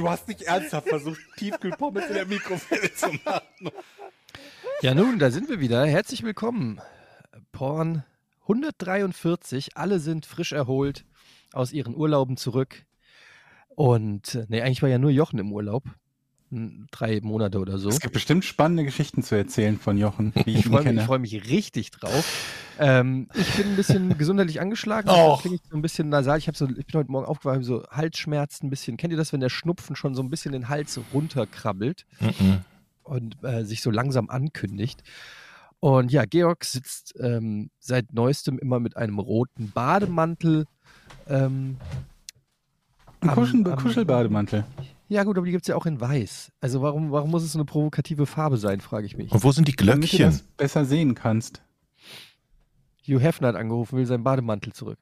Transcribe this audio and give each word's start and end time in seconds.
Du 0.00 0.08
hast 0.08 0.28
nicht 0.28 0.40
ernsthaft 0.40 0.88
versucht, 0.88 1.20
Tiefkühlpommes 1.36 2.06
in 2.06 2.14
der 2.14 2.24
Mikrowelle 2.24 2.90
zu 2.94 3.08
machen. 3.22 3.70
Ja, 4.80 4.94
nun, 4.94 5.18
da 5.18 5.30
sind 5.30 5.50
wir 5.50 5.60
wieder. 5.60 5.84
Herzlich 5.84 6.22
willkommen. 6.22 6.80
Porn 7.52 8.02
143. 8.44 9.76
Alle 9.76 10.00
sind 10.00 10.24
frisch 10.24 10.52
erholt 10.52 11.04
aus 11.52 11.72
ihren 11.72 11.94
Urlauben 11.94 12.38
zurück. 12.38 12.86
Und, 13.68 14.36
äh, 14.36 14.46
nee, 14.48 14.62
eigentlich 14.62 14.80
war 14.80 14.88
ja 14.88 14.96
nur 14.96 15.10
Jochen 15.10 15.38
im 15.38 15.52
Urlaub. 15.52 15.84
Drei 16.90 17.20
Monate 17.22 17.58
oder 17.60 17.78
so. 17.78 17.88
Es 17.88 18.00
gibt 18.00 18.12
bestimmt 18.14 18.44
spannende 18.44 18.84
Geschichten 18.84 19.22
zu 19.22 19.36
erzählen 19.36 19.78
von 19.78 19.96
Jochen, 19.96 20.32
wie 20.44 20.54
ich, 20.56 20.64
freue 20.66 20.76
mich, 20.78 20.84
kenne. 20.84 21.00
ich 21.00 21.06
freu 21.06 21.18
mich 21.20 21.48
richtig 21.48 21.90
drauf. 21.92 22.74
Ähm, 22.78 23.28
ich 23.34 23.48
bin 23.54 23.68
ein 23.68 23.76
bisschen 23.76 24.18
gesundheitlich 24.18 24.60
angeschlagen. 24.60 25.08
Klinge 25.40 25.56
ich 25.56 25.62
so 25.70 25.76
ein 25.76 25.82
bisschen 25.82 26.08
nasal. 26.08 26.38
Ich, 26.38 26.50
so, 26.54 26.66
ich 26.68 26.86
bin 26.86 26.94
heute 26.94 27.10
Morgen 27.12 27.26
aufgewacht, 27.26 27.54
habe 27.54 27.64
so 27.64 27.84
Halsschmerzen 27.90 28.66
ein 28.66 28.70
bisschen. 28.70 28.96
Kennt 28.96 29.12
ihr 29.12 29.16
das, 29.16 29.32
wenn 29.32 29.40
der 29.40 29.48
Schnupfen 29.48 29.94
schon 29.94 30.14
so 30.14 30.22
ein 30.22 30.30
bisschen 30.30 30.50
den 30.52 30.68
Hals 30.68 30.98
runterkrabbelt 31.14 32.04
und 33.04 33.36
äh, 33.44 33.64
sich 33.64 33.80
so 33.82 33.90
langsam 33.90 34.28
ankündigt? 34.28 35.02
Und 35.78 36.10
ja, 36.12 36.24
Georg 36.24 36.64
sitzt 36.64 37.14
ähm, 37.20 37.70
seit 37.78 38.12
neuestem 38.12 38.58
immer 38.58 38.80
mit 38.80 38.96
einem 38.96 39.18
roten 39.18 39.70
Bademantel. 39.70 40.66
Ähm, 41.28 41.76
Ein 43.20 43.28
am- 43.30 43.34
Kuschel 43.34 43.66
am- 43.66 43.76
Kuschelbademantel. 43.78 44.64
Ja, 45.10 45.24
gut, 45.24 45.36
aber 45.36 45.44
die 45.44 45.50
gibt 45.52 45.64
es 45.64 45.68
ja 45.68 45.74
auch 45.76 45.86
in 45.86 46.00
weiß. 46.00 46.52
Also, 46.60 46.82
warum, 46.82 47.10
warum 47.10 47.30
muss 47.32 47.42
es 47.42 47.52
so 47.52 47.58
eine 47.58 47.64
provokative 47.66 48.26
Farbe 48.26 48.56
sein, 48.56 48.80
frage 48.80 49.06
ich 49.06 49.16
mich. 49.16 49.32
Und 49.32 49.42
wo 49.42 49.50
sind 49.50 49.66
die 49.66 49.72
Damit 49.74 49.94
du 49.94 49.98
Glöckchen? 50.16 50.26
das 50.26 50.42
besser 50.56 50.84
sehen 50.84 51.14
kannst. 51.16 51.62
Hugh 53.06 53.18
Hefner 53.20 53.48
hat 53.48 53.56
angerufen, 53.56 53.96
will 53.98 54.06
seinen 54.06 54.22
Bademantel 54.24 54.72
zurück. 54.72 54.98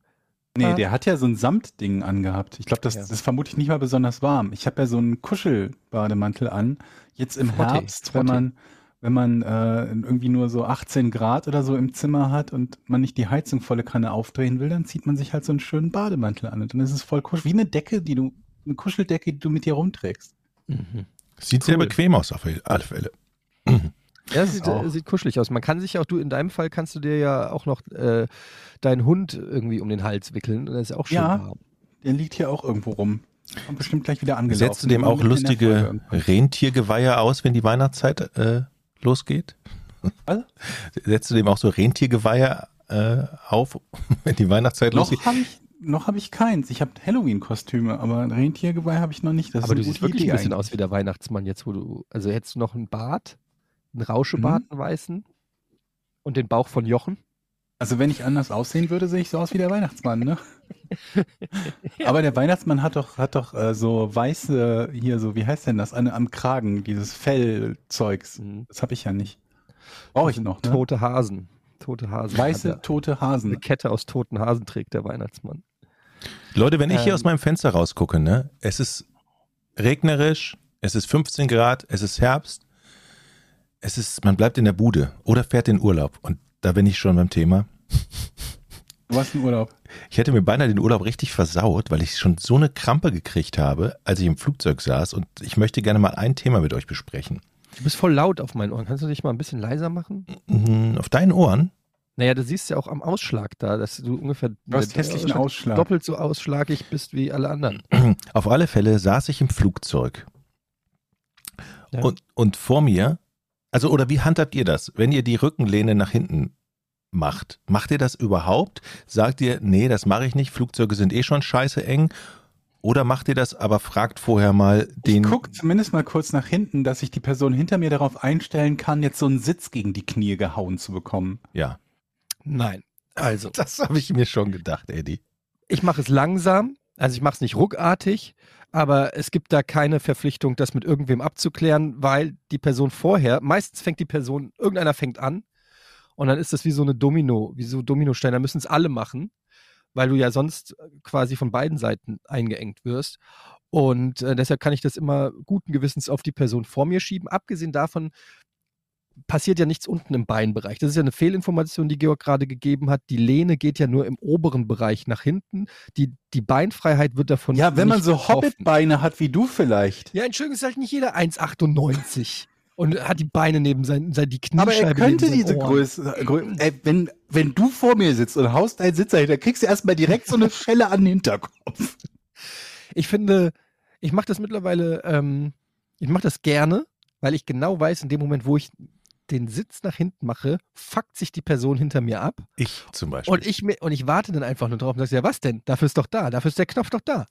Nee, 0.57 0.65
Ah. 0.65 0.73
der 0.75 0.91
hat 0.91 1.05
ja 1.07 1.17
so 1.17 1.27
ein 1.27 1.37
Samtding 1.37 2.03
angehabt. 2.03 2.59
Ich 2.59 2.67
glaube, 2.67 2.81
das, 2.81 2.95
Ja. 2.95 3.03
das 3.03 3.11
ist 3.11 3.21
vermutlich 3.21 3.57
nicht 3.59 3.69
mal 3.69 3.79
besonders 3.79 4.23
warm. 4.23 4.53
Ich 4.53 4.67
habe 4.67 4.81
ja 4.83 4.87
so 4.87 4.97
einen 4.99 5.21
Kuschelbademantel 5.21 6.49
an. 6.49 6.79
Jetzt 7.15 7.37
im 7.37 7.49
Frottee, 7.51 7.73
Herbst, 7.75 8.15
wenn 8.15 8.27
Frottee. 8.27 8.41
man, 8.41 8.57
wenn 9.01 9.13
man 9.13 9.43
äh, 9.43 9.85
irgendwie 9.87 10.31
nur 10.31 10.49
so 10.49 10.65
18 10.65 11.11
Grad 11.11 11.47
oder 11.49 11.63
so 11.63 11.77
im 11.77 11.93
Zimmer 11.93 12.31
hat 12.33 12.53
und 12.53 12.79
man 12.87 13.01
nicht 13.01 13.17
die 13.19 13.29
Heizung 13.29 13.61
volle 13.61 13.85
Kanne 13.85 14.11
aufdrehen 14.11 14.59
will, 14.59 14.69
dann 14.71 14.85
zieht 14.87 15.07
man 15.07 15.17
sich 15.17 15.33
halt 15.33 15.45
so 15.45 15.53
einen 15.53 15.61
schönen 15.61 15.93
Bademantel 15.93 16.49
an. 16.49 16.63
Und 16.63 16.73
dann 16.73 16.81
ist 16.81 16.93
es 16.93 17.03
voll 17.03 17.21
kuschelig. 17.23 17.45
Wie 17.45 17.57
eine 17.61 17.67
Decke, 17.69 18.01
die 18.03 18.15
du, 18.15 18.33
eine 18.69 18.75
Kuscheldecke, 18.77 19.33
die 19.33 19.39
du 19.39 19.51
mit 19.51 19.65
dir 19.65 19.75
rumträgst. 19.75 20.35
Mhm. 20.67 21.07
Sieht 21.41 21.65
sehr 21.65 21.77
Cool. 21.79 21.87
bequem 21.87 22.15
aus, 22.15 22.33
auf 22.33 22.47
alle 22.65 22.85
Fälle. 22.85 23.11
Ja, 24.35 24.45
sieht, 24.45 24.67
sieht 24.89 25.07
kuschelig 25.07 25.41
aus. 25.41 25.49
Man 25.49 25.63
kann 25.63 25.81
sich 25.81 25.97
auch, 25.97 26.05
du 26.05 26.19
in 26.19 26.29
deinem 26.29 26.51
Fall 26.51 26.69
kannst 26.69 26.95
du 26.95 27.01
dir 27.01 27.17
ja 27.17 27.51
auch 27.51 27.65
noch 27.65 27.81
äh, 27.93 28.27
deinen 28.83 29.07
Hund 29.07 29.33
irgendwie 29.33 29.81
um 29.81 29.89
den 29.89 30.03
Hals 30.03 30.35
wickeln. 30.35 30.69
Und 30.69 30.75
das 30.75 30.91
ist 30.91 30.97
auch 30.99 31.07
schön 31.07 31.17
Ja. 31.17 31.41
warm. 31.41 31.59
Der 32.05 32.13
liegt 32.13 32.35
hier 32.35 32.51
auch 32.51 32.63
irgendwo 32.63 32.91
rum. 32.91 33.21
Kommt 33.65 33.79
bestimmt 33.79 34.05
gleich 34.05 34.21
wieder 34.21 34.37
angelaufen. 34.37 34.59
Setzt 34.59 34.83
du 34.85 34.87
dem 34.89 35.03
auch 35.03 35.23
lustige. 35.23 35.99
Rentiergeweihe 36.11 37.19
aus, 37.19 37.43
wenn 37.43 37.55
die 37.55 37.65
Weihnachtszeit 37.65 38.37
äh, 38.37 38.65
losgeht? 39.01 39.57
Was? 40.27 40.41
Setzt 41.05 41.31
du 41.31 41.35
dem 41.35 41.49
auch 41.49 41.57
so 41.57 41.71
Rentiergeweihe 41.71 42.67
äh, 42.89 43.23
auf, 43.49 43.79
wenn 44.25 44.37
die 44.37 44.51
Weihnachtszeit 44.51 44.93
losgeht? 44.93 45.21
Noch 45.21 45.27
habe 45.27 45.39
ich, 45.39 45.59
noch 45.81 46.07
hab 46.07 46.17
ich 46.17 46.31
keins. 46.31 46.71
Ich 46.71 46.81
habe 46.81 46.93
Halloween-Kostüme, 47.05 47.99
aber 48.01 48.19
ein 48.21 48.31
Rentiergeweih 48.33 48.99
habe 48.99 49.13
ich 49.13 49.23
noch 49.23 49.33
nicht. 49.33 49.55
Das 49.55 49.65
Aber 49.65 49.75
du 49.75 49.81
eine 49.81 49.85
siehst 49.85 50.03
wirklich 50.03 50.23
Idee 50.23 50.33
ein 50.33 50.37
bisschen 50.37 50.53
eigentlich. 50.53 50.67
aus 50.67 50.73
wie 50.73 50.77
der 50.77 50.91
Weihnachtsmann 50.91 51.47
jetzt, 51.47 51.67
wo 51.67 51.73
du, 51.73 52.05
also 52.11 52.31
hättest 52.31 52.55
du 52.57 52.59
noch 52.59 52.75
einen 52.75 52.89
Bart, 52.89 53.39
einen 53.95 54.03
Rauschebart, 54.03 54.63
Mhm. 54.65 54.69
einen 54.71 54.79
weißen 54.81 55.25
und 56.25 56.37
den 56.37 56.49
Bauch 56.49 56.69
von 56.69 56.85
Jochen. 56.87 57.19
Also 57.81 58.01
wenn 58.01 58.11
ich 58.11 58.25
anders 58.25 58.51
aussehen 58.51 58.91
würde, 58.91 59.07
sehe 59.07 59.21
ich 59.21 59.31
so 59.31 59.39
aus 59.39 59.55
wie 59.55 59.59
der 59.59 59.71
Weihnachtsmann, 59.71 60.19
ne? 60.19 60.37
Aber 62.05 62.23
der 62.23 62.35
Weihnachtsmann 62.35 62.83
hat 62.83 62.97
doch, 62.97 63.19
hat 63.19 63.35
doch 63.37 63.55
äh, 63.55 63.73
so 63.75 64.13
weiße, 64.15 64.91
hier 64.93 65.19
so, 65.21 65.35
wie 65.37 65.47
heißt 65.47 65.67
denn 65.69 65.79
das, 65.79 65.93
an, 65.95 66.09
am 66.09 66.31
Kragen, 66.31 66.83
dieses 66.83 67.13
Fellzeugs. 67.15 68.41
Mhm. 68.41 68.65
Das 68.69 68.83
habe 68.83 68.95
ich 68.95 69.05
ja 69.05 69.13
nicht. 69.13 69.39
Brauche 70.13 70.31
ich 70.33 70.41
noch, 70.41 70.61
ne? 70.63 70.71
Tote 70.73 71.01
Hasen. 71.01 71.49
Tote 71.79 72.11
Hasen. 72.11 72.37
Weiße, 72.37 72.81
tote 72.83 73.13
Eine 73.13 73.21
Hasen. 73.21 73.61
Kette 73.61 73.91
aus 73.91 74.07
toten 74.07 74.41
Hasen 74.41 74.67
trägt 74.67 74.95
der 74.95 75.05
Weihnachtsmann. 75.05 75.63
Leute, 76.55 76.79
wenn 76.79 76.91
ich 76.91 77.01
hier 77.01 77.09
Ähm. 77.09 77.15
aus 77.15 77.25
meinem 77.25 77.39
Fenster 77.39 77.71
rausgucke, 77.71 78.19
ne, 78.19 78.51
es 78.61 78.81
ist 78.81 79.05
regnerisch, 79.79 80.57
es 80.81 80.95
ist 80.95 81.07
15 81.07 81.49
Grad, 81.49 81.85
es 81.89 82.03
ist 82.03 82.21
Herbst, 82.21 82.63
es 83.81 83.99
ist, 83.99 84.25
man 84.25 84.37
bleibt 84.37 84.59
in 84.59 84.65
der 84.65 84.73
Bude 84.73 85.13
oder 85.25 85.45
fährt 85.45 85.69
in 85.69 85.81
Urlaub. 85.81 86.19
Und 86.23 86.39
da 86.61 86.73
bin 86.73 86.87
ich 86.87 86.99
schon 86.99 87.15
beim 87.17 87.31
Thema. 87.31 87.67
Du 89.09 89.15
warst 89.17 89.35
im 89.35 89.45
Urlaub. 89.45 89.73
Ich 90.11 90.19
hätte 90.19 90.33
mir 90.33 90.43
beinahe 90.43 90.69
den 90.69 90.79
Urlaub 90.81 91.05
richtig 91.05 91.33
versaut, 91.33 91.91
weil 91.91 92.03
ich 92.03 92.19
schon 92.19 92.37
so 92.39 92.57
eine 92.57 92.69
Krampe 92.69 93.11
gekriegt 93.13 93.57
habe, 93.57 93.97
als 94.05 94.21
ich 94.21 94.27
im 94.27 94.37
Flugzeug 94.37 94.81
saß. 94.83 95.15
Und 95.15 95.27
ich 95.41 95.57
möchte 95.57 95.81
gerne 95.81 95.99
mal 95.99 96.11
ein 96.15 96.35
Thema 96.35 96.61
mit 96.61 96.75
euch 96.75 96.87
besprechen. 96.87 97.41
Du 97.77 97.85
bist 97.85 97.97
voll 97.97 98.13
laut 98.13 98.41
auf 98.41 98.55
meinen 98.55 98.73
Ohren. 98.73 98.85
Kannst 98.87 99.03
du 99.05 99.07
dich 99.07 99.23
mal 99.23 99.31
ein 99.31 99.39
bisschen 99.39 99.61
leiser 99.61 99.89
machen? 99.89 100.27
Mhm, 100.47 100.99
Auf 100.99 101.09
deinen 101.09 101.33
Ohren? 101.33 101.71
Naja, 102.19 102.35
du 102.35 102.43
siehst 102.43 102.69
ja 102.69 102.77
auch 102.77 102.89
am 102.89 103.01
Ausschlag 103.01 103.57
da, 103.61 103.77
dass 103.77 103.99
du 103.99 104.17
ungefähr 104.17 104.51
Du 104.67 104.77
hast 104.77 104.97
hässlichen 104.97 105.31
Ausschlag. 105.31 105.77
doppelt 105.77 106.03
so 106.03 106.17
ausschlagig 106.17 106.87
bist 106.91 107.15
wie 107.15 107.31
alle 107.31 107.49
anderen. 107.49 107.81
Auf 108.35 108.49
alle 108.49 108.67
Fälle 108.67 108.99
saß 108.99 109.29
ich 109.29 109.41
im 109.41 109.49
Flugzeug. 109.49 110.27
Ja. 111.93 112.03
Und, 112.03 112.25
und 112.35 112.57
vor 112.57 112.81
mir, 112.81 113.21
also 113.71 113.89
oder 113.91 114.09
wie 114.09 114.19
handhabt 114.19 114.57
ihr 114.57 114.65
das, 114.65 114.91
wenn 114.97 115.13
ihr 115.13 115.23
die 115.23 115.37
Rückenlehne 115.37 115.95
nach 115.95 116.11
hinten 116.11 116.57
macht? 117.13 117.61
Macht 117.69 117.93
ihr 117.93 117.99
das 117.99 118.17
überhaupt? 118.17 118.83
Sagt 119.07 119.41
ihr, 119.41 119.61
nee, 119.63 119.87
das 119.87 120.05
mache 120.05 120.27
ich 120.27 120.35
nicht, 120.35 120.51
Flugzeuge 120.51 120.97
sind 120.97 121.13
eh 121.13 121.23
schon 121.23 121.41
scheiße 121.41 121.87
eng? 121.87 122.13
Oder 122.83 123.05
macht 123.05 123.29
ihr 123.29 123.37
das, 123.37 123.55
aber 123.55 123.79
fragt 123.79 124.19
vorher 124.19 124.53
mal 124.53 124.89
den. 124.97 125.23
Ich 125.23 125.31
guck 125.31 125.55
zumindest 125.55 125.93
mal 125.93 126.03
kurz 126.03 126.33
nach 126.33 126.47
hinten, 126.49 126.83
dass 126.83 127.01
ich 127.05 127.13
die 127.13 127.21
Person 127.21 127.53
hinter 127.53 127.79
mir 127.79 127.91
darauf 127.91 128.25
einstellen 128.25 128.77
kann, 128.77 129.05
jetzt 129.05 129.21
so 129.21 129.27
einen 129.27 129.39
Sitz 129.39 129.71
gegen 129.71 129.93
die 129.93 130.05
Knie 130.05 130.37
gehauen 130.37 130.79
zu 130.79 130.91
bekommen. 130.91 131.39
Ja, 131.53 131.79
Nein. 132.49 132.83
Also, 133.15 133.51
das 133.53 133.79
habe 133.79 133.99
ich 133.99 134.13
mir 134.13 134.27
schon 134.27 134.53
gedacht, 134.53 134.91
Eddie. 134.91 135.21
ich 135.69 135.83
mache 135.83 136.01
es 136.01 136.09
langsam, 136.09 136.77
also 136.97 137.15
ich 137.15 137.23
mache 137.23 137.35
es 137.35 137.41
nicht 137.41 137.57
ruckartig, 137.57 138.35
aber 138.71 139.17
es 139.17 139.31
gibt 139.31 139.53
da 139.53 139.63
keine 139.63 140.01
Verpflichtung, 140.01 140.57
das 140.57 140.75
mit 140.75 140.85
irgendwem 140.85 141.21
abzuklären, 141.21 141.95
weil 142.03 142.37
die 142.51 142.59
Person 142.59 142.91
vorher, 142.91 143.41
meistens 143.41 143.83
fängt 143.83 144.01
die 144.01 144.05
Person, 144.05 144.53
irgendeiner 144.59 144.95
fängt 144.95 145.19
an 145.19 145.45
und 146.17 146.29
dann 146.29 146.39
ist 146.39 146.53
das 146.53 146.65
wie 146.65 146.71
so 146.71 146.83
eine 146.83 146.95
Domino, 146.95 147.53
wie 147.57 147.65
so 147.65 147.83
Dominosteine, 147.83 148.37
da 148.37 148.41
müssen 148.41 148.59
es 148.59 148.67
alle 148.67 148.89
machen, 148.89 149.31
weil 149.95 150.09
du 150.09 150.17
ja 150.17 150.31
sonst 150.31 150.77
quasi 151.03 151.37
von 151.37 151.51
beiden 151.51 151.79
Seiten 151.79 152.19
eingeengt 152.25 152.85
wirst. 152.85 153.19
Und 153.71 154.23
äh, 154.23 154.35
deshalb 154.35 154.61
kann 154.61 154.73
ich 154.73 154.81
das 154.81 154.97
immer 154.97 155.33
guten 155.45 155.73
Gewissens 155.73 156.09
auf 156.09 156.23
die 156.23 156.33
Person 156.33 156.65
vor 156.65 156.87
mir 156.87 157.01
schieben. 157.01 157.29
Abgesehen 157.29 157.73
davon 157.73 158.11
passiert 159.27 159.59
ja 159.59 159.67
nichts 159.67 159.87
unten 159.87 160.15
im 160.15 160.27
Beinbereich. 160.27 160.79
Das 160.79 160.91
ist 160.91 160.97
ja 160.97 161.03
eine 161.03 161.13
Fehlinformation, 161.13 161.89
die 161.89 161.99
Georg 161.99 162.21
gerade 162.21 162.47
gegeben 162.47 162.91
hat. 162.91 163.03
Die 163.11 163.17
Lehne 163.17 163.57
geht 163.57 163.79
ja 163.79 163.87
nur 163.87 164.07
im 164.07 164.17
oberen 164.21 164.69
Bereich 164.69 165.07
nach 165.07 165.23
hinten. 165.23 165.67
Die, 165.97 166.15
die 166.35 166.41
Beinfreiheit 166.41 167.17
wird 167.17 167.31
davon 167.31 167.57
Ja, 167.57 167.77
wenn 167.77 167.89
man 167.89 168.03
so. 168.03 168.29
Hobbitbeine 168.29 169.03
hat 169.03 169.21
wie 169.21 169.29
du 169.29 169.47
vielleicht. 169.47 170.15
Ja, 170.15 170.25
Entschuldigung, 170.25 170.55
ist 170.55 170.63
halt 170.63 170.77
nicht 170.77 170.93
jeder 170.93 171.17
1,98 171.17 172.47
und 172.79 172.97
hat 173.09 173.19
die 173.19 173.25
Beine 173.25 173.59
neben 173.59 173.83
sein, 173.83 174.13
sein 174.13 174.31
die 174.31 174.39
Aber 174.53 174.71
Kniescheibe 174.71 174.89
er 174.89 174.95
könnte 174.95 175.31
diese 175.33 175.57
Ohren. 175.57 175.67
Größe. 175.67 176.15
Grö 176.25 176.55
ey, 176.59 176.73
wenn, 176.85 177.11
wenn 177.29 177.53
du 177.53 177.71
vor 177.71 177.97
mir 177.97 178.15
sitzt 178.15 178.37
und 178.37 178.53
haust 178.53 178.79
deinen 178.79 178.95
Sitzer 178.95 179.19
hin, 179.19 179.27
dann 179.27 179.41
kriegst 179.41 179.65
du 179.65 179.67
erstmal 179.67 179.97
direkt 179.97 180.29
so 180.29 180.37
eine 180.37 180.49
Schelle 180.51 180.89
an 180.89 181.01
den 181.01 181.15
Hinterkopf. 181.15 181.97
Ich 182.95 183.09
finde, 183.09 183.51
ich 184.01 184.13
mache 184.13 184.27
das 184.27 184.39
mittlerweile, 184.39 185.03
ähm, 185.05 185.55
ich 185.99 186.09
mache 186.09 186.23
das 186.23 186.43
gerne, 186.43 186.87
weil 187.21 187.35
ich 187.35 187.47
genau 187.47 187.81
weiß, 187.81 188.05
in 188.05 188.11
dem 188.11 188.21
Moment, 188.21 188.45
wo 188.45 188.57
ich 188.57 188.71
den 189.31 189.49
Sitz 189.49 189.83
nach 189.83 189.97
hinten 189.97 190.27
mache, 190.27 190.59
fuckt 190.75 191.17
sich 191.17 191.33
die 191.33 191.43
Person 191.43 191.79
hinter 191.79 192.01
mir 192.01 192.21
ab. 192.21 192.43
Ich 192.57 192.85
zum 192.93 193.11
Beispiel. 193.11 193.33
Und 193.33 193.47
ich, 193.47 193.63
und 193.83 193.93
ich 193.93 194.07
warte 194.07 194.33
dann 194.33 194.43
einfach 194.43 194.69
nur 194.69 194.79
drauf 194.79 194.97
und 194.97 195.01
sage, 195.01 195.17
ja, 195.17 195.23
was 195.23 195.41
denn? 195.41 195.63
Dafür 195.65 195.87
ist 195.87 195.99
doch 195.99 196.07
da, 196.07 196.31
dafür 196.31 196.49
ist 196.49 196.59
der 196.59 196.67
Knopf 196.67 196.91
doch 196.91 197.01
da. 197.01 197.27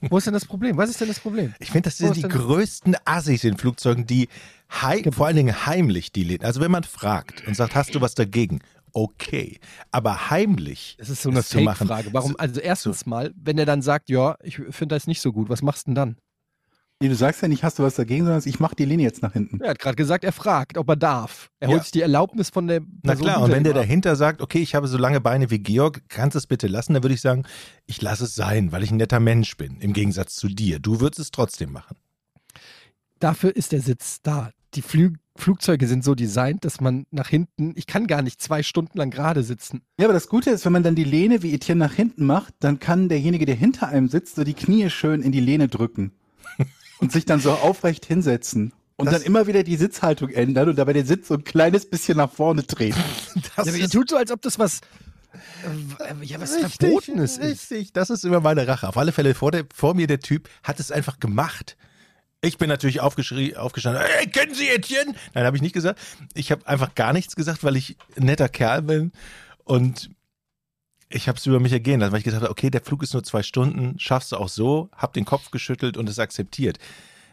Wo 0.10 0.18
ist 0.18 0.26
denn 0.26 0.34
das 0.34 0.44
Problem? 0.44 0.76
Was 0.76 0.90
ist 0.90 1.00
denn 1.00 1.08
das 1.08 1.20
Problem? 1.20 1.54
Ich 1.60 1.70
finde, 1.70 1.88
das 1.88 1.98
sind 1.98 2.16
die 2.16 2.22
größten 2.22 2.96
Assis 3.04 3.44
in 3.44 3.56
Flugzeugen, 3.56 4.06
die 4.06 4.28
vor 4.68 5.26
allen 5.26 5.36
Dingen 5.36 5.66
heimlich 5.66 6.12
die 6.12 6.24
lehnen. 6.24 6.44
Also 6.44 6.60
wenn 6.60 6.70
man 6.70 6.84
fragt 6.84 7.46
und 7.46 7.54
sagt, 7.54 7.74
hast 7.74 7.94
du 7.94 8.00
was 8.00 8.14
dagegen? 8.14 8.60
Okay. 8.92 9.58
Aber 9.90 10.30
heimlich. 10.30 10.96
Das 10.98 11.10
ist 11.10 11.22
so 11.22 11.30
eine 11.30 11.42
Fake-Frage. 11.42 12.12
Warum? 12.12 12.36
Also 12.38 12.60
erstens 12.60 13.06
mal, 13.06 13.32
wenn 13.36 13.58
er 13.58 13.66
dann 13.66 13.82
sagt, 13.82 14.08
ja, 14.08 14.36
ich 14.42 14.56
finde 14.70 14.94
das 14.94 15.06
nicht 15.06 15.20
so 15.20 15.32
gut, 15.32 15.48
was 15.48 15.62
machst 15.62 15.86
du 15.86 15.90
denn 15.90 15.94
dann? 15.94 16.16
Nee, 17.04 17.10
du 17.10 17.16
sagst 17.16 17.42
ja 17.42 17.48
nicht, 17.48 17.62
hast 17.62 17.78
du 17.78 17.82
was 17.82 17.96
dagegen, 17.96 18.24
sondern 18.24 18.40
ich 18.46 18.60
mache 18.60 18.74
die 18.76 18.86
Lehne 18.86 19.02
jetzt 19.02 19.20
nach 19.20 19.34
hinten. 19.34 19.60
Er 19.60 19.72
hat 19.72 19.78
gerade 19.78 19.94
gesagt, 19.94 20.24
er 20.24 20.32
fragt, 20.32 20.78
ob 20.78 20.88
er 20.88 20.96
darf. 20.96 21.50
Er 21.60 21.68
Ja. 21.68 21.74
holt 21.74 21.82
sich 21.82 21.92
die 21.92 22.00
Erlaubnis 22.00 22.48
von 22.48 22.66
der 22.66 22.80
Person. 22.80 22.96
Na 23.02 23.14
klar, 23.14 23.42
und 23.42 23.52
wenn 23.52 23.62
der 23.62 23.74
dahinter 23.74 24.16
sagt, 24.16 24.40
okay, 24.40 24.60
ich 24.60 24.74
habe 24.74 24.88
so 24.88 24.96
lange 24.96 25.20
Beine 25.20 25.50
wie 25.50 25.58
Georg, 25.58 26.00
kannst 26.08 26.34
es 26.34 26.46
bitte 26.46 26.66
lassen, 26.66 26.94
dann 26.94 27.02
würde 27.02 27.12
ich 27.14 27.20
sagen, 27.20 27.44
ich 27.84 28.00
lasse 28.00 28.24
es 28.24 28.34
sein, 28.34 28.72
weil 28.72 28.82
ich 28.82 28.90
ein 28.90 28.96
netter 28.96 29.20
Mensch 29.20 29.54
bin, 29.58 29.76
im 29.82 29.92
Gegensatz 29.92 30.34
zu 30.36 30.48
dir. 30.48 30.78
Du 30.78 31.00
würdest 31.00 31.20
es 31.20 31.30
trotzdem 31.30 31.72
machen. 31.72 31.98
Dafür 33.18 33.54
ist 33.54 33.72
der 33.72 33.82
Sitz 33.82 34.22
da. 34.22 34.50
Die 34.72 34.80
Flü 34.80 35.12
Flugzeuge 35.36 35.86
sind 35.86 36.04
so 36.04 36.14
designt, 36.14 36.64
dass 36.64 36.80
man 36.80 37.04
nach 37.10 37.28
hinten, 37.28 37.74
ich 37.76 37.86
kann 37.86 38.06
gar 38.06 38.22
nicht 38.22 38.40
zwei 38.40 38.62
Stunden 38.62 38.96
lang 38.96 39.10
gerade 39.10 39.42
sitzen. 39.42 39.82
Ja, 40.00 40.06
aber 40.06 40.14
das 40.14 40.28
Gute 40.28 40.48
ist, 40.48 40.64
wenn 40.64 40.72
man 40.72 40.84
dann 40.84 40.94
die 40.94 41.04
Lehne 41.04 41.42
wie 41.42 41.52
Etienne 41.52 41.80
nach 41.84 41.92
hinten 41.92 42.24
macht, 42.24 42.54
dann 42.60 42.78
kann 42.78 43.10
derjenige, 43.10 43.44
der 43.44 43.56
hinter 43.56 43.88
einem 43.88 44.08
sitzt, 44.08 44.36
so 44.36 44.44
die 44.44 44.54
Knie 44.54 44.88
schön 44.88 45.20
in 45.20 45.32
die 45.32 45.40
Lehne 45.40 45.68
drücken 45.68 46.12
und 47.04 47.12
sich 47.12 47.24
dann 47.24 47.40
so 47.40 47.52
aufrecht 47.52 48.04
hinsetzen. 48.06 48.72
Und 48.96 49.06
Das- 49.06 49.14
dann 49.14 49.22
immer 49.22 49.46
wieder 49.46 49.62
die 49.62 49.76
Sitzhaltung 49.76 50.30
ändern 50.30 50.68
und 50.68 50.76
dabei 50.76 50.92
den 50.92 51.06
Sitz 51.06 51.28
so 51.28 51.34
ein 51.34 51.44
kleines 51.44 51.88
bisschen 51.88 52.16
nach 52.16 52.30
vorne 52.32 52.62
drehen. 52.62 52.94
Das 53.56 53.66
Ja, 53.66 53.74
ihr 53.74 53.88
tut 53.90 54.10
so, 54.10 54.16
als 54.16 54.30
ob 54.30 54.40
das 54.42 54.58
was, 54.58 54.80
äh, 55.32 56.24
ja, 56.24 56.40
was 56.40 56.54
richtig, 56.54 56.76
Verbotenes 56.78 57.38
ist. 57.38 57.42
Richtig, 57.72 57.92
das 57.92 58.10
ist 58.10 58.24
immer 58.24 58.40
meine 58.40 58.66
Rache. 58.68 58.88
Auf 58.88 58.96
alle 58.96 59.12
Fälle, 59.12 59.34
vor, 59.34 59.50
der, 59.50 59.64
vor 59.74 59.94
mir 59.94 60.06
der 60.06 60.20
Typ 60.20 60.48
hat 60.62 60.78
es 60.80 60.90
einfach 60.92 61.18
gemacht. 61.18 61.76
Ich 62.40 62.58
bin 62.58 62.68
natürlich 62.68 63.00
aufgeschrie, 63.00 63.56
aufgestanden, 63.56 64.02
hey, 64.06 64.26
kennen 64.28 64.54
Sie 64.54 64.68
Etienne? 64.68 65.14
Nein, 65.34 65.44
habe 65.44 65.56
ich 65.56 65.62
nicht 65.62 65.72
gesagt. 65.72 65.98
Ich 66.34 66.52
habe 66.52 66.66
einfach 66.68 66.94
gar 66.94 67.12
nichts 67.12 67.36
gesagt, 67.36 67.64
weil 67.64 67.74
ich 67.76 67.96
ein 68.16 68.24
netter 68.26 68.48
Kerl 68.48 68.82
bin 68.82 69.12
und 69.64 70.10
ich 71.08 71.28
habe 71.28 71.38
es 71.38 71.46
über 71.46 71.60
mich 71.60 71.72
ergehen 71.72 72.00
lassen, 72.00 72.12
weil 72.12 72.18
ich 72.18 72.24
gesagt 72.24 72.42
habe, 72.42 72.50
okay, 72.50 72.70
der 72.70 72.80
Flug 72.82 73.02
ist 73.02 73.12
nur 73.12 73.22
zwei 73.22 73.42
Stunden, 73.42 73.98
schaffst 73.98 74.32
du 74.32 74.36
auch 74.36 74.48
so, 74.48 74.90
hab 74.96 75.12
den 75.12 75.24
Kopf 75.24 75.50
geschüttelt 75.50 75.96
und 75.96 76.08
es 76.08 76.18
akzeptiert. 76.18 76.78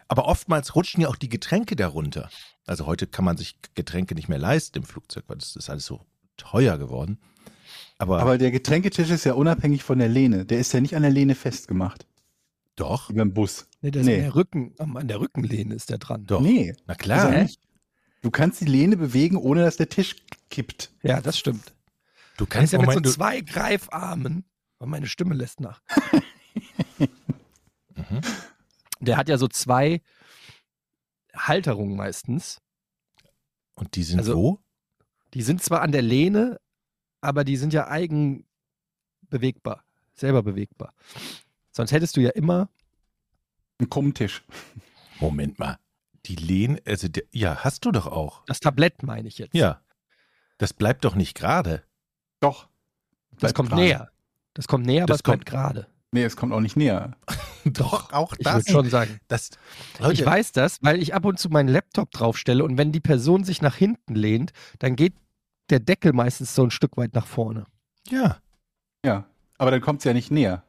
Aber 0.08 0.26
oftmals 0.26 0.76
rutschen 0.76 1.02
ja 1.02 1.08
auch 1.08 1.16
die 1.16 1.30
Getränke 1.30 1.76
darunter. 1.76 2.30
Also 2.68 2.86
heute 2.86 3.08
kann 3.08 3.26
man 3.26 3.38
sich 3.38 3.56
Getränke 3.76 4.14
nicht 4.14 4.28
mehr 4.30 4.40
leisten 4.40 4.80
im 4.80 4.84
Flugzeug, 4.84 5.24
weil 5.28 5.38
das 5.38 5.56
ist 5.56 5.70
alles 5.70 5.86
so 5.86 6.02
teuer 6.38 6.78
geworden. 6.78 7.18
Aber, 7.98 8.20
Aber 8.20 8.38
der 8.38 8.52
Getränketisch 8.52 9.10
ist 9.10 9.24
ja 9.26 9.34
unabhängig 9.34 9.84
von 9.84 10.00
der 10.00 10.10
Lehne. 10.10 10.46
Der 10.46 10.60
ist 10.60 10.74
ja 10.74 10.82
nicht 10.82 10.96
an 10.96 11.04
der 11.04 11.12
Lehne 11.12 11.36
festgemacht, 11.36 12.06
doch, 12.76 13.10
wie 13.10 13.14
beim 13.14 13.34
Bus. 13.34 13.68
Nee, 13.82 13.92
der 13.92 14.02
ist 14.02 14.08
Nee. 14.08 14.16
an 14.16 14.22
der 14.22 14.36
Rücken, 14.36 14.74
an 14.80 15.08
der 15.08 15.20
Rückenlehne 15.20 15.76
ist 15.76 15.90
der 15.90 15.98
dran. 15.98 16.26
doch. 16.26 16.42
Nee, 16.42 16.76
Na 16.88 16.96
klar. 16.96 17.32
nicht. 17.44 17.60
Du 18.22 18.32
kannst 18.32 18.62
die 18.62 18.66
Lehne 18.66 18.98
bewegen, 18.98 19.36
ohne 19.38 19.62
dass 19.64 19.78
der 19.78 19.90
Tisch 19.90 20.16
kippt. 20.50 20.92
Ja, 21.04 21.22
das 21.22 21.38
stimmt. 21.38 21.74
Du 22.42 22.48
kannst 22.48 22.74
ja 22.74 22.80
mit 22.80 22.88
Moment, 22.88 23.06
so 23.06 23.14
zwei 23.14 23.42
Greifarmen. 23.42 24.46
Und 24.80 24.90
meine 24.90 25.06
Stimme 25.06 25.36
lässt 25.36 25.60
nach. 25.60 25.80
Mhm. 27.94 28.22
Der 29.00 29.18
hat 29.18 29.30
ja 29.30 29.38
so 29.38 29.48
zwei 29.48 30.02
Halterungen 31.36 31.96
meistens. 31.96 32.62
Und 33.76 33.96
die 33.96 34.04
sind 34.04 34.20
Also- 34.20 34.36
wo? 34.36 34.60
Die 35.34 35.42
sind 35.44 35.62
zwar 35.62 35.82
an 35.82 35.92
der 35.92 36.02
Lehne, 36.02 36.60
aber 37.22 37.44
die 37.44 37.58
sind 37.58 37.74
ja 37.74 37.88
eigen 37.90 38.48
bewegbar, 39.30 39.86
selber 40.16 40.42
bewegbar. 40.42 40.94
Sonst 41.72 41.92
hättest 41.92 42.18
du 42.18 42.22
ja 42.22 42.32
immer, 42.32 42.70
Ein 43.78 43.90
krummen 43.90 44.14
Tisch. 44.14 44.44
Moment 45.20 45.60
mal. 45.60 45.78
Die 46.26 46.36
Lehne, 46.36 46.82
also 46.86 47.08
der, 47.08 47.24
ja, 47.32 47.58
hast 47.64 47.86
du 47.86 47.92
doch 47.92 48.08
auch. 48.08 48.44
das 48.46 48.60
Tablett 48.62 49.04
meine 49.04 49.28
ich 49.28 49.38
jetzt. 49.38 49.54
Ja. 49.54 49.82
Das 50.58 50.74
bleibt 50.74 51.04
doch 51.06 51.16
nicht 51.16 51.36
gerade. 51.36 51.84
Doch. 52.42 52.68
Das 53.32 53.40
Bleibt 53.40 53.56
kommt 53.56 53.70
gerade. 53.70 53.82
näher. 53.82 54.12
Das 54.54 54.68
kommt 54.68 54.86
näher, 54.86 55.04
aber 55.04 55.08
Das 55.08 55.18
es 55.20 55.24
bleibt 55.24 55.46
kommt- 55.46 55.50
gerade. 55.50 55.88
Nee, 56.14 56.24
es 56.24 56.36
kommt 56.36 56.52
auch 56.52 56.60
nicht 56.60 56.76
näher. 56.76 57.16
Doch, 57.64 58.12
auch 58.12 58.34
Ich 58.38 58.44
das. 58.44 58.56
würde 58.56 58.72
schon 58.72 58.90
sagen. 58.90 59.20
das 59.30 59.52
Ich 59.94 60.00
Leute, 60.02 60.26
weiß 60.26 60.52
das, 60.52 60.78
weil 60.82 61.02
ich 61.02 61.14
ab 61.14 61.24
und 61.24 61.40
zu 61.40 61.50
meinen 61.50 61.70
Laptop 61.70 62.12
draufstelle 62.12 62.66
und 62.66 62.78
wenn 62.78 62.92
die 62.92 63.00
Person 63.00 63.46
sich 63.46 63.62
nach 63.62 63.76
hinten 63.76 64.16
lehnt, 64.16 64.52
dann 64.80 64.98
geht 64.98 65.14
der 65.70 65.80
Deckel 65.80 66.12
meistens 66.12 66.54
so 66.54 66.64
ein 66.64 66.72
Stück 66.72 66.98
weit 66.98 67.14
nach 67.14 67.26
vorne. 67.28 67.66
ja. 68.10 68.38
Ja. 69.06 69.26
Aber 69.58 69.72
dann 69.72 69.80
kommt 69.82 70.00
es 70.00 70.06
ja 70.06 70.14
nicht 70.14 70.32
näher. 70.32 70.64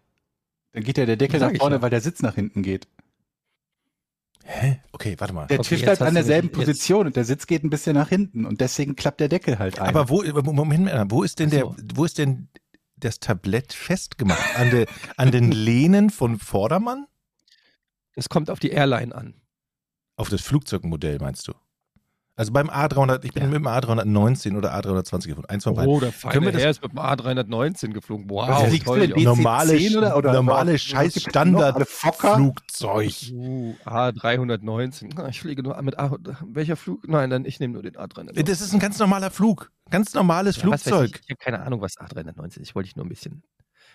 Dann 0.72 0.84
geht 0.84 0.96
ja 0.98 1.06
der 1.06 1.16
Deckel 1.16 1.40
nach 1.40 1.50
ich 1.50 1.58
vorne, 1.58 1.76
ja. 1.76 1.82
weil 1.82 1.90
der 1.90 2.00
Sitz 2.02 2.22
nach 2.22 2.34
hinten 2.34 2.62
geht. 2.62 2.86
Hä? 4.44 4.80
Okay, 4.92 5.14
warte 5.18 5.32
mal. 5.34 5.46
Der 5.46 5.60
Okay, 5.60 5.68
Tisch 5.68 5.82
bleibt 5.82 6.02
an 6.02 6.14
derselben 6.14 6.48
mich- 6.48 6.56
jetzt- 6.58 6.66
Position 6.66 7.06
und 7.06 7.16
der 7.16 7.24
Sitz 7.24 7.46
geht 7.46 7.62
ein 7.64 7.70
bisschen 7.70 7.94
nach 7.94 8.08
hinten 8.08 8.44
und 8.44 8.60
deswegen 8.60 8.96
klappt 8.96 9.20
der 9.20 9.28
Deckel 9.28 9.58
halt 9.58 9.78
ein. 9.80 9.88
Aber 9.88 10.08
wo, 10.08 10.22
Moment 10.52 10.84
mal, 10.86 11.10
wo 11.10 11.22
ist 11.22 11.38
denn 11.38 11.48
Ach 11.48 11.52
der, 11.52 11.60
so. 11.62 11.76
wo 11.94 12.04
ist 12.04 12.18
denn 12.18 12.48
das 12.96 13.20
Tablett 13.20 13.72
festgemacht? 13.72 14.56
An, 14.56 14.70
der, 14.70 14.86
an 15.16 15.30
den 15.30 15.50
Lehnen 15.52 16.10
von 16.10 16.38
Vordermann? 16.38 17.06
Es 18.14 18.28
kommt 18.28 18.50
auf 18.50 18.58
die 18.58 18.70
Airline 18.70 19.14
an. 19.14 19.34
Auf 20.16 20.28
das 20.28 20.42
Flugzeugmodell 20.42 21.18
meinst 21.18 21.48
du? 21.48 21.52
Also 22.34 22.50
beim 22.50 22.70
A300, 22.70 23.24
ich 23.24 23.34
bin 23.34 23.42
Ja. 23.42 23.48
mit 23.50 23.56
dem 23.56 23.66
A319 23.66 24.56
oder 24.56 24.74
A320 24.74 25.26
geflogen. 25.28 25.44
Eins 25.50 25.64
von 25.64 25.74
beiden. 25.74 25.90
Oh, 25.92 26.00
der 26.00 26.12
Können 26.12 26.46
wir 26.46 26.52
das- 26.52 26.62
Herr 26.62 26.70
ist 26.70 26.82
mit 26.82 26.92
dem 26.92 26.98
A319 26.98 27.92
geflogen. 27.92 28.30
Wow, 28.30 28.46
denn, 28.70 28.80
toll. 28.80 29.00
BC-10 29.00 29.24
normale, 29.24 29.98
oder- 29.98 30.16
oder- 30.16 30.32
normale 30.32 30.78
scheiß? 30.78 31.20
Standardflugzeug. 31.20 33.12
Uh, 33.32 33.74
A319. 33.84 35.18
Ah, 35.18 35.28
Ich 35.28 35.40
fliege 35.42 35.62
nur 35.62 35.80
mit 35.82 35.98
A. 35.98 36.16
Welcher 36.46 36.76
Flug? 36.76 37.06
Nein, 37.06 37.28
dann 37.28 37.44
ich 37.44 37.60
nehme 37.60 37.74
nur 37.74 37.82
den 37.82 37.96
A319. 37.96 38.42
Das 38.44 38.62
ist 38.62 38.72
ein 38.72 38.80
ganz 38.80 38.98
normaler 38.98 39.30
Flug. 39.30 39.70
Ganz 39.90 40.14
normales 40.14 40.56
Ja, 40.56 40.62
Flugzeug. 40.62 41.10
Ich, 41.16 41.20
ich 41.26 41.30
habe 41.32 41.38
keine 41.38 41.60
Ahnung, 41.60 41.82
was 41.82 41.98
A319 41.98 42.60
ist. 42.62 42.68
Ich 42.68 42.74
wollte 42.74 42.86
dich 42.88 42.96
nur 42.96 43.04
ein 43.04 43.10
bisschen, 43.10 43.42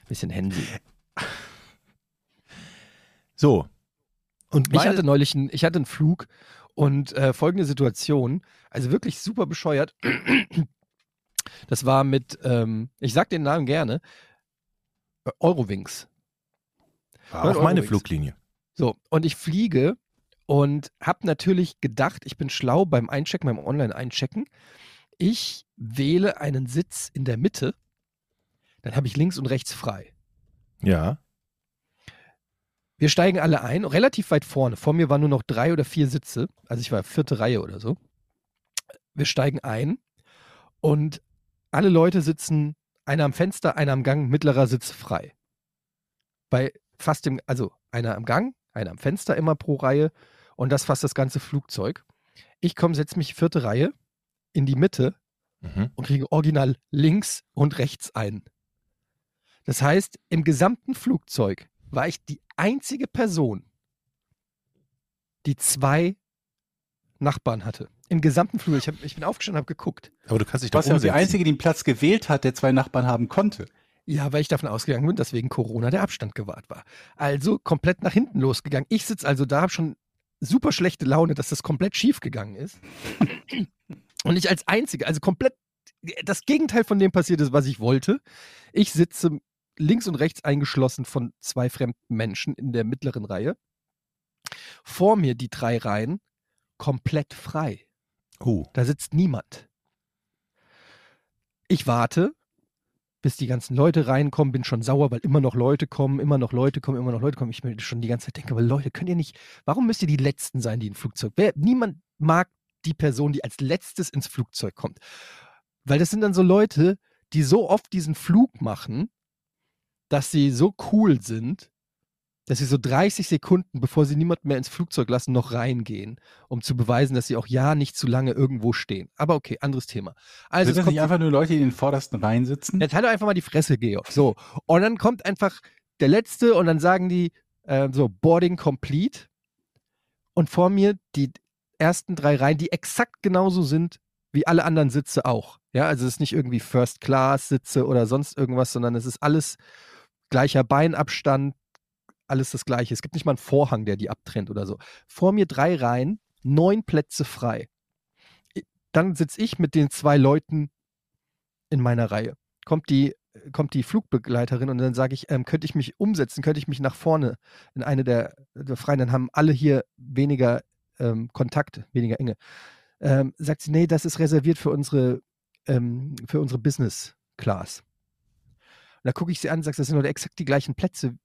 bisschen 0.08 0.30
hänseln. 0.30 0.68
So. 3.36 3.66
Und 4.50 4.74
Ich 4.74 4.80
hatte 4.88 5.04
neulich 5.04 5.36
einen, 5.36 5.50
ich 5.52 5.66
hatte 5.66 5.78
einen 5.78 5.86
Flug 5.86 6.28
und 6.78 7.12
äh, 7.14 7.34
folgende 7.34 7.66
Situation, 7.66 8.44
also 8.70 8.92
wirklich 8.92 9.20
super 9.20 9.48
bescheuert. 9.48 9.96
Das 11.68 11.86
war 11.86 12.04
mit, 12.04 12.38
ähm, 12.44 12.90
ich 13.00 13.14
sag 13.14 13.30
den 13.30 13.42
Namen 13.42 13.66
gerne, 13.66 14.02
äh, 15.24 15.32
Eurowings. 15.40 16.08
war 17.32 17.46
auch 17.46 17.64
meine 17.64 17.80
Eurowings. 17.80 17.88
Fluglinie. 17.88 18.36
So, 18.76 18.96
und 19.10 19.26
ich 19.26 19.36
fliege 19.36 19.98
und 20.46 20.92
habe 21.02 21.26
natürlich 21.26 21.82
gedacht, 21.82 22.24
ich 22.26 22.38
bin 22.38 22.50
schlau 22.50 22.86
beim 22.86 23.10
Einchecken, 23.10 23.48
beim 23.48 23.66
Online-Einchecken. 23.66 24.46
Ich 25.18 25.66
wähle 25.78 26.42
einen 26.42 26.68
Sitz 26.68 27.10
in 27.12 27.24
der 27.24 27.38
Mitte, 27.38 27.74
dann 28.84 28.96
habe 28.96 29.08
ich 29.08 29.18
links 29.18 29.40
und 29.40 29.48
rechts 29.48 29.74
frei. 29.74 30.14
Ja. 30.84 31.18
Wir 32.98 33.10
steigen 33.10 33.40
alle 33.40 33.62
ein, 33.62 33.86
relativ 33.86 34.32
weit 34.32 34.44
vorne. 34.46 34.76
Vor 34.76 34.94
mir 34.94 35.10
waren 35.10 35.22
nur 35.22 35.30
noch 35.30 35.44
drei 35.44 35.72
oder 35.72 35.86
vier 35.86 36.08
Sitze. 36.08 36.48
Also 36.68 36.82
ich 36.82 36.92
war 36.92 37.04
vierte 37.04 37.40
Reihe 37.40 37.62
oder 37.62 37.80
so. 37.80 37.96
Wir 39.14 39.26
steigen 39.26 39.60
ein 39.60 40.00
und 40.80 41.22
alle 41.72 41.90
Leute 41.90 42.22
sitzen, 42.22 42.76
einer 43.06 43.24
am 43.24 43.34
Fenster, 43.34 43.78
einer 43.78 43.94
am 43.94 44.04
Gang, 44.04 44.30
mittlerer 44.30 44.68
Sitz 44.68 44.92
frei. 44.92 45.34
Bei 46.50 46.74
fast 46.98 47.26
dem, 47.26 47.40
also 47.46 47.72
einer 47.92 48.16
am 48.16 48.26
Gang, 48.26 48.56
einer 48.74 48.92
am 48.92 48.98
Fenster 48.98 49.36
immer 49.36 49.56
pro 49.56 49.76
Reihe 49.76 50.12
und 50.56 50.72
das 50.72 50.86
fast 50.86 51.04
das 51.04 51.14
ganze 51.14 51.40
Flugzeug. 51.40 52.04
Ich 52.60 52.76
komme, 52.76 52.96
setze 52.96 53.18
mich 53.18 53.36
vierte 53.36 53.64
Reihe 53.64 53.94
in 54.54 54.66
die 54.66 54.76
Mitte 54.76 55.16
Mhm. 55.62 55.90
und 55.96 56.06
kriege 56.06 56.32
original 56.32 56.76
links 56.92 57.44
und 57.54 57.80
rechts 57.80 58.14
ein. 58.14 58.44
Das 59.66 59.82
heißt, 59.82 60.20
im 60.30 60.44
gesamten 60.44 60.94
Flugzeug 60.94 61.68
war 61.92 62.08
ich 62.08 62.24
die 62.26 62.42
einzige 62.56 63.08
Person, 63.08 63.64
die 65.46 65.56
zwei 65.56 66.16
Nachbarn 67.20 67.66
hatte. 67.66 67.90
Im 68.10 68.22
gesamten 68.22 68.60
Flug. 68.60 68.78
Ich, 68.78 68.88
hab, 68.88 69.04
ich 69.04 69.16
bin 69.16 69.24
aufgestanden 69.24 69.58
und 69.58 69.64
habe 69.64 69.74
geguckt. 69.74 70.12
Aber 70.28 70.40
du 70.40 70.46
kannst 70.46 70.64
dich 70.64 70.72
Du 70.72 70.76
doch 70.76 70.80
warst 70.80 70.90
ja 70.90 70.96
auch 70.96 71.02
die. 71.02 71.12
Einzige, 71.12 71.44
die 71.44 71.52
den 71.52 71.58
Platz 71.58 71.84
gewählt 71.84 72.30
hat, 72.30 72.44
der 72.44 72.54
zwei 72.54 72.72
Nachbarn 72.72 73.06
haben 73.06 73.28
konnte. 73.28 73.66
Ja, 74.06 74.32
weil 74.32 74.42
ich 74.42 74.48
davon 74.48 74.70
ausgegangen 74.70 75.06
bin, 75.06 75.18
dass 75.18 75.34
wegen 75.34 75.50
Corona 75.50 75.90
der 75.90 76.02
Abstand 76.02 76.34
gewahrt 76.34 76.70
war. 76.70 76.84
Also 77.18 77.60
komplett 77.60 78.04
nach 78.04 78.14
hinten 78.14 78.40
losgegangen. 78.40 78.86
Ich 78.90 79.06
sitze 79.06 79.28
also 79.28 79.46
da, 79.46 79.62
habe 79.62 79.72
schon 79.72 79.98
super 80.40 80.72
schlechte 80.72 81.06
Laune, 81.06 81.34
dass 81.34 81.50
das 81.50 81.64
komplett 81.64 81.96
schief 81.98 82.22
gegangen 82.22 82.56
ist. 82.56 82.80
Und 84.24 84.38
ich 84.38 84.50
als 84.50 84.66
Einzige, 84.68 85.08
also 85.08 85.20
komplett 85.20 85.54
das 86.24 86.46
Gegenteil 86.46 86.84
von 86.84 87.00
dem 87.00 87.12
passiert 87.12 87.42
ist, 87.42 87.52
was 87.52 87.66
ich 87.66 87.80
wollte. 87.80 88.22
Ich 88.72 88.94
sitze 88.94 89.40
links 89.78 90.08
und 90.08 90.16
rechts 90.16 90.44
eingeschlossen 90.44 91.06
von 91.06 91.34
zwei 91.40 91.70
fremden 91.70 92.16
Menschen 92.16 92.54
in 92.56 92.72
der 92.72 92.84
mittleren 92.84 93.26
Reihe. 93.26 93.58
Vor 94.84 95.16
mir 95.16 95.36
die 95.36 95.50
drei 95.50 95.78
Reihen 95.78 96.20
komplett 96.78 97.34
frei. 97.34 97.86
Oh. 98.40 98.66
Da 98.74 98.86
sitzt 98.86 99.14
niemand. 99.14 99.68
Ich 101.68 101.88
warte, 101.88 102.34
bis 103.22 103.36
die 103.36 103.48
ganzen 103.48 103.76
Leute 103.76 104.08
reinkommen, 104.08 104.52
bin 104.52 104.64
schon 104.64 104.82
sauer, 104.82 105.12
weil 105.12 105.20
immer 105.20 105.42
noch 105.42 105.56
Leute 105.56 105.88
kommen, 105.88 106.20
immer 106.20 106.38
noch 106.38 106.54
Leute 106.54 106.80
kommen, 106.80 106.98
immer 106.98 107.12
noch 107.12 107.22
Leute 107.22 107.38
kommen. 107.38 107.52
Ich 107.52 107.64
mir 107.64 107.78
schon 107.80 108.02
die 108.02 108.08
ganze 108.08 108.28
Zeit 108.28 108.38
denke, 108.38 108.52
aber 108.52 108.62
Leute, 108.62 108.92
könnt 108.92 109.10
ihr 109.10 109.16
nicht, 109.16 109.38
warum 109.66 109.88
müsst 109.88 110.02
ihr 110.02 110.08
die 110.08 110.18
Letzten 110.18 110.62
sein, 110.62 110.80
die 110.80 110.88
in 110.88 110.94
Flugzeug? 110.94 111.34
Wer, 111.36 111.54
niemand 111.56 111.98
mag 112.20 112.50
die 112.86 112.94
Person, 112.94 113.34
die 113.34 113.44
als 113.44 113.60
letztes 113.60 114.10
ins 114.10 114.28
Flugzeug 114.28 114.76
kommt. 114.76 115.00
Weil 115.84 116.00
das 116.00 116.10
sind 116.10 116.22
dann 116.22 116.34
so 116.34 116.42
Leute, 116.42 116.98
die 117.34 117.44
so 117.44 117.70
oft 117.70 117.92
diesen 117.92 118.16
Flug 118.16 118.62
machen, 118.62 119.10
dass 120.10 120.32
sie 120.32 120.52
so 120.52 120.74
cool 120.92 121.22
sind, 121.22 121.70
dass 122.48 122.60
sie 122.60 122.66
so 122.66 122.78
30 122.78 123.28
Sekunden, 123.28 123.82
bevor 123.82 124.06
sie 124.06 124.16
niemanden 124.16 124.48
mehr 124.48 124.58
ins 124.58 124.70
Flugzeug 124.70 125.10
lassen, 125.10 125.34
noch 125.34 125.52
reingehen, 125.52 126.20
um 126.48 126.62
zu 126.62 126.78
beweisen, 126.78 127.14
dass 127.14 127.28
sie 127.28 127.36
auch 127.36 127.48
ja 127.48 127.76
nicht 127.76 127.98
zu 127.98 128.08
lange 128.08 128.32
irgendwo 128.32 128.72
stehen. 128.72 129.10
Aber 129.18 129.36
okay, 129.36 129.58
anderes 129.60 129.86
Thema. 129.86 130.16
Also 130.50 130.72
Sind 130.72 130.78
das 130.78 130.92
nicht 130.92 131.02
einfach 131.02 131.20
nur 131.20 131.30
Leute, 131.30 131.50
die 131.50 131.58
in 131.58 131.66
den 131.66 131.72
vordersten 131.72 132.22
Reihen 132.22 132.46
sitzen? 132.46 132.80
Jetzt 132.80 132.94
halt 132.94 133.04
doch 133.04 133.10
einfach 133.10 133.26
mal 133.26 133.34
die 133.34 133.42
Fresse, 133.42 133.78
Georg. 133.78 134.08
So. 134.08 134.36
Und 134.66 134.82
dann 134.82 134.98
kommt 134.98 135.26
einfach 135.26 135.60
der 136.00 136.08
letzte 136.08 136.54
und 136.54 136.68
dann 136.68 136.80
sagen 136.80 137.10
die 137.10 137.34
äh, 137.64 137.90
so 137.92 138.08
Boarding 138.08 138.56
complete. 138.56 139.28
Und 140.34 140.50
vor 140.50 140.70
mir 140.70 140.98
die 141.16 141.32
ersten 141.80 142.16
drei 142.16 142.38
Reihen, 142.38 142.58
die 142.58 142.72
exakt 142.72 143.24
genauso 143.24 143.62
sind 143.62 144.00
wie 144.32 144.48
alle 144.48 144.64
anderen 144.64 144.90
Sitze 144.90 145.26
auch. 145.26 145.58
Ja, 145.74 145.88
also 145.88 146.06
es 146.06 146.14
ist 146.14 146.20
nicht 146.20 146.34
irgendwie 146.34 146.60
First 146.60 147.02
Class 147.02 147.50
Sitze 147.50 147.86
oder 147.86 148.06
sonst 148.08 148.38
irgendwas, 148.38 148.72
sondern 148.72 148.96
es 148.96 149.06
ist 149.06 149.22
alles 149.22 149.58
gleicher 150.30 150.64
Beinabstand, 150.64 151.56
alles 152.28 152.52
das 152.52 152.66
gleiche. 152.66 152.94
Es 152.94 153.02
gibt 153.02 153.16
nicht 153.16 153.26
mal 153.26 153.32
einen 153.32 153.38
Vorhang, 153.38 153.86
der 153.86 153.96
die 153.96 154.10
abtrennt 154.10 154.50
oder 154.50 154.66
so. 154.66 154.78
Vor 155.08 155.32
mir 155.32 155.46
drei 155.46 155.76
Reihen, 155.76 156.20
neun 156.44 156.84
Plätze 156.84 157.26
frei. 157.26 157.68
Dann 158.92 159.16
sitze 159.16 159.42
ich 159.42 159.60
mit 159.60 159.76
den 159.76 159.90
zwei 159.90 160.18
Leuten 160.18 160.70
in 161.70 161.82
meiner 161.82 162.12
Reihe. 162.12 162.36
Kommt 162.66 162.90
die, 162.90 163.16
kommt 163.52 163.74
die 163.74 163.84
Flugbegleiterin 163.84 164.70
und 164.70 164.78
dann 164.78 164.94
sage 164.94 165.14
ich, 165.14 165.30
ähm, 165.30 165.46
könnte 165.46 165.66
ich 165.66 165.76
mich 165.76 166.00
umsetzen, 166.00 166.42
könnte 166.42 166.60
ich 166.60 166.68
mich 166.68 166.80
nach 166.80 166.96
vorne 166.96 167.36
in 167.76 167.84
eine 167.84 168.04
der, 168.04 168.36
der 168.56 168.78
Freien, 168.78 169.00
dann 169.00 169.12
haben 169.12 169.30
alle 169.34 169.52
hier 169.52 169.84
weniger 169.98 170.62
ähm, 171.00 171.30
Kontakt, 171.34 171.84
weniger 171.94 172.20
enge. 172.20 172.36
Ähm, 173.00 173.34
sagt 173.38 173.62
sie, 173.62 173.72
nee, 173.72 173.88
das 173.88 174.06
ist 174.06 174.20
reserviert 174.20 174.58
für 174.58 174.72
unsere, 174.72 175.22
ähm, 175.68 176.16
für 176.28 176.42
unsere 176.42 176.60
Business 176.60 177.16
Class. 177.38 177.84
Und 178.98 179.06
da 179.06 179.12
gucke 179.14 179.32
ich 179.32 179.40
sie 179.40 179.50
an 179.50 179.60
und 179.60 179.64
sage, 179.64 179.78
das 179.78 179.88
sind 179.88 179.98
doch 179.98 180.04
exakt 180.04 180.40
die 180.40 180.46
gleichen 180.46 180.76
Plätze. 180.76 181.18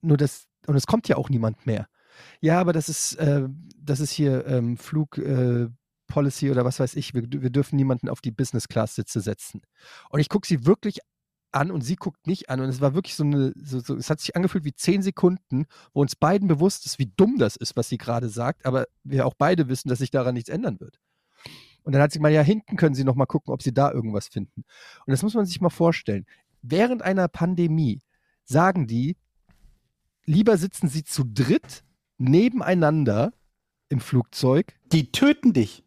Nur 0.00 0.16
das, 0.16 0.46
und 0.66 0.76
es 0.76 0.86
kommt 0.86 1.08
ja 1.08 1.16
auch 1.16 1.28
niemand 1.28 1.66
mehr. 1.66 1.88
Ja, 2.40 2.60
aber 2.60 2.72
das 2.72 2.88
ist, 2.88 3.14
äh, 3.14 3.48
das 3.76 4.00
ist 4.00 4.12
hier 4.12 4.46
ähm, 4.46 4.76
Flug 4.76 5.18
äh, 5.18 5.68
oder 6.16 6.64
was 6.64 6.78
weiß 6.78 6.94
ich. 6.94 7.12
Wir, 7.12 7.24
wir 7.28 7.50
dürfen 7.50 7.74
niemanden 7.74 8.08
auf 8.08 8.20
die 8.20 8.30
Business 8.30 8.68
Class 8.68 8.94
Sitze 8.94 9.20
setzen. 9.20 9.62
Und 10.10 10.20
ich 10.20 10.28
gucke 10.28 10.46
sie 10.46 10.64
wirklich 10.64 11.00
an 11.50 11.70
und 11.70 11.80
sie 11.82 11.96
guckt 11.96 12.26
mich 12.26 12.50
an 12.50 12.60
und 12.60 12.68
es 12.68 12.80
war 12.80 12.94
wirklich 12.94 13.14
so 13.14 13.24
eine, 13.24 13.52
so, 13.56 13.80
so, 13.80 13.96
es 13.96 14.10
hat 14.10 14.20
sich 14.20 14.36
angefühlt 14.36 14.64
wie 14.64 14.74
zehn 14.74 15.02
Sekunden, 15.02 15.66
wo 15.92 16.02
uns 16.02 16.16
beiden 16.16 16.48
bewusst 16.48 16.86
ist, 16.86 16.98
wie 16.98 17.12
dumm 17.16 17.38
das 17.38 17.56
ist, 17.56 17.76
was 17.76 17.88
sie 17.88 17.98
gerade 17.98 18.28
sagt, 18.28 18.66
aber 18.66 18.86
wir 19.02 19.26
auch 19.26 19.34
beide 19.34 19.68
wissen, 19.68 19.88
dass 19.88 19.98
sich 19.98 20.10
daran 20.10 20.34
nichts 20.34 20.50
ändern 20.50 20.80
wird. 20.80 21.00
Und 21.84 21.92
dann 21.92 22.02
hat 22.02 22.12
sie 22.12 22.18
mal, 22.18 22.32
ja, 22.32 22.42
hinten 22.42 22.76
können 22.76 22.94
sie 22.94 23.04
noch 23.04 23.14
mal 23.14 23.26
gucken, 23.26 23.52
ob 23.52 23.62
sie 23.62 23.72
da 23.72 23.92
irgendwas 23.92 24.28
finden. 24.28 24.64
Und 25.06 25.10
das 25.10 25.22
muss 25.22 25.34
man 25.34 25.46
sich 25.46 25.60
mal 25.60 25.70
vorstellen. 25.70 26.24
Während 26.66 27.02
einer 27.02 27.28
Pandemie 27.28 28.00
sagen 28.44 28.86
die, 28.86 29.18
lieber 30.24 30.56
sitzen 30.56 30.88
sie 30.88 31.04
zu 31.04 31.22
dritt 31.24 31.84
nebeneinander 32.16 33.34
im 33.90 34.00
Flugzeug, 34.00 34.74
Die 34.90 35.12
töten 35.12 35.52
dich. 35.52 35.84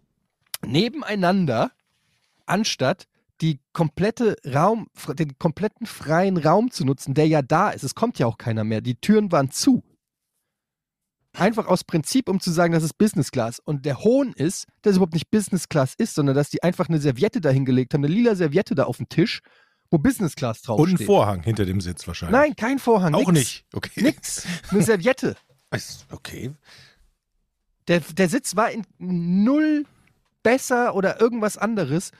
nebeneinander, 0.63 1.71
anstatt 2.45 3.07
die 3.41 3.59
komplette 3.73 4.35
Raum, 4.45 4.87
den 5.17 5.39
kompletten 5.39 5.87
freien 5.87 6.37
Raum 6.37 6.69
zu 6.69 6.85
nutzen, 6.85 7.15
der 7.15 7.27
ja 7.27 7.41
da 7.41 7.71
ist. 7.71 7.83
Es 7.83 7.95
kommt 7.95 8.19
ja 8.19 8.27
auch 8.27 8.37
keiner 8.37 8.63
mehr. 8.63 8.81
Die 8.81 8.99
Türen 9.01 9.31
waren 9.31 9.49
zu. 9.49 9.83
Einfach 11.33 11.65
aus 11.65 11.83
Prinzip, 11.83 12.29
um 12.29 12.39
zu 12.39 12.51
sagen, 12.51 12.73
das 12.73 12.83
ist 12.83 12.99
Business 12.99 13.31
Class. 13.31 13.59
Und 13.59 13.85
der 13.85 14.03
Hohn 14.03 14.31
ist, 14.33 14.67
dass 14.83 14.91
es 14.91 14.97
überhaupt 14.97 15.13
nicht 15.13 15.31
Business 15.31 15.69
Class 15.69 15.95
ist, 15.97 16.13
sondern 16.13 16.35
dass 16.35 16.49
die 16.49 16.61
einfach 16.61 16.87
eine 16.87 16.99
Serviette 16.99 17.41
dahingelegt 17.41 17.93
haben, 17.95 18.05
eine 18.05 18.13
lila 18.13 18.35
Serviette 18.35 18.75
da 18.75 18.83
auf 18.83 18.97
dem 18.97 19.09
Tisch, 19.09 19.41
wo 19.89 19.97
Business 19.97 20.35
Class 20.35 20.61
Und 20.67 20.73
ein 20.73 20.77
draufsteht. 20.77 21.05
Vorhang 21.05 21.43
hinter 21.43 21.65
dem 21.65 21.81
Sitz 21.81 22.07
wahrscheinlich. 22.07 22.39
Nein, 22.39 22.55
kein 22.55 22.79
Vorhang. 22.79 23.13
Auch 23.13 23.31
nix. 23.31 23.39
nicht. 23.39 23.65
Okay. 23.73 24.01
Nix. 24.01 24.45
Eine 24.69 24.83
Serviette. 24.83 25.35
Okay. 26.11 26.51
Der, 27.89 27.99
der 27.99 28.29
Sitz 28.29 28.55
war 28.55 28.71
in 28.71 28.83
null 28.99 29.85
besser 30.43 30.95
oder 30.95 31.19
irgendwas 31.19 31.57
anderes. 31.57 32.11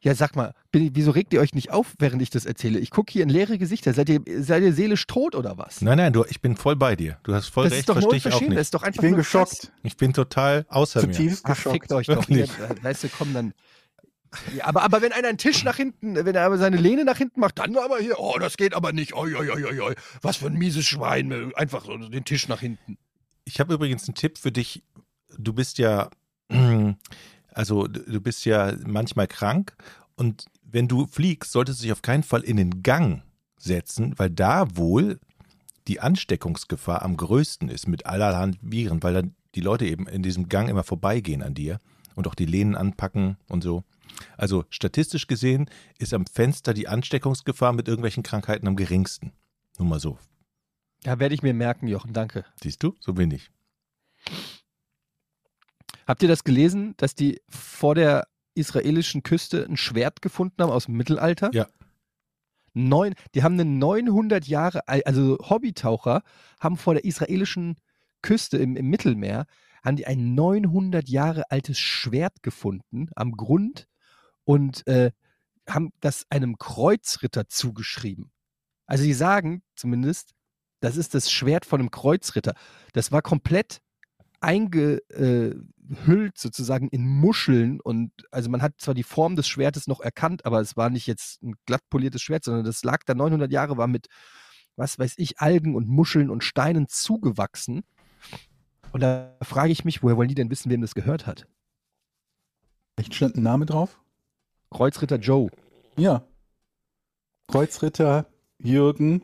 Ja, 0.00 0.14
sag 0.14 0.36
mal, 0.36 0.52
bin, 0.70 0.90
wieso 0.94 1.10
regt 1.12 1.32
ihr 1.32 1.40
euch 1.40 1.54
nicht 1.54 1.70
auf, 1.70 1.94
während 1.98 2.20
ich 2.20 2.28
das 2.28 2.44
erzähle? 2.44 2.78
Ich 2.78 2.90
gucke 2.90 3.10
hier 3.12 3.22
in 3.22 3.30
leere 3.30 3.56
Gesichter. 3.56 3.94
Seid 3.94 4.08
ihr, 4.10 4.20
seid 4.42 4.62
ihr 4.62 4.72
seelisch 4.74 5.06
tot 5.06 5.34
oder 5.34 5.56
was? 5.56 5.80
Nein, 5.80 5.96
nein, 5.96 6.12
du, 6.12 6.24
ich 6.28 6.42
bin 6.42 6.56
voll 6.56 6.76
bei 6.76 6.96
dir. 6.96 7.18
Du 7.22 7.34
hast 7.34 7.48
voll 7.48 7.64
das 7.64 7.72
recht, 7.72 7.80
ist 7.80 7.88
doch 7.88 7.94
verstehe 7.94 8.16
ich 8.18 8.24
auch 8.26 8.40
unverschämt. 8.40 8.50
Das 8.50 8.56
nicht. 8.56 8.60
ist 8.60 8.74
doch 8.74 8.82
Ich 8.82 8.86
einfach 8.88 9.00
bin 9.02 9.10
nur 9.12 9.18
geschockt. 9.18 9.50
Krass. 9.60 9.72
Ich 9.82 9.96
bin 9.96 10.12
total 10.12 10.66
außer 10.68 11.06
mir. 11.06 11.12
Zutiefst 11.12 11.44
Ach, 11.44 11.54
geschockt. 11.54 11.74
fickt 11.74 11.92
euch 11.92 12.06
doch. 12.08 12.28
Wirklich. 12.28 12.50
weißt 12.82 13.04
du, 13.04 13.08
komm 13.16 13.32
dann. 13.32 13.54
Ja, 14.56 14.66
aber, 14.66 14.82
aber 14.82 15.02
wenn 15.02 15.12
einer 15.12 15.28
einen 15.28 15.38
Tisch 15.38 15.64
nach 15.64 15.76
hinten, 15.76 16.14
wenn 16.14 16.34
er 16.34 16.44
aber 16.44 16.58
seine 16.58 16.76
Lehne 16.76 17.04
nach 17.04 17.18
hinten 17.18 17.40
macht, 17.40 17.58
dann 17.58 17.76
aber 17.76 17.98
hier, 17.98 18.18
oh, 18.18 18.38
das 18.38 18.56
geht 18.56 18.74
aber 18.74 18.92
nicht. 18.92 19.14
Oi, 19.14 19.34
oi, 19.34 19.50
oi, 19.50 19.80
oi. 19.80 19.94
Was 20.22 20.36
für 20.36 20.46
ein 20.46 20.54
mieses 20.54 20.84
Schwein. 20.84 21.54
Einfach 21.54 21.84
so 21.84 21.96
den 21.96 22.24
Tisch 22.24 22.48
nach 22.48 22.60
hinten. 22.60 22.98
Ich 23.44 23.60
habe 23.60 23.74
übrigens 23.74 24.08
einen 24.08 24.14
Tipp 24.14 24.38
für 24.38 24.52
dich. 24.52 24.82
Du 25.38 25.52
bist 25.52 25.78
ja, 25.78 26.10
also 27.52 27.86
du 27.86 28.20
bist 28.20 28.44
ja 28.44 28.74
manchmal 28.86 29.26
krank 29.26 29.76
und 30.16 30.46
wenn 30.62 30.88
du 30.88 31.06
fliegst, 31.06 31.52
solltest 31.52 31.80
du 31.80 31.82
dich 31.84 31.92
auf 31.92 32.02
keinen 32.02 32.22
Fall 32.22 32.42
in 32.42 32.56
den 32.56 32.82
Gang 32.82 33.22
setzen, 33.58 34.14
weil 34.18 34.30
da 34.30 34.76
wohl 34.76 35.20
die 35.86 36.00
Ansteckungsgefahr 36.00 37.02
am 37.02 37.16
größten 37.16 37.68
ist 37.68 37.88
mit 37.88 38.06
allerhand 38.06 38.58
Viren, 38.62 39.02
weil 39.02 39.14
dann 39.14 39.34
die 39.54 39.60
Leute 39.60 39.86
eben 39.86 40.06
in 40.06 40.22
diesem 40.22 40.48
Gang 40.48 40.68
immer 40.68 40.82
vorbeigehen 40.82 41.42
an 41.42 41.54
dir 41.54 41.78
und 42.14 42.26
auch 42.26 42.34
die 42.34 42.46
Lehnen 42.46 42.74
anpacken 42.74 43.36
und 43.48 43.62
so. 43.62 43.84
Also 44.36 44.64
statistisch 44.70 45.26
gesehen 45.26 45.68
ist 45.98 46.14
am 46.14 46.26
Fenster 46.26 46.74
die 46.74 46.88
Ansteckungsgefahr 46.88 47.72
mit 47.72 47.88
irgendwelchen 47.88 48.22
Krankheiten 48.22 48.66
am 48.68 48.76
geringsten. 48.76 49.32
Nur 49.78 49.88
mal 49.88 50.00
so. 50.00 50.18
Ja, 51.04 51.18
werde 51.18 51.34
ich 51.34 51.42
mir 51.42 51.54
merken, 51.54 51.86
Jochen, 51.88 52.12
danke. 52.12 52.44
Siehst 52.62 52.82
du? 52.82 52.94
So 53.00 53.12
bin 53.14 53.30
ich. 53.30 53.50
Habt 56.06 56.22
ihr 56.22 56.28
das 56.28 56.44
gelesen, 56.44 56.94
dass 56.96 57.14
die 57.14 57.40
vor 57.48 57.94
der 57.94 58.26
israelischen 58.54 59.22
Küste 59.22 59.66
ein 59.68 59.76
Schwert 59.76 60.22
gefunden 60.22 60.62
haben 60.62 60.70
aus 60.70 60.86
dem 60.86 60.96
Mittelalter? 60.96 61.50
Ja. 61.52 61.66
Neun, 62.72 63.14
die 63.34 63.42
haben 63.42 63.54
eine 63.54 63.64
900 63.64 64.46
Jahre, 64.46 64.86
al- 64.88 65.02
also 65.04 65.38
Hobbytaucher 65.48 66.22
haben 66.60 66.76
vor 66.76 66.94
der 66.94 67.04
israelischen 67.04 67.76
Küste 68.22 68.58
im, 68.58 68.76
im 68.76 68.88
Mittelmeer, 68.88 69.46
haben 69.84 69.96
die 69.96 70.06
ein 70.06 70.34
900 70.34 71.08
Jahre 71.08 71.50
altes 71.50 71.78
Schwert 71.78 72.42
gefunden 72.42 73.08
am 73.14 73.32
Grund 73.32 73.86
und 74.44 74.86
äh, 74.86 75.10
haben 75.68 75.90
das 76.00 76.26
einem 76.30 76.58
Kreuzritter 76.58 77.48
zugeschrieben. 77.48 78.30
Also 78.86 79.04
die 79.04 79.14
sagen 79.14 79.62
zumindest, 79.76 80.32
das 80.80 80.96
ist 80.96 81.14
das 81.14 81.30
Schwert 81.30 81.64
von 81.64 81.80
einem 81.80 81.90
Kreuzritter. 81.90 82.54
Das 82.92 83.10
war 83.10 83.22
komplett 83.22 83.80
eingehüllt 84.40 86.36
sozusagen 86.36 86.88
in 86.88 87.08
Muscheln 87.08 87.80
und 87.80 88.12
also 88.30 88.50
man 88.50 88.60
hat 88.60 88.74
zwar 88.78 88.92
die 88.92 89.02
Form 89.02 89.36
des 89.36 89.48
Schwertes 89.48 89.86
noch 89.86 90.00
erkannt, 90.00 90.44
aber 90.44 90.60
es 90.60 90.76
war 90.76 90.90
nicht 90.90 91.06
jetzt 91.06 91.42
ein 91.42 91.54
glatt 91.64 91.80
poliertes 91.88 92.20
Schwert, 92.20 92.44
sondern 92.44 92.64
das 92.64 92.84
lag 92.84 92.98
da 93.06 93.14
900 93.14 93.50
Jahre, 93.50 93.78
war 93.78 93.86
mit, 93.86 94.08
was 94.76 94.98
weiß 94.98 95.14
ich, 95.16 95.40
Algen 95.40 95.74
und 95.74 95.88
Muscheln 95.88 96.28
und 96.28 96.44
Steinen 96.44 96.88
zugewachsen. 96.88 97.84
Und 98.92 99.00
da 99.00 99.34
frage 99.42 99.72
ich 99.72 99.86
mich, 99.86 100.02
woher 100.02 100.18
wollen 100.18 100.28
die 100.28 100.34
denn 100.34 100.50
wissen, 100.50 100.70
wem 100.70 100.82
das 100.82 100.94
gehört 100.94 101.26
hat? 101.26 101.46
Echt 102.96 103.14
stand 103.14 103.36
ein 103.36 103.42
Name 103.42 103.64
drauf? 103.64 104.03
Kreuzritter 104.74 105.16
Joe. 105.16 105.50
Ja. 105.96 106.26
Kreuzritter 107.48 108.26
Jürgen. 108.58 109.22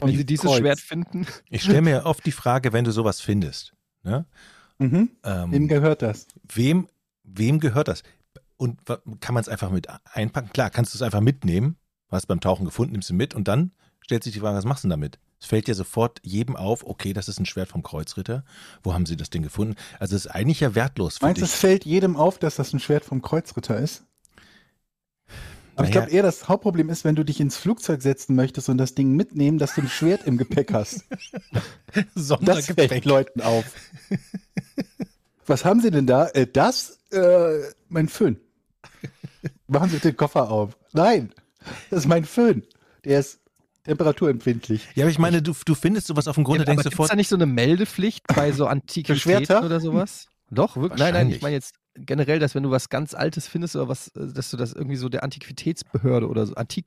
Wenn 0.00 0.10
und 0.10 0.16
sie 0.16 0.26
dieses 0.26 0.46
Kreuz. 0.46 0.58
Schwert 0.58 0.80
finden, 0.80 1.26
Ich 1.48 1.62
stelle 1.62 1.82
mir 1.82 2.06
oft 2.06 2.26
die 2.26 2.32
Frage, 2.32 2.72
wenn 2.72 2.84
du 2.84 2.90
sowas 2.90 3.20
findest, 3.20 3.72
ne? 4.02 4.26
Mhm. 4.78 5.10
ähm, 5.22 5.52
Wem 5.52 5.68
gehört 5.68 6.02
das? 6.02 6.26
wem, 6.52 6.88
wem 7.22 7.60
gehört 7.60 7.88
das? 7.88 8.02
Und 8.56 8.80
kann 9.20 9.34
man 9.34 9.42
es 9.42 9.48
einfach 9.48 9.70
mit 9.70 9.86
einpacken? 10.12 10.50
Klar, 10.52 10.70
kannst 10.70 10.92
du 10.94 10.98
es 10.98 11.02
einfach 11.02 11.20
mitnehmen. 11.20 11.76
Du 12.08 12.16
hast 12.16 12.26
beim 12.26 12.40
Tauchen 12.40 12.64
gefunden, 12.64 12.92
nimmst 12.92 13.10
du 13.10 13.14
mit 13.14 13.34
und 13.34 13.46
dann 13.48 13.72
stellt 14.00 14.24
sich 14.24 14.32
die 14.32 14.40
Frage, 14.40 14.56
was 14.56 14.64
machst 14.64 14.82
du 14.82 14.88
denn 14.88 14.98
damit? 15.00 15.18
Es 15.40 15.46
fällt 15.46 15.68
ja 15.68 15.74
sofort 15.74 16.20
jedem 16.24 16.56
auf, 16.56 16.84
okay, 16.84 17.12
das 17.12 17.28
ist 17.28 17.38
ein 17.38 17.46
Schwert 17.46 17.68
vom 17.68 17.82
Kreuzritter. 17.82 18.44
Wo 18.82 18.94
haben 18.94 19.06
sie 19.06 19.16
das 19.16 19.30
Ding 19.30 19.42
gefunden? 19.42 19.76
Also 19.98 20.16
es 20.16 20.26
ist 20.26 20.30
eigentlich 20.32 20.60
ja 20.60 20.74
wertlos 20.74 21.18
für 21.18 21.26
Meinst 21.26 21.40
du, 21.40 21.44
es 21.44 21.54
fällt 21.54 21.84
jedem 21.84 22.16
auf, 22.16 22.38
dass 22.38 22.56
das 22.56 22.72
ein 22.72 22.80
Schwert 22.80 23.04
vom 23.04 23.22
Kreuzritter 23.22 23.76
ist? 23.76 24.04
Aber 25.76 25.86
ich 25.86 25.92
glaube 25.92 26.10
eher, 26.10 26.22
das 26.22 26.48
Hauptproblem 26.48 26.90
ist, 26.90 27.04
wenn 27.04 27.14
du 27.14 27.24
dich 27.24 27.40
ins 27.40 27.56
Flugzeug 27.56 28.02
setzen 28.02 28.34
möchtest 28.34 28.68
und 28.68 28.78
das 28.78 28.94
Ding 28.94 29.12
mitnehmen, 29.12 29.58
dass 29.58 29.74
du 29.74 29.80
ein 29.82 29.88
Schwert 29.88 30.26
im 30.26 30.38
Gepäck 30.38 30.72
hast. 30.72 31.04
Das 32.40 32.66
fällt 32.66 33.04
Leuten 33.04 33.40
auf. 33.42 33.64
Was 35.46 35.64
haben 35.64 35.80
sie 35.80 35.90
denn 35.90 36.06
da? 36.06 36.28
Äh, 36.28 36.46
das? 36.46 36.98
Äh, 37.10 37.58
mein 37.88 38.08
Föhn. 38.08 38.38
Machen 39.66 39.90
Sie 39.90 39.98
den 39.98 40.16
Koffer 40.16 40.50
auf. 40.50 40.76
Nein, 40.92 41.32
das 41.90 42.00
ist 42.00 42.06
mein 42.08 42.24
Föhn. 42.24 42.62
Der 43.04 43.20
ist 43.20 43.40
temperaturempfindlich. 43.84 44.88
Ja, 44.94 45.04
aber 45.04 45.10
ich 45.10 45.18
meine, 45.18 45.42
du, 45.42 45.52
du 45.64 45.74
findest 45.74 46.06
sowas 46.06 46.28
auf 46.28 46.36
dem 46.36 46.44
Grund, 46.44 46.60
Ja, 46.60 46.64
denkst 46.64 46.80
aber 46.80 46.82
du 46.84 46.88
gibt's 46.90 46.96
da 46.96 47.02
sofort, 47.04 47.16
nicht 47.16 47.28
so 47.28 47.36
eine 47.36 47.46
Meldepflicht 47.46 48.26
bei 48.28 48.52
so 48.52 48.66
Antiquitäten 48.68 49.20
Schwerter? 49.20 49.64
oder 49.64 49.80
sowas? 49.80 50.28
Doch, 50.50 50.76
wirklich? 50.76 51.00
Nein, 51.00 51.14
nein, 51.14 51.30
ich 51.30 51.42
meine 51.42 51.54
jetzt 51.56 51.74
generell, 51.94 52.38
dass 52.38 52.54
wenn 52.54 52.62
du 52.62 52.70
was 52.70 52.88
ganz 52.88 53.14
Altes 53.14 53.46
findest 53.48 53.76
oder 53.76 53.88
was, 53.88 54.08
äh, 54.08 54.32
dass 54.32 54.50
du 54.50 54.56
das 54.56 54.72
irgendwie 54.72 54.96
so 54.96 55.08
der 55.08 55.22
Antiquitätsbehörde 55.22 56.28
oder 56.28 56.46
so, 56.46 56.54
Antik 56.54 56.86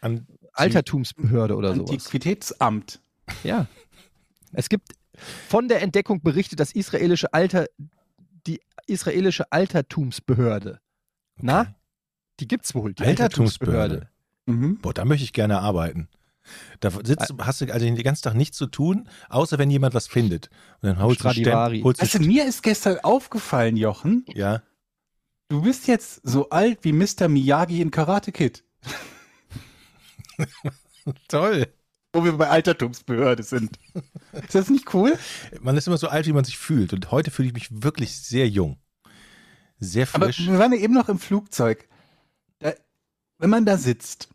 an, 0.00 0.26
Altertumsbehörde 0.52 1.56
oder 1.56 1.74
sowas. 1.74 1.90
Antiquitätsamt. 1.90 3.00
Ja. 3.44 3.66
Es 4.52 4.68
gibt 4.68 4.92
von 5.48 5.68
der 5.68 5.82
Entdeckung 5.82 6.22
berichtet 6.22 6.60
das 6.60 6.72
israelische 6.72 7.32
Alter, 7.32 7.66
die 8.46 8.60
israelische 8.86 9.50
Altertumsbehörde. 9.50 10.80
Na? 11.40 11.74
Die 12.40 12.48
gibt's 12.48 12.74
wohl, 12.74 12.94
die 12.94 13.04
Altertumsbehörde. 13.04 13.80
Altertumsbehörde. 13.82 14.10
Mhm. 14.46 14.78
Boah, 14.78 14.94
da 14.94 15.04
möchte 15.04 15.24
ich 15.24 15.32
gerne 15.32 15.60
arbeiten. 15.60 16.08
Da 16.80 16.90
sitzt, 16.90 17.32
hast 17.40 17.60
du 17.60 17.72
also 17.72 17.84
den 17.86 17.96
ganzen 17.96 18.22
Tag 18.22 18.34
nichts 18.34 18.56
zu 18.56 18.66
tun, 18.66 19.08
außer 19.28 19.58
wenn 19.58 19.70
jemand 19.70 19.94
was 19.94 20.06
findet. 20.06 20.50
Und 20.80 20.88
dann 20.88 20.98
holst 21.00 21.20
du 21.20 21.28
Stradivari. 21.30 21.76
Stem- 21.76 21.84
holst 21.84 22.00
du 22.00 22.04
Also 22.04 22.18
mir 22.20 22.46
ist 22.46 22.62
gestern 22.62 22.98
aufgefallen, 23.00 23.76
Jochen, 23.76 24.24
ja. 24.34 24.62
du 25.48 25.62
bist 25.62 25.86
jetzt 25.88 26.20
so 26.22 26.48
alt 26.50 26.78
wie 26.82 26.92
Mr. 26.92 27.28
Miyagi 27.28 27.80
in 27.80 27.90
Karate 27.90 28.32
Kid. 28.32 28.64
Toll. 31.28 31.66
Wo 32.12 32.24
wir 32.24 32.32
bei 32.32 32.48
Altertumsbehörde 32.48 33.42
sind. 33.42 33.78
Ist 34.32 34.54
das 34.54 34.70
nicht 34.70 34.94
cool? 34.94 35.18
Man 35.60 35.76
ist 35.76 35.86
immer 35.86 35.98
so 35.98 36.08
alt, 36.08 36.26
wie 36.26 36.32
man 36.32 36.44
sich 36.44 36.56
fühlt. 36.56 36.92
Und 36.92 37.10
heute 37.10 37.30
fühle 37.30 37.48
ich 37.48 37.54
mich 37.54 37.68
wirklich 37.70 38.16
sehr 38.18 38.48
jung. 38.48 38.78
Sehr 39.78 40.08
Aber 40.14 40.26
frisch. 40.26 40.46
wir 40.46 40.58
waren 40.58 40.72
ja 40.72 40.78
eben 40.78 40.94
noch 40.94 41.08
im 41.10 41.18
Flugzeug. 41.18 41.88
Da, 42.60 42.72
wenn 43.38 43.50
man 43.50 43.66
da 43.66 43.76
sitzt, 43.76 44.28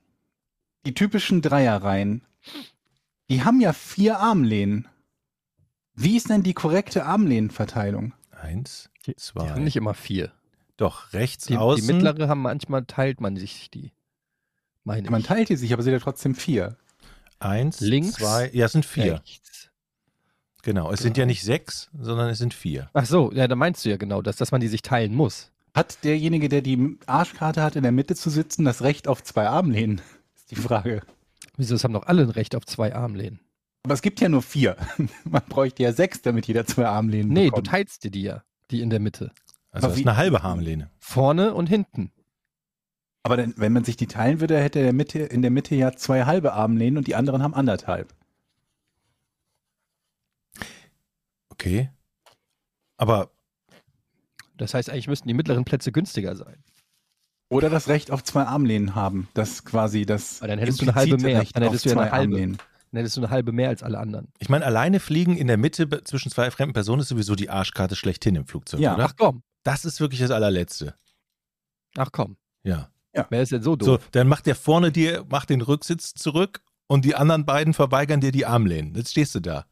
die 0.86 0.94
typischen 0.94 1.42
Dreierreihen, 1.42 2.24
die 3.30 3.44
haben 3.44 3.62
ja 3.62 3.74
vier 3.74 4.20
Armlehnen. 4.20 4.88
Wie 5.94 6.18
ist 6.18 6.30
denn 6.30 6.44
die 6.44 6.54
korrekte 6.54 7.06
Armlehnenverteilung? 7.06 8.14
Eins, 8.32 8.90
Die, 9.06 9.12
die 9.12 9.16
zwei. 9.18 9.50
haben 9.50 9.64
nicht 9.64 9.76
immer 9.76 9.94
vier. 9.94 10.32
Doch, 10.78 11.14
rechts 11.14 11.46
Die, 11.46 11.54
die 11.54 11.58
außen. 11.60 11.86
mittlere 11.86 12.28
haben 12.28 12.42
manchmal 12.42 12.86
teilt 12.86 13.22
man 13.22 13.36
sich 13.38 13.70
die. 13.70 13.92
Meine 14.84 15.10
Man 15.12 15.22
ich. 15.22 15.28
teilt 15.28 15.50
die 15.50 15.56
sich, 15.58 15.72
aber 15.74 15.84
sind 15.84 15.94
ja 15.94 16.00
trotzdem 16.00 16.34
vier. 16.34 16.76
eins, 17.40 17.80
Links, 17.82 18.14
zwei. 18.14 18.50
Ja, 18.54 18.66
es 18.66 18.72
sind 18.72 18.86
vier. 18.86 19.16
Rechts. 19.16 19.70
Genau. 20.64 20.92
Es 20.92 21.02
sind 21.02 21.18
ja 21.18 21.26
nicht 21.26 21.44
sechs, 21.44 21.90
sondern 22.00 22.30
es 22.30 22.38
sind 22.40 22.54
vier. 22.54 22.90
Ach 22.94 23.06
so, 23.06 23.32
ja, 23.32 23.48
da 23.48 23.56
meinst 23.56 23.84
du 23.86 23.90
ja 23.90 23.98
genau 23.98 24.22
das, 24.22 24.36
dass 24.38 24.52
man 24.52 24.62
die 24.62 24.68
sich 24.68 24.82
teilen 24.82 25.14
muss. 25.16 25.52
Hat 25.74 26.04
derjenige, 26.04 26.50
der 26.50 26.62
die 26.62 26.98
Arschkarte 27.06 27.62
hat, 27.64 27.76
in 27.76 27.84
der 27.84 27.92
Mitte 27.92 28.16
zu 28.16 28.30
sitzen, 28.30 28.66
das 28.66 28.82
Recht 28.82 29.08
auf 29.08 29.24
zwei 29.24 29.48
Armlehnen? 29.48 30.02
Die 30.52 30.56
Frage. 30.56 31.02
Wieso, 31.58 31.76
es 31.76 31.84
haben 31.84 31.94
doch 31.94 32.06
alle 32.08 32.22
ein 32.24 32.30
Recht 32.30 32.56
auf 32.56 32.66
zwei 32.66 32.94
Armlehnen. 32.94 33.40
Aber 33.84 33.94
es 33.96 34.02
gibt 34.04 34.22
ja 34.22 34.30
nur 34.30 34.42
vier. 34.44 34.78
Man 35.24 35.42
bräuchte 35.50 35.84
ja 35.84 35.92
sechs, 35.94 36.22
damit 36.22 36.48
jeder 36.48 36.66
zwei 36.66 36.86
Armlehnen 36.86 37.32
Nee, 37.34 37.46
bekommt. 37.46 37.68
du 37.68 37.72
teilst 37.72 38.04
dir 38.04 38.12
die 38.12 38.22
ja, 38.24 38.44
die 38.70 38.82
in 38.82 38.90
der 38.90 39.00
Mitte. 39.00 39.32
Also 39.72 39.88
das 39.88 39.98
ist 39.98 40.06
eine 40.08 40.18
halbe 40.18 40.44
Harmlehne. 40.44 40.92
Vorne 41.00 41.54
und 41.54 41.68
hinten. 41.68 42.12
Aber 43.24 43.38
dann, 43.38 43.54
wenn 43.58 43.72
man 43.74 43.84
sich 43.84 43.98
die 43.98 44.08
teilen 44.08 44.40
würde, 44.40 44.60
hätte 44.60 44.82
der 44.82 44.94
Mitte, 44.94 45.20
in 45.20 45.42
der 45.42 45.52
Mitte 45.52 45.76
ja 45.76 45.94
zwei 45.94 46.26
halbe 46.26 46.54
Armlehnen 46.54 46.98
und 46.98 47.08
die 47.08 47.16
anderen 47.16 47.42
haben 47.44 47.54
anderthalb. 47.54 48.14
Okay. 51.50 51.90
Aber 52.98 53.32
Das 54.58 54.74
heißt, 54.74 54.90
eigentlich 54.90 55.08
müssten 55.08 55.28
die 55.28 55.34
mittleren 55.34 55.66
Plätze 55.66 55.92
günstiger 55.92 56.36
sein. 56.36 56.64
Oder 57.52 57.70
das 57.70 57.88
Recht 57.90 58.12
auf 58.12 58.24
zwei 58.24 58.44
Armlehnen 58.46 58.96
haben. 58.96 59.28
Das 59.34 59.66
quasi 59.66 60.06
das 60.06 60.40
dann 60.40 60.58
hättest 60.58 60.82
du 60.82 60.86
eine 60.86 60.96
halbe 60.96 61.18
mehr. 61.18 61.42
Recht 61.42 61.56
Dann 61.56 61.64
hättest 61.64 61.86
auf 61.86 61.92
du 61.92 61.96
ja 61.98 62.02
eine 62.02 62.10
zwei 62.10 62.18
halbe. 62.18 62.34
Armlehnen. 62.36 62.58
Dann 62.92 62.98
hättest 63.00 63.18
du 63.18 63.22
eine 63.22 63.30
halbe 63.30 63.52
mehr 63.52 63.70
als 63.70 63.84
alle 63.84 64.00
anderen. 64.00 64.28
ich 64.40 64.50
meine, 64.50 64.66
alleine 64.66 65.00
fliegen 65.00 65.38
in 65.38 65.48
der 65.48 65.58
Mitte 65.58 65.88
zwischen 66.04 66.32
zwei 66.32 66.50
fremden 66.52 66.74
Personen 66.74 67.02
ist 67.02 67.10
sowieso 67.10 67.36
die 67.36 67.50
Arschkarte 67.50 67.96
schlechthin 67.96 68.36
im 68.36 68.46
Flugzeug, 68.48 68.80
Ja. 68.80 68.96
oder? 68.96 69.06
Ach 69.06 69.14
komm, 69.18 69.44
Das 69.64 69.86
ist 69.86 70.00
wirklich 70.00 70.20
das 70.22 70.32
allerletzte. 70.32 70.96
ach 71.98 72.10
komm. 72.12 72.38
Ja. 72.64 72.90
Wer 73.30 73.42
ist 73.42 73.52
denn 73.52 73.62
so 73.62 73.72
So, 73.72 73.98
doof? 73.98 74.08
dann 74.12 74.28
macht 74.30 74.46
der 74.46 74.56
vorne 74.56 74.92
dir, 74.94 75.26
macht 75.30 75.50
den 75.50 75.62
Rücksitz 75.62 76.14
zurück 76.14 76.62
und 76.88 77.04
die 77.06 77.16
anderen 77.16 77.46
beiden 77.46 77.74
verweigern 77.74 78.22
dir 78.22 78.32
die 78.32 78.46
Armlehnen. 78.46 78.96
Jetzt 78.96 79.12
stehst 79.12 79.36
du 79.36 79.42
da. 79.42 79.66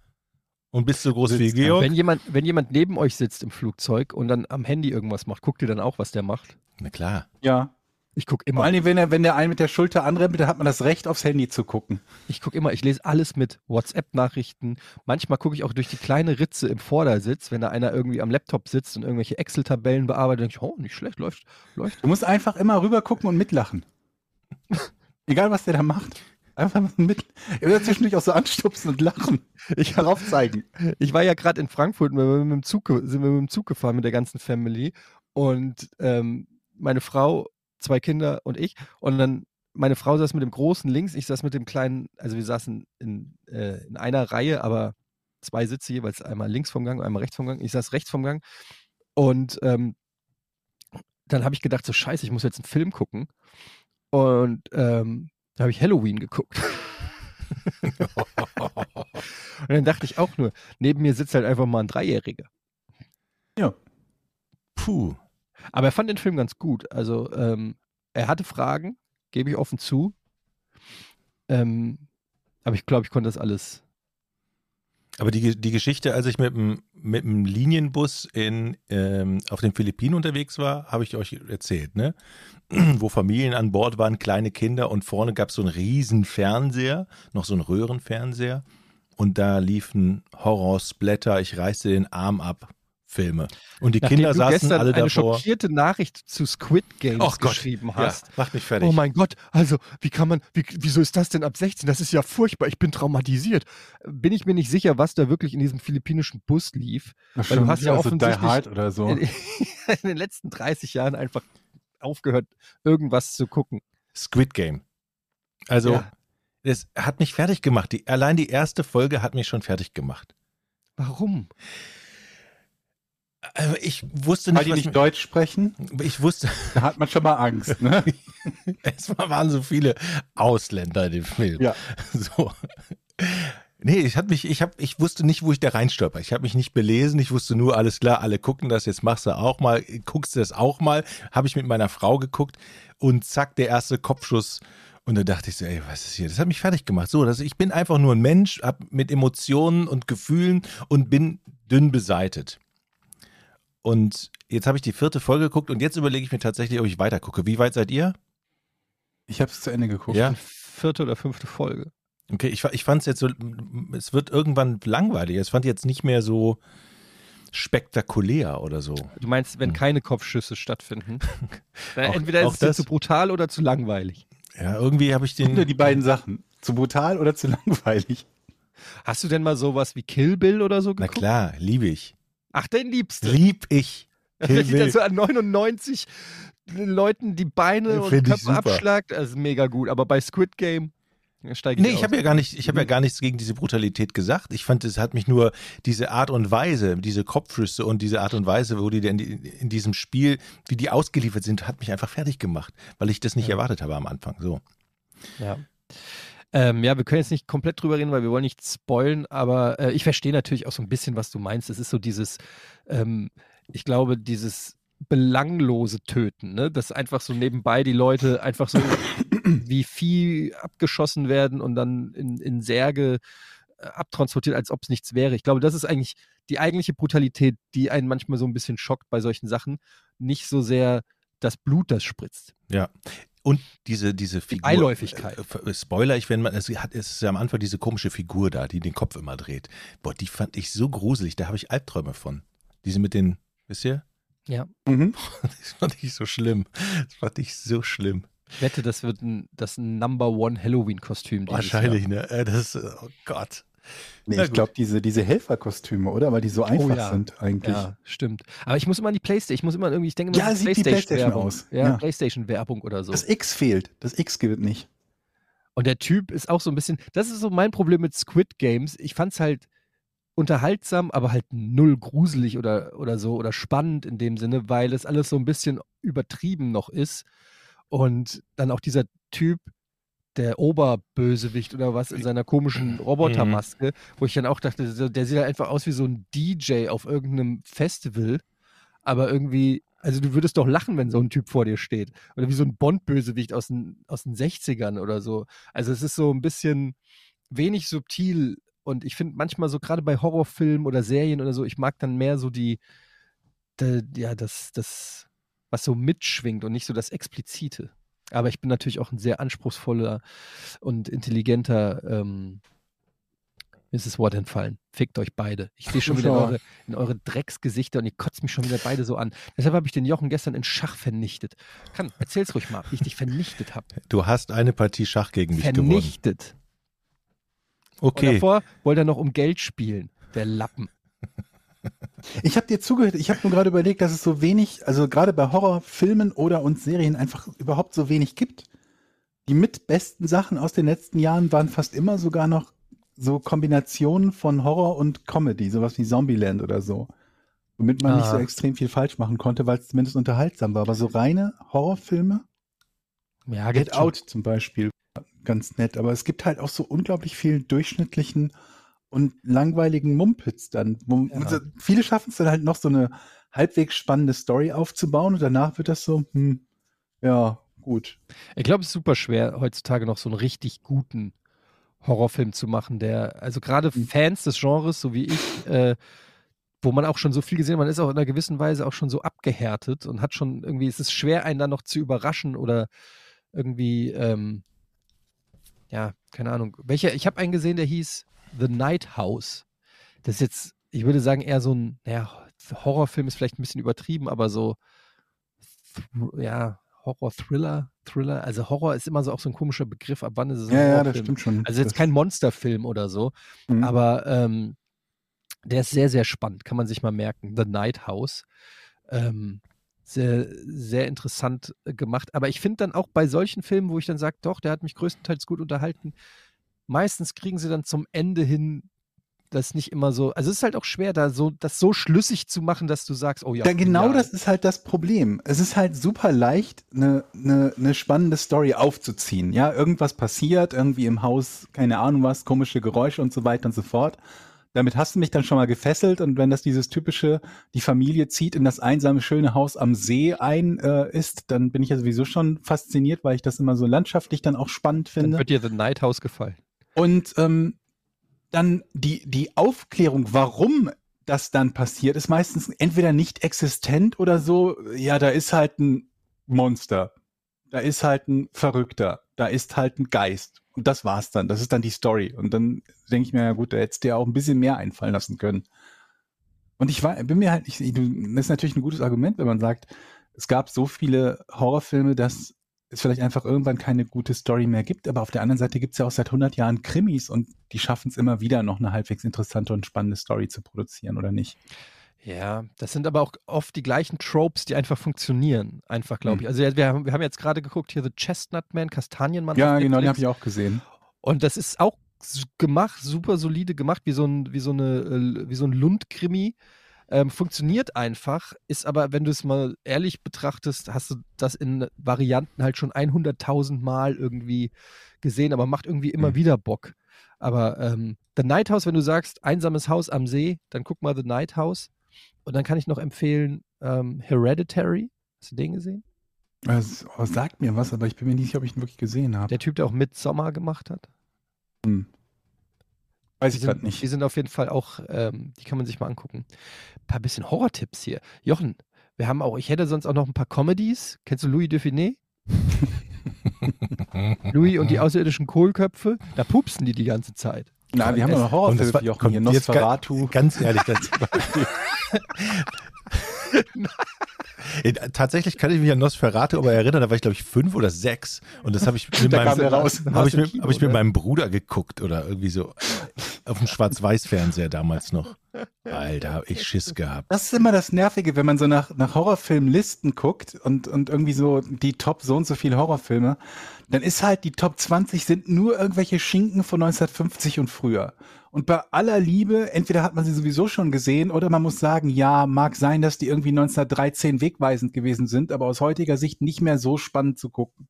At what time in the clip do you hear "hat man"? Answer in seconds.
10.47-10.65, 126.81-127.07, 377.73-377.87, 570.01-570.25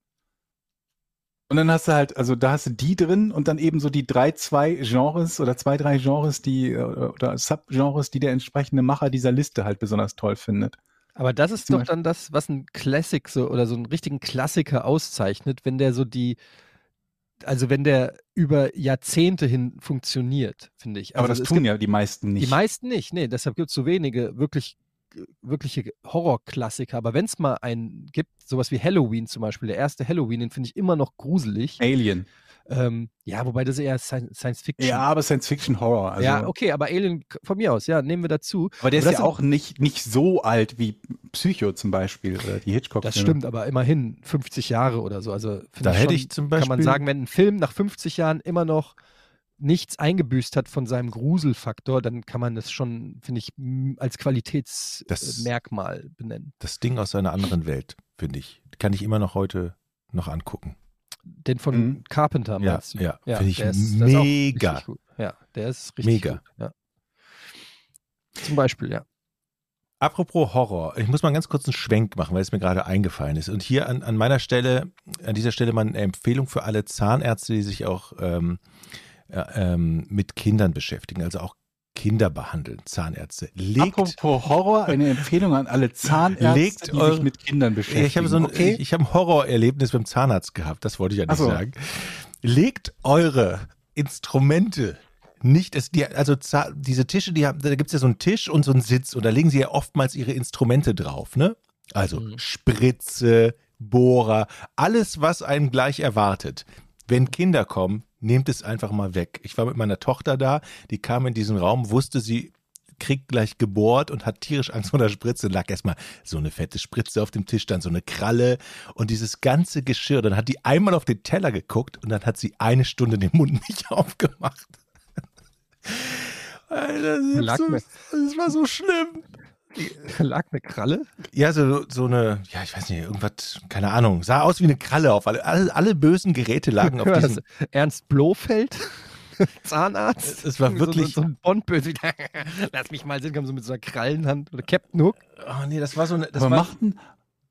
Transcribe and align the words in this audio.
Und 1.49 1.57
dann 1.57 1.71
hast 1.71 1.88
du 1.88 1.93
halt, 1.93 2.15
also 2.15 2.35
da 2.35 2.51
hast 2.51 2.67
du 2.67 2.69
die 2.69 2.95
drin 2.95 3.31
und 3.31 3.47
dann 3.47 3.57
eben 3.57 3.79
so 3.79 3.89
die 3.89 4.05
drei, 4.05 4.31
zwei 4.31 4.75
Genres 4.75 5.39
oder 5.39 5.57
zwei, 5.57 5.77
drei 5.77 5.97
Genres, 5.97 6.43
die 6.43 6.71
äh, 6.71 6.83
oder 6.83 7.38
Subgenres, 7.39 8.12
die 8.12 8.19
der 8.19 8.31
entsprechende 8.31 8.83
Macher 8.83 9.09
dieser 9.09 9.31
Liste 9.31 9.65
halt 9.65 9.79
besonders 9.79 10.15
toll 10.15 10.35
findet. 10.35 10.77
Aber 11.15 11.33
das 11.33 11.49
ist 11.49 11.67
Zum 11.67 11.79
doch 11.79 11.85
dann 11.85 12.03
das, 12.03 12.31
was 12.31 12.49
ein 12.49 12.67
Classic 12.67 13.27
so 13.27 13.49
oder 13.49 13.65
so 13.65 13.73
einen 13.73 13.88
richtigen 13.88 14.19
Klassiker 14.19 14.85
auszeichnet, 14.85 15.65
wenn 15.65 15.79
der 15.79 15.91
so 15.91 16.05
die, 16.05 16.38
also 17.43 17.69
wenn 17.71 17.83
der 17.83 18.15
über 18.35 18.77
Jahrzehnte 18.77 19.47
hin 19.47 19.75
funktioniert, 19.79 20.71
finde 20.77 20.99
ich. 20.99 21.15
Aber 21.15 21.27
Also 21.27 21.41
das 21.41 21.49
es 21.49 21.55
tun 21.55 21.65
ja 21.65 21.79
die 21.79 21.88
meisten 21.88 22.33
nicht. 22.33 22.45
Die 22.45 22.49
meisten 22.49 22.89
nicht, 22.89 23.12
nee, 23.12 23.27
deshalb 23.27 23.55
gibt 23.55 23.69
es 23.69 23.73
so 23.73 23.88
wenige 23.88 24.38
wirklich 24.38 24.77
wirkliche 25.41 25.91
Horrorklassiker. 26.05 26.97
Aber 26.97 27.13
wenn 27.13 27.25
es 27.25 27.39
mal 27.39 27.55
einen 27.61 28.07
gibt, 28.11 28.29
sowas 28.45 28.71
wie 28.71 28.79
Halloween 28.79 29.27
zum 29.27 29.41
Beispiel, 29.41 29.67
der 29.67 29.77
erste 29.77 30.07
Halloween, 30.07 30.39
den 30.41 30.49
finde 30.49 30.69
ich 30.69 30.75
immer 30.75 30.95
noch 30.95 31.17
gruselig. 31.17 31.79
Alien. 31.81 32.25
Ähm, 32.71 33.09
ja, 33.25 33.43
wobei 33.47 33.63
das 33.63 33.79
eher 33.79 33.97
Science, 33.97 34.61
Fiction. 34.61 34.87
Ja, 34.87 34.99
aber 34.99 35.23
Science 35.23 35.47
Fiction 35.47 35.79
Horror. 35.79 36.11
Also, 36.11 36.23
ja, 36.23 36.45
okay, 36.47 36.71
aber 36.71 36.85
Alien 36.85 37.23
von 37.43 37.57
mir 37.57 37.73
aus, 37.73 37.87
ja, 37.87 38.03
nehmen 38.03 38.23
wir 38.23 38.27
dazu. 38.27 38.69
Aber 38.81 38.91
der 38.91 39.01
Aber 39.01 39.11
ist 39.11 39.17
ja 39.17 39.25
auch 39.25 39.39
nicht, 39.39 39.79
nicht 39.81 40.03
so 40.03 40.43
alt 40.43 40.77
wie 40.77 40.99
Psycho 41.31 41.71
zum 41.71 41.89
Beispiel 41.89 42.35
oder 42.35 42.59
die 42.59 42.71
Hitchcock. 42.71 43.01
Das 43.01 43.17
stimmt, 43.17 43.43
aber 43.45 43.65
immerhin 43.65 44.17
50 44.21 44.69
Jahre 44.69 45.01
oder 45.01 45.23
so. 45.23 45.31
Also 45.33 45.61
Da 45.81 45.91
hätte 45.93 46.09
schon, 46.09 46.15
ich 46.15 46.29
zum 46.29 46.49
kann 46.51 46.59
man 46.59 46.67
Beispiel- 46.69 46.83
sagen, 46.85 47.07
wenn 47.07 47.23
ein 47.23 47.27
Film 47.27 47.55
nach 47.55 47.71
50 47.71 48.17
Jahren 48.17 48.39
immer 48.39 48.65
noch 48.65 48.95
nichts 49.59 49.99
eingebüßt 49.99 50.55
hat 50.55 50.67
von 50.69 50.85
seinem 50.85 51.11
Gruselfaktor, 51.11 52.01
dann 52.01 52.25
kann 52.25 52.41
man 52.41 52.55
das 52.55 52.71
schon, 52.71 53.19
finde 53.21 53.39
ich, 53.39 53.49
als 53.97 54.15
Das- 54.15 54.23
Qualitätsmerkmal 54.23 56.09
benennen. 56.17 56.53
Das 56.59 56.79
Ding 56.79 56.97
aus 56.97 57.15
einer 57.15 57.33
anderen 57.33 57.65
Welt, 57.65 57.95
finde 58.17 58.39
ich. 58.39 58.61
Kann 58.79 58.93
ich 58.93 59.01
immer 59.03 59.19
noch 59.19 59.35
heute 59.35 59.75
noch 60.11 60.27
angucken. 60.27 60.75
Den 61.23 61.59
von 61.59 61.75
Mhm. 61.77 62.03
Carpenter 62.09 62.59
Ja, 62.61 62.73
meinst 62.73 62.93
du? 62.95 63.03
ja, 63.03 63.19
finde 63.25 63.49
ich 63.49 63.59
ist- 63.59 63.99
der 63.99 64.07
ist 64.07 64.15
auch 64.15 64.23
mega. 64.23 64.71
richtig 64.71 64.85
gut. 64.85 64.99
Ja, 65.17 65.33
der 65.55 65.67
ist 65.69 65.97
richtig 65.97 66.05
Mega. 66.05 66.31
gut. 66.35 66.41
Ja. 66.57 66.71
Zum 68.33 68.55
Beispiel, 68.55 68.91
ja. 68.91 69.05
Apropos 70.01 70.53
Horror, 70.53 70.97
ich 70.97 71.09
muss 71.09 71.23
mal 71.23 71.33
ganz 71.33 71.49
kurz 71.49 71.65
einen 71.65 71.73
Schwenk 71.73 72.15
machen, 72.15 72.33
weil 72.33 72.41
es 72.41 72.53
mir 72.53 72.59
gerade 72.59 72.85
eingefallen 72.85 73.35
ist. 73.35 73.49
Und 73.49 73.61
hier 73.61 73.89
an, 73.89 74.01
an 74.01 74.15
meiner 74.15 74.39
Stelle, 74.39 74.93
an 75.25 75.35
dieser 75.35 75.51
Stelle 75.51 75.73
mal 75.73 75.85
eine 75.85 75.97
Empfehlung 75.97 76.47
für 76.47 76.63
alle 76.63 76.85
Zahnärzte, 76.85 77.51
die 77.53 77.61
sich 77.63 77.85
auch 77.85 78.13
ähm, 78.17 78.59
äh, 78.63 79.08
ähm, 79.31 80.05
mit 80.09 80.35
Kindern 80.35 80.73
beschäftigen, 80.73 81.23
also 81.23 81.39
auch 81.39 81.55
Kinder 81.95 82.29
behandeln, 82.29 82.81
Zahnärzte. 82.85 83.49
Legt, 83.55 83.81
Apropos 83.99 84.47
Horror, 84.47 84.85
eine 84.85 85.09
Empfehlung 85.09 85.53
an 85.53 85.67
alle 85.67 85.91
Zahnärzte, 85.91 86.53
Legt 86.59 86.87
die 86.87 86.93
eure- 86.93 87.13
sich 87.15 87.23
mit 87.23 87.39
Kindern 87.39 87.75
beschäftigen. 87.75 88.05
ich 88.05 88.17
habe 88.17 88.27
so 88.29 88.37
ein, 88.37 88.45
okay? 88.45 88.73
ich, 88.73 88.79
ich 88.79 88.93
habe 88.93 89.03
ein 89.03 89.13
Horrorerlebnis 89.13 89.91
beim 89.91 90.05
Zahnarzt 90.05 90.53
gehabt, 90.55 90.85
das 90.85 90.99
wollte 90.99 91.15
ich 91.15 91.19
ja 91.19 91.25
nicht 91.25 91.37
so. 91.37 91.47
sagen. 91.47 91.71
Legt 92.41 92.93
eure 93.03 93.59
Instrumente 93.95 94.97
nicht, 95.41 95.75
es, 95.75 95.89
die, 95.91 96.05
also 96.05 96.35
diese 96.75 97.05
Tische, 97.05 97.31
die 97.33 97.45
haben, 97.47 97.59
da 97.61 97.75
gibt 97.75 97.89
es 97.89 97.93
ja 97.93 97.99
so 97.99 98.05
einen 98.07 98.17
Tisch 98.19 98.49
und 98.49 98.63
so 98.65 98.71
einen 98.71 98.81
Sitz 98.81 99.13
und 99.13 99.23
da 99.25 99.29
legen 99.29 99.49
sie 99.49 99.59
ja 99.59 99.69
oftmals 99.69 100.15
ihre 100.15 100.31
Instrumente 100.31 100.93
drauf, 100.95 101.35
ne? 101.35 101.55
Also 101.93 102.19
Mhm. 102.19 102.37
Spritze, 102.37 103.55
Bohrer, 103.79 104.47
alles, 104.75 105.21
was 105.21 105.41
einen 105.41 105.71
gleich 105.71 105.99
erwartet. 106.01 106.65
Wenn 107.07 107.31
Kinder 107.31 107.65
kommen, 107.65 108.03
nehmt 108.19 108.49
es 108.49 108.63
einfach 108.63 108.91
mal 108.91 109.15
weg. 109.15 109.39
Ich 109.43 109.58
war 109.58 109.65
mit 109.65 109.77
meiner 109.77 109.99
Tochter 109.99 110.38
da, 110.38 110.62
die 110.91 110.99
kam 110.99 111.25
in 111.25 111.34
diesen 111.34 111.58
Raum, 111.58 111.89
wusste 111.89 112.19
sie, 112.19 112.53
kriegt 112.99 113.29
gleich 113.29 113.58
gebohrt 113.58 114.12
und 114.12 114.25
hat 114.25 114.41
tierisch 114.41 114.71
Angst 114.71 114.91
vor 114.91 114.99
der 114.99 115.10
Spritze. 115.10 115.47
Lag 115.47 115.69
erstmal 115.69 115.95
so 116.23 116.38
eine 116.38 116.51
fette 116.51 116.79
Spritze 116.79 117.23
auf 117.23 117.32
dem 117.32 117.45
Tisch, 117.45 117.65
dann 117.65 117.82
so 117.82 117.89
eine 117.89 118.01
Kralle 118.01 118.58
und 118.93 119.10
dieses 119.10 119.41
ganze 119.41 119.82
Geschirr. 119.82 120.21
Dann 120.21 120.36
hat 120.36 120.49
die 120.49 120.63
einmal 120.65 120.93
auf 120.93 121.05
den 121.05 121.23
Teller 121.23 121.51
geguckt 121.51 121.97
und 122.03 122.10
dann 122.10 122.23
hat 122.23 122.38
sie 122.38 122.53
eine 122.60 122.86
Stunde 122.86 123.17
den 123.17 123.32
Mund 123.34 123.53
nicht 123.69 123.89
aufgemacht. 123.89 124.67
Alter, 126.67 127.19
das, 127.41 127.58
so, 127.58 127.67
das 127.71 128.38
war 128.38 128.51
so 128.51 128.65
schlimm. 128.65 129.23
Da 130.17 130.23
lag 130.23 130.45
eine 130.51 130.62
Kralle. 130.62 131.01
Ja, 131.34 131.53
so, 131.53 131.86
so 131.89 132.05
eine, 132.05 132.41
ja, 132.51 132.63
ich 132.63 132.75
weiß 132.75 132.89
nicht, 132.89 132.99
irgendwas, 133.03 133.62
keine 133.69 133.91
Ahnung, 133.91 134.23
sah 134.23 134.41
aus 134.41 134.60
wie 134.60 134.63
eine 134.65 134.77
Kralle 134.77 135.13
auf. 135.13 135.27
Alle, 135.27 135.45
alle, 135.45 135.73
alle 135.75 135.95
bösen 135.95 136.34
Geräte 136.34 136.71
lagen 136.71 136.99
auf 137.01 137.12
diesem. 137.19 137.43
Ernst 137.71 138.08
Blofeld, 138.10 138.75
Zahnarzt. 139.63 140.43
Es 140.45 140.60
war 140.60 140.77
wirklich- 140.79 141.13
So, 141.13 141.21
so 141.21 141.27
ein 141.27 141.38
Bond-Böse. 141.41 141.93
Lass 142.73 142.91
mich 142.91 143.05
mal 143.05 143.21
sehen, 143.21 143.34
kommen 143.34 143.47
so 143.47 143.53
mit 143.53 143.63
so 143.63 143.73
einer 143.73 143.79
Krallenhand. 143.79 144.51
Oder 144.53 144.63
Captain 144.63 145.01
Hook. 145.01 145.15
Oh 145.47 145.65
nee, 145.67 145.79
das 145.79 145.95
war 145.95 146.08
so 146.08 146.15
eine. 146.15 146.27
Das 146.27 146.43
Aber 146.43 146.51
war, 146.58 146.63
machen, 146.63 146.99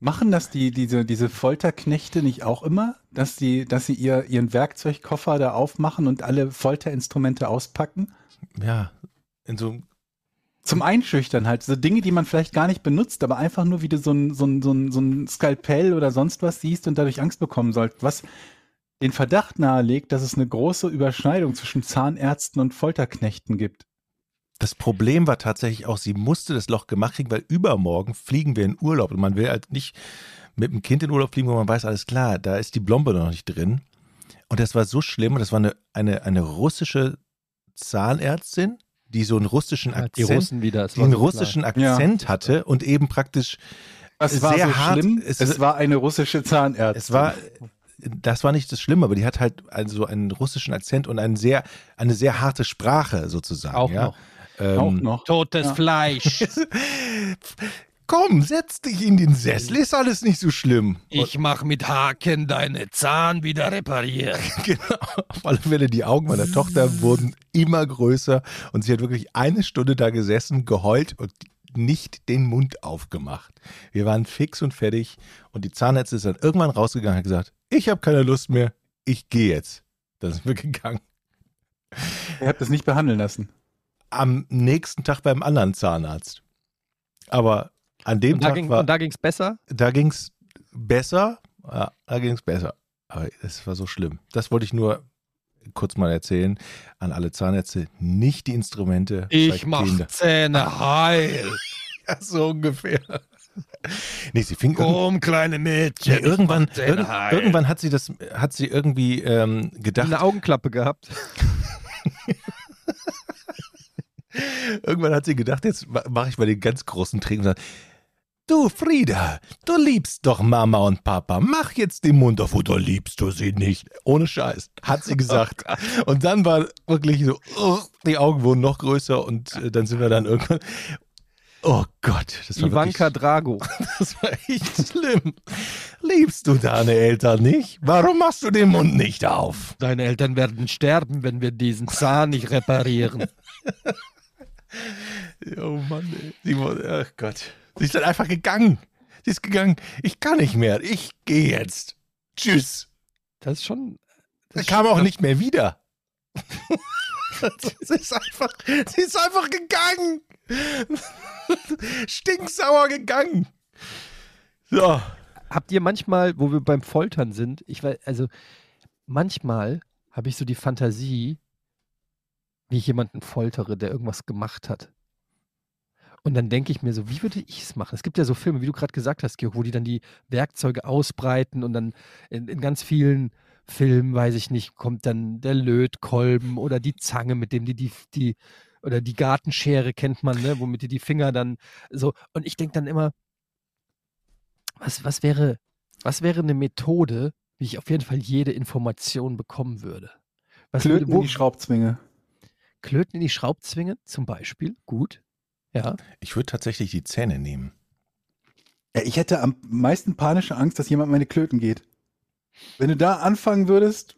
machen 0.00 0.31
das 0.31 0.50
die, 0.50 0.70
diese, 0.70 1.04
diese 1.04 1.28
Folterknechte 1.28 2.22
nicht 2.22 2.42
auch 2.42 2.62
immer? 2.62 2.96
Dass, 3.11 3.37
die, 3.37 3.64
dass 3.64 3.87
sie 3.87 3.94
ihr, 3.94 4.24
ihren 4.24 4.52
Werkzeugkoffer 4.52 5.38
da 5.38 5.52
aufmachen 5.52 6.07
und 6.09 6.22
alle 6.22 6.50
Folterinstrumente 6.50 7.48
auspacken? 7.48 8.12
ja, 8.62 8.90
in 9.44 9.57
so 9.57 9.70
einem 9.70 9.83
Zum 10.68 10.83
Einschüchtern 10.83 11.46
halt. 11.46 11.62
So 11.62 11.76
Dinge, 11.76 12.02
die 12.02 12.11
man 12.11 12.26
vielleicht 12.26 12.52
gar 12.52 12.66
nicht 12.66 12.83
benutzt, 12.83 13.24
aber 13.24 13.38
einfach 13.38 13.64
nur, 13.64 13.81
wie 13.81 13.88
du 13.88 13.96
so 13.96 14.12
ein, 14.12 14.35
so 14.35 14.44
ein, 14.44 14.61
so 14.61 14.72
ein, 14.72 14.92
so 14.92 15.00
ein 15.00 15.26
Skalpell 15.26 15.94
oder 15.94 16.11
sonst 16.11 16.42
was 16.42 16.61
siehst 16.61 16.87
und 16.87 16.98
dadurch 16.98 17.22
Angst 17.22 17.40
bekommen 17.40 17.72
sollst. 17.72 18.02
Was 18.02 18.22
den 19.00 19.12
Verdacht 19.12 19.59
nahelegt, 19.59 20.12
dass 20.12 20.20
es 20.20 20.35
eine 20.35 20.46
große 20.46 20.88
Überschneidung 20.88 21.54
zwischen 21.54 21.83
Zahnärzten 21.83 22.61
und 22.61 22.74
Folterknechten 22.74 23.57
gibt. 23.57 23.87
Das 24.59 24.74
Problem 24.74 25.26
war 25.26 25.38
tatsächlich 25.38 25.87
auch, 25.87 25.96
sie 25.96 26.12
musste 26.12 26.52
das 26.52 26.68
Loch 26.68 26.87
gemacht 26.87 27.14
kriegen, 27.14 27.31
weil 27.31 27.44
übermorgen 27.48 28.12
fliegen 28.12 28.54
wir 28.54 28.66
in 28.66 28.76
Urlaub 28.78 29.11
und 29.11 29.20
man 29.20 29.37
will 29.37 29.48
halt 29.48 29.72
nicht 29.72 29.96
mit 30.54 30.70
dem 30.70 30.83
Kind 30.83 31.02
in 31.02 31.11
Urlaub 31.11 31.33
fliegen, 31.33 31.48
wo 31.48 31.54
man 31.54 31.68
weiß, 31.68 31.87
alles 31.87 32.04
klar, 32.04 32.38
da 32.38 32.57
ist 32.59 32.74
die 32.74 32.81
Blombe 32.81 33.14
noch 33.14 33.31
nicht 33.31 33.44
drin. 33.44 33.81
Und 34.48 34.61
das 34.61 34.74
war 34.74 34.85
so 34.85 35.00
schlimm 35.00 35.33
und 35.33 35.38
das 35.38 35.52
war 35.52 35.61
eine, 35.61 35.76
eine, 35.94 36.24
eine 36.24 36.42
russische 36.42 37.16
Zahnärztin, 37.74 38.78
die 39.08 39.24
so 39.24 39.36
einen 39.36 39.46
russischen 39.46 39.92
Die 39.92 39.98
Akzent, 39.98 40.30
Russen 40.30 40.62
wieder. 40.62 40.84
es 40.84 40.94
die 40.94 41.00
einen 41.02 41.10
klar. 41.12 41.22
russischen 41.22 41.64
Akzent 41.64 42.28
hatte 42.28 42.64
und 42.64 42.82
eben 42.82 43.08
praktisch 43.08 43.56
sehr 44.20 44.42
war 44.42 44.58
so 44.58 44.76
hart. 44.76 44.98
schlimm? 44.98 45.22
Es, 45.24 45.40
Es, 45.40 45.58
war 45.60 45.76
eine 45.76 45.96
russische 45.96 46.42
Zahnärztin. 46.42 46.98
es 46.98 47.12
war, 47.12 47.34
das 47.98 48.44
war 48.44 48.52
nicht 48.52 48.70
das 48.72 48.80
Schlimme, 48.80 49.04
aber 49.06 49.14
die 49.14 49.24
hat 49.24 49.40
halt 49.40 49.62
also 49.72 50.04
einen 50.06 50.30
russischen 50.30 50.74
Akzent 50.74 51.06
und 51.06 51.18
einen 51.18 51.36
sehr, 51.36 51.62
eine 51.96 52.14
sehr 52.14 52.40
harte 52.40 52.64
Sprache 52.64 53.28
sozusagen. 53.28 53.76
Auch 53.76 53.90
ja? 53.90 54.04
noch. 54.06 54.16
Ähm, 54.60 54.78
auch 54.78 54.90
noch. 54.90 55.24
Totes 55.24 55.66
Ja. 55.66 55.74
Fleisch. 55.74 56.44
Komm, 58.08 58.40
setz 58.40 58.80
dich 58.80 59.06
in 59.06 59.18
den 59.18 59.34
Sessel, 59.34 59.76
ist 59.76 59.94
alles 59.94 60.22
nicht 60.22 60.40
so 60.40 60.50
schlimm. 60.50 60.96
Ich 61.10 61.36
mach 61.36 61.62
mit 61.62 61.88
Haken 61.88 62.46
deine 62.46 62.88
Zahn 62.88 63.42
wieder 63.42 63.70
reparieren. 63.70 64.40
Genau. 64.64 64.96
Auf 65.28 65.44
alle 65.44 65.58
Fälle, 65.58 65.88
die 65.88 66.04
Augen 66.04 66.26
meiner 66.26 66.50
Tochter 66.50 67.02
wurden 67.02 67.36
immer 67.52 67.86
größer 67.86 68.42
und 68.72 68.82
sie 68.82 68.94
hat 68.94 69.00
wirklich 69.00 69.36
eine 69.36 69.62
Stunde 69.62 69.94
da 69.94 70.08
gesessen, 70.08 70.64
geheult 70.64 71.18
und 71.18 71.32
nicht 71.76 72.30
den 72.30 72.46
Mund 72.46 72.82
aufgemacht. 72.82 73.60
Wir 73.92 74.06
waren 74.06 74.24
fix 74.24 74.62
und 74.62 74.72
fertig 74.72 75.18
und 75.52 75.66
die 75.66 75.70
Zahnärztin 75.70 76.16
ist 76.16 76.24
dann 76.24 76.38
irgendwann 76.40 76.70
rausgegangen 76.70 77.12
und 77.12 77.18
hat 77.18 77.24
gesagt, 77.24 77.52
ich 77.68 77.90
habe 77.90 78.00
keine 78.00 78.22
Lust 78.22 78.48
mehr, 78.48 78.72
ich 79.04 79.28
gehe 79.28 79.54
jetzt. 79.54 79.84
Dann 80.20 80.32
sind 80.32 80.46
wir 80.46 80.54
gegangen. 80.54 81.00
Ihr 82.40 82.48
habt 82.48 82.62
das 82.62 82.70
nicht 82.70 82.86
behandeln 82.86 83.18
lassen. 83.18 83.50
Am 84.08 84.46
nächsten 84.48 85.04
Tag 85.04 85.20
beim 85.22 85.42
anderen 85.42 85.74
Zahnarzt. 85.74 86.42
Aber 87.28 87.70
an 88.08 88.20
dem 88.20 88.34
Und 88.34 88.42
da 88.42 88.48
Tag 88.48 88.56
ging 88.56 88.68
war, 88.68 88.80
und 88.80 88.86
da 88.86 88.96
ging's 88.96 89.18
besser. 89.18 89.58
da 89.66 89.90
ging 89.90 90.08
es 90.08 90.32
besser. 90.72 91.38
Ja, 91.70 91.92
da 92.06 92.18
ging 92.18 92.32
es 92.32 92.42
besser. 92.42 92.74
Aber 93.08 93.28
es 93.42 93.66
war 93.66 93.74
so 93.74 93.86
schlimm. 93.86 94.18
Das 94.32 94.50
wollte 94.50 94.64
ich 94.64 94.72
nur 94.72 95.04
kurz 95.74 95.96
mal 95.96 96.10
erzählen 96.10 96.58
an 96.98 97.12
alle 97.12 97.30
Zahnärzte. 97.30 97.86
Nicht 97.98 98.46
die 98.46 98.54
Instrumente. 98.54 99.26
Ich 99.28 99.62
bei 99.62 99.68
mach 99.68 99.84
Kindern. 99.84 100.08
Zähne 100.08 100.78
heil. 100.80 101.44
Ja, 102.10 102.16
so 102.22 102.48
ungefähr. 102.48 103.00
Nee, 104.32 104.40
sie 104.40 104.54
fing 104.54 104.72
Komm, 104.72 105.20
kleine 105.20 105.58
Mädchen. 105.58 106.14
nee, 106.14 106.20
irgendwann, 106.20 106.70
irgend, 106.74 107.06
irgendwann 107.30 107.68
hat 107.68 107.80
sie 107.80 107.90
das, 107.90 108.10
hat 108.32 108.54
sie 108.54 108.64
irgendwie 108.66 109.20
ähm, 109.22 109.70
gedacht, 109.74 110.06
eine 110.06 110.22
Augenklappe 110.22 110.70
gehabt. 110.70 111.10
irgendwann 114.82 115.14
hat 115.14 115.24
sie 115.26 115.36
gedacht, 115.36 115.66
jetzt 115.66 115.86
mache 115.86 116.30
ich 116.30 116.38
mal 116.38 116.46
den 116.46 116.60
ganz 116.60 116.86
großen 116.86 117.20
Trick 117.20 117.40
und 117.40 117.44
sage, 117.44 117.60
du 118.48 118.68
Frieda, 118.68 119.38
du 119.64 119.76
liebst 119.76 120.26
doch 120.26 120.40
Mama 120.40 120.78
und 120.78 121.04
Papa, 121.04 121.38
mach 121.40 121.72
jetzt 121.72 122.04
den 122.04 122.18
Mund 122.18 122.40
auf 122.40 122.54
oder 122.54 122.78
liebst 122.78 123.20
du 123.20 123.30
sie 123.30 123.52
nicht? 123.52 123.88
Ohne 124.04 124.26
Scheiß, 124.26 124.70
hat 124.82 125.04
sie 125.04 125.16
gesagt. 125.16 125.64
und 126.06 126.24
dann 126.24 126.44
war 126.44 126.66
wirklich 126.87 127.24
so, 127.24 127.38
oh, 127.56 127.78
die 128.06 128.18
Augen 128.18 128.42
wurden 128.42 128.61
noch 128.61 128.78
größer 128.78 129.24
und 129.24 129.54
äh, 129.56 129.70
dann 129.70 129.87
sind 129.87 130.00
wir 130.00 130.08
dann 130.08 130.24
irgendwann, 130.24 130.61
oh 131.62 131.84
Gott, 132.00 132.40
das 132.48 132.61
war 132.62 132.70
Ivanka 132.70 133.04
wirklich, 133.04 133.22
Drago. 133.22 133.58
das 133.98 134.22
war 134.22 134.32
echt 134.48 134.88
schlimm. 134.90 135.34
Liebst 136.00 136.46
du 136.46 136.54
deine 136.54 136.92
Eltern 136.92 137.42
nicht? 137.42 137.78
Warum 137.82 138.18
machst 138.18 138.42
du 138.42 138.50
den 138.50 138.70
Mund 138.70 138.96
nicht 138.96 139.24
auf? 139.26 139.76
Deine 139.78 140.04
Eltern 140.04 140.37
werden 140.37 140.68
sterben, 140.68 141.22
wenn 141.22 141.40
wir 141.40 141.50
diesen 141.50 141.88
Zahn 141.88 142.30
nicht 142.30 142.50
reparieren. 142.50 143.26
Oh 145.56 145.80
Mann, 145.88 146.34
ey. 146.44 146.56
Wurde, 146.58 147.06
ach 147.06 147.12
Gott. 147.16 147.52
Sie 147.78 147.84
ist 147.84 147.94
dann 147.94 148.04
einfach 148.04 148.28
gegangen. 148.28 148.78
Sie 149.24 149.30
ist 149.30 149.42
gegangen. 149.42 149.76
Ich 150.02 150.20
kann 150.20 150.38
nicht 150.38 150.54
mehr. 150.54 150.82
Ich 150.82 151.10
gehe 151.24 151.50
jetzt. 151.50 151.96
Tschüss. 152.36 152.88
Das 153.40 153.54
ist 153.54 153.64
schon. 153.64 153.98
Sie 154.52 154.58
Das 154.60 154.66
kam 154.66 154.86
schon- 154.86 154.94
auch 154.98 155.02
nicht 155.02 155.20
mehr 155.20 155.38
wieder. 155.38 155.80
sie 157.82 157.94
ist 157.94 158.12
einfach, 158.12 158.52
sie 158.66 159.00
ist 159.02 159.16
einfach 159.16 159.48
gegangen. 159.50 160.20
Stinksauer 162.06 162.88
gegangen. 162.88 163.46
So. 164.70 165.00
Habt 165.50 165.72
ihr 165.72 165.80
manchmal, 165.80 166.38
wo 166.38 166.52
wir 166.52 166.60
beim 166.60 166.82
Foltern 166.82 167.32
sind, 167.32 167.64
ich 167.66 167.82
weiß, 167.82 167.98
also 168.04 168.28
manchmal 169.06 169.80
habe 170.10 170.28
ich 170.28 170.36
so 170.36 170.44
die 170.44 170.54
Fantasie, 170.54 171.38
wie 172.68 172.76
ich 172.76 172.86
jemanden 172.86 173.22
foltere, 173.22 173.78
der 173.78 173.90
irgendwas 173.90 174.26
gemacht 174.26 174.68
hat. 174.68 174.92
Und 176.22 176.35
dann 176.35 176.48
denke 176.48 176.72
ich 176.72 176.83
mir 176.83 176.92
so, 176.92 177.09
wie 177.09 177.22
würde 177.22 177.40
ich 177.40 177.62
es 177.62 177.76
machen? 177.76 177.94
Es 177.94 178.02
gibt 178.02 178.18
ja 178.18 178.24
so 178.24 178.35
Filme, 178.35 178.61
wie 178.61 178.66
du 178.66 178.72
gerade 178.72 178.92
gesagt 178.92 179.22
hast, 179.22 179.38
Georg, 179.38 179.54
wo 179.54 179.62
die 179.62 179.70
dann 179.70 179.85
die 179.85 180.00
Werkzeuge 180.28 180.85
ausbreiten 180.85 181.62
und 181.62 181.72
dann 181.72 181.92
in, 182.31 182.48
in 182.48 182.61
ganz 182.61 182.83
vielen 182.83 183.31
Filmen, 183.66 184.14
weiß 184.14 184.35
ich 184.35 184.50
nicht, 184.50 184.74
kommt 184.74 185.07
dann 185.07 185.40
der 185.40 185.54
Lötkolben 185.54 186.59
oder 186.59 186.81
die 186.81 186.96
Zange, 186.96 187.35
mit 187.35 187.52
dem 187.52 187.64
die 187.64 187.74
die, 187.74 187.92
die 188.14 188.37
oder 188.83 189.00
die 189.00 189.14
Gartenschere 189.14 189.92
kennt 189.92 190.22
man, 190.22 190.40
ne, 190.40 190.59
womit 190.59 190.83
die 190.83 190.88
die 190.88 190.98
Finger 190.98 191.33
dann 191.33 191.57
so. 191.90 192.14
Und 192.33 192.46
ich 192.46 192.57
denke 192.57 192.72
dann 192.72 192.87
immer, 192.87 193.12
was, 194.78 195.04
was 195.04 195.22
wäre, 195.22 195.59
was 196.02 196.22
wäre 196.22 196.40
eine 196.40 196.54
Methode, 196.54 197.33
wie 197.59 197.64
ich 197.64 197.78
auf 197.78 197.90
jeden 197.90 198.04
Fall 198.04 198.18
jede 198.18 198.52
Information 198.52 199.37
bekommen 199.37 199.83
würde? 199.83 200.11
Was 200.70 200.83
Klöten 200.83 201.00
würde, 201.00 201.12
wo, 201.12 201.16
in 201.16 201.22
die 201.22 201.28
Schraubzwinge. 201.28 201.98
Klöten 202.83 203.16
in 203.16 203.20
die 203.20 203.28
Schraubzwinge 203.28 203.96
zum 204.04 204.26
Beispiel, 204.26 204.76
gut. 204.87 205.22
Ja. 205.72 205.96
Ich 206.20 206.37
würde 206.37 206.46
tatsächlich 206.46 206.90
die 206.90 207.04
Zähne 207.04 207.38
nehmen. 207.38 207.72
Ja, 208.96 209.02
ich 209.02 209.16
hätte 209.16 209.40
am 209.40 209.57
meisten 209.62 210.16
panische 210.16 210.57
Angst, 210.57 210.78
dass 210.78 210.88
jemand 210.88 211.11
meine 211.11 211.26
Klöten 211.26 211.59
geht. 211.59 211.83
Wenn 212.78 212.88
du 212.88 212.96
da 212.96 213.16
anfangen 213.16 213.68
würdest, 213.68 214.16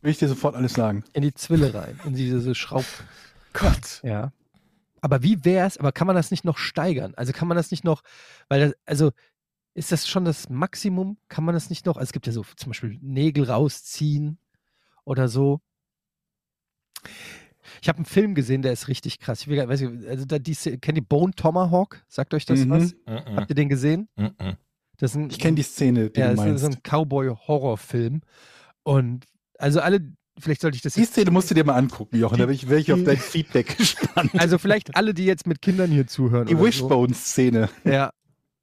würde 0.00 0.10
ich 0.10 0.18
dir 0.18 0.28
sofort 0.28 0.54
alles 0.54 0.74
sagen. 0.74 1.04
In 1.12 1.22
die 1.22 1.34
Zwille 1.34 1.74
rein, 1.74 1.98
in 2.04 2.14
diese 2.14 2.54
Schraub. 2.54 2.84
Gott. 3.52 4.00
Ja. 4.02 4.32
Aber 5.00 5.22
wie 5.22 5.44
wäre 5.44 5.66
es, 5.66 5.76
aber 5.76 5.92
kann 5.92 6.06
man 6.06 6.16
das 6.16 6.30
nicht 6.30 6.44
noch 6.44 6.56
steigern? 6.56 7.14
Also 7.16 7.32
kann 7.32 7.46
man 7.48 7.56
das 7.56 7.70
nicht 7.70 7.84
noch, 7.84 8.02
weil 8.48 8.60
das, 8.60 8.74
also 8.86 9.12
ist 9.74 9.92
das 9.92 10.08
schon 10.08 10.24
das 10.24 10.48
Maximum? 10.48 11.18
Kann 11.28 11.44
man 11.44 11.54
das 11.54 11.68
nicht 11.68 11.84
noch, 11.84 11.96
also 11.96 12.04
es 12.04 12.12
gibt 12.12 12.26
ja 12.26 12.32
so 12.32 12.44
zum 12.56 12.70
Beispiel 12.70 12.98
Nägel 13.02 13.44
rausziehen 13.44 14.38
oder 15.04 15.28
so. 15.28 15.60
Ich 17.82 17.88
habe 17.88 17.96
einen 17.98 18.04
Film 18.06 18.34
gesehen, 18.34 18.62
der 18.62 18.72
ist 18.72 18.88
richtig 18.88 19.18
krass. 19.18 19.40
Ich 19.42 19.48
will, 19.48 19.56
gar- 19.56 19.68
weiß 19.68 19.80
nicht, 19.80 20.06
also 20.08 20.24
da, 20.24 20.38
die, 20.38 20.54
kennt 20.54 20.98
ihr 20.98 21.04
Bone 21.04 21.32
Tomahawk? 21.34 22.02
Sagt 22.08 22.34
euch 22.34 22.44
das 22.46 22.60
Mhm. 22.60 22.70
was? 22.70 22.94
Mm-mm. 23.06 23.36
Habt 23.36 23.50
ihr 23.50 23.56
den 23.56 23.68
gesehen? 23.68 24.08
Mm-mm. 24.18 24.56
Das 24.98 25.10
ist 25.12 25.16
ein, 25.16 25.30
Ich 25.30 25.38
kenne 25.38 25.56
die 25.56 25.62
Szene, 25.62 26.10
die 26.10 26.20
ja, 26.20 26.30
du 26.30 26.36
das 26.36 26.44
ist 26.44 26.62
meinst. 26.62 26.64
so 26.64 26.70
ein 26.70 26.82
Cowboy-Horrorfilm. 26.82 28.20
Und 28.82 29.24
also 29.58 29.80
alle, 29.80 30.00
vielleicht 30.38 30.60
sollte 30.60 30.76
ich 30.76 30.82
das 30.82 30.94
die 30.94 31.04
Szene 31.04 31.30
musst 31.30 31.50
du 31.50 31.54
dir 31.54 31.64
mal 31.64 31.74
angucken, 31.76 32.16
Jochen. 32.18 32.38
Da 32.38 32.46
bin 32.46 32.54
ich, 32.54 32.68
ich 32.70 32.92
auf 32.92 33.02
dein 33.04 33.16
Feedback 33.16 33.76
gespannt. 33.78 34.30
Also 34.34 34.58
vielleicht 34.58 34.96
alle, 34.96 35.14
die 35.14 35.24
jetzt 35.24 35.46
mit 35.46 35.62
Kindern 35.62 35.90
hier 35.90 36.06
zuhören. 36.06 36.46
die 36.46 36.54
oder 36.54 36.62
so. 36.62 36.66
Wishbone-Szene. 36.68 37.68
Ja. 37.84 38.10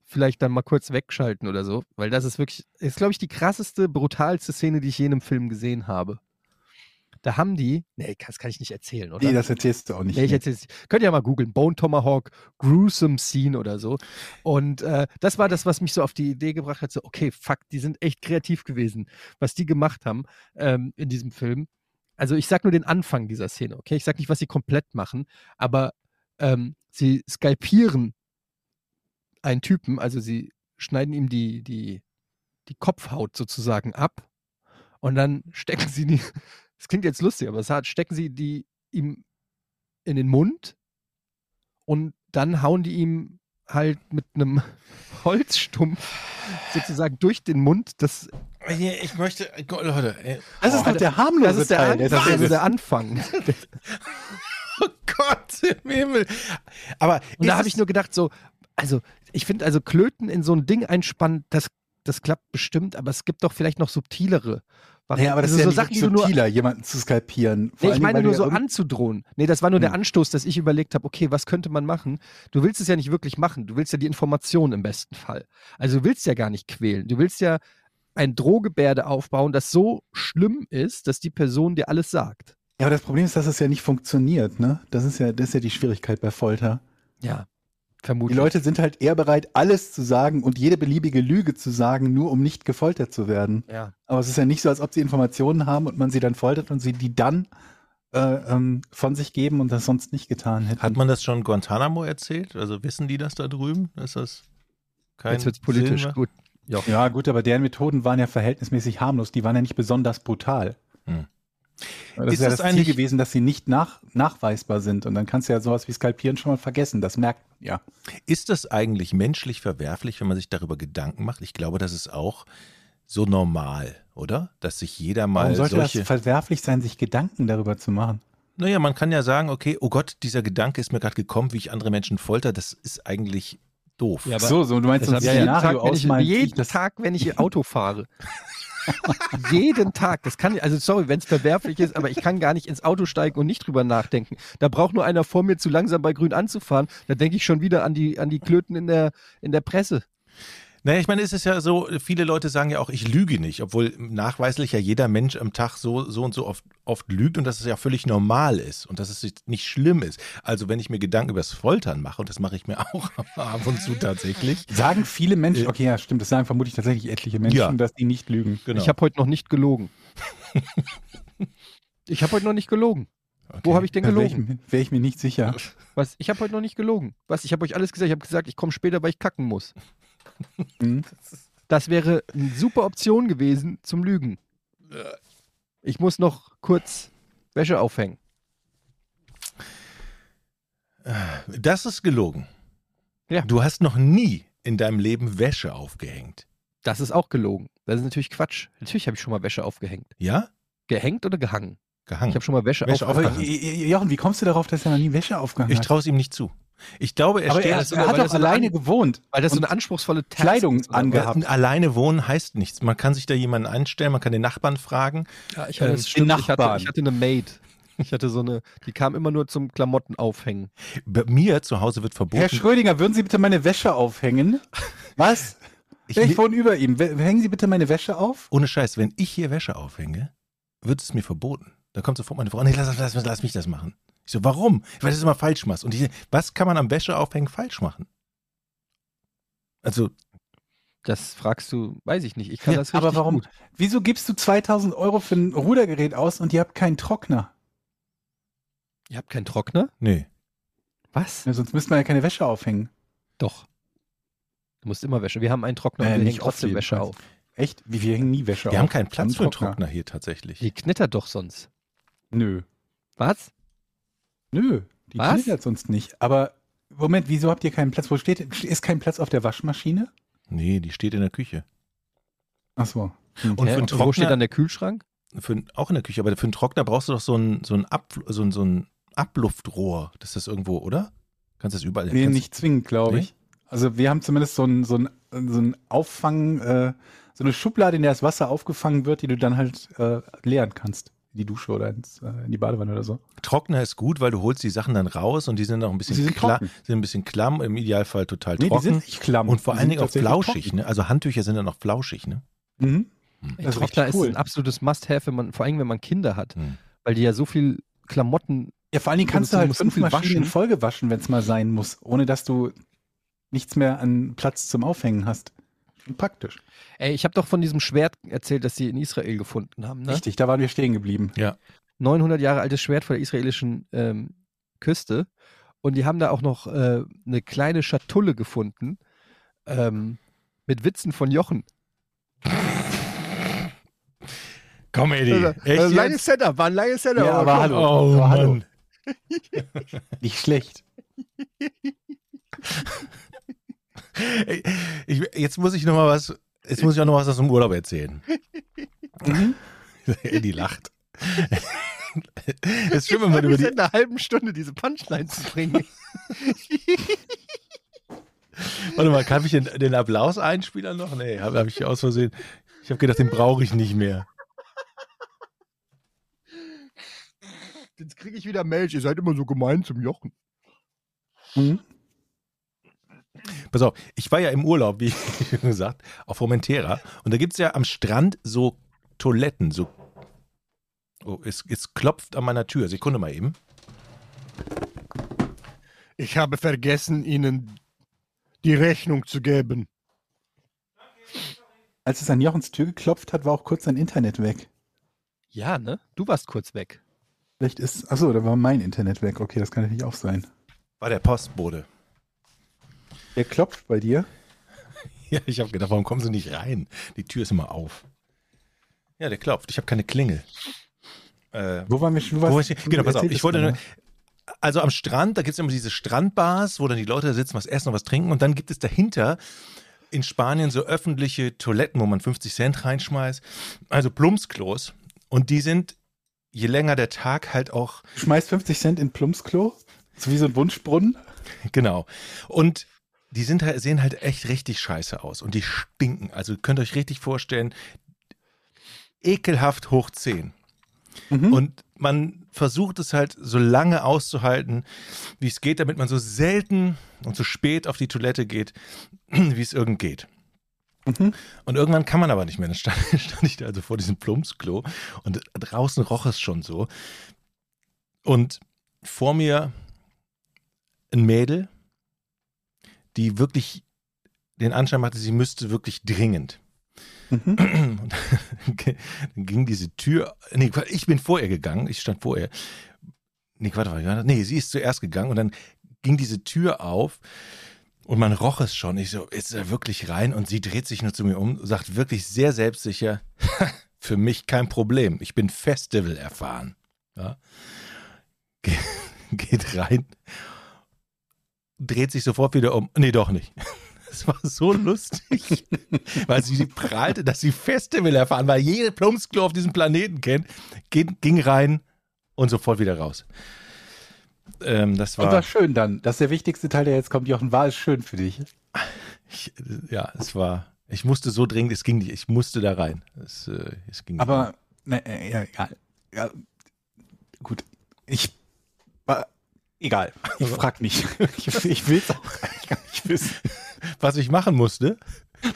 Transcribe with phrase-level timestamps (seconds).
[0.06, 1.84] Vielleicht dann mal kurz wegschalten oder so.
[1.96, 5.14] Weil das ist wirklich, ist glaube ich die krasseste, brutalste Szene, die ich je in
[5.14, 6.20] einem Film gesehen habe.
[7.22, 9.28] Da haben die, nee, das kann ich nicht erzählen, oder?
[9.28, 10.16] Nee, das erzählst du auch nicht.
[10.16, 13.98] Nee, ich erzähl's, könnt ihr ja mal googeln, Bone Tomahawk, Gruesome Scene oder so.
[14.44, 17.32] Und äh, das war das, was mich so auf die Idee gebracht hat, so, okay,
[17.32, 19.08] fuck, die sind echt kreativ gewesen,
[19.40, 20.24] was die gemacht haben
[20.56, 21.68] ähm, in diesem Film.
[22.18, 23.96] Also ich sag nur den Anfang dieser Szene, okay?
[23.96, 25.26] Ich sag nicht, was sie komplett machen,
[25.58, 25.94] aber
[26.40, 28.14] ähm, sie skalpieren
[29.42, 32.02] einen Typen, also sie schneiden ihm die, die,
[32.68, 34.28] die Kopfhaut sozusagen ab
[35.00, 36.22] und dann stecken sie die,
[36.82, 39.24] das klingt jetzt lustig, aber es hat, stecken sie die ihm
[40.04, 40.76] in den Mund
[41.86, 44.64] und dann hauen die ihm halt mit einem
[45.24, 46.02] Holzstumpf
[46.74, 48.02] sozusagen durch den Mund.
[48.02, 48.30] Das,
[48.68, 50.42] Ich möchte, Leute, ey.
[50.60, 53.24] Das ist doch der harmlose das ist der, Teil An das ist der Anfang.
[54.82, 56.26] oh Gott im Himmel.
[56.98, 58.32] Aber Und da habe ich es- nur gedacht, so,
[58.76, 59.02] also
[59.34, 61.68] ich finde also Klöten in so ein Ding einspannen, das,
[62.06, 64.64] das klappt bestimmt, aber es gibt doch vielleicht noch subtilere
[65.12, 65.26] Varianten.
[65.28, 67.72] Ja, aber das also ist ja so Sachen, die du nur subtiler, jemanden zu skalpieren.
[67.82, 69.24] Nee, ich meine nur so anzudrohen.
[69.36, 70.00] Nee, das war nur der Hm.
[70.00, 72.20] Anstoß, dass ich überlegt habe, okay, was könnte man machen?
[72.52, 73.68] Du willst es ja nicht wirklich machen.
[73.68, 75.46] Du willst ja die Information im besten Fall.
[75.78, 77.08] Also du willst ja gar nicht quälen.
[77.08, 77.60] Du willst ja
[78.16, 82.56] ein Drohgebärde aufbauen, das so schlimm ist, dass die Person dir alles sagt.
[82.80, 84.82] Ja, aber das Problem ist, dass es ja nicht funktioniert, ne?
[84.90, 86.82] Das ist ja, das ist ja die Schwierigkeit bei Folter.
[87.22, 87.46] Ja.
[88.04, 88.38] Die Vermutlich.
[88.38, 92.32] Leute sind halt eher bereit, alles zu sagen und jede beliebige Lüge zu sagen, nur
[92.32, 93.64] um nicht gefoltert zu werden.
[93.72, 93.94] Ja.
[94.08, 96.34] Aber es ist ja nicht so, als ob sie Informationen haben und man sie dann
[96.34, 97.48] foltert und sie die dann
[98.14, 100.82] äh, ähm, von sich geben und das sonst nicht getan hätten.
[100.82, 102.56] Hat man das schon Guantanamo erzählt?
[102.56, 103.92] Also wissen die das da drüben?
[103.96, 104.44] Ist das
[105.18, 106.02] kein Jetzt wird's politisch.
[106.02, 106.14] Silber?
[106.16, 106.30] Gut.
[106.66, 109.32] ja, gut, aber deren Methoden waren ja verhältnismäßig harmlos.
[109.32, 110.76] Die waren ja nicht besonders brutal.
[111.06, 111.28] Hm.
[112.16, 115.06] Das Ist ist ja das Ziel gewesen, dass sie nicht nach, nachweisbar sind.
[115.06, 117.02] Und dann kannst du ja sowas wie Skalpieren schon mal vergessen.
[117.02, 117.80] Das merkt man ja.
[118.26, 121.42] Ist das eigentlich menschlich verwerflich, wenn man sich darüber Gedanken macht?
[121.42, 122.46] Ich glaube, das ist auch
[123.06, 124.50] so normal, oder?
[124.60, 126.00] Dass sich jeder mal Warum sollte solche.
[126.00, 128.22] das verwerflich sein, sich Gedanken darüber zu machen?
[128.58, 131.58] Naja, man kann ja sagen, okay, oh Gott, dieser Gedanke ist mir gerade gekommen, wie
[131.58, 132.52] ich andere Menschen folter.
[132.52, 133.60] Das ist eigentlich
[133.98, 134.26] doof.
[134.26, 136.56] Ja, aber so, so, du meinst so ein Deshalb jeden Szenario Tag, wenn ich, jeden
[136.56, 138.06] das Tag, wenn ich Auto fahre.
[139.52, 140.24] jeden Tag.
[140.24, 143.06] Das kann, also sorry, wenn es verwerflich ist, aber ich kann gar nicht ins Auto
[143.06, 144.38] steigen und nicht drüber nachdenken.
[144.60, 146.88] Da braucht nur einer vor mir zu langsam bei Grün anzufahren.
[147.08, 149.12] Da denke ich schon wieder an die, an die Klöten in der,
[149.42, 150.04] in der Presse.
[150.84, 153.62] Naja, ich meine, es ist ja so, viele Leute sagen ja auch, ich lüge nicht,
[153.62, 157.44] obwohl nachweislich ja jeder Mensch am Tag so, so und so oft, oft lügt und
[157.44, 160.20] dass es ja völlig normal ist und dass es jetzt nicht schlimm ist.
[160.42, 163.12] Also wenn ich mir Gedanken über das Foltern mache, und das mache ich mir auch
[163.36, 164.66] ab und zu tatsächlich.
[164.72, 167.72] Sagen viele Menschen, okay, ja, stimmt, das sagen vermutlich tatsächlich etliche Menschen, Ja.
[167.72, 168.60] dass die nicht lügen.
[168.66, 168.82] Genau.
[168.82, 169.92] Ich habe heute noch nicht gelogen.
[172.08, 173.08] ich habe heute noch nicht gelogen.
[173.64, 174.60] Wo habe ich denn Da wäre ich, gelogen?
[174.66, 175.54] mir- wär ich mir nicht sicher.
[175.94, 176.16] Was?
[176.18, 177.14] Ich habe heute noch nicht gelogen.
[177.28, 177.44] Was?
[177.44, 178.08] Ich habe euch alles gesagt.
[178.08, 179.74] Ich habe gesagt, ich komme später, weil ich kacken muss.
[180.82, 181.04] Hm?
[181.68, 184.38] Das wäre eine super Option gewesen zum Lügen.
[185.82, 187.12] Ich muss noch kurz
[187.54, 188.18] Wäsche aufhängen.
[191.48, 192.48] Das ist gelogen.
[193.30, 193.42] Ja.
[193.42, 196.46] Du hast noch nie in deinem Leben Wäsche aufgehängt.
[196.84, 197.70] Das ist auch gelogen.
[197.86, 198.68] Das ist natürlich Quatsch.
[198.80, 200.08] Natürlich habe ich schon mal Wäsche aufgehängt.
[200.18, 200.50] Ja?
[200.88, 201.78] Gehängt oder gehangen?
[202.06, 202.30] Gehangen.
[202.30, 203.40] Ich habe schon mal Wäsche, Wäsche aufgehängt.
[203.42, 205.86] J- Jochen, wie kommst du darauf, dass er noch nie Wäsche aufgehangen Ich hat?
[205.86, 206.52] traue es ihm nicht zu.
[207.00, 207.72] Ich glaube, er Aber steht.
[207.72, 209.22] er, er hat doch alleine An- gewohnt.
[209.32, 211.44] Weil das so eine anspruchsvolle Kleidung ist, angehabt.
[211.44, 212.82] Äh, Alleine wohnen heißt nichts.
[212.82, 215.26] Man kann sich da jemanden einstellen, man kann den Nachbarn fragen.
[215.56, 216.82] Ja, ich, Ähm, hatte, den stimmt, ich, hatte, Nachbarn.
[216.82, 217.60] ich hatte eine Maid.
[217.98, 220.72] Ich hatte so eine, die kam immer nur zum Klamotten aufhängen.
[221.06, 222.40] Bei mir zu Hause wird verboten.
[222.42, 224.60] Herr Schrödinger, würden Sie bitte meine Wäsche aufhängen?
[225.18, 225.58] Was?
[226.08, 226.98] ich, Ich wohne über ihm.
[226.98, 228.48] Hängen Sie bitte meine Wäsche auf?
[228.50, 230.32] ohne Scheiß, wenn ich hier Wäsche aufhänge,
[230.82, 231.74] wird es mir verboten.
[231.94, 233.94] Da kommt sofort meine Frau, nee, lass, lass, lass mich das machen.
[234.26, 234.84] Ich so, warum?
[235.02, 235.84] Weil du das immer falsch machst.
[235.84, 238.08] Und ich, was kann man am Wäsche aufhängen falsch machen?
[239.82, 240.10] Also,
[241.04, 242.52] Das fragst du, weiß ich nicht.
[242.52, 243.36] Ich kann Ja, das richtig aber warum?
[243.36, 243.50] gut.
[243.76, 247.52] Wieso gibst du 2000 Euro für ein Rudergerät aus und ihr habt keinen Trockner?
[249.10, 249.90] Ihr habt keinen Trockner?
[250.00, 250.28] nee.
[251.14, 251.44] Was?
[251.44, 252.90] Ja, sonst müsste man ja keine Wäsche aufhängen.
[253.38, 253.68] Doch.
[254.80, 255.42] Du musst immer Wäsche.
[255.42, 257.18] Wir haben einen Trockner Äh, und wir nicht hängen trotzdem Wäsche auf.
[257.54, 257.84] Echt?
[257.86, 258.74] Wie, wir hängen nie Wäsche auf.
[258.74, 260.60] Wir haben keinen Platz für einen Trockner hier tatsächlich.
[260.60, 261.70] Die knittert doch sonst.
[262.30, 262.62] Nö.
[263.18, 263.52] Was?
[264.52, 264.82] Nö.
[265.14, 265.36] Die Was?
[265.44, 266.22] knittert sonst nicht.
[266.22, 266.54] Aber
[266.90, 268.12] Moment, wieso habt ihr keinen Platz?
[268.12, 270.10] Wo steht, ist kein Platz auf der Waschmaschine?
[270.50, 271.64] Nee, die steht in der Küche.
[272.76, 273.02] Ach so.
[273.02, 273.12] Und
[273.44, 273.46] Hä?
[273.46, 275.04] für einen Und wo steht Trockner, dann der Kühlschrank?
[275.40, 277.74] für, auch in der Küche, aber für einen Trockner brauchst du doch so ein, so
[277.76, 280.12] ein, Ab, so ein, so ein Abluftrohr.
[280.20, 281.12] Das ist das irgendwo, oder?
[281.60, 283.22] Kannst du das überall Nee, kannst- nicht zwingend, glaube Nee?
[283.22, 283.36] ich.
[283.68, 286.94] Also wir haben zumindest so ein, so ein, so ein Auffang, äh,
[287.34, 290.74] so eine Schublade, in der das Wasser aufgefangen wird, die du dann halt äh, leeren
[290.74, 291.14] kannst.
[291.34, 293.20] In die Dusche oder ins, äh, in die Badewanne oder so.
[293.42, 295.98] Trockner ist gut, weil du holst die Sachen dann raus und die sind auch ein
[295.98, 296.70] bisschen, Sie sind kla- trocken.
[296.84, 298.84] sind ein bisschen klamm, im Idealfall total Nee, die trocken.
[298.84, 299.48] sind nicht klamm.
[299.48, 300.78] und vor Die allen Dingen auch flauschig, trocken.
[300.80, 300.86] ne?
[300.86, 302.42] Also Handtücher sind dann auch flauschig, ne?
[302.80, 303.06] Mhm.
[303.58, 304.28] Ey, Das ist Trockner richtig ist cool.
[304.28, 306.56] ein absolutes Must-Have, wenn man, vor allem wenn man Kinder hat.
[306.56, 306.78] Hm.
[307.06, 308.72] Weil die ja so viel Klamotten.
[308.94, 310.44] Ja, vor allen Dingen kannst du halt fünf Maschinen in waschen.
[310.46, 312.72] Folge waschen, wenn es mal sein muss, ohne dass du
[313.52, 315.54] nichts mehr an Platz zum Aufhängen hast.
[316.18, 316.58] Praktisch.
[316.98, 320.02] Ey, ich habe doch von diesem Schwert erzählt, das sie in Israel gefunden haben.
[320.02, 320.14] Ne?
[320.14, 321.32] Richtig, da waren wir stehen geblieben.
[322.00, 324.32] 900 Jahre altes Schwert vor der israelischen ähm,
[324.80, 325.28] Küste.
[325.82, 328.98] Und die haben da auch noch äh, eine kleine Schatulle gefunden
[329.66, 330.18] ähm,
[330.66, 331.64] mit Witzen von Jochen.
[334.92, 335.34] Comedy.
[335.34, 336.26] Also, Echt äh, langes?
[336.26, 337.26] Setup, war ein langes Setup.
[337.26, 337.62] Ja, aber komm.
[337.62, 337.78] hallo.
[337.78, 338.60] Oh, Aber hallo.
[340.22, 340.84] Nicht schlecht.
[345.08, 346.38] Ich, jetzt muss ich noch mal was,
[346.68, 348.22] jetzt muss ich auch noch was aus dem Urlaub erzählen.
[349.26, 349.56] Mhm.
[350.24, 350.92] Eddie lacht.
[352.62, 355.86] Es ist schön, wenn man über die, seit einer halben Stunde diese Punchline zu bringen.
[358.96, 361.16] warte mal, kann ich den, den Applaus einspielen noch?
[361.16, 362.32] Nee, habe hab ich aus Versehen.
[362.84, 364.28] Ich habe gedacht, den brauche ich nicht mehr.
[367.98, 368.92] Jetzt kriege ich wieder Mail.
[368.92, 370.34] Ihr seid immer so gemein zum Jochen.
[371.56, 371.80] Mhm.
[373.72, 375.14] Pass auf, ich war ja im Urlaub, wie
[375.62, 377.00] gesagt, auf Formentera.
[377.24, 378.78] Und da gibt es ja am Strand so
[379.18, 379.88] Toiletten, so.
[381.24, 382.88] Oh, es, es klopft an meiner Tür.
[382.88, 383.54] Sekunde mal eben.
[386.18, 387.80] Ich habe vergessen, Ihnen
[388.66, 389.88] die Rechnung zu geben.
[392.04, 394.70] Als es an Jochens Tür geklopft hat, war auch kurz sein Internet weg.
[395.50, 396.00] Ja, ne?
[396.16, 397.02] Du warst kurz weg.
[397.58, 399.40] Vielleicht ist, achso, da war mein Internet weg.
[399.40, 400.48] Okay, das kann natürlich auch sein.
[401.00, 401.86] War der Postbote.
[403.36, 404.26] Der klopft bei dir.
[405.30, 406.88] Ja, ich habe gedacht, warum kommen sie nicht rein?
[407.16, 408.04] Die Tür ist immer auf.
[409.18, 409.72] Ja, der klopft.
[409.72, 410.44] Ich habe keine Klingel.
[411.54, 412.42] Äh, Wo waren wir schon?
[412.42, 413.32] Wo war ich, genau, pass auf.
[413.32, 413.78] Ich wollte nur,
[414.60, 417.54] also am Strand, da gibt es immer diese Strandbars, wo dann die Leute da sitzen,
[417.54, 418.32] was essen und was trinken.
[418.32, 419.38] Und dann gibt es dahinter
[420.10, 423.42] in Spanien so öffentliche Toiletten, wo man 50 Cent reinschmeißt.
[423.88, 424.94] Also Plumpsklos.
[425.30, 425.96] Und die sind,
[426.52, 429.76] je länger der Tag, halt auch Du schmeißt 50 Cent in Plumpsklo.
[430.18, 431.18] So wie so ein Wunschbrunnen.
[431.72, 432.06] Genau.
[432.48, 432.86] Und
[433.32, 436.32] die sind halt, sehen halt echt richtig scheiße aus und die stinken.
[436.32, 437.74] Also könnt ihr euch richtig vorstellen,
[439.24, 440.54] ekelhaft hoch 10.
[441.30, 441.54] Mhm.
[441.54, 444.84] Und man versucht es halt so lange auszuhalten,
[445.40, 448.74] wie es geht, damit man so selten und so spät auf die Toilette geht,
[449.28, 450.28] wie es irgend geht.
[451.06, 451.34] Mhm.
[451.66, 452.68] Und irgendwann kann man aber nicht mehr.
[452.68, 454.84] Dann stand, stand ich da also vor diesem Plumpsklo
[455.24, 456.88] und draußen roch es schon so.
[458.24, 458.60] Und
[459.04, 459.72] vor mir
[461.12, 461.70] ein Mädel,
[463.18, 463.84] die wirklich
[464.58, 466.60] den Anschein machte, sie müsste wirklich dringend.
[467.30, 468.00] Mhm.
[469.36, 472.50] Dann ging diese Tür, nee, ich bin vor ihr gegangen, ich stand vor ihr.
[473.58, 475.52] Nee, warte mal, nee, sie ist zuerst gegangen und dann
[476.02, 477.20] ging diese Tür auf
[478.06, 478.98] und man roch es schon.
[478.98, 480.34] Ich so, ist er wirklich rein?
[480.34, 483.22] Und sie dreht sich nur zu mir um, sagt wirklich sehr selbstsicher,
[484.00, 486.76] für mich kein Problem, ich bin Festival erfahren.
[487.16, 487.38] Ja.
[488.64, 488.76] Ge
[489.32, 490.06] geht rein,
[491.82, 492.90] dreht sich sofort wieder um.
[492.98, 493.54] Nee, doch nicht.
[494.12, 495.64] Das war so lustig,
[496.28, 500.48] weil sie prahlte, dass sie Festival erfahren, weil jede Plumpsklo auf diesem Planeten kennt,
[500.90, 501.80] ging, rein
[502.36, 503.26] und sofort wieder raus.
[504.66, 506.02] Ähm, das Und war, war schön dann.
[506.02, 507.30] Das ist der wichtigste Teil, der jetzt kommt.
[507.30, 508.42] Jochen, war es schön für dich?
[509.30, 509.54] ich,
[509.90, 513.04] ja, es war, ich musste so dringend, es ging nicht, ich musste da rein.
[513.24, 514.24] Es, äh, es ging nicht.
[514.24, 514.54] Aber,
[514.84, 515.02] ne,
[515.32, 515.78] ja, egal.
[516.14, 516.30] Ja,
[517.42, 517.64] gut.
[518.06, 518.41] Ich, war,
[519.82, 520.14] egal.
[520.40, 521.06] Ich frag nicht.
[521.38, 522.24] Ich, ich will es auch
[522.70, 523.36] gar nicht wissen.
[524.00, 524.98] was ich machen musste,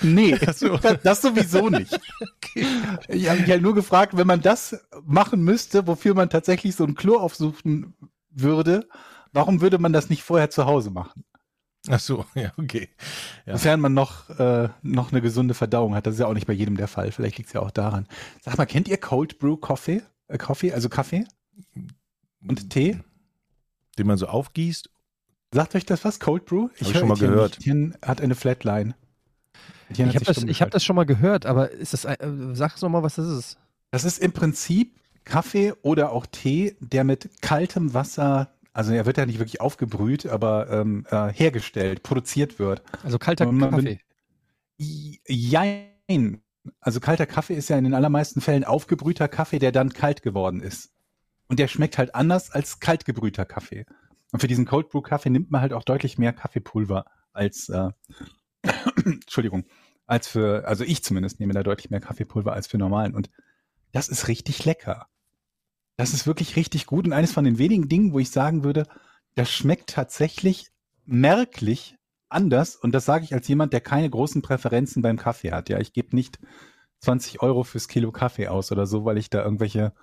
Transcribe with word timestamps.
Nee, 0.01 0.35
so. 0.55 0.77
das, 1.03 1.21
sowieso 1.21 1.69
nicht. 1.69 1.99
Ich 3.07 3.29
habe 3.29 3.39
mich 3.39 3.49
halt 3.49 3.61
nur 3.61 3.75
gefragt, 3.75 4.17
wenn 4.17 4.27
man 4.27 4.41
das 4.41 4.83
machen 5.03 5.43
müsste, 5.43 5.87
wofür 5.87 6.13
man 6.15 6.29
tatsächlich 6.29 6.75
so 6.75 6.85
ein 6.85 6.95
Klo 6.95 7.17
aufsuchen 7.17 7.93
würde, 8.31 8.87
warum 9.31 9.61
würde 9.61 9.77
man 9.77 9.93
das 9.93 10.09
nicht 10.09 10.23
vorher 10.23 10.49
zu 10.49 10.65
Hause 10.65 10.89
machen? 10.89 11.23
ach 11.89 11.99
so, 11.99 12.25
ja, 12.35 12.51
okay. 12.57 12.89
Ja. 13.45 13.53
Sofern 13.53 13.79
man 13.79 13.93
noch, 13.93 14.29
äh, 14.39 14.69
noch 14.81 15.11
eine 15.11 15.21
gesunde 15.21 15.53
Verdauung 15.53 15.95
hat. 15.95 16.07
Das 16.07 16.15
ist 16.15 16.19
ja 16.19 16.27
auch 16.27 16.33
nicht 16.33 16.47
bei 16.47 16.53
jedem 16.53 16.77
der 16.77 16.87
Fall. 16.87 17.11
Vielleicht 17.11 17.37
liegt 17.37 17.47
es 17.47 17.53
ja 17.53 17.61
auch 17.61 17.71
daran. 17.71 18.07
Sag 18.41 18.57
mal, 18.57 18.65
kennt 18.65 18.87
ihr 18.87 18.97
Cold 18.97 19.39
Brew 19.39 19.57
Coffee? 19.57 20.01
Äh, 20.27 20.37
Coffee, 20.37 20.73
also 20.73 20.89
Kaffee? 20.89 21.25
Und 22.47 22.69
Tee? 22.69 22.99
Den 23.97 24.07
man 24.07 24.17
so 24.17 24.27
aufgießt. 24.27 24.89
Sagt 25.53 25.75
euch 25.75 25.85
das 25.85 26.03
was? 26.03 26.19
Cold 26.19 26.45
Brew? 26.45 26.69
ich 26.77 26.93
höre 26.93 26.99
schon 27.01 27.07
mal 27.09 27.17
gehört. 27.17 27.57
Etienne 27.57 27.97
hat 28.01 28.19
eine 28.21 28.35
Flatline. 28.35 28.95
Etienne 29.89 30.09
Ich 30.09 30.15
habe 30.15 30.25
das, 30.25 30.43
ich 30.43 30.61
hab 30.61 30.71
das 30.71 30.83
schon 30.83 30.95
mal 30.95 31.05
gehört, 31.05 31.45
aber 31.45 31.71
ist 31.71 31.93
das, 31.93 32.05
ein- 32.05 32.51
äh, 32.51 32.55
sag 32.55 32.81
noch 32.81 32.89
mal, 32.89 33.03
was 33.03 33.15
das 33.15 33.27
ist. 33.27 33.57
Das 33.91 34.03
ist 34.03 34.17
im 34.19 34.33
Prinzip 34.33 34.99
Kaffee 35.23 35.73
oder 35.81 36.11
auch 36.11 36.25
Tee, 36.25 36.75
der 36.79 37.03
mit 37.03 37.41
kaltem 37.41 37.93
Wasser, 37.93 38.51
also 38.73 38.91
er 38.91 39.05
wird 39.05 39.17
ja 39.17 39.25
nicht 39.25 39.39
wirklich 39.39 39.61
aufgebrüht, 39.61 40.25
aber 40.25 40.69
ähm, 40.69 41.05
äh, 41.09 41.29
hergestellt, 41.31 42.03
produziert 42.03 42.59
wird. 42.59 42.81
Also 43.03 43.17
kalter 43.17 43.45
Kaffee. 43.45 43.99
I- 44.81 45.19
Jein. 45.27 46.41
Also 46.81 46.99
kalter 46.99 47.25
Kaffee 47.27 47.53
ist 47.55 47.69
ja 47.69 47.77
in 47.77 47.83
den 47.85 47.93
allermeisten 47.93 48.41
Fällen 48.41 48.63
aufgebrühter 48.65 49.27
Kaffee, 49.27 49.59
der 49.59 49.71
dann 49.71 49.93
kalt 49.93 50.21
geworden 50.23 50.59
ist. 50.61 50.91
Und 51.47 51.59
der 51.59 51.67
schmeckt 51.67 51.97
halt 51.97 52.15
anders 52.15 52.51
als 52.51 52.79
kaltgebrühter 52.79 53.45
Kaffee. 53.45 53.85
Und 54.31 54.39
für 54.39 54.47
diesen 54.47 54.65
Cold 54.65 54.89
Brew 54.89 55.01
Kaffee 55.01 55.29
nimmt 55.29 55.51
man 55.51 55.61
halt 55.61 55.73
auch 55.73 55.83
deutlich 55.83 56.17
mehr 56.17 56.33
Kaffeepulver 56.33 57.05
als, 57.33 57.69
äh, 57.69 57.89
Entschuldigung, 59.05 59.65
als 60.07 60.27
für, 60.27 60.67
also 60.67 60.83
ich 60.83 61.03
zumindest 61.03 61.39
nehme 61.39 61.53
da 61.53 61.63
deutlich 61.63 61.89
mehr 61.89 62.01
Kaffeepulver 62.01 62.53
als 62.53 62.67
für 62.67 62.77
normalen. 62.77 63.13
Und 63.13 63.29
das 63.91 64.09
ist 64.09 64.27
richtig 64.27 64.65
lecker. 64.65 65.07
Das 65.97 66.13
ist 66.13 66.27
wirklich 66.27 66.55
richtig 66.55 66.85
gut 66.85 67.05
und 67.05 67.13
eines 67.13 67.31
von 67.31 67.45
den 67.45 67.57
wenigen 67.57 67.87
Dingen, 67.87 68.11
wo 68.11 68.19
ich 68.19 68.29
sagen 68.29 68.63
würde, 68.63 68.87
das 69.35 69.51
schmeckt 69.51 69.89
tatsächlich 69.91 70.71
merklich 71.05 71.95
anders 72.27 72.75
und 72.75 72.91
das 72.91 73.05
sage 73.05 73.23
ich 73.23 73.33
als 73.33 73.47
jemand, 73.47 73.71
der 73.71 73.81
keine 73.81 74.09
großen 74.09 74.41
Präferenzen 74.41 75.01
beim 75.01 75.17
Kaffee 75.17 75.51
hat. 75.51 75.69
Ja, 75.69 75.79
ich 75.79 75.93
gebe 75.93 76.15
nicht 76.15 76.39
20 76.99 77.41
Euro 77.41 77.63
fürs 77.63 77.87
Kilo 77.87 78.11
Kaffee 78.11 78.47
aus 78.47 78.71
oder 78.71 78.87
so, 78.87 79.05
weil 79.05 79.17
ich 79.17 79.29
da 79.29 79.43
irgendwelche 79.43 79.93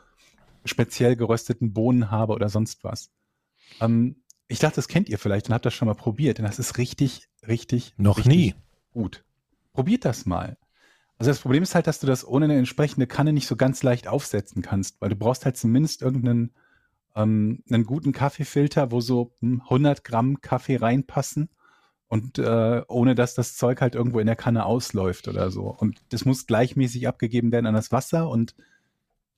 speziell 0.64 1.16
gerösteten 1.16 1.72
Bohnen 1.72 2.10
habe 2.10 2.32
oder 2.32 2.48
sonst 2.48 2.84
was. 2.84 3.10
Ähm, 3.80 4.16
ich 4.48 4.58
dachte, 4.58 4.76
das 4.76 4.88
kennt 4.88 5.08
ihr 5.08 5.18
vielleicht 5.18 5.48
und 5.48 5.54
habt 5.54 5.64
das 5.64 5.74
schon 5.74 5.88
mal 5.88 5.94
probiert, 5.94 6.38
denn 6.38 6.44
das 6.44 6.58
ist 6.58 6.78
richtig, 6.78 7.28
richtig, 7.46 7.94
Noch 7.96 8.18
richtig 8.18 8.34
nie. 8.34 8.54
gut. 8.92 9.24
Probiert 9.72 10.04
das 10.04 10.26
mal. 10.26 10.58
Also 11.18 11.30
das 11.30 11.40
Problem 11.40 11.62
ist 11.62 11.74
halt, 11.74 11.86
dass 11.86 12.00
du 12.00 12.06
das 12.06 12.26
ohne 12.26 12.46
eine 12.46 12.58
entsprechende 12.58 13.06
Kanne 13.06 13.32
nicht 13.32 13.46
so 13.46 13.56
ganz 13.56 13.82
leicht 13.82 14.08
aufsetzen 14.08 14.60
kannst, 14.60 15.00
weil 15.00 15.08
du 15.10 15.16
brauchst 15.16 15.44
halt 15.44 15.56
zumindest 15.56 16.02
irgendeinen 16.02 16.52
ähm, 17.14 17.62
einen 17.70 17.84
guten 17.84 18.12
Kaffeefilter, 18.12 18.90
wo 18.90 19.00
so 19.00 19.34
hm, 19.40 19.62
100 19.62 20.04
Gramm 20.04 20.40
Kaffee 20.40 20.76
reinpassen 20.76 21.48
und 22.08 22.38
äh, 22.38 22.82
ohne 22.88 23.14
dass 23.14 23.34
das 23.34 23.56
Zeug 23.56 23.80
halt 23.80 23.94
irgendwo 23.94 24.18
in 24.18 24.26
der 24.26 24.36
Kanne 24.36 24.64
ausläuft 24.64 25.28
oder 25.28 25.50
so. 25.50 25.64
Und 25.68 26.02
das 26.10 26.24
muss 26.24 26.46
gleichmäßig 26.46 27.08
abgegeben 27.08 27.52
werden 27.52 27.66
an 27.66 27.74
das 27.74 27.92
Wasser 27.92 28.28
und 28.28 28.54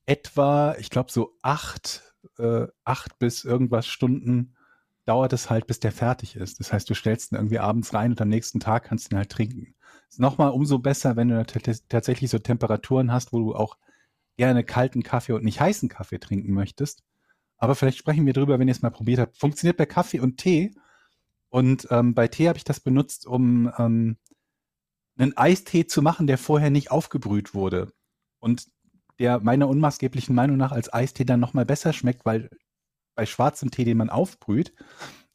etwa, 0.05 0.75
ich 0.79 0.89
glaube, 0.89 1.11
so 1.11 1.37
acht, 1.41 2.15
äh, 2.37 2.67
acht 2.83 3.19
bis 3.19 3.43
irgendwas 3.43 3.87
Stunden 3.87 4.55
dauert 5.05 5.33
es 5.33 5.49
halt, 5.49 5.67
bis 5.67 5.79
der 5.79 5.91
fertig 5.91 6.35
ist. 6.35 6.59
Das 6.59 6.73
heißt, 6.73 6.89
du 6.89 6.95
stellst 6.95 7.31
ihn 7.31 7.35
irgendwie 7.35 7.59
abends 7.59 7.93
rein 7.93 8.11
und 8.11 8.21
am 8.21 8.29
nächsten 8.29 8.59
Tag 8.59 8.85
kannst 8.85 9.11
du 9.11 9.15
ihn 9.15 9.19
halt 9.19 9.31
trinken. 9.31 9.75
Ist 10.09 10.19
nochmal 10.19 10.49
umso 10.49 10.79
besser, 10.79 11.15
wenn 11.15 11.29
du 11.29 11.45
tatsächlich 11.89 12.29
so 12.29 12.39
Temperaturen 12.39 13.11
hast, 13.11 13.33
wo 13.33 13.39
du 13.39 13.55
auch 13.55 13.77
gerne 14.37 14.63
kalten 14.63 15.03
Kaffee 15.03 15.33
und 15.33 15.43
nicht 15.43 15.59
heißen 15.59 15.89
Kaffee 15.89 16.19
trinken 16.19 16.53
möchtest. 16.53 17.03
Aber 17.57 17.75
vielleicht 17.75 17.97
sprechen 17.97 18.25
wir 18.25 18.33
drüber, 18.33 18.59
wenn 18.59 18.67
ihr 18.67 18.73
es 18.73 18.81
mal 18.81 18.89
probiert 18.89 19.19
habt. 19.19 19.37
Funktioniert 19.37 19.77
bei 19.77 19.85
Kaffee 19.85 20.19
und 20.19 20.37
Tee. 20.37 20.73
Und 21.49 21.87
ähm, 21.89 22.13
bei 22.13 22.27
Tee 22.27 22.47
habe 22.47 22.57
ich 22.57 22.65
das 22.65 22.79
benutzt, 22.79 23.25
um 23.25 23.71
ähm, 23.77 24.17
einen 25.17 25.37
Eistee 25.37 25.87
zu 25.87 26.01
machen, 26.01 26.27
der 26.27 26.37
vorher 26.37 26.69
nicht 26.69 26.91
aufgebrüht 26.91 27.53
wurde. 27.53 27.93
Und 28.39 28.67
der 29.19 29.39
meiner 29.39 29.67
unmaßgeblichen 29.67 30.35
Meinung 30.35 30.57
nach 30.57 30.71
als 30.71 30.93
Eistee 30.93 31.25
dann 31.25 31.39
nochmal 31.39 31.65
besser 31.65 31.93
schmeckt, 31.93 32.25
weil 32.25 32.49
bei 33.15 33.25
schwarzem 33.25 33.71
Tee, 33.71 33.85
den 33.85 33.97
man 33.97 34.09
aufbrüht, 34.09 34.73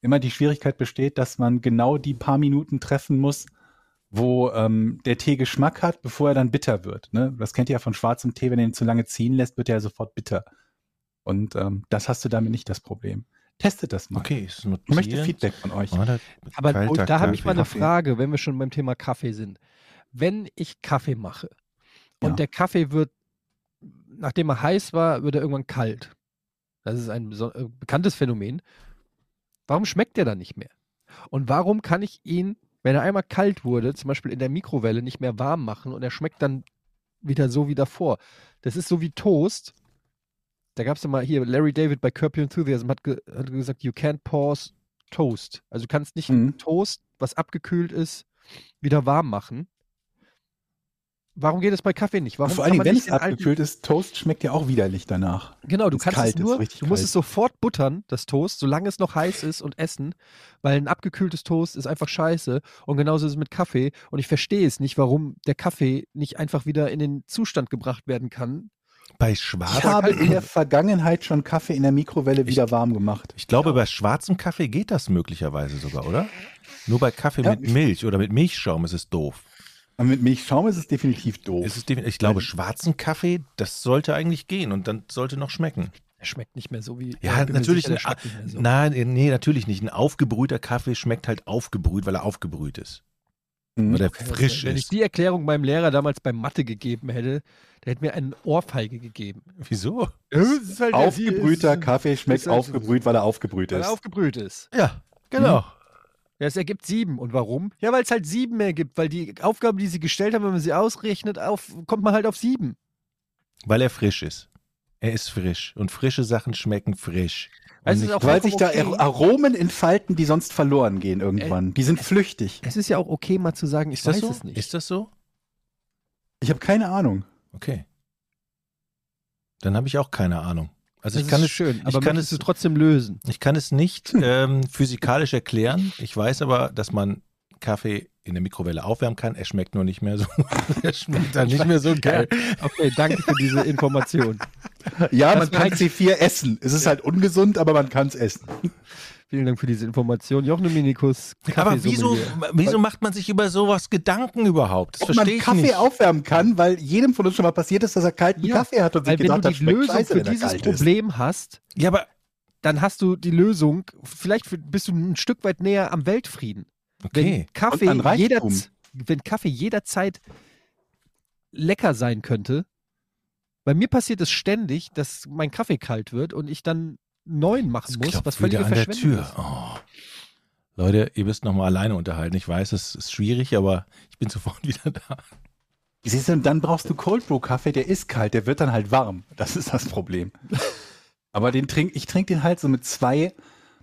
immer 0.02 0.18
die 0.18 0.30
Schwierigkeit 0.30 0.76
besteht, 0.78 1.18
dass 1.18 1.38
man 1.38 1.60
genau 1.60 1.98
die 1.98 2.14
paar 2.14 2.38
Minuten 2.38 2.80
treffen 2.80 3.18
muss, 3.18 3.46
wo 4.10 4.50
ähm, 4.50 5.00
der 5.04 5.18
Tee 5.18 5.36
Geschmack 5.36 5.82
hat, 5.82 6.02
bevor 6.02 6.28
er 6.30 6.34
dann 6.34 6.50
bitter 6.50 6.84
wird. 6.84 7.08
Ne? 7.12 7.34
Das 7.38 7.54
kennt 7.54 7.68
ihr 7.70 7.74
ja 7.74 7.78
von 7.78 7.94
schwarzem 7.94 8.34
Tee, 8.34 8.50
wenn 8.50 8.58
ihr 8.58 8.64
ihn 8.66 8.74
zu 8.74 8.84
lange 8.84 9.04
ziehen 9.04 9.34
lässt, 9.34 9.56
wird 9.56 9.68
er 9.68 9.76
ja 9.76 9.80
sofort 9.80 10.14
bitter. 10.14 10.44
Und 11.22 11.54
ähm, 11.54 11.84
das 11.90 12.08
hast 12.08 12.24
du 12.24 12.28
damit 12.28 12.50
nicht 12.50 12.68
das 12.68 12.80
Problem. 12.80 13.24
Testet 13.58 13.92
das 13.92 14.08
mal. 14.08 14.20
Okay, 14.20 14.46
ist 14.46 14.64
Ich 14.64 14.94
möchte 14.94 15.22
Feedback 15.22 15.52
von 15.52 15.70
euch. 15.70 15.92
Oh, 15.92 15.98
Aber 15.98 16.70
oh, 16.70 16.72
kalter 16.72 17.04
da 17.04 17.20
habe 17.20 17.34
ich 17.34 17.44
mal 17.44 17.50
eine 17.52 17.60
Kaffee. 17.60 17.78
Frage, 17.78 18.18
wenn 18.18 18.30
wir 18.30 18.38
schon 18.38 18.58
beim 18.58 18.70
Thema 18.70 18.94
Kaffee 18.94 19.32
sind. 19.32 19.60
Wenn 20.12 20.48
ich 20.54 20.80
Kaffee 20.80 21.14
mache 21.14 21.50
und 22.22 22.30
Ja. 22.30 22.36
der 22.36 22.48
Kaffee 22.48 22.90
wird, 22.90 23.12
nachdem 23.80 24.50
er 24.50 24.62
heiß 24.62 24.92
war, 24.92 25.22
wird 25.22 25.34
er 25.34 25.40
irgendwann 25.40 25.66
kalt. 25.66 26.10
Das 26.84 26.98
ist 26.98 27.08
ein 27.08 27.32
äh, 27.32 27.68
bekanntes 27.78 28.14
Phänomen. 28.14 28.62
Warum 29.66 29.84
schmeckt 29.84 30.16
der 30.16 30.24
dann 30.24 30.38
nicht 30.38 30.56
mehr? 30.56 30.70
Und 31.30 31.48
warum 31.48 31.82
kann 31.82 32.02
ich 32.02 32.20
ihn, 32.24 32.56
wenn 32.82 32.94
er 32.94 33.02
einmal 33.02 33.22
kalt 33.22 33.64
wurde, 33.64 33.94
zum 33.94 34.08
Beispiel 34.08 34.32
in 34.32 34.38
der 34.38 34.48
Mikrowelle, 34.48 35.02
nicht 35.02 35.20
mehr 35.20 35.38
warm 35.38 35.64
machen 35.64 35.92
und 35.92 36.02
er 36.02 36.10
schmeckt 36.10 36.42
dann 36.42 36.64
wieder 37.20 37.48
so 37.48 37.68
wie 37.68 37.74
davor? 37.74 38.18
Das 38.62 38.76
ist 38.76 38.88
so 38.88 39.00
wie 39.00 39.10
Toast. 39.10 39.74
Da 40.76 40.84
gab 40.84 40.96
es 40.96 41.06
mal 41.06 41.22
hier, 41.22 41.44
Larry 41.44 41.72
David 41.72 42.00
bei 42.00 42.10
Curb 42.10 42.36
Your 42.36 42.44
Enthusiasm 42.44 42.88
hat, 42.88 43.04
ge 43.04 43.18
hat 43.34 43.50
gesagt, 43.50 43.82
you 43.82 43.92
can't 43.92 44.20
pause 44.24 44.70
Toast. 45.10 45.62
Also 45.70 45.84
du 45.84 45.88
kannst 45.88 46.16
nicht 46.16 46.30
Mhm. 46.30 46.56
Toast, 46.56 47.02
was 47.18 47.34
abgekühlt 47.34 47.92
ist, 47.92 48.24
wieder 48.80 49.04
warm 49.06 49.28
machen. 49.28 49.68
Warum 51.42 51.60
geht 51.60 51.72
es 51.72 51.80
bei 51.80 51.94
Kaffee 51.94 52.20
nicht? 52.20 52.38
Warum 52.38 52.52
Vor 52.52 52.64
allem, 52.64 52.84
wenn 52.84 52.96
es 52.96 53.08
abgekühlt 53.08 53.58
ist, 53.60 53.82
Toast 53.82 54.16
schmeckt 54.16 54.44
ja 54.44 54.52
auch 54.52 54.68
widerlich 54.68 55.06
danach. 55.06 55.56
Genau, 55.66 55.88
du 55.88 55.96
kannst 55.96 56.18
kalt 56.18 56.34
es 56.34 56.40
nur, 56.40 56.58
richtig 56.58 56.80
du 56.80 56.86
musst 56.86 57.00
kalt. 57.00 57.06
es 57.06 57.12
sofort 57.12 57.60
buttern, 57.60 58.04
das 58.08 58.26
Toast, 58.26 58.58
solange 58.58 58.88
es 58.88 58.98
noch 58.98 59.14
heiß 59.14 59.42
ist 59.44 59.62
und 59.62 59.78
essen, 59.78 60.14
weil 60.60 60.76
ein 60.76 60.86
abgekühltes 60.86 61.42
Toast 61.42 61.76
ist 61.76 61.86
einfach 61.86 62.08
scheiße 62.08 62.60
und 62.84 62.96
genauso 62.98 63.26
ist 63.26 63.32
es 63.32 63.38
mit 63.38 63.50
Kaffee 63.50 63.92
und 64.10 64.18
ich 64.18 64.26
verstehe 64.26 64.66
es 64.66 64.80
nicht, 64.80 64.98
warum 64.98 65.36
der 65.46 65.54
Kaffee 65.54 66.06
nicht 66.12 66.38
einfach 66.38 66.66
wieder 66.66 66.90
in 66.90 66.98
den 66.98 67.24
Zustand 67.26 67.70
gebracht 67.70 68.06
werden 68.06 68.28
kann. 68.28 68.70
Bei 69.18 69.32
Ich 69.32 69.40
schwarzem 69.40 69.90
habe 69.90 70.10
in 70.10 70.30
der 70.30 70.42
Vergangenheit 70.42 71.24
schon 71.24 71.42
Kaffee 71.42 71.74
in 71.74 71.82
der 71.82 71.92
Mikrowelle 71.92 72.46
wieder 72.46 72.70
warm 72.70 72.92
gemacht. 72.92 73.34
Ich 73.36 73.46
glaube, 73.46 73.72
bei 73.72 73.86
schwarzem 73.86 74.36
Kaffee 74.36 74.68
geht 74.68 74.90
das 74.90 75.08
möglicherweise 75.08 75.78
sogar, 75.78 76.06
oder? 76.06 76.26
Nur 76.86 76.98
bei 76.98 77.10
Kaffee 77.10 77.42
Ja, 77.42 77.50
mit 77.50 77.70
Milch 77.70 78.04
oder 78.04 78.18
mit 78.18 78.32
Milchschaum 78.32 78.84
ist 78.84 78.92
es 78.92 79.08
doof. 79.08 79.42
Und 80.00 80.08
mit 80.08 80.22
Milchschaum 80.22 80.66
ist 80.66 80.78
es 80.78 80.88
definitiv 80.88 81.42
doof. 81.42 81.66
Ist 81.66 81.76
es 81.76 81.86
defin- 81.86 82.06
ich 82.06 82.16
glaube, 82.16 82.40
schwarzen 82.40 82.96
Kaffee, 82.96 83.40
das 83.56 83.82
sollte 83.82 84.14
eigentlich 84.14 84.48
gehen 84.48 84.72
und 84.72 84.88
dann 84.88 85.04
sollte 85.10 85.36
noch 85.36 85.50
schmecken. 85.50 85.90
Er 86.16 86.24
schmeckt 86.24 86.56
nicht 86.56 86.70
mehr 86.70 86.80
so 86.80 86.98
wie. 86.98 87.16
Ja, 87.20 87.44
mir 87.44 87.52
natürlich. 87.52 87.84
sicher, 87.84 88.08
ein, 88.08 88.48
so. 88.48 88.60
Nein, 88.60 88.92
nee, 89.12 89.28
natürlich 89.28 89.66
nicht. 89.66 89.82
Ein 89.82 89.90
aufgebrühter 89.90 90.58
Kaffee 90.58 90.94
schmeckt 90.94 91.28
halt 91.28 91.46
aufgebrüht, 91.46 92.06
weil 92.06 92.14
er 92.14 92.24
aufgebrüht 92.24 92.78
ist. 92.78 93.02
Mhm. 93.76 93.92
Weil 93.92 93.98
der 93.98 94.08
Okay, 94.08 94.24
frisch 94.24 94.64
Wenn 94.64 94.76
ich 94.76 94.84
ist. 94.84 94.92
die 94.92 95.02
Erklärung 95.02 95.44
meinem 95.44 95.64
Lehrer 95.64 95.90
damals 95.90 96.18
bei 96.20 96.32
Mathe 96.32 96.64
gegeben 96.64 97.10
hätte, 97.10 97.42
der 97.84 97.90
hätte 97.92 98.02
mir 98.02 98.14
einen 98.14 98.34
Ohrfeige 98.44 98.98
gegeben. 99.00 99.42
Wieso? 99.68 100.08
Aufgebrühter 100.92 101.76
Kaffee 101.76 102.16
schmeckt 102.16 102.40
ist 102.42 102.46
halt 102.46 102.64
so- 102.64 102.72
aufgebrüht, 102.72 103.04
weil 103.04 103.14
er 103.16 103.22
aufgebrüht 103.22 103.72
Weil 103.72 103.80
ist. 103.80 103.86
er 103.86 103.92
aufgebrüht 103.92 104.36
ist. 104.38 104.70
Ja, 104.74 105.02
genau. 105.30 105.64
Ja, 106.40 106.46
es 106.46 106.56
ergibt 106.56 106.86
sieben. 106.86 107.18
Und 107.18 107.32
warum? 107.34 107.70
Ja, 107.80 107.92
weil 107.92 108.02
es 108.02 108.10
halt 108.10 108.26
sieben 108.26 108.56
mehr 108.56 108.72
gibt. 108.72 108.96
Weil 108.96 109.08
die 109.10 109.34
Aufgaben, 109.42 109.78
die 109.78 109.86
sie 109.86 110.00
gestellt 110.00 110.34
haben, 110.34 110.42
wenn 110.42 110.52
man 110.52 110.60
sie 110.60 110.72
ausrechnet, 110.72 111.38
auf, 111.38 111.76
kommt 111.86 112.02
man 112.02 112.14
halt 112.14 112.26
auf 112.26 112.36
sieben. 112.36 112.76
Weil 113.66 113.82
er 113.82 113.90
frisch 113.90 114.22
ist. 114.22 114.48
Er 115.00 115.12
ist 115.12 115.28
frisch. 115.28 115.76
Und 115.76 115.90
frische 115.90 116.24
Sachen 116.24 116.54
schmecken 116.54 116.94
frisch. 116.96 117.50
Ist 117.84 118.00
nicht- 118.02 118.22
Weil 118.22 118.42
sich 118.42 118.56
da 118.56 118.68
okay. 118.68 118.94
Aromen 118.98 119.54
entfalten, 119.54 120.16
die 120.16 120.24
sonst 120.24 120.52
verloren 120.52 120.98
gehen 120.98 121.20
irgendwann. 121.20 121.72
Die 121.74 121.82
sind 121.82 122.00
flüchtig. 122.00 122.60
Es 122.64 122.76
ist 122.76 122.88
ja 122.88 122.98
auch 122.98 123.08
okay, 123.08 123.38
mal 123.38 123.54
zu 123.54 123.66
sagen, 123.66 123.92
ich 123.92 124.00
ist 124.00 124.06
das 124.06 124.16
weiß 124.16 124.20
so? 124.22 124.30
es 124.30 124.44
nicht. 124.44 124.56
Ist 124.58 124.74
das 124.74 124.86
so? 124.86 125.10
Ich 126.42 126.48
habe 126.50 126.58
keine 126.60 126.88
Ahnung. 126.90 127.24
Okay. 127.52 127.84
Dann 129.60 129.76
habe 129.76 129.88
ich 129.88 129.98
auch 129.98 130.10
keine 130.10 130.40
Ahnung. 130.40 130.70
Also 131.02 131.18
das 131.18 131.26
ich 131.26 131.30
kann 131.30 131.40
ist 131.40 131.46
es 131.46 131.50
schön, 131.52 131.76
ich 131.78 131.86
aber 131.86 132.00
kann 132.00 132.16
möchtest 132.16 132.32
es- 132.34 132.38
trotzdem 132.40 132.76
lösen. 132.76 133.20
Ich 133.28 133.40
kann 133.40 133.56
es 133.56 133.72
nicht 133.72 134.12
ähm, 134.22 134.62
physikalisch 134.70 135.32
erklären. 135.32 135.92
Ich 135.98 136.16
weiß 136.16 136.42
aber, 136.42 136.70
dass 136.74 136.92
man 136.92 137.22
Kaffee 137.60 138.08
in 138.22 138.34
der 138.34 138.42
Mikrowelle 138.42 138.84
aufwärmen 138.84 139.16
kann. 139.16 139.34
Er 139.34 139.44
schmeckt 139.46 139.74
nur 139.74 139.84
nicht 139.84 140.02
mehr 140.02 140.18
so. 140.18 140.26
er 140.82 140.92
schmeckt 140.92 141.34
dann 141.34 141.48
nicht 141.48 141.64
mehr 141.66 141.78
so 141.80 141.94
geil. 142.00 142.28
Okay, 142.62 142.92
danke 142.94 143.22
für 143.22 143.34
diese 143.40 143.60
Information. 143.62 144.38
Ja, 145.10 145.34
Das 145.34 145.50
man 145.50 145.60
kann 145.60 145.72
C4 145.72 146.12
essen. 146.16 146.58
Es 146.62 146.72
ist 146.74 146.86
halt 146.86 147.00
ungesund, 147.00 147.56
aber 147.58 147.72
man 147.72 147.88
kann 147.88 148.06
es 148.08 148.14
essen. 148.14 148.42
Vielen 149.30 149.46
Dank 149.46 149.60
für 149.60 149.66
diese 149.68 149.86
Information. 149.86 150.44
Jochen 150.44 150.64
Dominikus. 150.64 151.34
Aber 151.54 151.82
wieso, 151.84 152.18
wieso 152.52 152.80
macht 152.80 153.00
man 153.00 153.12
sich 153.12 153.28
über 153.28 153.48
sowas 153.48 153.88
Gedanken 153.88 154.44
überhaupt? 154.44 154.96
Das 154.96 155.02
Ob 155.02 155.08
man 155.10 155.14
verstehe 155.18 155.36
ich 155.36 155.42
Kaffee 155.44 155.62
nicht. 155.62 155.76
aufwärmen 155.76 156.24
kann, 156.24 156.58
weil 156.58 156.80
jedem 156.80 157.14
von 157.14 157.26
uns 157.26 157.36
schon 157.36 157.44
mal 157.44 157.52
passiert 157.52 157.84
ist, 157.84 157.94
dass 157.94 158.02
er 158.02 158.10
kalten 158.10 158.44
Ja, 158.44 158.56
Kaffee 158.56 158.82
hat 158.82 158.96
und 158.96 159.04
sich 159.04 159.12
Weil 159.12 159.18
wenn 159.20 159.26
gedacht 159.26 159.44
du 159.44 159.48
hat, 159.50 159.60
die 159.60 159.64
Lösung 159.64 159.94
scheiße, 159.94 160.12
für 160.12 160.24
wenn 160.24 160.32
dieses 160.32 160.48
kalt 160.50 160.56
ist. 160.56 160.62
Problem 160.64 161.16
hast, 161.16 161.62
Ja, 161.76 161.90
aber 161.90 162.08
dann 162.60 162.80
hast 162.80 163.02
du 163.02 163.14
die 163.14 163.30
Lösung, 163.30 163.84
vielleicht 164.02 164.46
bist 164.68 164.88
du 164.88 164.92
ein 164.92 165.14
Stück 165.14 165.44
weit 165.44 165.60
näher 165.60 165.92
am 165.92 166.06
Weltfrieden. 166.06 166.66
okay. 167.04 167.46
Wenn 167.46 167.52
Kaffee, 167.52 168.16
jeder, 168.16 168.42
wenn 168.92 169.22
Kaffee 169.22 169.48
jederzeit 169.48 170.20
lecker 171.52 171.94
sein 171.94 172.20
könnte, 172.22 172.66
bei 173.62 173.74
mir 173.74 173.86
passiert 173.86 174.20
es 174.22 174.30
ständig, 174.30 174.88
dass 174.94 175.26
mein 175.28 175.52
Kaffee 175.52 175.78
kalt 175.78 176.12
wird 176.12 176.32
und 176.32 176.50
ich 176.50 176.64
dann 176.64 176.98
neuen 177.24 177.70
machen 177.70 177.96
muss, 178.02 178.24
was 178.24 178.36
völlige 178.36 178.58
wieder 178.58 178.66
an 178.66 178.74
der 178.74 178.86
Tür. 178.86 179.20
ist. 179.20 179.34
Oh. 179.36 179.78
Leute, 180.76 181.12
ihr 181.14 181.24
müsst 181.24 181.44
noch 181.44 181.52
mal 181.52 181.66
alleine 181.66 181.94
unterhalten. 181.94 182.36
Ich 182.36 182.48
weiß, 182.48 182.72
es 182.72 182.94
ist 182.94 183.12
schwierig, 183.12 183.56
aber 183.56 183.86
ich 184.10 184.18
bin 184.18 184.28
sofort 184.30 184.66
wieder 184.66 184.90
da. 184.90 185.16
Siehst 186.02 186.28
du, 186.28 186.32
und 186.32 186.46
dann 186.46 186.60
brauchst 186.60 186.88
du 186.88 186.94
Cold 186.94 187.26
Brew 187.26 187.40
Kaffee, 187.40 187.72
der 187.72 187.86
ist 187.86 188.08
kalt, 188.08 188.32
der 188.32 188.46
wird 188.46 188.60
dann 188.60 188.72
halt 188.72 188.90
warm. 188.90 189.24
Das 189.36 189.56
ist 189.56 189.72
das 189.72 189.86
Problem. 189.86 190.32
Aber 191.32 191.52
den 191.52 191.68
trink, 191.68 191.92
ich 191.94 192.06
trinke 192.06 192.34
den 192.34 192.42
halt 192.42 192.58
so 192.58 192.68
mit 192.68 192.84
zwei, 192.84 193.34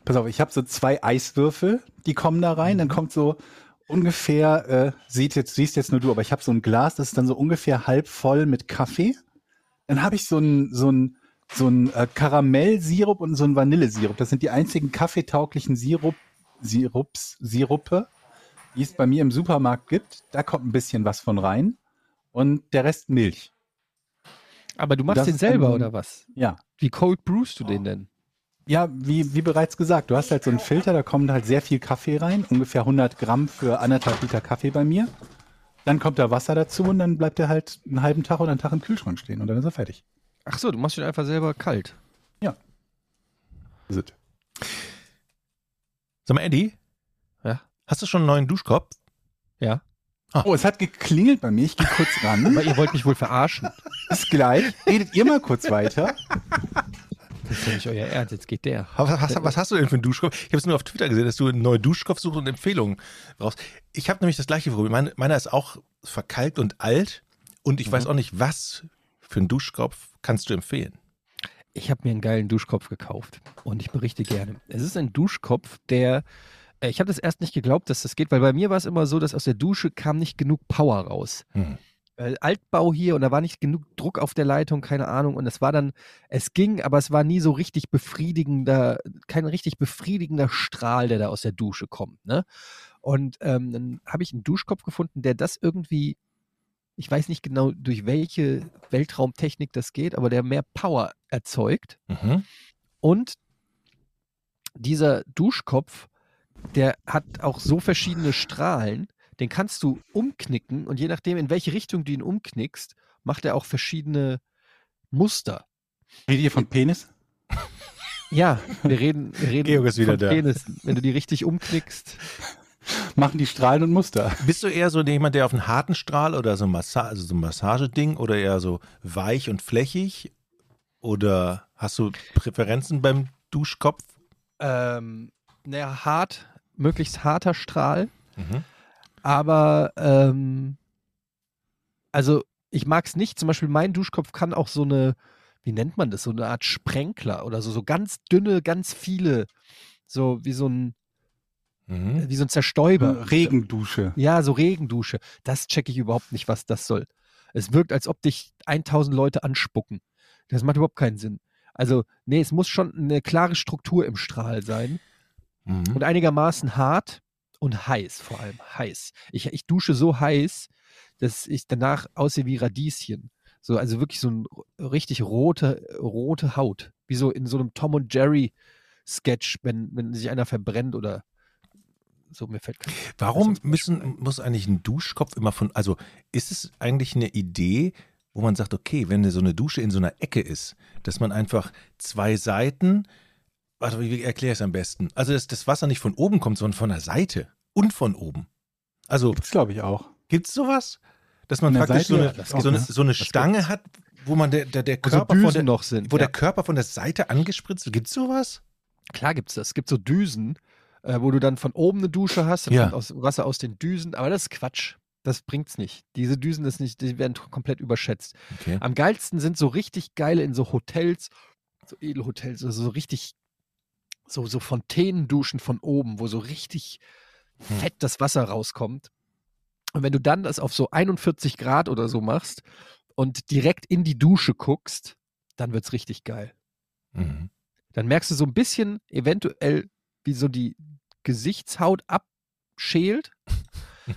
pass 0.04 0.16
auf, 0.16 0.28
ich 0.28 0.42
habe 0.42 0.52
so 0.52 0.64
zwei 0.64 1.02
Eiswürfel, 1.04 1.82
die 2.06 2.14
kommen 2.14 2.42
da 2.42 2.54
rein, 2.54 2.78
dann 2.78 2.90
kommt 2.90 3.14
so 3.14 3.38
ungefähr, 3.88 4.68
äh, 4.68 4.92
sieht 5.08 5.36
jetzt, 5.36 5.56
siehst 5.56 5.76
jetzt 5.76 5.92
nur 5.92 6.02
du, 6.02 6.12
aber 6.12 6.22
ich 6.22 6.32
habe 6.32 6.44
so 6.44 6.52
ein 6.52 6.62
Glas, 6.62 6.96
das 6.96 7.10
ist 7.10 7.18
dann 7.18 7.28
so 7.28 7.36
ungefähr 7.36 7.88
halb 7.88 8.08
voll 8.08 8.46
mit 8.46 8.68
Kaffee. 8.68 9.16
Dann 9.86 10.02
habe 10.02 10.16
ich 10.16 10.26
so 10.26 10.40
ein, 10.40 10.74
so 10.74 10.92
ein, 10.92 11.18
so 11.52 11.68
ein 11.68 11.94
äh, 11.94 12.08
Karamellsirup 12.14 13.22
und 13.22 13.36
so 13.36 13.44
ein 13.46 13.56
Vanillesirup. 13.56 14.18
Das 14.18 14.30
sind 14.30 14.42
die 14.42 14.50
einzigen 14.50 14.92
kaffeetauglichen 14.92 15.76
Sirup, 15.76 16.16
Sirups, 16.62 17.38
Sirupe, 17.40 18.08
die 18.76 18.84
es 18.84 18.94
bei 18.94 19.08
mir 19.08 19.22
im 19.22 19.32
Supermarkt 19.32 19.88
gibt. 19.90 20.24
Da 20.32 20.44
kommt 20.44 20.66
ein 20.66 20.72
bisschen 20.72 21.06
was 21.06 21.20
von 21.20 21.38
rein 21.38 21.78
und 22.32 22.64
der 22.74 22.84
Rest 22.84 23.10
Milch. 23.10 23.52
Aber 24.78 24.96
du 24.96 25.04
machst 25.04 25.20
Das 25.20 25.28
den 25.28 25.38
selber 25.38 25.68
dann- 25.68 25.76
oder 25.76 25.94
was? 25.94 26.26
Ja. 26.36 26.58
Wie 26.78 26.90
cold 26.90 27.24
brewst 27.26 27.60
du 27.60 27.64
den 27.64 27.84
denn? 27.84 28.08
Ja, 28.68 28.90
wie, 28.94 29.34
wie 29.34 29.42
bereits 29.42 29.78
gesagt, 29.78 30.12
du 30.12 30.18
hast 30.18 30.30
halt 30.30 30.44
so 30.44 30.50
einen 30.50 30.60
Filter, 30.60 30.92
da 30.92 31.02
kommt 31.02 31.32
halt 31.32 31.46
sehr 31.46 31.62
viel 31.62 31.80
Kaffee 31.80 32.18
rein, 32.18 32.46
ungefähr 32.50 32.82
100 32.82 33.18
Gramm 33.18 33.48
für 33.48 33.80
anderthalb 33.80 34.22
Liter 34.22 34.42
Kaffee 34.42 34.72
bei 34.72 34.84
mir. 34.84 35.08
Dann 35.86 36.00
kommt 36.00 36.20
da 36.20 36.30
Wasser 36.32 36.54
dazu 36.54 36.84
und 36.84 37.00
dann 37.00 37.18
bleibt 37.18 37.40
er 37.40 37.48
halt 37.48 37.80
einen 37.88 38.02
halben 38.02 38.24
Tag 38.24 38.42
oder 38.42 38.52
einen 38.52 38.60
Tag 38.60 38.74
im 38.74 38.82
Kühlschrank 38.82 39.18
stehen 39.20 39.40
und 39.40 39.48
dann 39.48 39.58
ist 39.58 39.64
er 39.66 39.72
fertig. 39.72 40.04
Ach 40.50 40.58
so, 40.60 40.72
du 40.72 40.78
machst 40.78 40.98
den 40.98 41.04
einfach 41.04 41.26
selber 41.26 41.54
kalt. 41.54 41.96
Ist 43.90 43.98
es. 44.00 44.68
Sag 46.26 46.36
mal, 46.36 46.42
Eddie, 46.42 46.74
Ja. 47.44 47.62
hast 47.86 48.02
du 48.02 48.06
schon 48.06 48.20
einen 48.22 48.28
neuen 48.28 48.48
Duschkopf? 48.48 48.90
Ja. 49.60 49.82
Oh, 50.44 50.54
es 50.54 50.66
hat 50.66 50.78
geklingelt 50.78 51.40
bei 51.40 51.52
mir, 51.52 51.64
ich 51.64 51.78
gehe 51.78 51.88
kurz 51.88 52.10
ran. 52.22 52.46
Aber 52.46 52.62
ihr 52.64 52.76
wollt 52.76 52.92
mich 52.92 53.06
wohl 53.06 53.16
verarschen. 53.16 53.70
Bis 54.10 54.28
gleich. 54.30 54.74
Redet 54.86 55.16
ihr 55.16 55.24
mal 55.24 55.40
kurz 55.40 55.70
weiter. 55.72 56.14
Das 57.44 57.60
ist 57.60 57.66
ja 57.68 57.74
nicht 57.76 57.88
euer 57.88 58.08
Ernst, 58.08 58.34
jetzt 58.34 58.48
geht 58.50 58.66
der. 58.66 58.90
Was, 58.98 59.22
was, 59.22 59.42
was 59.42 59.56
hast 59.56 59.72
du 59.72 59.76
denn 59.78 59.88
für 59.88 59.96
einen 59.96 60.02
Duschkopf? 60.02 60.36
Ich 60.38 60.48
habe 60.48 60.58
es 60.58 60.66
nur 60.66 60.76
auf 60.76 60.84
Twitter 60.84 61.08
gesehen, 61.08 61.24
dass 61.26 61.38
du 61.38 61.48
einen 61.48 61.62
neuen 61.62 61.82
Duschkopf 61.82 62.20
suchst 62.20 62.38
und 62.38 62.46
Empfehlungen 62.46 62.98
raus. 63.40 63.56
Ich 63.94 64.10
habe 64.10 64.20
nämlich 64.20 64.36
das 64.36 64.48
gleiche 64.48 64.70
Problem. 64.72 64.92
Meine, 64.92 65.14
meiner 65.16 65.38
ist 65.38 65.48
auch 65.54 65.78
verkalkt 66.04 66.60
und 66.60 66.82
alt 66.82 67.24
und 67.64 67.80
ich 67.80 67.90
weiß 67.90 68.06
auch 68.06 68.14
nicht, 68.14 68.38
was 68.38 68.84
für 69.22 69.40
einen 69.40 69.48
Duschkopf 69.48 70.10
kannst 70.28 70.50
du 70.50 70.54
empfehlen. 70.54 70.94
Ich 71.74 71.90
habe 71.90 72.02
mir 72.04 72.12
einen 72.12 72.20
geilen 72.20 72.50
Duschkopf 72.50 72.90
gekauft 72.90 73.40
und 73.64 73.82
ich 73.82 73.92
berichte 73.92 74.24
gerne. 74.24 74.60
Es 74.68 74.82
ist 74.82 74.98
ein 74.98 75.14
Duschkopf, 75.14 75.78
der. 75.88 76.24
äh, 76.82 76.90
Ich 76.90 77.00
habe 77.00 77.08
das 77.08 77.18
erst 77.18 77.40
nicht 77.40 77.54
geglaubt, 77.54 77.90
dass 77.90 78.02
das 78.02 78.18
geht, 78.18 78.30
weil 78.30 78.42
bei 78.42 78.52
mir 78.52 78.70
war 78.70 78.76
es 78.76 78.86
immer 78.86 79.06
so, 79.06 79.20
dass 79.20 79.34
aus 79.34 79.46
der 79.46 79.54
Dusche 79.54 79.90
kam 79.90 80.18
nicht 80.18 80.38
genug 80.38 80.60
Power 80.68 81.00
raus. 81.00 81.46
Hm. 81.54 81.78
Weil 82.18 82.36
Altbau 82.42 82.94
hier 82.94 83.16
und 83.16 83.22
da 83.22 83.32
war 83.32 83.40
nicht 83.40 83.62
genug 83.62 83.84
Druck 83.96 84.20
auf 84.20 84.34
der 84.34 84.44
Leitung, 84.44 84.82
keine 84.82 85.08
Ahnung. 85.08 85.36
Und 85.38 85.46
es 85.46 85.62
war 85.62 85.72
dann, 85.72 85.94
es 86.28 86.52
ging, 86.52 86.82
aber 86.82 86.98
es 86.98 87.10
war 87.10 87.24
nie 87.24 87.40
so 87.40 87.52
richtig 87.52 87.90
befriedigender, 87.90 88.98
kein 89.28 89.46
richtig 89.46 89.78
befriedigender 89.78 90.50
Strahl, 90.50 91.08
der 91.08 91.20
da 91.20 91.28
aus 91.30 91.42
der 91.42 91.54
Dusche 91.54 91.88
kommt. 91.88 92.26
Ne? 92.26 92.44
Und 93.00 93.38
ähm, 93.40 93.72
dann 93.72 94.02
habe 94.06 94.24
ich 94.24 94.34
einen 94.34 94.44
Duschkopf 94.44 94.84
gefunden, 94.84 95.22
der 95.22 95.36
das 95.36 95.58
irgendwie, 95.62 96.18
ich 96.98 97.10
weiß 97.10 97.30
nicht 97.30 97.44
genau, 97.44 97.72
durch 97.72 98.06
welche 98.06 98.70
Weltraumtechnik 98.90 99.72
das 99.72 99.94
geht, 99.94 100.16
aber 100.16 100.30
der 100.30 100.44
mehr 100.44 100.64
Power 100.74 101.12
erzeugt. 101.30 102.00
Mhm. 102.08 102.44
Und 103.00 103.36
dieser 104.74 105.24
Duschkopf, 105.36 106.08
der 106.76 106.98
hat 107.06 107.42
auch 107.42 107.60
so 107.60 107.80
verschiedene 107.80 108.34
Strahlen, 108.34 109.08
den 109.40 109.48
kannst 109.48 109.84
du 109.84 110.02
umknicken 110.12 110.88
und 110.88 111.00
je 111.00 111.08
nachdem, 111.08 111.38
in 111.38 111.52
welche 111.52 111.72
Richtung 111.72 112.04
du 112.04 112.12
ihn 112.12 112.24
umknickst, 112.24 112.96
macht 113.24 113.46
er 113.46 113.56
auch 113.56 113.66
verschiedene 113.66 114.40
Muster. 115.12 115.66
Redet 116.28 116.46
ihr 116.46 116.52
von 116.52 116.66
Penis? 116.68 117.10
Ja, 118.32 118.60
wir 118.84 119.00
reden, 119.00 119.32
wir 119.40 119.50
reden 119.50 119.68
Georg 119.68 119.86
ist 119.86 119.98
wieder 119.98 120.14
von 120.14 120.20
da. 120.20 120.30
Penissen. 120.30 120.80
Wenn 120.84 120.96
du 120.96 121.02
die 121.02 121.12
richtig 121.12 121.46
umknickst. 121.46 122.18
Machen 123.16 123.38
die 123.38 123.46
Strahlen 123.46 123.84
und 123.84 123.92
Muster. 123.92 124.32
Bist 124.46 124.64
du 124.64 124.68
eher 124.68 124.90
so 124.90 125.02
jemand, 125.02 125.36
der 125.36 125.46
auf 125.46 125.54
einen 125.54 125.68
harten 125.68 125.96
Strahl 125.96 126.36
oder 126.36 126.58
so 126.58 126.66
ein, 126.66 126.72
Massa 126.72 127.02
also 127.02 127.24
so 127.24 127.36
ein 127.36 127.40
Massageding 127.40 128.18
oder 128.18 128.38
eher 128.38 128.60
so 128.60 128.80
weich 129.04 129.50
und 129.50 129.62
flächig? 129.62 130.32
Oder 131.00 131.68
hast 131.76 131.98
du 132.00 132.12
Präferenzen 132.34 133.02
beim 133.02 133.30
Duschkopf? 133.52 134.04
Ähm, 134.60 135.32
naja, 135.66 136.06
hart, 136.06 136.48
möglichst 136.76 137.24
harter 137.24 137.54
Strahl. 137.54 138.10
Mhm. 138.36 138.64
Aber 139.24 139.92
ähm, 139.98 140.78
also 142.12 142.44
ich 142.70 142.86
mag 142.86 143.06
es 143.06 143.16
nicht. 143.16 143.40
Zum 143.40 143.48
Beispiel 143.48 143.70
mein 143.70 143.94
Duschkopf 143.94 144.32
kann 144.32 144.54
auch 144.54 144.68
so 144.68 144.84
eine, 144.84 145.16
wie 145.64 145.72
nennt 145.72 145.98
man 145.98 146.12
das, 146.12 146.24
so 146.24 146.32
eine 146.32 146.48
Art 146.48 146.64
Sprenkler 146.64 147.46
oder 147.46 147.62
so, 147.62 147.72
so 147.72 147.84
ganz 147.84 148.18
dünne, 148.32 148.62
ganz 148.62 148.94
viele, 148.94 149.46
so 150.06 150.40
wie 150.44 150.54
so 150.54 150.68
ein, 150.68 150.96
Mhm. 151.88 152.30
wie 152.30 152.36
so 152.36 152.44
ein 152.46 152.50
Zerstäuber. 152.50 153.32
Regendusche. 153.32 154.14
Ja, 154.16 154.42
so 154.44 154.52
Regendusche. 154.52 155.20
Das 155.44 155.68
checke 155.68 155.92
ich 155.92 155.98
überhaupt 155.98 156.32
nicht, 156.32 156.48
was 156.48 156.66
das 156.66 156.86
soll. 156.88 157.06
Es 157.54 157.72
wirkt, 157.74 157.92
als 157.94 158.08
ob 158.08 158.22
dich 158.22 158.52
1000 158.66 159.16
Leute 159.16 159.44
anspucken. 159.44 160.02
Das 160.50 160.64
macht 160.64 160.76
überhaupt 160.76 160.96
keinen 160.98 161.18
Sinn. 161.18 161.40
Also, 161.74 162.04
nee, 162.26 162.42
es 162.42 162.52
muss 162.52 162.68
schon 162.68 162.94
eine 162.96 163.22
klare 163.22 163.56
Struktur 163.56 164.06
im 164.06 164.16
Strahl 164.16 164.64
sein 164.64 165.00
Mhm. 165.66 165.96
und 165.96 166.04
einigermaßen 166.04 166.76
hart 166.78 167.20
und 167.60 167.88
heiß, 167.88 168.22
vor 168.22 168.40
allem 168.40 168.58
heiß. 168.78 169.12
Ich, 169.32 169.48
ich 169.48 169.66
dusche 169.66 169.94
so 169.94 170.20
heiß, 170.20 170.70
dass 171.20 171.46
ich 171.48 171.68
danach 171.68 172.06
aussehe 172.16 172.46
wie 172.46 172.56
Radieschen. 172.58 173.30
So, 173.62 173.78
also 173.78 174.00
wirklich 174.00 174.20
so 174.22 174.30
ein 174.30 174.46
r- 174.80 174.92
richtig 174.92 175.22
rote, 175.24 175.86
rote 176.00 176.56
Haut. 176.56 176.92
Wie 177.08 177.16
so 177.16 177.32
in 177.32 177.46
so 177.48 177.58
einem 177.58 177.74
Tom 177.74 177.94
und 177.96 178.14
Jerry 178.14 178.54
Sketch, 179.06 179.58
wenn, 179.64 179.90
wenn 179.94 180.14
sich 180.14 180.30
einer 180.30 180.46
verbrennt 180.46 180.96
oder 180.96 181.24
so, 182.32 182.48
mir 182.48 182.60
fällt 182.60 182.80
kein 182.80 182.94
Warum 183.18 183.58
müssen, 183.64 184.16
muss 184.20 184.40
eigentlich 184.40 184.68
ein 184.68 184.84
Duschkopf 184.84 185.36
immer 185.38 185.52
von, 185.52 185.72
also 185.76 185.98
ist 186.32 186.52
es 186.52 186.72
eigentlich 186.80 187.16
eine 187.16 187.30
Idee, 187.30 187.94
wo 188.34 188.42
man 188.42 188.56
sagt, 188.56 188.74
okay, 188.74 189.10
wenn 189.10 189.30
so 189.32 189.40
eine 189.40 189.54
Dusche 189.54 189.82
in 189.82 189.92
so 189.92 189.98
einer 189.98 190.14
Ecke 190.20 190.40
ist, 190.42 190.76
dass 191.04 191.20
man 191.20 191.32
einfach 191.32 191.72
zwei 191.98 192.36
Seiten, 192.38 193.08
warte, 193.80 194.00
wie 194.00 194.22
erkläre 194.24 194.52
ich 194.54 194.60
es 194.60 194.62
am 194.62 194.72
besten? 194.72 195.10
Also, 195.16 195.34
dass 195.34 195.48
das 195.48 195.66
Wasser 195.68 195.88
nicht 195.88 196.00
von 196.00 196.14
oben 196.14 196.40
kommt, 196.40 196.58
sondern 196.58 196.78
von 196.78 196.90
der 196.90 197.00
Seite 197.02 197.48
und 197.74 197.94
von 197.94 198.14
oben. 198.16 198.48
Also, 199.08 199.32
Gibt's, 199.32 199.52
glaube 199.52 199.72
ich, 199.72 199.82
auch. 199.82 200.10
gibt 200.28 200.48
es 200.48 200.54
sowas? 200.54 201.00
Dass 201.48 201.62
man 201.62 201.74
Von 201.74 201.86
praktisch 201.86 202.08
so 202.08 202.18
Seite? 202.18 202.30
eine, 202.30 202.38
Ja, 202.38 202.46
so 202.62 202.68
eine, 202.68 202.78
gibt's. 202.78 202.94
so 202.94 203.02
eine 203.02 203.14
Stange 203.14 203.54
gibt's. 203.60 203.70
hat, 203.70 203.82
wo 204.26 204.36
man 204.36 204.52
der, 204.52 204.66
der, 204.66 204.84
der 204.84 204.98
Wo 205.02 205.10
so 205.10 205.16
Körper 205.18 205.34
von 205.34 205.44
Düsen 205.44 205.54
der, 205.54 205.64
noch 205.64 205.84
sind. 205.84 206.12
wo 206.12 206.18
ja. 206.18 206.26
der 206.26 206.28
Körper 206.32 206.64
von 206.66 206.76
der 206.76 206.84
Seite 206.84 207.30
angespritzt 207.30 207.86
wird. 207.86 207.94
Gibt 207.94 208.08
es 208.08 208.14
sowas? 208.14 208.62
Klar 209.14 209.34
gibt's 209.34 209.54
das. 209.54 209.70
Es 209.70 209.74
gibt 209.74 209.88
so 209.88 209.98
Düsen, 209.98 210.60
äh, 211.08 211.22
wo 211.22 211.32
du 211.32 211.40
dann 211.40 211.58
von 211.58 211.72
oben 211.72 212.00
eine 212.00 212.10
Dusche 212.10 212.46
hast, 212.46 212.68
dann 212.68 212.74
Ja. 212.74 212.84
kommt 212.84 212.94
aus, 212.94 213.14
Wasser 213.16 213.46
aus 213.46 213.58
den 213.58 213.80
Düsen, 213.80 214.14
aber 214.14 214.30
das 214.30 214.44
ist 214.44 214.50
Quatsch. 214.50 214.96
Das 215.24 215.42
bringt's 215.42 215.78
nicht. 215.78 216.06
Diese 216.16 216.38
Düsen 216.38 216.66
ist 216.66 216.80
nicht, 216.80 217.02
die 217.02 217.18
werden 217.18 217.34
komplett 217.34 217.80
überschätzt. 217.80 218.36
Okay. 218.56 218.78
Am 218.80 218.94
geilsten 218.94 219.40
sind 219.40 219.58
so 219.58 219.68
richtig 219.68 220.16
geile 220.16 220.44
in 220.44 220.54
so 220.54 220.72
Hotels, 220.72 221.30
so 221.86 221.96
Edelhotels, 222.00 222.64
also 222.64 222.84
so 222.84 222.90
richtig 222.90 223.34
so, 224.28 224.46
so 224.46 224.60
Fontänenduschen 224.60 225.60
von 225.60 225.80
oben, 225.80 226.20
wo 226.20 226.28
so 226.28 226.40
richtig 226.40 227.00
Hm. 227.60 227.78
fett 227.80 227.96
das 228.00 228.20
Wasser 228.20 228.44
rauskommt. 228.44 229.10
Und 229.94 230.04
wenn 230.04 230.12
du 230.12 230.20
dann 230.20 230.44
das 230.44 230.60
auf 230.60 230.74
so 230.74 230.92
41 230.92 231.58
Grad 231.58 231.90
oder 231.90 232.08
so 232.10 232.22
machst 232.22 232.62
und 233.16 233.50
direkt 233.50 233.86
in 233.86 234.04
die 234.04 234.20
Dusche 234.20 234.54
guckst, 234.54 235.16
dann 235.56 235.74
wird's 235.74 235.94
richtig 235.94 236.24
geil 236.24 236.54
Mhm. 237.14 237.50
dann 237.94 238.08
merkst 238.08 238.30
du 238.30 238.36
so 238.36 238.44
ein 238.46 238.54
bisschen 238.54 239.00
eventuell, 239.10 239.90
wie 240.24 240.34
so 240.34 240.48
die 240.48 240.76
Gesichtshaut 241.32 242.04
abschält, 242.08 243.32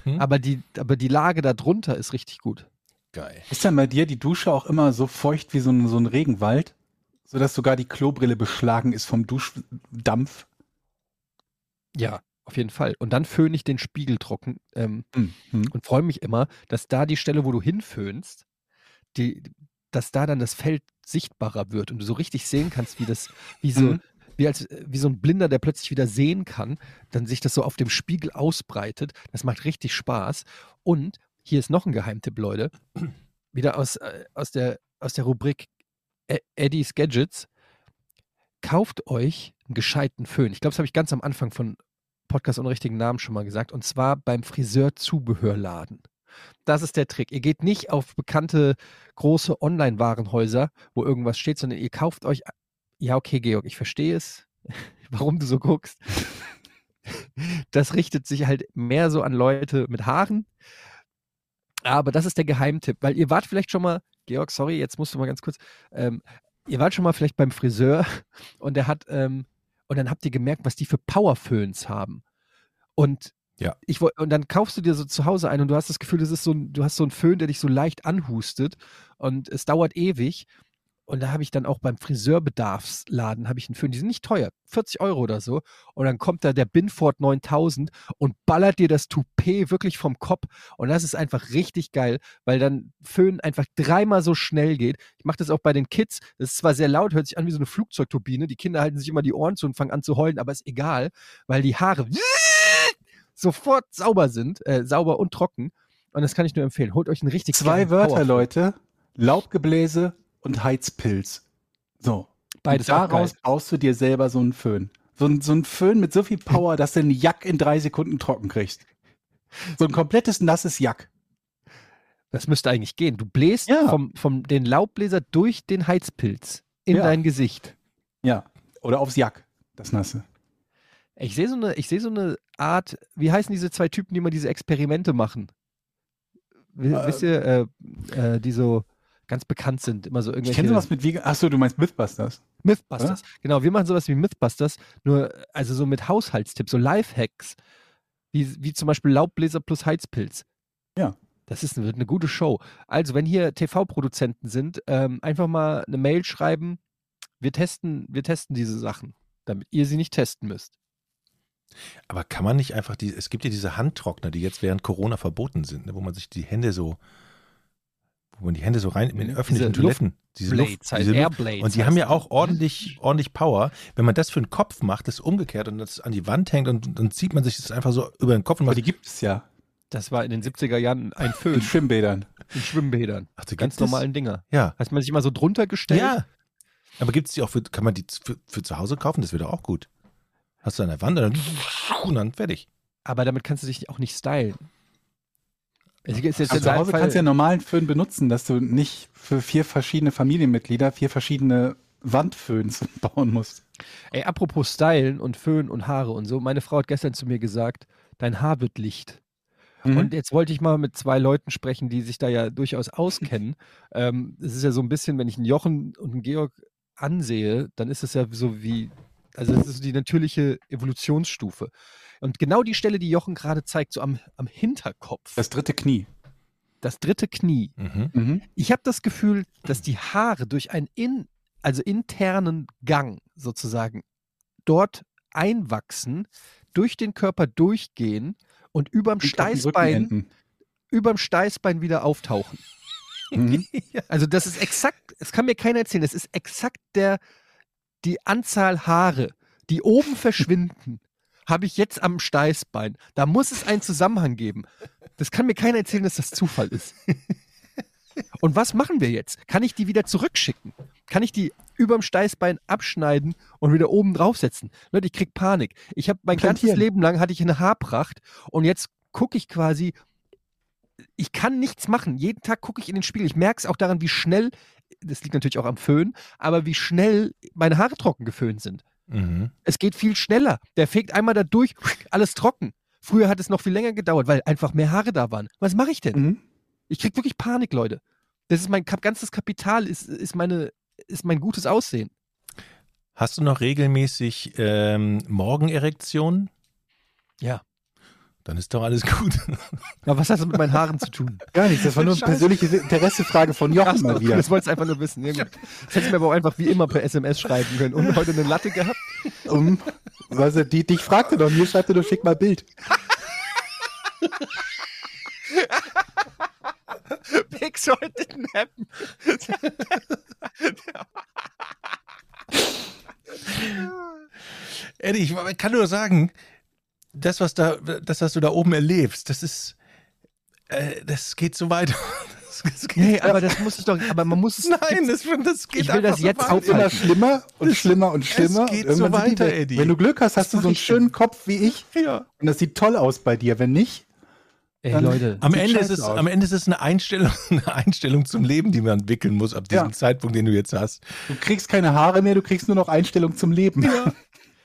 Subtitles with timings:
[0.04, 0.20] Mhm.
[0.20, 2.68] aber die, aber die Lage darunter ist richtig gut.
[3.10, 3.42] Geil.
[3.50, 6.06] Ist dann bei dir die Dusche auch immer so feucht wie so ein, so ein
[6.06, 6.76] Regenwald?
[7.26, 10.46] Sodass sogar die Klobrille beschlagen ist vom Duschdampf?
[11.96, 12.94] Ja, auf jeden Fall.
[13.00, 15.34] Und dann föhne ich den Spiegel trocken ähm, Hm.
[15.50, 15.64] Hm.
[15.72, 18.46] und freue mich immer, dass da die Stelle, wo du hinföhnst,
[19.16, 19.42] die,
[19.90, 23.28] dass da dann das Feld sichtbarer wird und du so richtig sehen kannst, wie das,
[23.60, 24.00] wie so, Mhm.
[24.40, 26.78] Wie als wie so ein Blinder, der plötzlich wieder sehen kann,
[27.10, 29.12] dann sich das so auf dem Spiegel ausbreitet.
[29.32, 30.44] Das macht richtig Spaß.
[30.82, 32.70] Und hier ist noch ein Geheimtipp, Leute.
[33.52, 35.66] Wieder aus, äh, aus, der, aus der Rubrik
[36.26, 37.48] E- Eddies Gadgets.
[38.62, 40.52] Kauft euch einen gescheiten Föhn.
[40.52, 41.76] Ich glaube, das habe ich ganz am Anfang von
[42.28, 43.72] Podcast ohne richtigen Namen schon mal gesagt.
[43.72, 46.00] Und zwar beim Friseur-Zubehörladen.
[46.64, 47.30] Das ist der Trick.
[47.30, 48.76] Ihr geht nicht auf bekannte
[49.16, 52.40] große Online-Warenhäuser, wo irgendwas steht, sondern ihr kauft euch.
[53.00, 54.46] Ja, okay, Georg, ich verstehe es,
[55.10, 55.98] warum du so guckst.
[57.70, 60.46] Das richtet sich halt mehr so an Leute mit Haaren.
[61.82, 65.14] Aber das ist der Geheimtipp, weil ihr wart vielleicht schon mal, Georg, sorry, jetzt musst
[65.14, 65.56] du mal ganz kurz,
[65.92, 66.22] ähm,
[66.68, 68.04] ihr wart schon mal vielleicht beim Friseur
[68.58, 69.46] und der hat, ähm,
[69.88, 72.22] und dann habt ihr gemerkt, was die für Powerföhns haben.
[72.94, 73.76] Und Ja.
[73.86, 76.18] ich und dann kaufst du dir so zu Hause ein und du hast das Gefühl,
[76.20, 78.76] das ist so ein, du hast so einen Föhn, der dich so leicht anhustet
[79.16, 80.46] und es dauert ewig.
[81.10, 84.24] Und da habe ich dann auch beim Friseurbedarfsladen habe ich einen Föhn, die sind nicht
[84.24, 85.60] teuer, 40 Euro oder so.
[85.94, 90.44] Und dann kommt da der Binford 9000 und ballert dir das Toupet wirklich vom Kopf.
[90.76, 94.98] Und das ist einfach richtig geil, weil dann Föhn einfach dreimal so schnell geht.
[95.18, 96.20] Ich mache das auch bei den Kids.
[96.38, 98.46] Das ist zwar sehr laut, hört sich an wie so eine Flugzeugturbine.
[98.46, 100.64] Die Kinder halten sich immer die Ohren zu und fangen an zu heulen, aber ist
[100.64, 101.10] egal,
[101.48, 102.06] weil die Haare
[103.34, 105.72] sofort sauber sind, äh, sauber und trocken.
[106.12, 106.94] Und das kann ich nur empfehlen.
[106.94, 108.22] Holt euch einen richtig Zwei Wörter.
[108.22, 108.74] Leute.
[109.16, 111.46] Laubgebläse und Heizpilz.
[111.98, 112.26] So.
[112.62, 114.90] Beides und daraus baust du dir selber so einen Föhn.
[115.16, 117.78] So ein, so ein Föhn mit so viel Power, dass du einen Jack in drei
[117.78, 118.84] Sekunden trocken kriegst.
[119.78, 121.10] So ein komplettes nasses Jack.
[122.30, 123.16] Das müsste eigentlich gehen.
[123.16, 123.88] Du bläst Ja.
[123.88, 127.02] vom, vom den Laubbläser durch den Heizpilz in Ja.
[127.02, 127.76] dein Gesicht.
[128.22, 128.44] Ja.
[128.82, 129.44] Oder aufs Jack,
[129.76, 130.24] das nasse.
[131.16, 134.18] Ich sehe so eine, ich sehe so eine Art, wie heißen diese zwei Typen, die
[134.18, 135.50] immer diese Experimente machen?
[136.74, 137.66] W Äh, wisst ihr, äh,
[138.16, 138.84] äh, die so
[139.30, 141.18] ganz bekannt sind, immer so Ich irgendwelche kenne sowas mit wie.
[141.18, 142.42] Achso, du meinst Mythbusters.
[142.64, 143.22] Mythbusters.
[143.40, 147.54] Genau, wir machen sowas wie Mythbusters, nur also so mit Haushaltstipps, so Lifehacks,
[148.32, 150.44] wie, wie zum Beispiel Laubbläser plus Heizpilz.
[150.98, 151.16] Ja.
[151.46, 152.58] Das ist, wird eine gute Show.
[152.86, 156.78] Also, wenn hier TV-Produzenten sind, ähm, einfach mal eine Mail schreiben.
[157.38, 159.14] Wir testen, wir testen diese Sachen,
[159.46, 160.74] damit ihr sie nicht testen müsst.
[162.08, 165.16] Aber kann man nicht einfach die, es gibt ja diese Handtrockner, die jetzt während Corona
[165.16, 166.98] verboten sind, ne, wo man sich die Hände so,
[168.40, 170.16] wo man die Hände so rein in den Diese öffentlichen Toiletten.
[170.38, 171.20] Diese Blades, Luft, halt diese Luft.
[171.20, 173.70] Airblades Und die haben ja auch ordentlich, ordentlich Power.
[173.96, 176.68] Wenn man das für den Kopf macht, das umgekehrt und das an die Wand hängt
[176.68, 178.78] und dann zieht man sich das einfach so über den Kopf und Aber macht.
[178.78, 179.44] die gibt es ja
[179.90, 182.24] Das war in den 70er Jahren ein in Föhn Schwimmbädern.
[182.54, 183.28] in Schwimmbädern.
[183.36, 184.44] Ach, die Ganz normalen Dinger.
[184.50, 184.74] Ja.
[184.78, 186.00] Hat man sich immer so drunter gestellt?
[186.00, 186.24] Ja.
[186.98, 189.20] Aber gibt es die auch für, kann man die für, für zu Hause kaufen?
[189.22, 189.88] Das wäre doch auch gut.
[190.60, 191.42] Hast du an der Wand und dann,
[192.04, 192.68] und dann fertig.
[193.04, 194.54] Aber damit kannst du dich auch nicht stylen.
[196.02, 198.44] Es ist jetzt Also zu Hause Fall, kannst du ja einen normalen Föhn benutzen, dass
[198.44, 203.64] du nicht für vier verschiedene Familienmitglieder vier verschiedene Wandföhns bauen musst.
[204.10, 206.40] Ey, apropos Stylen und Föhn und Haare und so.
[206.40, 207.86] Meine Frau hat gestern zu mir gesagt,
[208.18, 209.20] dein Haar wird licht.
[209.84, 209.96] Mhm.
[209.96, 213.56] Und jetzt wollte ich mal mit zwei Leuten sprechen, die sich da ja durchaus auskennen.
[213.92, 216.52] Ähm, Es ist ja so ein bisschen, wenn ich einen Jochen und einen Georg
[216.94, 218.88] ansehe, dann ist es ja so wie,
[219.34, 221.70] also das ist so die natürliche Evolutionsstufe.
[222.20, 226.06] Und genau die Stelle, die Jochen gerade zeigt, so am, am Hinterkopf, das dritte Knie.
[226.80, 227.72] das dritte Knie.
[227.76, 228.10] Mhm.
[228.12, 228.42] Mhm.
[228.54, 231.26] Ich habe das Gefühl, dass die Haare durch einen in,
[231.62, 234.02] also internen Gang sozusagen
[234.64, 235.02] dort
[235.32, 236.28] einwachsen,
[236.74, 238.36] durch den Körper durchgehen
[238.72, 240.28] und überm Und Steißbein
[240.90, 242.58] überm Steißbein wieder auftauchen.
[243.30, 243.66] Mhm.
[244.08, 247.18] Also das ist exakt, es kann mir keiner erzählen, das ist exakt der,
[248.04, 249.28] die Anzahl Haare,
[249.68, 251.00] die oben verschwinden,
[251.50, 252.96] habe ich jetzt am Steißbein.
[253.14, 254.64] Da muss es einen Zusammenhang geben.
[255.16, 256.94] Das kann mir keiner erzählen, dass das Zufall ist.
[258.40, 259.46] Und was machen wir jetzt?
[259.46, 260.72] Kann ich die wieder zurückschicken?
[261.06, 264.70] Kann ich die überm Steißbein abschneiden und wieder oben draufsetzen?
[264.92, 265.74] Leute, ich krieg Panik.
[265.94, 266.78] Ich habe mein ganzes Plantieren.
[266.78, 268.20] Leben lang hatte ich eine Haarpracht
[268.50, 269.92] und jetzt gucke ich quasi,
[271.16, 272.16] ich kann nichts machen.
[272.16, 273.26] Jeden Tag gucke ich in den Spiegel.
[273.26, 274.50] Ich merke es auch daran, wie schnell,
[275.00, 278.84] das liegt natürlich auch am Föhn, aber wie schnell meine Haare trocken geföhnt sind.
[279.12, 279.50] Mhm.
[279.64, 280.58] Es geht viel schneller.
[280.76, 281.74] Der fegt einmal da durch,
[282.10, 282.72] alles trocken.
[283.00, 285.48] Früher hat es noch viel länger gedauert, weil einfach mehr Haare da waren.
[285.58, 286.20] Was mache ich denn?
[286.20, 286.38] Mhm.
[286.88, 288.00] Ich krieg wirklich Panik, Leute.
[288.48, 290.70] Das ist mein kap- ganzes Kapital, ist, ist, meine,
[291.06, 292.10] ist mein gutes Aussehen.
[293.14, 296.50] Hast du noch regelmäßig ähm, Morgenerektionen?
[297.40, 297.62] Ja.
[298.50, 299.38] Dann ist doch alles gut.
[300.02, 301.38] Aber was hat das mit meinen Haaren zu tun?
[301.52, 302.32] Gar nichts, das war nur eine Scheiße.
[302.32, 304.36] persönliche Interessefrage von Jochen Ach, mal wieder.
[304.36, 305.24] das wolltest du einfach nur wissen.
[305.24, 305.52] Ja, gut.
[305.86, 307.94] Das hättest du mir aber auch einfach wie immer per SMS schreiben können.
[307.94, 308.96] Und heute eine Latte gehabt.
[309.44, 309.78] Um,
[310.30, 312.66] was er, die, dich fragte doch, mir schreibt er doch, schick mal Bild.
[317.60, 318.88] Big Short didn't happen.
[324.98, 326.32] Eddie, ich kann nur sagen,
[327.12, 329.76] das, was da, das, was du da oben erlebst, das ist,
[330.68, 331.94] äh, das geht so weiter.
[332.46, 334.68] Das, das geht Nee, aber das muss ich doch, aber man muss es.
[334.90, 336.50] Nein, das, das geht Ich will einfach das so jetzt.
[336.50, 338.66] Wird immer schlimmer und schlimmer und schlimmer.
[338.66, 339.54] geht und so die weiter, weg.
[339.54, 339.78] Eddie.
[339.78, 340.96] Wenn du Glück hast, hast du so einen mach ich denn?
[340.96, 341.84] schönen Kopf wie ich.
[341.94, 342.26] Ja.
[342.40, 343.58] Und das sieht toll aus bei dir.
[343.58, 344.06] Wenn nicht,
[344.82, 345.36] Ey, Dann- Leute.
[345.40, 346.16] Am Ende, ist es, aus.
[346.16, 349.68] am Ende ist es eine Einstellung, eine Einstellung zum Leben, die man entwickeln muss ab
[349.68, 349.92] diesem Ja.
[349.92, 351.02] Zeitpunkt, den du jetzt hast.
[351.28, 353.86] du kriegst keine Haare mehr, du kriegst nur noch Einstellung zum Leben.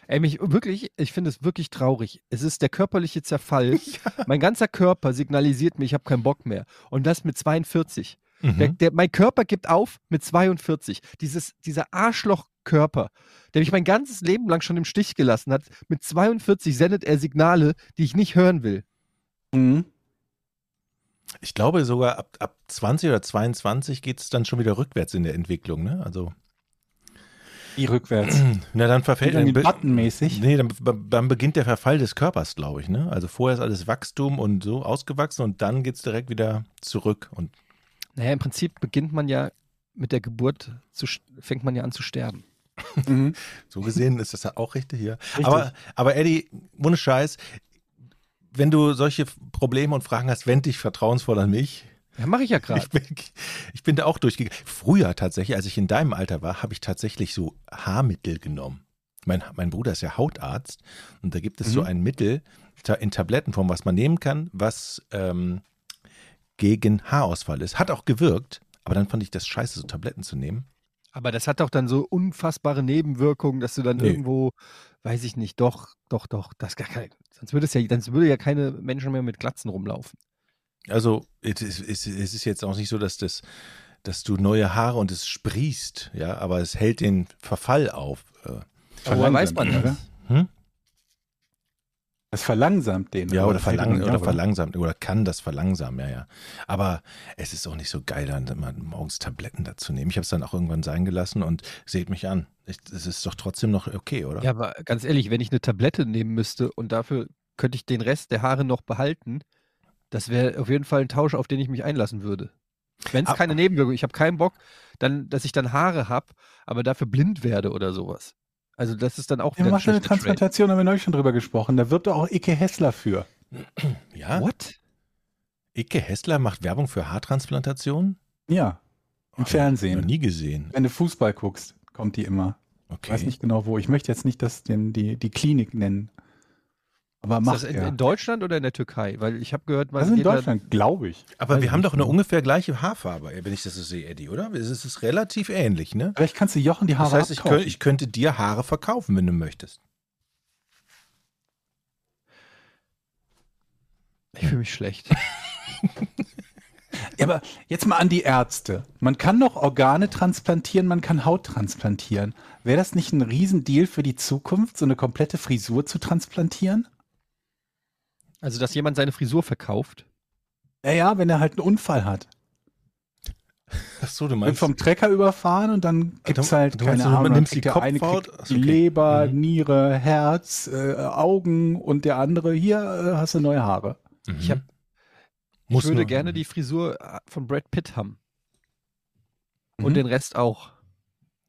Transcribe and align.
Ey, 0.07 0.19
mich 0.19 0.39
wirklich, 0.39 0.91
ich 0.97 1.11
finde 1.11 1.29
es 1.29 1.43
wirklich 1.43 1.69
traurig. 1.69 2.21
Es 2.29 2.41
ist 2.41 2.61
der 2.61 2.69
körperliche 2.69 3.21
Zerfall. 3.23 3.79
Mein 4.27 4.39
ganzer 4.39 4.67
Körper 4.67 5.13
signalisiert 5.13 5.79
mir, 5.79 5.85
ich 5.85 5.93
habe 5.93 6.03
keinen 6.03 6.23
Bock 6.23 6.45
mehr. 6.45 6.65
Und 6.89 7.05
das 7.05 7.23
mit 7.23 7.37
42. 7.37 8.17
Der, 8.41 8.51
Mhm. 8.69 8.77
der, 8.77 8.91
mein 8.91 9.11
Körper 9.11 9.43
gibt 9.45 9.69
auf 9.69 9.97
mit 10.09 10.23
42. 10.23 10.99
Dieses, 11.21 11.53
dieser 11.65 11.91
Arschlochkörper, 11.93 13.09
der 13.53 13.61
mich 13.61 13.71
mein 13.71 13.85
ganzes 13.85 14.21
Leben 14.21 14.47
lang 14.49 14.61
schon 14.61 14.77
im 14.77 14.85
Stich 14.85 15.15
gelassen 15.15 15.51
hat, 15.53 15.63
mit 15.87 16.03
42 16.03 16.77
sendet 16.77 17.03
er 17.05 17.17
Signale, 17.17 17.73
die 17.97 18.03
ich 18.03 18.15
nicht 18.15 18.35
hören 18.35 18.61
will. 18.61 18.83
Mhm. 19.53 19.85
Ich 21.41 21.53
glaube 21.53 21.85
sogar 21.85 22.19
ab, 22.19 22.35
ab 22.39 22.57
20 22.67 23.09
oder 23.09 23.21
22 23.21 24.01
geht 24.01 24.19
es 24.19 24.29
dann 24.29 24.45
schon 24.45 24.59
wieder 24.59 24.77
rückwärts 24.77 25.13
in 25.13 25.23
der 25.23 25.33
Entwicklung. 25.33 25.83
Ne? 25.83 26.01
Also, 26.05 26.31
Wie 27.75 27.85
rückwärts. 27.85 28.41
na 28.73 28.87
dann 28.87 29.03
verfällt 29.03 29.35
Dann 29.35 29.51
buttonmäßig. 29.53 30.39
Nee, 30.41 30.57
dann, 30.57 30.69
dann 31.09 31.27
beginnt 31.27 31.55
der 31.55 31.65
Verfall 31.65 31.97
des 31.97 32.15
Körpers, 32.15 32.55
glaube 32.55 32.81
ich. 32.81 32.89
Ne? 32.89 33.11
Also 33.11 33.27
vorher 33.27 33.55
ist 33.57 33.61
alles 33.61 33.87
Wachstum 33.87 34.39
und 34.39 34.63
so 34.63 34.83
ausgewachsen 34.83 35.43
und 35.43 35.61
dann 35.61 35.83
geht 35.83 35.95
es 35.95 36.01
direkt 36.01 36.29
wieder 36.29 36.63
zurück. 36.81 37.29
Und 37.31 37.51
Naja, 38.15 38.31
im 38.31 38.39
Prinzip 38.39 38.79
beginnt 38.79 39.13
man 39.13 39.27
ja 39.27 39.51
mit 39.93 40.11
der 40.11 40.21
Geburt, 40.21 40.71
zu, 40.91 41.05
fängt 41.39 41.63
man 41.63 41.75
ja 41.75 41.83
an 41.83 41.91
zu 41.91 42.03
sterben. 42.03 42.43
Mhm. 43.07 43.33
so 43.69 43.81
gesehen 43.81 44.19
ist 44.19 44.33
das 44.33 44.43
ja 44.43 44.53
auch 44.55 44.75
richtig 44.75 44.99
hier. 44.99 45.17
Richtig. 45.37 45.45
Aber, 45.45 45.73
aber 45.95 46.15
Eddie, 46.15 46.49
ohne 46.77 46.97
Scheiß, 46.97 47.37
wenn 48.51 48.71
du 48.71 48.93
solche 48.93 49.25
Probleme 49.51 49.95
und 49.95 50.03
Fragen 50.03 50.29
hast, 50.29 50.47
wend 50.47 50.65
dich 50.65 50.77
vertrauensvoll 50.77 51.39
an 51.39 51.49
mich. 51.49 51.85
Ja, 52.17 52.27
mache 52.27 52.43
ich 52.43 52.49
ja 52.49 52.59
gerade. 52.59 52.81
Ich 52.81 52.89
bin, 52.89 53.03
ich 53.73 53.83
bin 53.83 53.95
da 53.95 54.05
auch 54.05 54.17
durchgegangen. 54.17 54.57
Früher 54.65 55.15
tatsächlich, 55.15 55.55
als 55.57 55.65
ich 55.65 55.77
in 55.77 55.87
deinem 55.87 56.13
Alter 56.13 56.41
war, 56.41 56.61
habe 56.63 56.73
ich 56.73 56.79
tatsächlich 56.81 57.33
so 57.33 57.55
Haarmittel 57.71 58.39
genommen. 58.39 58.85
Mein, 59.25 59.43
mein 59.55 59.69
Bruder 59.71 59.91
ist 59.93 60.01
ja 60.01 60.17
Hautarzt 60.17 60.81
und 61.21 61.33
da 61.35 61.39
gibt 61.39 61.59
es 61.61 61.71
so 61.71 61.81
Mhm. 61.81 61.87
ein 61.87 61.99
Mittel 62.01 62.41
in 62.99 63.09
Tablettenform, 63.11 63.67
was 63.69 63.83
man 63.85 63.95
nehmen 63.95 64.19
kann, 64.19 64.49
was 64.53 65.01
ähm, 65.11 65.61
gegen 66.57 67.01
Haarausfall 67.03 67.61
ist. 67.61 67.79
Hat 67.79 67.89
auch 67.91 68.05
gewirkt, 68.05 68.61
aber 68.83 68.95
dann 68.95 69.07
fand 69.07 69.23
ich 69.23 69.31
das 69.31 69.47
scheiße, 69.47 69.79
so 69.79 69.87
Tabletten 69.87 70.23
zu 70.23 70.35
nehmen. 70.35 70.65
Aber 71.11 71.31
das 71.31 71.47
hat 71.47 71.59
doch 71.61 71.69
dann 71.69 71.87
so 71.87 72.05
unfassbare 72.09 72.83
Nebenwirkungen, 72.83 73.59
dass 73.61 73.75
du 73.75 73.81
dann 73.81 73.97
Nee. 73.97 74.09
irgendwo, 74.09 74.51
weiß 75.03 75.23
ich 75.23 75.37
nicht, 75.37 75.59
doch, 75.59 75.95
doch, 76.09 76.27
doch, 76.27 76.53
das 76.57 76.75
gar 76.75 76.87
kein, 76.87 77.09
sonst 77.31 77.53
würde 77.53 77.65
es 77.65 77.73
ja, 77.73 77.81
sonst 77.89 78.11
würde 78.11 78.27
ja 78.27 78.37
keine 78.37 78.71
Menschen 78.71 79.11
mehr 79.11 79.21
mit 79.23 79.39
Glatzen 79.39 79.69
rumlaufen. 79.71 80.19
Also 80.89 81.25
es 81.41 81.61
ist, 81.61 81.79
es 82.07 82.33
es 82.33 82.45
jetzt 82.45 82.63
auch 82.63 82.75
nicht 82.77 82.89
so, 82.89 82.97
dass 82.97 83.17
das, 83.17 83.41
dass 84.03 84.23
du 84.23 84.35
neue 84.37 84.75
Haare 84.75 84.97
und 84.99 85.11
es 85.11 85.25
sprießt, 85.27 86.11
ja, 86.13 86.37
aber 86.37 86.59
es 86.61 86.75
hält 86.75 86.99
den 86.99 87.27
Verfall 87.39 87.89
auf. 87.89 88.23
äh. 88.45 88.59
Woher 89.05 89.33
weiß 89.33 89.53
man 89.53 89.69
oder? 89.77 89.97
Hm? 90.27 90.47
Das 92.31 92.43
verlangsamt 92.43 93.13
den. 93.13 93.29
Ja, 93.29 93.45
oder, 93.45 93.53
das 93.55 93.65
hält 93.65 93.79
verlang 93.79 94.01
oder 94.03 94.19
verlangsamt 94.19 94.75
oder 94.75 94.93
kann 94.93 95.23
das 95.23 95.39
verlangsamen, 95.39 95.99
ja, 96.01 96.09
ja. 96.11 96.27
Aber 96.67 97.01
es 97.37 97.53
ist 97.53 97.65
auch 97.67 97.75
nicht 97.75 97.89
so 97.89 98.01
geil, 98.03 98.25
dann 98.25 98.45
immer 98.47 98.73
morgens 98.73 99.19
Tabletten 99.19 99.63
dazu 99.63 99.93
nehmen. 99.93 100.09
Ich 100.11 100.17
habe 100.17 100.23
es 100.23 100.29
dann 100.29 100.43
auch 100.43 100.53
irgendwann 100.53 100.83
sein 100.83 101.05
gelassen 101.05 101.43
und 101.43 101.61
seht 101.85 102.09
mich 102.09 102.27
an. 102.27 102.47
Ich- 102.65 102.77
Es 102.91 103.05
ist 103.07 103.25
doch 103.25 103.35
trotzdem 103.35 103.71
noch 103.71 103.87
okay, 103.93 104.25
oder? 104.25 104.43
Ja, 104.43 104.49
aber 104.49 104.73
ganz 104.83 105.03
ehrlich, 105.05 105.29
wenn 105.29 105.39
ich 105.39 105.51
eine 105.51 105.61
Tablette 105.61 106.05
nehmen 106.05 106.31
müsste 106.31 106.71
und 106.73 106.91
dafür 106.91 107.27
könnte 107.57 107.77
ich 107.77 107.85
den 107.85 108.01
Rest 108.01 108.31
der 108.31 108.41
Haare 108.41 108.65
noch 108.65 108.81
behalten, 108.81 109.39
das 110.15 110.29
wäre 110.29 110.59
auf 110.61 110.69
jeden 110.69 110.85
Fall 110.85 111.01
ein 111.01 111.09
Tausch, 111.09 111.35
auf 111.35 111.45
den 111.47 111.59
ich 111.59 111.67
mich 111.67 111.83
einlassen 111.83 112.23
würde. 112.23 112.49
Wenn 113.11 113.25
es 113.25 113.33
keine 113.33 113.53
Nebenwirkung, 113.53 113.93
ich 113.93 114.03
habe 114.03 114.13
keinen 114.13 114.37
Bock, 114.37 114.53
dann, 114.97 115.27
dass 115.27 115.43
ich 115.43 115.51
dann 115.51 115.73
Haare 115.73 116.07
habe, 116.07 116.27
aber 116.65 116.83
dafür 116.83 117.05
blind 117.05 117.43
werde 117.43 117.71
oder 117.71 117.91
sowas. 117.91 118.33
Also 118.77 118.95
das 118.95 119.19
ist 119.19 119.29
dann 119.29 119.41
auch 119.41 119.57
Ja, 119.57 119.65
wieder 119.65 119.71
mach 119.71 119.81
schon 119.81 119.91
eine 119.91 119.99
schlechter 119.99 120.15
Trade. 120.15 120.19
Transplantation, 120.21 120.71
haben 120.71 120.77
wir 120.77 120.83
neulich 120.85 121.03
schon 121.03 121.11
drüber 121.11 121.33
gesprochen. 121.33 121.75
Da 121.75 121.89
wird 121.89 122.07
doch 122.07 122.15
auch 122.15 122.29
Icke 122.31 122.53
Hessler 122.55 122.93
für. 122.93 123.25
Ja? 124.15 124.39
What? 124.39 124.79
Icke 125.73 125.99
Hessler 125.99 126.39
macht 126.39 126.63
Werbung 126.63 126.87
für 126.87 127.11
Haartransplantation? 127.11 128.15
Ja, 128.49 128.79
im 129.35 129.41
Noch 129.41 129.49
Fernsehen. 129.49 129.99
nie 129.99 130.19
gesehen. 130.19 130.69
Wenn 130.71 130.83
du 130.83 130.89
Fußball 130.89 131.33
guckst, 131.33 131.75
kommt 131.91 132.15
die 132.15 132.23
immer. 132.23 132.57
Ich 132.87 132.95
Okay. 132.95 133.11
weiß 133.11 133.23
nicht 133.23 133.41
genau 133.41 133.65
wo. 133.65 133.77
Ich 133.77 133.89
möchte 133.89 134.11
jetzt 134.11 134.23
nicht 134.23 134.41
das, 134.41 134.63
den, 134.63 134.93
die, 134.93 135.17
die 135.17 135.29
Klinik 135.29 135.73
nennen. 135.73 136.09
Aber 137.25 137.39
Ist 137.39 137.45
macht 137.45 137.55
das 137.55 137.63
in, 137.63 137.75
er. 137.75 137.87
in 137.87 137.97
Deutschland 137.97 138.43
oder 138.43 138.55
in 138.55 138.61
der 138.61 138.71
Türkei? 138.71 139.15
Weil 139.17 139.41
ich 139.41 139.51
habe 139.51 139.63
gehört, 139.65 139.91
man 139.91 140.01
Das 140.01 140.11
ist 140.11 140.17
in 140.17 140.23
Deutschland, 140.23 140.69
glaube 140.69 141.09
ich. 141.09 141.25
Aber 141.39 141.55
Weiß 141.55 141.63
wir 141.63 141.71
haben 141.71 141.81
doch 141.81 141.95
eine 141.95 142.05
ungefähr 142.05 142.43
gleiche 142.43 142.83
Haarfarbe, 142.83 143.31
wenn 143.41 143.51
ich 143.51 143.63
das 143.63 143.73
so 143.73 143.81
sehe, 143.81 144.05
Eddie, 144.07 144.29
oder? 144.29 144.51
Es 144.53 144.69
ist, 144.69 144.69
es 144.69 144.85
ist 144.85 145.01
relativ 145.01 145.49
ähnlich, 145.49 145.95
ne? 145.95 146.13
Vielleicht 146.15 146.35
kannst 146.35 146.53
du 146.53 146.59
Jochen 146.59 146.85
die 146.85 146.97
Haare 146.97 147.09
Das 147.09 147.21
heißt, 147.21 147.31
ich, 147.31 147.39
abkaufen. 147.39 147.57
könnt, 147.57 147.67
ich 147.67 147.79
könnte 147.79 148.07
dir 148.07 148.37
Haare 148.37 148.63
verkaufen, 148.63 149.15
wenn 149.15 149.25
du 149.25 149.33
möchtest. 149.33 149.81
Ich 154.37 154.45
fühle 154.45 154.59
mich 154.59 154.71
schlecht. 154.71 155.09
Ja, 157.17 157.25
aber 157.25 157.41
jetzt 157.67 157.87
mal 157.87 157.97
an 157.97 158.09
die 158.09 158.21
Ärzte. 158.21 158.83
Man 158.99 159.17
kann 159.17 159.39
doch 159.39 159.55
Organe 159.55 160.09
transplantieren, 160.09 160.87
man 160.87 161.01
kann 161.01 161.25
Haut 161.25 161.45
transplantieren. 161.45 162.35
Wäre 162.63 162.77
das 162.77 162.93
nicht 162.93 163.13
ein 163.13 163.21
Riesendeal 163.21 163.87
für 163.87 164.03
die 164.03 164.15
Zukunft, 164.15 164.77
so 164.77 164.85
eine 164.85 164.95
komplette 164.95 165.37
Frisur 165.37 165.85
zu 165.85 165.97
transplantieren? 165.99 166.87
Also, 168.45 168.59
dass 168.59 168.73
jemand 168.75 168.95
seine 168.95 169.11
Frisur 169.11 169.41
verkauft. 169.43 170.05
Ja, 170.85 170.91
ja, 170.91 171.17
wenn 171.17 171.29
er 171.29 171.39
halt 171.39 171.53
einen 171.53 171.67
Unfall 171.67 172.05
hat. 172.05 172.27
Ach 174.01 174.07
so, 174.07 174.25
du 174.25 174.31
Wird 174.31 174.39
meinst. 174.41 174.59
vom 174.59 174.77
Trecker 174.77 175.09
überfahren 175.09 175.71
und 175.71 175.83
dann 175.83 176.19
gibt's 176.23 176.49
du 176.49 176.55
halt, 176.55 176.75
meinst, 176.79 176.85
keine 176.85 177.03
du 177.11 177.17
Ahnung, 177.17 177.33
nimmst 177.33 177.55
die 177.55 177.61
der 177.61 177.75
eine 177.81 177.97
Kopfhaut? 177.99 178.25
kriegt 178.25 178.39
Ach, 178.39 178.47
die 178.47 178.57
okay. 178.57 178.63
Leber, 178.65 179.25
Mhm. 179.27 179.39
Niere, 179.39 179.95
Herz, 179.97 180.67
äh, 180.71 180.93
Augen 180.97 181.81
und 181.81 182.05
der 182.05 182.17
andere, 182.17 182.53
hier 182.53 182.77
äh, 182.77 183.17
hast 183.17 183.33
du 183.33 183.39
neue 183.39 183.63
Haare. 183.63 183.97
Mhm. 184.27 184.35
Ich 184.39 184.51
hab- 184.51 184.61
Muss 185.67 185.83
ich 185.85 185.89
würde 185.89 186.01
nur- 186.01 186.05
gerne 186.05 186.31
die 186.31 186.45
Frisur 186.45 187.01
äh, 187.01 187.17
von 187.27 187.47
Brad 187.47 187.71
Pitt 187.71 187.95
haben. 187.97 188.19
Und 189.77 189.89
Mhm. 189.91 189.95
den 189.95 190.05
Rest 190.05 190.35
auch. 190.35 190.69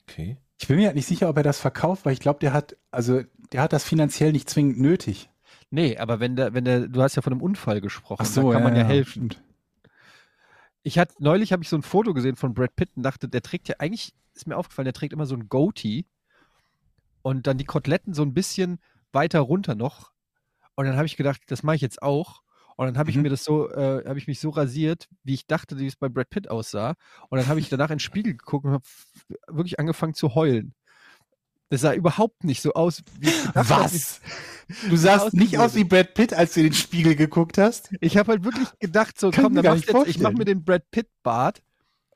Okay. 0.09 0.39
Ich 0.59 0.67
bin 0.69 0.77
mir 0.79 0.87
halt 0.87 0.97
nicht 0.97 1.07
sicher, 1.07 1.29
ob 1.29 1.37
er 1.37 1.43
das 1.43 1.61
verkauft, 1.61 2.07
weil 2.07 2.15
ich 2.15 2.21
glaube, 2.21 2.39
der 2.41 2.55
hat, 2.55 2.77
also 2.91 3.21
der 3.53 3.61
hat 3.61 3.75
das 3.75 3.85
finanziell 3.85 4.33
nicht 4.33 4.49
zwingend 4.49 4.81
nötig. 4.81 5.29
Nee, 5.71 5.97
aber 5.99 6.21
wenn 6.21 6.37
der, 6.37 6.55
wenn 6.55 6.64
der, 6.64 6.89
du 6.89 7.03
hast 7.03 7.17
ja 7.17 7.23
von 7.23 7.33
einem 7.33 7.43
Unfall 7.43 7.81
gesprochen, 7.81 8.25
da 8.35 8.53
kann 8.53 8.62
man 8.62 8.77
ja, 8.77 8.85
helfen. 8.85 9.31
stimmt. 9.31 9.43
Ich 10.83 10.99
hatte, 10.99 11.14
neulich 11.19 11.53
habe 11.53 11.62
ich 11.62 11.69
so 11.69 11.77
ein 11.77 11.83
Foto 11.83 12.14
gesehen 12.14 12.37
von 12.37 12.55
Brad 12.55 12.77
Pitt 12.77 12.91
und 12.95 13.03
dachte, 13.03 13.29
der 13.29 13.43
trägt 13.43 13.69
ja 13.69 13.77
eigentlich, 13.79 14.12
ist 14.35 14.47
mir 14.47 14.57
aufgefallen, 14.57 14.85
der 14.87 14.93
trägt 14.93 15.12
immer 15.12 15.27
so 15.27 15.35
ein 15.35 15.49
Goatee 15.49 16.05
und 17.23 17.47
dann 17.49 17.59
die 17.59 17.64
Koteletten 17.64 18.14
so 18.14 18.23
ein 18.23 18.35
bisschen 18.35 18.79
weiter 19.12 19.41
runter 19.41 19.75
noch. 19.75 20.12
Und 20.77 20.85
dann 20.87 20.95
habe 20.97 21.07
ich 21.07 21.17
gedacht, 21.17 21.41
das 21.49 21.62
mache 21.64 21.77
ich 21.77 21.83
jetzt 21.83 22.03
auch. 22.03 22.43
Und 22.77 22.87
dann 22.87 22.99
habe 22.99 23.11
ich 23.11 23.17
Mhm. 23.17 23.23
mir 23.23 23.31
das 23.31 23.43
so, 23.43 23.71
äh, 23.71 24.05
habe 24.07 24.19
ich 24.19 24.27
mich 24.27 24.39
so 24.39 24.51
rasiert, 24.51 25.09
wie 25.25 25.35
ich 25.35 25.47
dachte, 25.47 25.79
wie 25.79 25.87
es 25.87 25.97
bei 25.97 26.09
Brad 26.09 26.29
Pitt 26.31 26.51
aussah. 26.51 26.95
Und 27.31 27.39
dann 27.39 27.49
habe 27.49 27.59
ich 27.59 27.69
danach 27.71 27.91
in 27.91 27.95
den 27.95 28.01
Spiegel 28.01 28.37
geguckt 28.37 28.67
und 28.67 28.73
habe 28.73 28.85
wirklich 29.49 29.81
angefangen 29.81 30.14
zu 30.14 30.35
heulen. 30.35 30.75
Das 31.69 31.81
sah 31.81 31.93
überhaupt 31.95 32.45
nicht 32.45 32.62
so 32.62 32.73
aus, 32.75 33.03
wie 33.19 33.29
ich. 33.29 33.35
Was? 33.55 34.21
Du 34.89 34.97
sahst 34.97 35.35
nicht 35.35 35.59
aus 35.59 35.75
wie 35.75 35.85
Brad 35.85 36.14
Pitt, 36.14 36.33
als 36.35 36.55
du 36.55 36.61
in 36.61 36.67
den 36.67 36.75
Spiegel 36.75 37.14
geguckt 37.17 37.59
hast? 37.59 37.91
Ich 38.01 38.17
habe 38.17 38.33
halt 38.33 38.45
wirklich 38.45 38.69
gedacht, 38.81 39.19
so 39.19 39.31
Kann 39.31 39.45
komm, 39.45 39.53
ich 39.53 39.57
dann 39.57 39.62
gar 39.62 39.75
machst 39.75 39.87
nicht 39.89 39.95
jetzt, 39.95 40.07
ich 40.09 40.14
vorstellen. 40.19 40.39
mir 40.39 40.45
den 40.45 40.64
Brad 40.64 40.91
Pitt 40.91 41.09
Bart 41.23 41.62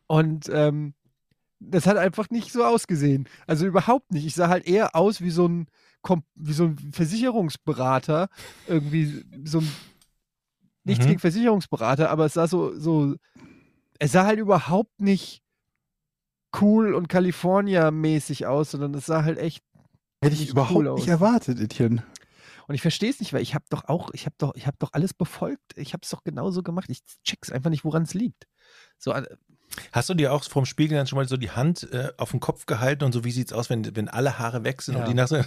und 0.06 0.48
ähm, 0.52 0.94
das 1.58 1.86
hat 1.86 1.96
einfach 1.96 2.30
nicht 2.30 2.52
so 2.52 2.64
ausgesehen. 2.64 3.28
Also 3.46 3.66
überhaupt 3.66 4.12
nicht. 4.12 4.24
Ich 4.24 4.34
sah 4.34 4.48
halt 4.48 4.66
eher 4.66 4.94
aus 4.96 5.20
wie 5.20 5.30
so 5.30 5.46
ein 5.46 5.66
wie 6.34 6.52
so 6.54 6.64
ein 6.64 6.78
Versicherungsberater, 6.92 8.28
irgendwie 8.66 9.22
so 9.44 9.58
ein 9.60 9.70
nichts 10.84 11.04
Mhm. 11.04 11.08
gegen 11.08 11.20
Versicherungsberater, 11.20 12.08
aber 12.10 12.24
es 12.24 12.32
sah 12.34 12.46
so 12.48 12.76
so 12.78 13.14
es 13.98 14.12
sah 14.12 14.24
halt 14.24 14.38
überhaupt 14.38 15.00
nicht 15.00 15.42
cool 16.60 16.94
und 16.94 17.08
California-mäßig 17.08 18.46
aus, 18.46 18.70
sondern 18.72 18.94
es 18.94 19.06
sah 19.06 19.24
halt 19.24 19.38
echt 19.38 19.62
Hätte 20.22 20.34
ich 20.34 20.40
Nicht 20.40 20.50
überhaupt 20.50 20.72
cool 20.76 20.84
nicht 20.94 21.02
aus. 21.04 21.08
erwartet, 21.08 21.58
Etienne. 21.60 22.02
Und 22.68 22.74
ich 22.74 22.82
verstehe 22.82 23.08
es 23.10 23.20
nicht, 23.20 23.32
weil 23.32 23.40
ich 23.40 23.54
habe 23.54 23.64
doch 23.70 23.84
auch, 23.86 24.10
ich 24.12 24.26
habe 24.26 24.34
doch, 24.38 24.54
ich 24.54 24.66
habe 24.66 24.76
doch 24.78 24.92
alles 24.92 25.14
befolgt. 25.14 25.62
Ich 25.76 25.94
habe 25.94 26.02
es 26.04 26.10
doch 26.10 26.22
genauso 26.24 26.62
gemacht. 26.62 26.90
Ich 26.90 27.00
check's 27.24 27.50
einfach 27.50 27.70
nicht, 27.70 27.84
woran 27.84 28.02
es 28.02 28.12
liegt. 28.12 28.46
So, 28.98 29.12
äh, 29.12 29.24
Hast 29.92 30.08
du 30.10 30.14
dir 30.14 30.32
auch 30.34 30.44
vorm 30.44 30.66
Spiegel 30.66 30.98
dann 30.98 31.06
schon 31.06 31.16
mal 31.16 31.26
so 31.26 31.36
die 31.38 31.50
Hand 31.52 31.90
äh, 31.92 32.12
auf 32.18 32.32
den 32.32 32.40
Kopf 32.40 32.66
gehalten 32.66 33.04
und 33.04 33.12
so, 33.12 33.24
wie 33.24 33.30
sieht's 33.32 33.52
aus, 33.54 33.70
wenn, 33.70 33.96
wenn 33.96 34.08
alle 34.08 34.38
Haare 34.38 34.62
weg 34.62 34.82
sind 34.82 34.94
Ja. 34.96 35.00
und 35.00 35.08
die 35.08 35.14
nach 35.14 35.28
so. 35.28 35.42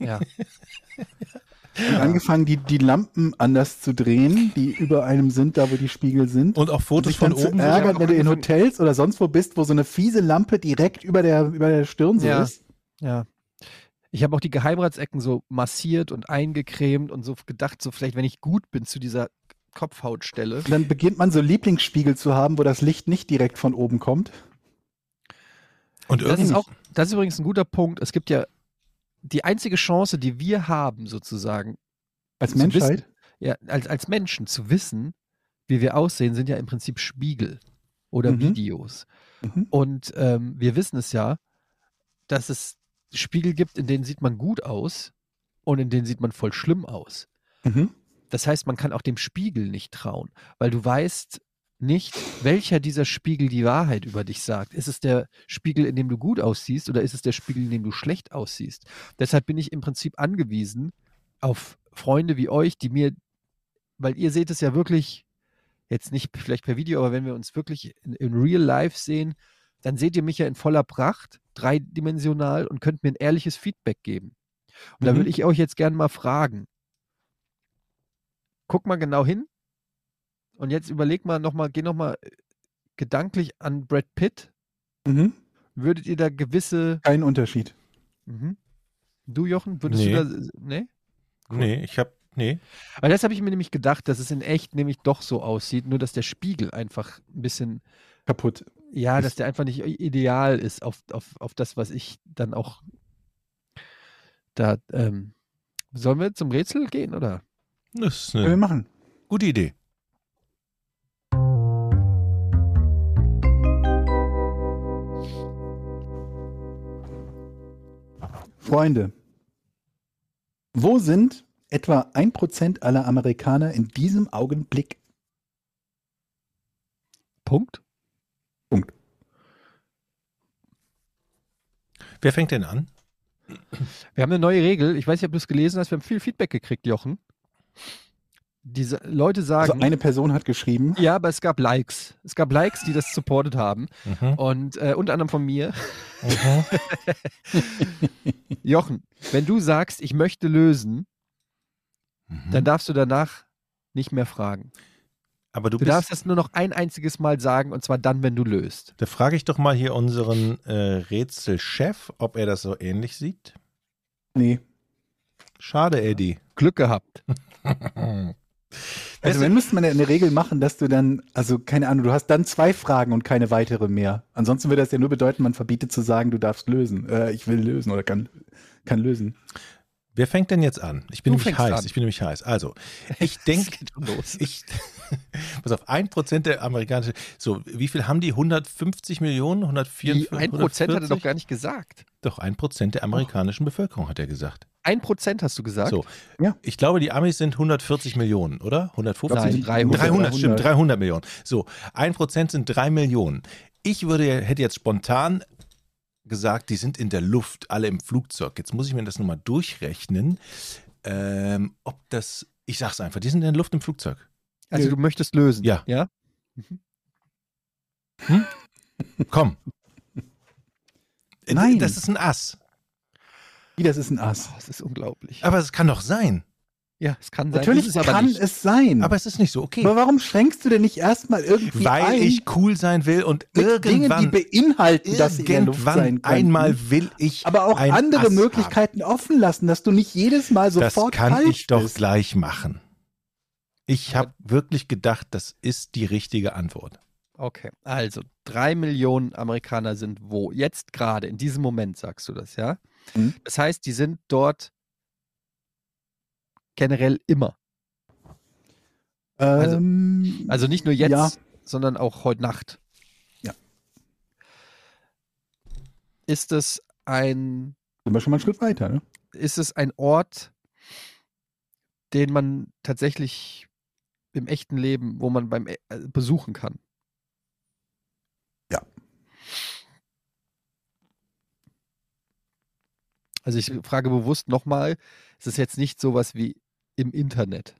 ja. 0.00 0.18
Und 1.78 1.96
angefangen, 1.96 2.44
die, 2.46 2.56
die 2.56 2.78
Lampen 2.78 3.34
anders 3.38 3.80
zu 3.80 3.94
drehen, 3.94 4.52
die 4.56 4.70
über 4.72 5.04
einem 5.04 5.30
sind, 5.30 5.56
da 5.56 5.70
wo 5.70 5.76
die 5.76 5.88
Spiegel 5.88 6.28
sind. 6.28 6.56
Und 6.56 6.70
auch 6.70 6.80
Fotos 6.82 7.18
dann 7.18 7.32
von 7.36 7.46
oben. 7.46 7.58
ärgern, 7.58 7.98
wenn 7.98 8.08
du 8.08 8.14
in 8.14 8.28
Hotels 8.28 8.80
oder 8.80 8.94
sonst 8.94 9.20
wo 9.20 9.28
bist, 9.28 9.56
wo 9.56 9.64
so 9.64 9.72
eine 9.72 9.84
fiese 9.84 10.20
Lampe 10.20 10.58
direkt 10.58 11.04
über 11.04 11.22
der, 11.22 11.46
über 11.46 11.68
der 11.68 11.84
Stirn 11.84 12.18
so 12.18 12.26
Ja. 12.26 12.42
ist. 12.42 12.64
Ja. 13.00 13.24
Ich 14.10 14.22
habe 14.22 14.34
auch 14.34 14.40
die 14.40 14.50
Geheimratsecken 14.50 15.20
so 15.20 15.42
massiert 15.48 16.12
und 16.12 16.30
eingecremt 16.30 17.10
und 17.10 17.22
so 17.24 17.34
gedacht, 17.44 17.82
so 17.82 17.90
vielleicht, 17.90 18.14
wenn 18.16 18.24
ich 18.24 18.40
gut 18.40 18.70
bin 18.70 18.86
zu 18.86 18.98
dieser 18.98 19.28
Kopfhautstelle. 19.74 20.56
Und 20.58 20.70
dann 20.70 20.88
beginnt 20.88 21.18
man 21.18 21.30
so 21.30 21.42
Lieblingsspiegel 21.42 22.16
zu 22.16 22.34
haben, 22.34 22.56
wo 22.56 22.62
das 22.62 22.80
Licht 22.80 23.08
nicht 23.08 23.28
direkt 23.28 23.58
von 23.58 23.74
oben 23.74 23.98
kommt. 23.98 24.30
Und 26.08 26.22
Das 26.22 26.32
ist 26.40 26.50
irgendwie. 26.50 26.54
auch, 26.54 26.68
das 26.94 27.08
ist 27.08 27.14
übrigens 27.14 27.38
ein 27.38 27.44
guter 27.44 27.64
Punkt. 27.64 28.00
Es 28.00 28.12
gibt 28.12 28.30
ja 28.30 28.44
die 29.32 29.44
einzige 29.44 29.76
Chance, 29.76 30.18
die 30.18 30.38
wir 30.40 30.68
haben, 30.68 31.06
sozusagen, 31.06 31.76
Als 32.38 32.54
Menschheit. 32.54 33.08
ja, 33.38 33.56
als, 33.66 33.86
als 33.86 34.08
Menschen 34.08 34.46
zu 34.46 34.70
wissen, 34.70 35.14
wie 35.68 35.80
wir 35.80 35.96
aussehen, 35.96 36.34
sind 36.34 36.48
ja 36.48 36.56
im 36.56 36.66
Prinzip 36.66 36.98
Spiegel 36.98 37.58
oder 38.10 38.32
Mhm. 38.32 38.40
Videos. 38.40 39.06
Mhm. 39.42 39.66
Und 39.70 40.12
ähm, 40.16 40.54
wir 40.58 40.76
wissen 40.76 40.96
es 40.96 41.12
ja, 41.12 41.36
dass 42.28 42.48
es 42.50 42.76
Spiegel 43.12 43.54
gibt, 43.54 43.78
in 43.78 43.86
denen 43.86 44.04
sieht 44.04 44.20
man 44.20 44.38
gut 44.38 44.62
aus 44.62 45.12
und 45.64 45.78
in 45.78 45.90
denen 45.90 46.06
sieht 46.06 46.20
man 46.20 46.32
voll 46.32 46.52
schlimm 46.52 46.84
aus. 46.84 47.28
Mhm. 47.64 47.90
Das 48.30 48.46
heißt, 48.46 48.66
man 48.66 48.76
kann 48.76 48.92
auch 48.92 49.02
dem 49.02 49.16
Spiegel 49.16 49.68
nicht 49.68 49.92
trauen, 49.92 50.30
weil 50.58 50.70
du 50.70 50.84
weißt 50.84 51.40
nicht, 51.78 52.14
welcher 52.44 52.80
dieser 52.80 53.04
Spiegel 53.04 53.48
die 53.48 53.64
Wahrheit 53.64 54.04
über 54.06 54.24
dich 54.24 54.42
sagt. 54.42 54.72
Ist 54.74 54.88
es 54.88 55.00
der 55.00 55.28
Spiegel, 55.46 55.84
in 55.84 55.96
dem 55.96 56.08
du 56.08 56.16
gut 56.16 56.40
aussiehst 56.40 56.88
oder 56.88 57.02
ist 57.02 57.14
es 57.14 57.22
der 57.22 57.32
Spiegel, 57.32 57.64
in 57.64 57.70
dem 57.70 57.82
du 57.82 57.92
schlecht 57.92 58.32
aussiehst? 58.32 58.86
Deshalb 59.18 59.46
bin 59.46 59.58
ich 59.58 59.72
im 59.72 59.80
Prinzip 59.80 60.18
angewiesen 60.18 60.92
auf 61.40 61.78
Freunde 61.92 62.36
wie 62.36 62.48
euch, 62.48 62.78
die 62.78 62.88
mir, 62.88 63.12
weil 63.98 64.16
ihr 64.16 64.30
seht 64.30 64.50
es 64.50 64.60
ja 64.60 64.74
wirklich, 64.74 65.24
jetzt 65.88 66.12
nicht 66.12 66.30
vielleicht 66.36 66.64
per 66.64 66.76
Video, 66.76 67.00
aber 67.00 67.12
wenn 67.12 67.26
wir 67.26 67.34
uns 67.34 67.54
wirklich 67.54 67.94
in, 68.02 68.14
in 68.14 68.34
real 68.34 68.62
life 68.62 68.98
sehen, 68.98 69.34
dann 69.82 69.96
seht 69.98 70.16
ihr 70.16 70.22
mich 70.22 70.38
ja 70.38 70.46
in 70.46 70.54
voller 70.54 70.82
Pracht, 70.82 71.40
dreidimensional 71.54 72.66
und 72.66 72.80
könnt 72.80 73.02
mir 73.02 73.10
ein 73.10 73.16
ehrliches 73.16 73.56
Feedback 73.56 73.98
geben. 74.02 74.34
Und 74.98 75.06
da 75.06 75.12
Mhm. 75.12 75.18
würde 75.18 75.30
ich 75.30 75.44
euch 75.44 75.58
jetzt 75.58 75.76
gerne 75.76 75.96
mal 75.96 76.08
fragen. 76.08 76.66
Guck 78.66 78.86
mal 78.86 78.96
genau 78.96 79.24
hin 79.24 79.46
und 80.56 80.70
jetzt 80.70 80.90
überleg 80.90 81.24
mal 81.24 81.38
nochmal, 81.38 81.70
geh 81.70 81.82
nochmal 81.82 82.16
gedanklich 82.96 83.52
an 83.58 83.86
Brad 83.86 84.06
Pitt. 84.14 84.52
Mhm. 85.06 85.32
Würdet 85.74 86.06
ihr 86.06 86.16
da 86.16 86.28
gewisse. 86.30 87.00
Kein 87.02 87.22
Unterschied. 87.22 87.74
Mhm. 88.24 88.56
Du, 89.26 89.44
Jochen, 89.46 89.82
würdest 89.82 90.04
Nee. 90.04 90.12
du 90.14 90.24
da. 90.24 90.48
Nee? 90.60 90.86
Nee, 91.50 91.84
ich 91.84 91.98
hab. 91.98 92.12
Nee. 92.34 92.58
Aber 92.96 93.08
das 93.08 93.22
habe 93.24 93.32
ich 93.34 93.40
mir 93.42 93.50
nämlich 93.50 93.70
gedacht, 93.70 94.08
dass 94.08 94.18
es 94.18 94.30
in 94.30 94.40
echt 94.42 94.74
nämlich 94.74 94.98
doch 94.98 95.22
so 95.22 95.42
aussieht, 95.42 95.86
nur 95.86 95.98
dass 95.98 96.12
der 96.12 96.22
Spiegel 96.22 96.70
einfach 96.70 97.18
ein 97.34 97.42
bisschen, 97.42 97.80
Kaputt. 98.26 98.64
ja, 98.92 99.20
dass 99.20 99.36
der 99.36 99.46
einfach 99.46 99.64
nicht 99.64 99.80
ideal 99.84 100.58
ist 100.58 100.82
auf, 100.82 101.02
auf, 101.12 101.34
auf 101.40 101.54
das, 101.54 101.76
was 101.76 101.90
ich 101.90 102.18
dann 102.24 102.52
auch 102.54 102.82
da. 104.54 104.76
Ähm, 104.92 105.32
sollen 105.92 106.20
wir 106.20 106.34
zum 106.34 106.50
Rätsel 106.50 106.86
gehen, 106.88 107.14
oder? 107.14 107.42
Das 107.94 108.24
ist 108.26 108.32
Können 108.32 108.44
wir 108.44 108.48
eine 108.48 108.56
machen. 108.58 108.86
gute 109.28 109.46
Idee. 109.46 109.74
Freunde, 118.66 119.12
wo 120.72 120.98
sind 120.98 121.44
etwa 121.70 122.10
1% 122.14 122.80
aller 122.80 123.06
Amerikaner 123.06 123.72
in 123.72 123.88
diesem 123.88 124.32
Augenblick? 124.32 124.98
Punkt? 127.44 127.80
Wer 132.20 132.32
fängt 132.32 132.50
denn 132.50 132.64
an? 132.64 132.88
Wir 134.14 134.22
haben 134.22 134.32
eine 134.32 134.40
neue 134.40 134.62
Regel. 134.62 134.96
Ich 134.96 135.06
weiß 135.06 135.20
nicht, 135.20 135.28
ob 135.28 135.32
du 135.32 135.36
es 135.36 135.46
gelesen 135.46 135.78
hast. 135.78 135.92
Wir 135.92 135.98
haben 135.98 136.02
viel 136.02 136.18
Feedback 136.18 136.50
gekriegt, 136.50 136.86
Jochen. 136.86 137.18
Diese 138.68 139.00
Leute 139.04 139.42
sagen, 139.42 139.70
Also 139.70 139.84
eine 139.84 139.96
Person 139.96 140.32
hat 140.32 140.44
geschrieben, 140.44 140.94
ja, 140.98 141.14
aber 141.14 141.28
es 141.28 141.40
gab 141.40 141.60
Likes. 141.60 142.14
Es 142.24 142.34
gab 142.34 142.50
Likes, 142.52 142.82
die 142.82 142.92
das 142.92 143.14
supportet 143.14 143.54
haben. 143.54 143.86
Mhm. 144.20 144.32
Und 144.34 144.76
äh, 144.78 144.94
unter 144.96 145.12
anderem 145.12 145.28
von 145.28 145.44
mir. 145.44 145.72
Mhm. 146.22 146.64
Jochen, 148.64 149.02
wenn 149.32 149.46
du 149.46 149.60
sagst, 149.60 150.00
ich 150.02 150.14
möchte 150.14 150.48
lösen, 150.48 151.06
Mhm. 152.28 152.50
dann 152.50 152.64
darfst 152.64 152.88
du 152.88 152.92
danach 152.92 153.44
nicht 153.94 154.10
mehr 154.10 154.26
fragen. 154.26 154.72
Aber 155.52 155.70
du 155.70 155.76
Du 155.78 155.84
bist. 155.84 155.90
darfst 155.94 156.10
das 156.10 156.24
nur 156.26 156.34
noch 156.34 156.52
ein 156.54 156.72
einziges 156.72 157.20
Mal 157.20 157.38
sagen 157.38 157.70
und 157.72 157.84
zwar 157.84 157.98
dann, 157.98 158.24
wenn 158.24 158.34
du 158.34 158.42
löst. 158.42 158.94
Da 158.96 159.06
frage 159.06 159.36
ich 159.36 159.44
doch 159.44 159.58
mal 159.58 159.76
hier 159.76 159.94
unseren 159.94 160.58
äh, 160.64 160.72
Rätselchef, 161.08 162.12
ob 162.18 162.36
er 162.36 162.46
das 162.46 162.62
so 162.62 162.76
ähnlich 162.80 163.16
sieht. 163.16 163.54
nee. 164.34 164.58
Schade, 165.58 166.02
Eddie. 166.02 166.38
Glück 166.56 166.76
gehabt. 166.76 167.24
Also 169.22 169.40
wenn 169.40 169.54
müsste 169.54 169.74
man 169.74 169.84
ja 169.84 169.90
eine 169.90 170.08
Regel 170.08 170.30
machen, 170.30 170.60
dass 170.60 170.76
du 170.76 170.88
dann, 170.88 171.22
also 171.34 171.58
keine 171.58 171.88
Ahnung, 171.88 172.04
du 172.04 172.12
hast 172.12 172.26
dann 172.26 172.44
zwei 172.44 172.72
Fragen 172.72 173.12
und 173.12 173.24
keine 173.24 173.50
weitere 173.50 173.88
mehr. 173.88 174.24
Ansonsten 174.34 174.68
würde 174.68 174.82
das 174.82 174.92
ja 174.92 174.98
nur 174.98 175.08
bedeuten, 175.08 175.42
man 175.42 175.54
verbietet 175.54 175.92
zu 175.92 176.02
sagen, 176.02 176.30
du 176.30 176.38
darfst 176.38 176.68
lösen. 176.68 177.08
Äh, 177.08 177.32
ich 177.32 177.48
will 177.48 177.58
lösen 177.58 177.90
oder 177.90 178.02
kann, 178.02 178.28
kann 178.84 178.98
lösen. 179.00 179.36
Wer 180.16 180.26
fängt 180.26 180.50
denn 180.50 180.62
jetzt 180.62 180.82
an? 180.82 181.04
Ich 181.12 181.22
bin 181.22 181.34
Du 181.34 181.38
nämlich 181.38 181.58
heiß. 181.58 181.72
an. 181.72 181.84
Ich 181.86 181.92
bin 181.94 182.00
nämlich 182.02 182.22
heiß. 182.22 182.42
Also, 182.42 182.74
ich 183.20 183.38
denke, 183.40 183.70
ich, 184.38 184.64
pass 185.62 185.72
auf, 185.72 185.88
ein 185.88 186.08
Prozent 186.08 186.46
der 186.46 186.62
amerikanischen, 186.62 187.12
so, 187.38 187.60
wie 187.66 187.86
viel 187.86 188.08
haben 188.08 188.20
die? 188.20 188.30
150 188.30 189.20
Millionen? 189.20 189.62
144? 189.62 190.28
Die 190.30 190.34
1% 190.34 190.40
hat 190.40 190.80
er 190.80 190.86
140? 190.94 191.08
doch 191.08 191.22
gar 191.22 191.34
nicht 191.34 191.48
gesagt. 191.48 192.06
Doch, 192.22 192.38
ein 192.38 192.56
Prozent 192.56 192.94
der 192.94 193.04
amerikanischen 193.04 193.64
Bevölkerung, 193.64 194.08
hat 194.08 194.18
er 194.18 194.26
gesagt. 194.26 194.66
1% 194.84 195.42
hast 195.42 195.58
du 195.58 195.62
gesagt? 195.62 195.90
So. 195.90 196.04
Ja. 196.40 196.56
Ich 196.62 196.76
glaube, 196.78 197.00
die 197.00 197.12
Amis 197.12 197.38
sind 197.38 197.54
140 197.54 198.16
Millionen, 198.16 198.60
oder? 198.60 198.90
150? 198.92 199.62
Nein, 199.62 199.62
300. 199.62 200.00
300, 200.00 200.34
stimmt, 200.36 200.62
300 200.62 200.98
Millionen. 200.98 201.22
So, 201.44 201.66
ein 201.92 202.14
Prozent 202.14 202.52
sind 202.52 202.64
drei 202.66 202.88
Millionen. 202.88 203.42
Ich 203.82 204.06
würde, 204.06 204.40
hätte 204.40 204.62
jetzt 204.62 204.76
spontan 204.76 205.44
gesagt, 206.26 206.70
die 206.70 206.76
sind 206.76 206.98
in 206.98 207.08
der 207.08 207.20
Luft, 207.20 207.70
alle 207.70 207.86
im 207.88 208.00
Flugzeug. 208.00 208.58
Jetzt 208.58 208.74
muss 208.74 208.88
ich 208.88 208.94
mir 208.94 209.04
das 209.04 209.18
nochmal 209.18 209.40
durchrechnen, 209.44 210.38
ähm, 211.04 211.76
ob 211.84 212.00
das, 212.08 212.46
ich 212.64 212.78
sag's 212.78 213.00
einfach, 213.00 213.20
die 213.20 213.30
sind 213.30 213.40
in 213.40 213.52
der 213.52 213.56
Luft 213.56 213.72
im 213.74 213.80
Flugzeug. 213.80 214.28
Also 214.70 214.90
du 214.90 214.96
möchtest 214.96 215.34
lösen? 215.34 215.64
Ja. 215.64 215.84
Ja? 215.86 216.08
Komm. 219.30 219.56
Äh, 221.46 221.54
Nein. 221.54 221.78
Das 221.78 221.96
ist 221.96 222.08
ein 222.08 222.16
Ass. 222.16 222.58
Wie, 223.76 223.84
das 223.84 223.96
ist 223.96 224.10
ein 224.10 224.18
Ass. 224.18 224.48
Oh, 224.50 224.54
das 224.56 224.68
ist 224.68 224.80
unglaublich. 224.80 225.44
Aber 225.44 225.58
es 225.58 225.70
kann 225.70 225.86
doch 225.86 226.00
sein. 226.00 226.44
Ja, 226.98 227.16
es 227.20 227.30
kann 227.30 227.52
sein. 227.52 227.60
Natürlich 227.60 227.86
es 227.88 227.94
kann 227.94 228.24
nicht. 228.24 228.40
es 228.40 228.62
sein. 228.62 229.02
Aber 229.02 229.16
es 229.16 229.26
ist 229.26 229.38
nicht 229.38 229.52
so, 229.52 229.62
okay. 229.62 229.84
aber 229.84 229.96
warum 229.96 230.18
schränkst 230.18 230.64
du 230.64 230.70
denn 230.70 230.80
nicht 230.80 230.96
erstmal 230.96 231.44
irgendwie 231.44 231.84
Weil 231.84 232.04
ein 232.04 232.22
ich 232.22 232.44
cool 232.56 232.74
sein 232.76 233.04
will 233.04 233.22
und 233.22 233.46
mit 233.54 233.84
Dingen, 233.84 233.84
die 233.84 233.88
irgendwann, 233.88 234.30
beinhalten, 234.30 235.16
dass 235.18 235.36
sie 235.36 235.44
in 235.44 235.66
Luft 235.66 235.82
sein 235.82 235.96
irgendwann 235.98 236.22
können? 236.22 236.46
einmal 236.46 236.90
will 236.90 237.10
ich 237.18 237.46
aber 237.46 237.66
auch 237.66 237.78
andere 237.78 238.28
Ass 238.28 238.32
Möglichkeiten 238.32 239.02
offen 239.02 239.38
lassen, 239.38 239.66
dass 239.66 239.82
du 239.82 239.92
nicht 239.92 240.14
jedes 240.14 240.50
Mal 240.50 240.70
haben. 240.70 240.80
Das 240.80 240.94
sofort 240.94 241.12
kann 241.12 241.34
falsch 241.34 241.48
ich 241.48 241.66
doch 241.66 241.82
bist. 241.82 241.96
gleich 241.96 242.34
machen. 242.34 242.80
Ich 243.84 244.16
habe 244.16 244.32
wirklich 244.38 244.88
gedacht, 244.88 245.28
das 245.32 245.54
ist 245.60 245.96
die 245.96 246.06
richtige 246.06 246.54
Antwort. 246.54 246.98
Okay, 247.38 247.70
also 247.84 248.22
drei 248.44 248.74
Millionen 248.74 249.34
Amerikaner 249.34 249.96
sind 249.96 250.18
wo? 250.22 250.50
Jetzt 250.50 250.94
gerade, 250.94 251.26
in 251.26 251.36
diesem 251.36 251.62
Moment 251.62 251.98
sagst 251.98 252.26
du 252.28 252.32
das, 252.32 252.56
ja? 252.56 252.78
Mhm. 253.14 253.34
Das 253.44 253.58
heißt, 253.58 253.84
die 253.84 253.92
sind 253.92 254.18
dort 254.28 254.72
generell 256.76 257.20
immer. 257.26 257.58
Also- 259.38 259.76
Ähm, 259.76 260.46
Also 260.48 260.66
nicht 260.66 260.84
nur 260.84 260.94
jetzt, 260.94 261.10
Ja. 261.10 261.30
sondern 261.64 261.96
auch 261.96 262.24
heute 262.24 262.42
Nacht. 262.42 262.80
Ja. 263.42 263.54
Ist 266.26 266.52
es 266.52 266.82
ein, 267.04 267.76
sind 268.04 268.14
wir 268.14 268.20
schon 268.20 268.30
mal 268.30 268.36
einen 268.36 268.42
Schritt 268.44 268.60
weiter, 268.60 268.88
ne? 268.88 269.02
ist 269.32 269.58
es 269.58 269.72
ein 269.74 269.92
Ort, 269.96 270.52
den 272.14 272.32
man 272.32 272.72
tatsächlich 272.82 273.66
im 274.32 274.46
echten 274.46 274.76
Leben, 274.76 275.20
wo 275.20 275.28
man 275.30 275.48
beim 275.50 275.66
äh, 275.66 275.76
besuchen 276.08 276.54
kann? 276.54 276.78
Ja. 278.72 278.82
Also 283.42 283.58
ich 283.58 283.72
frage 283.84 284.08
bewusst 284.10 284.48
nochmal, 284.48 284.96
es 285.38 285.46
ist 285.46 285.56
jetzt 285.58 285.78
nicht 285.78 286.00
sowas 286.00 286.34
wie 286.34 286.56
im 286.96 287.12
Internet. 287.12 287.76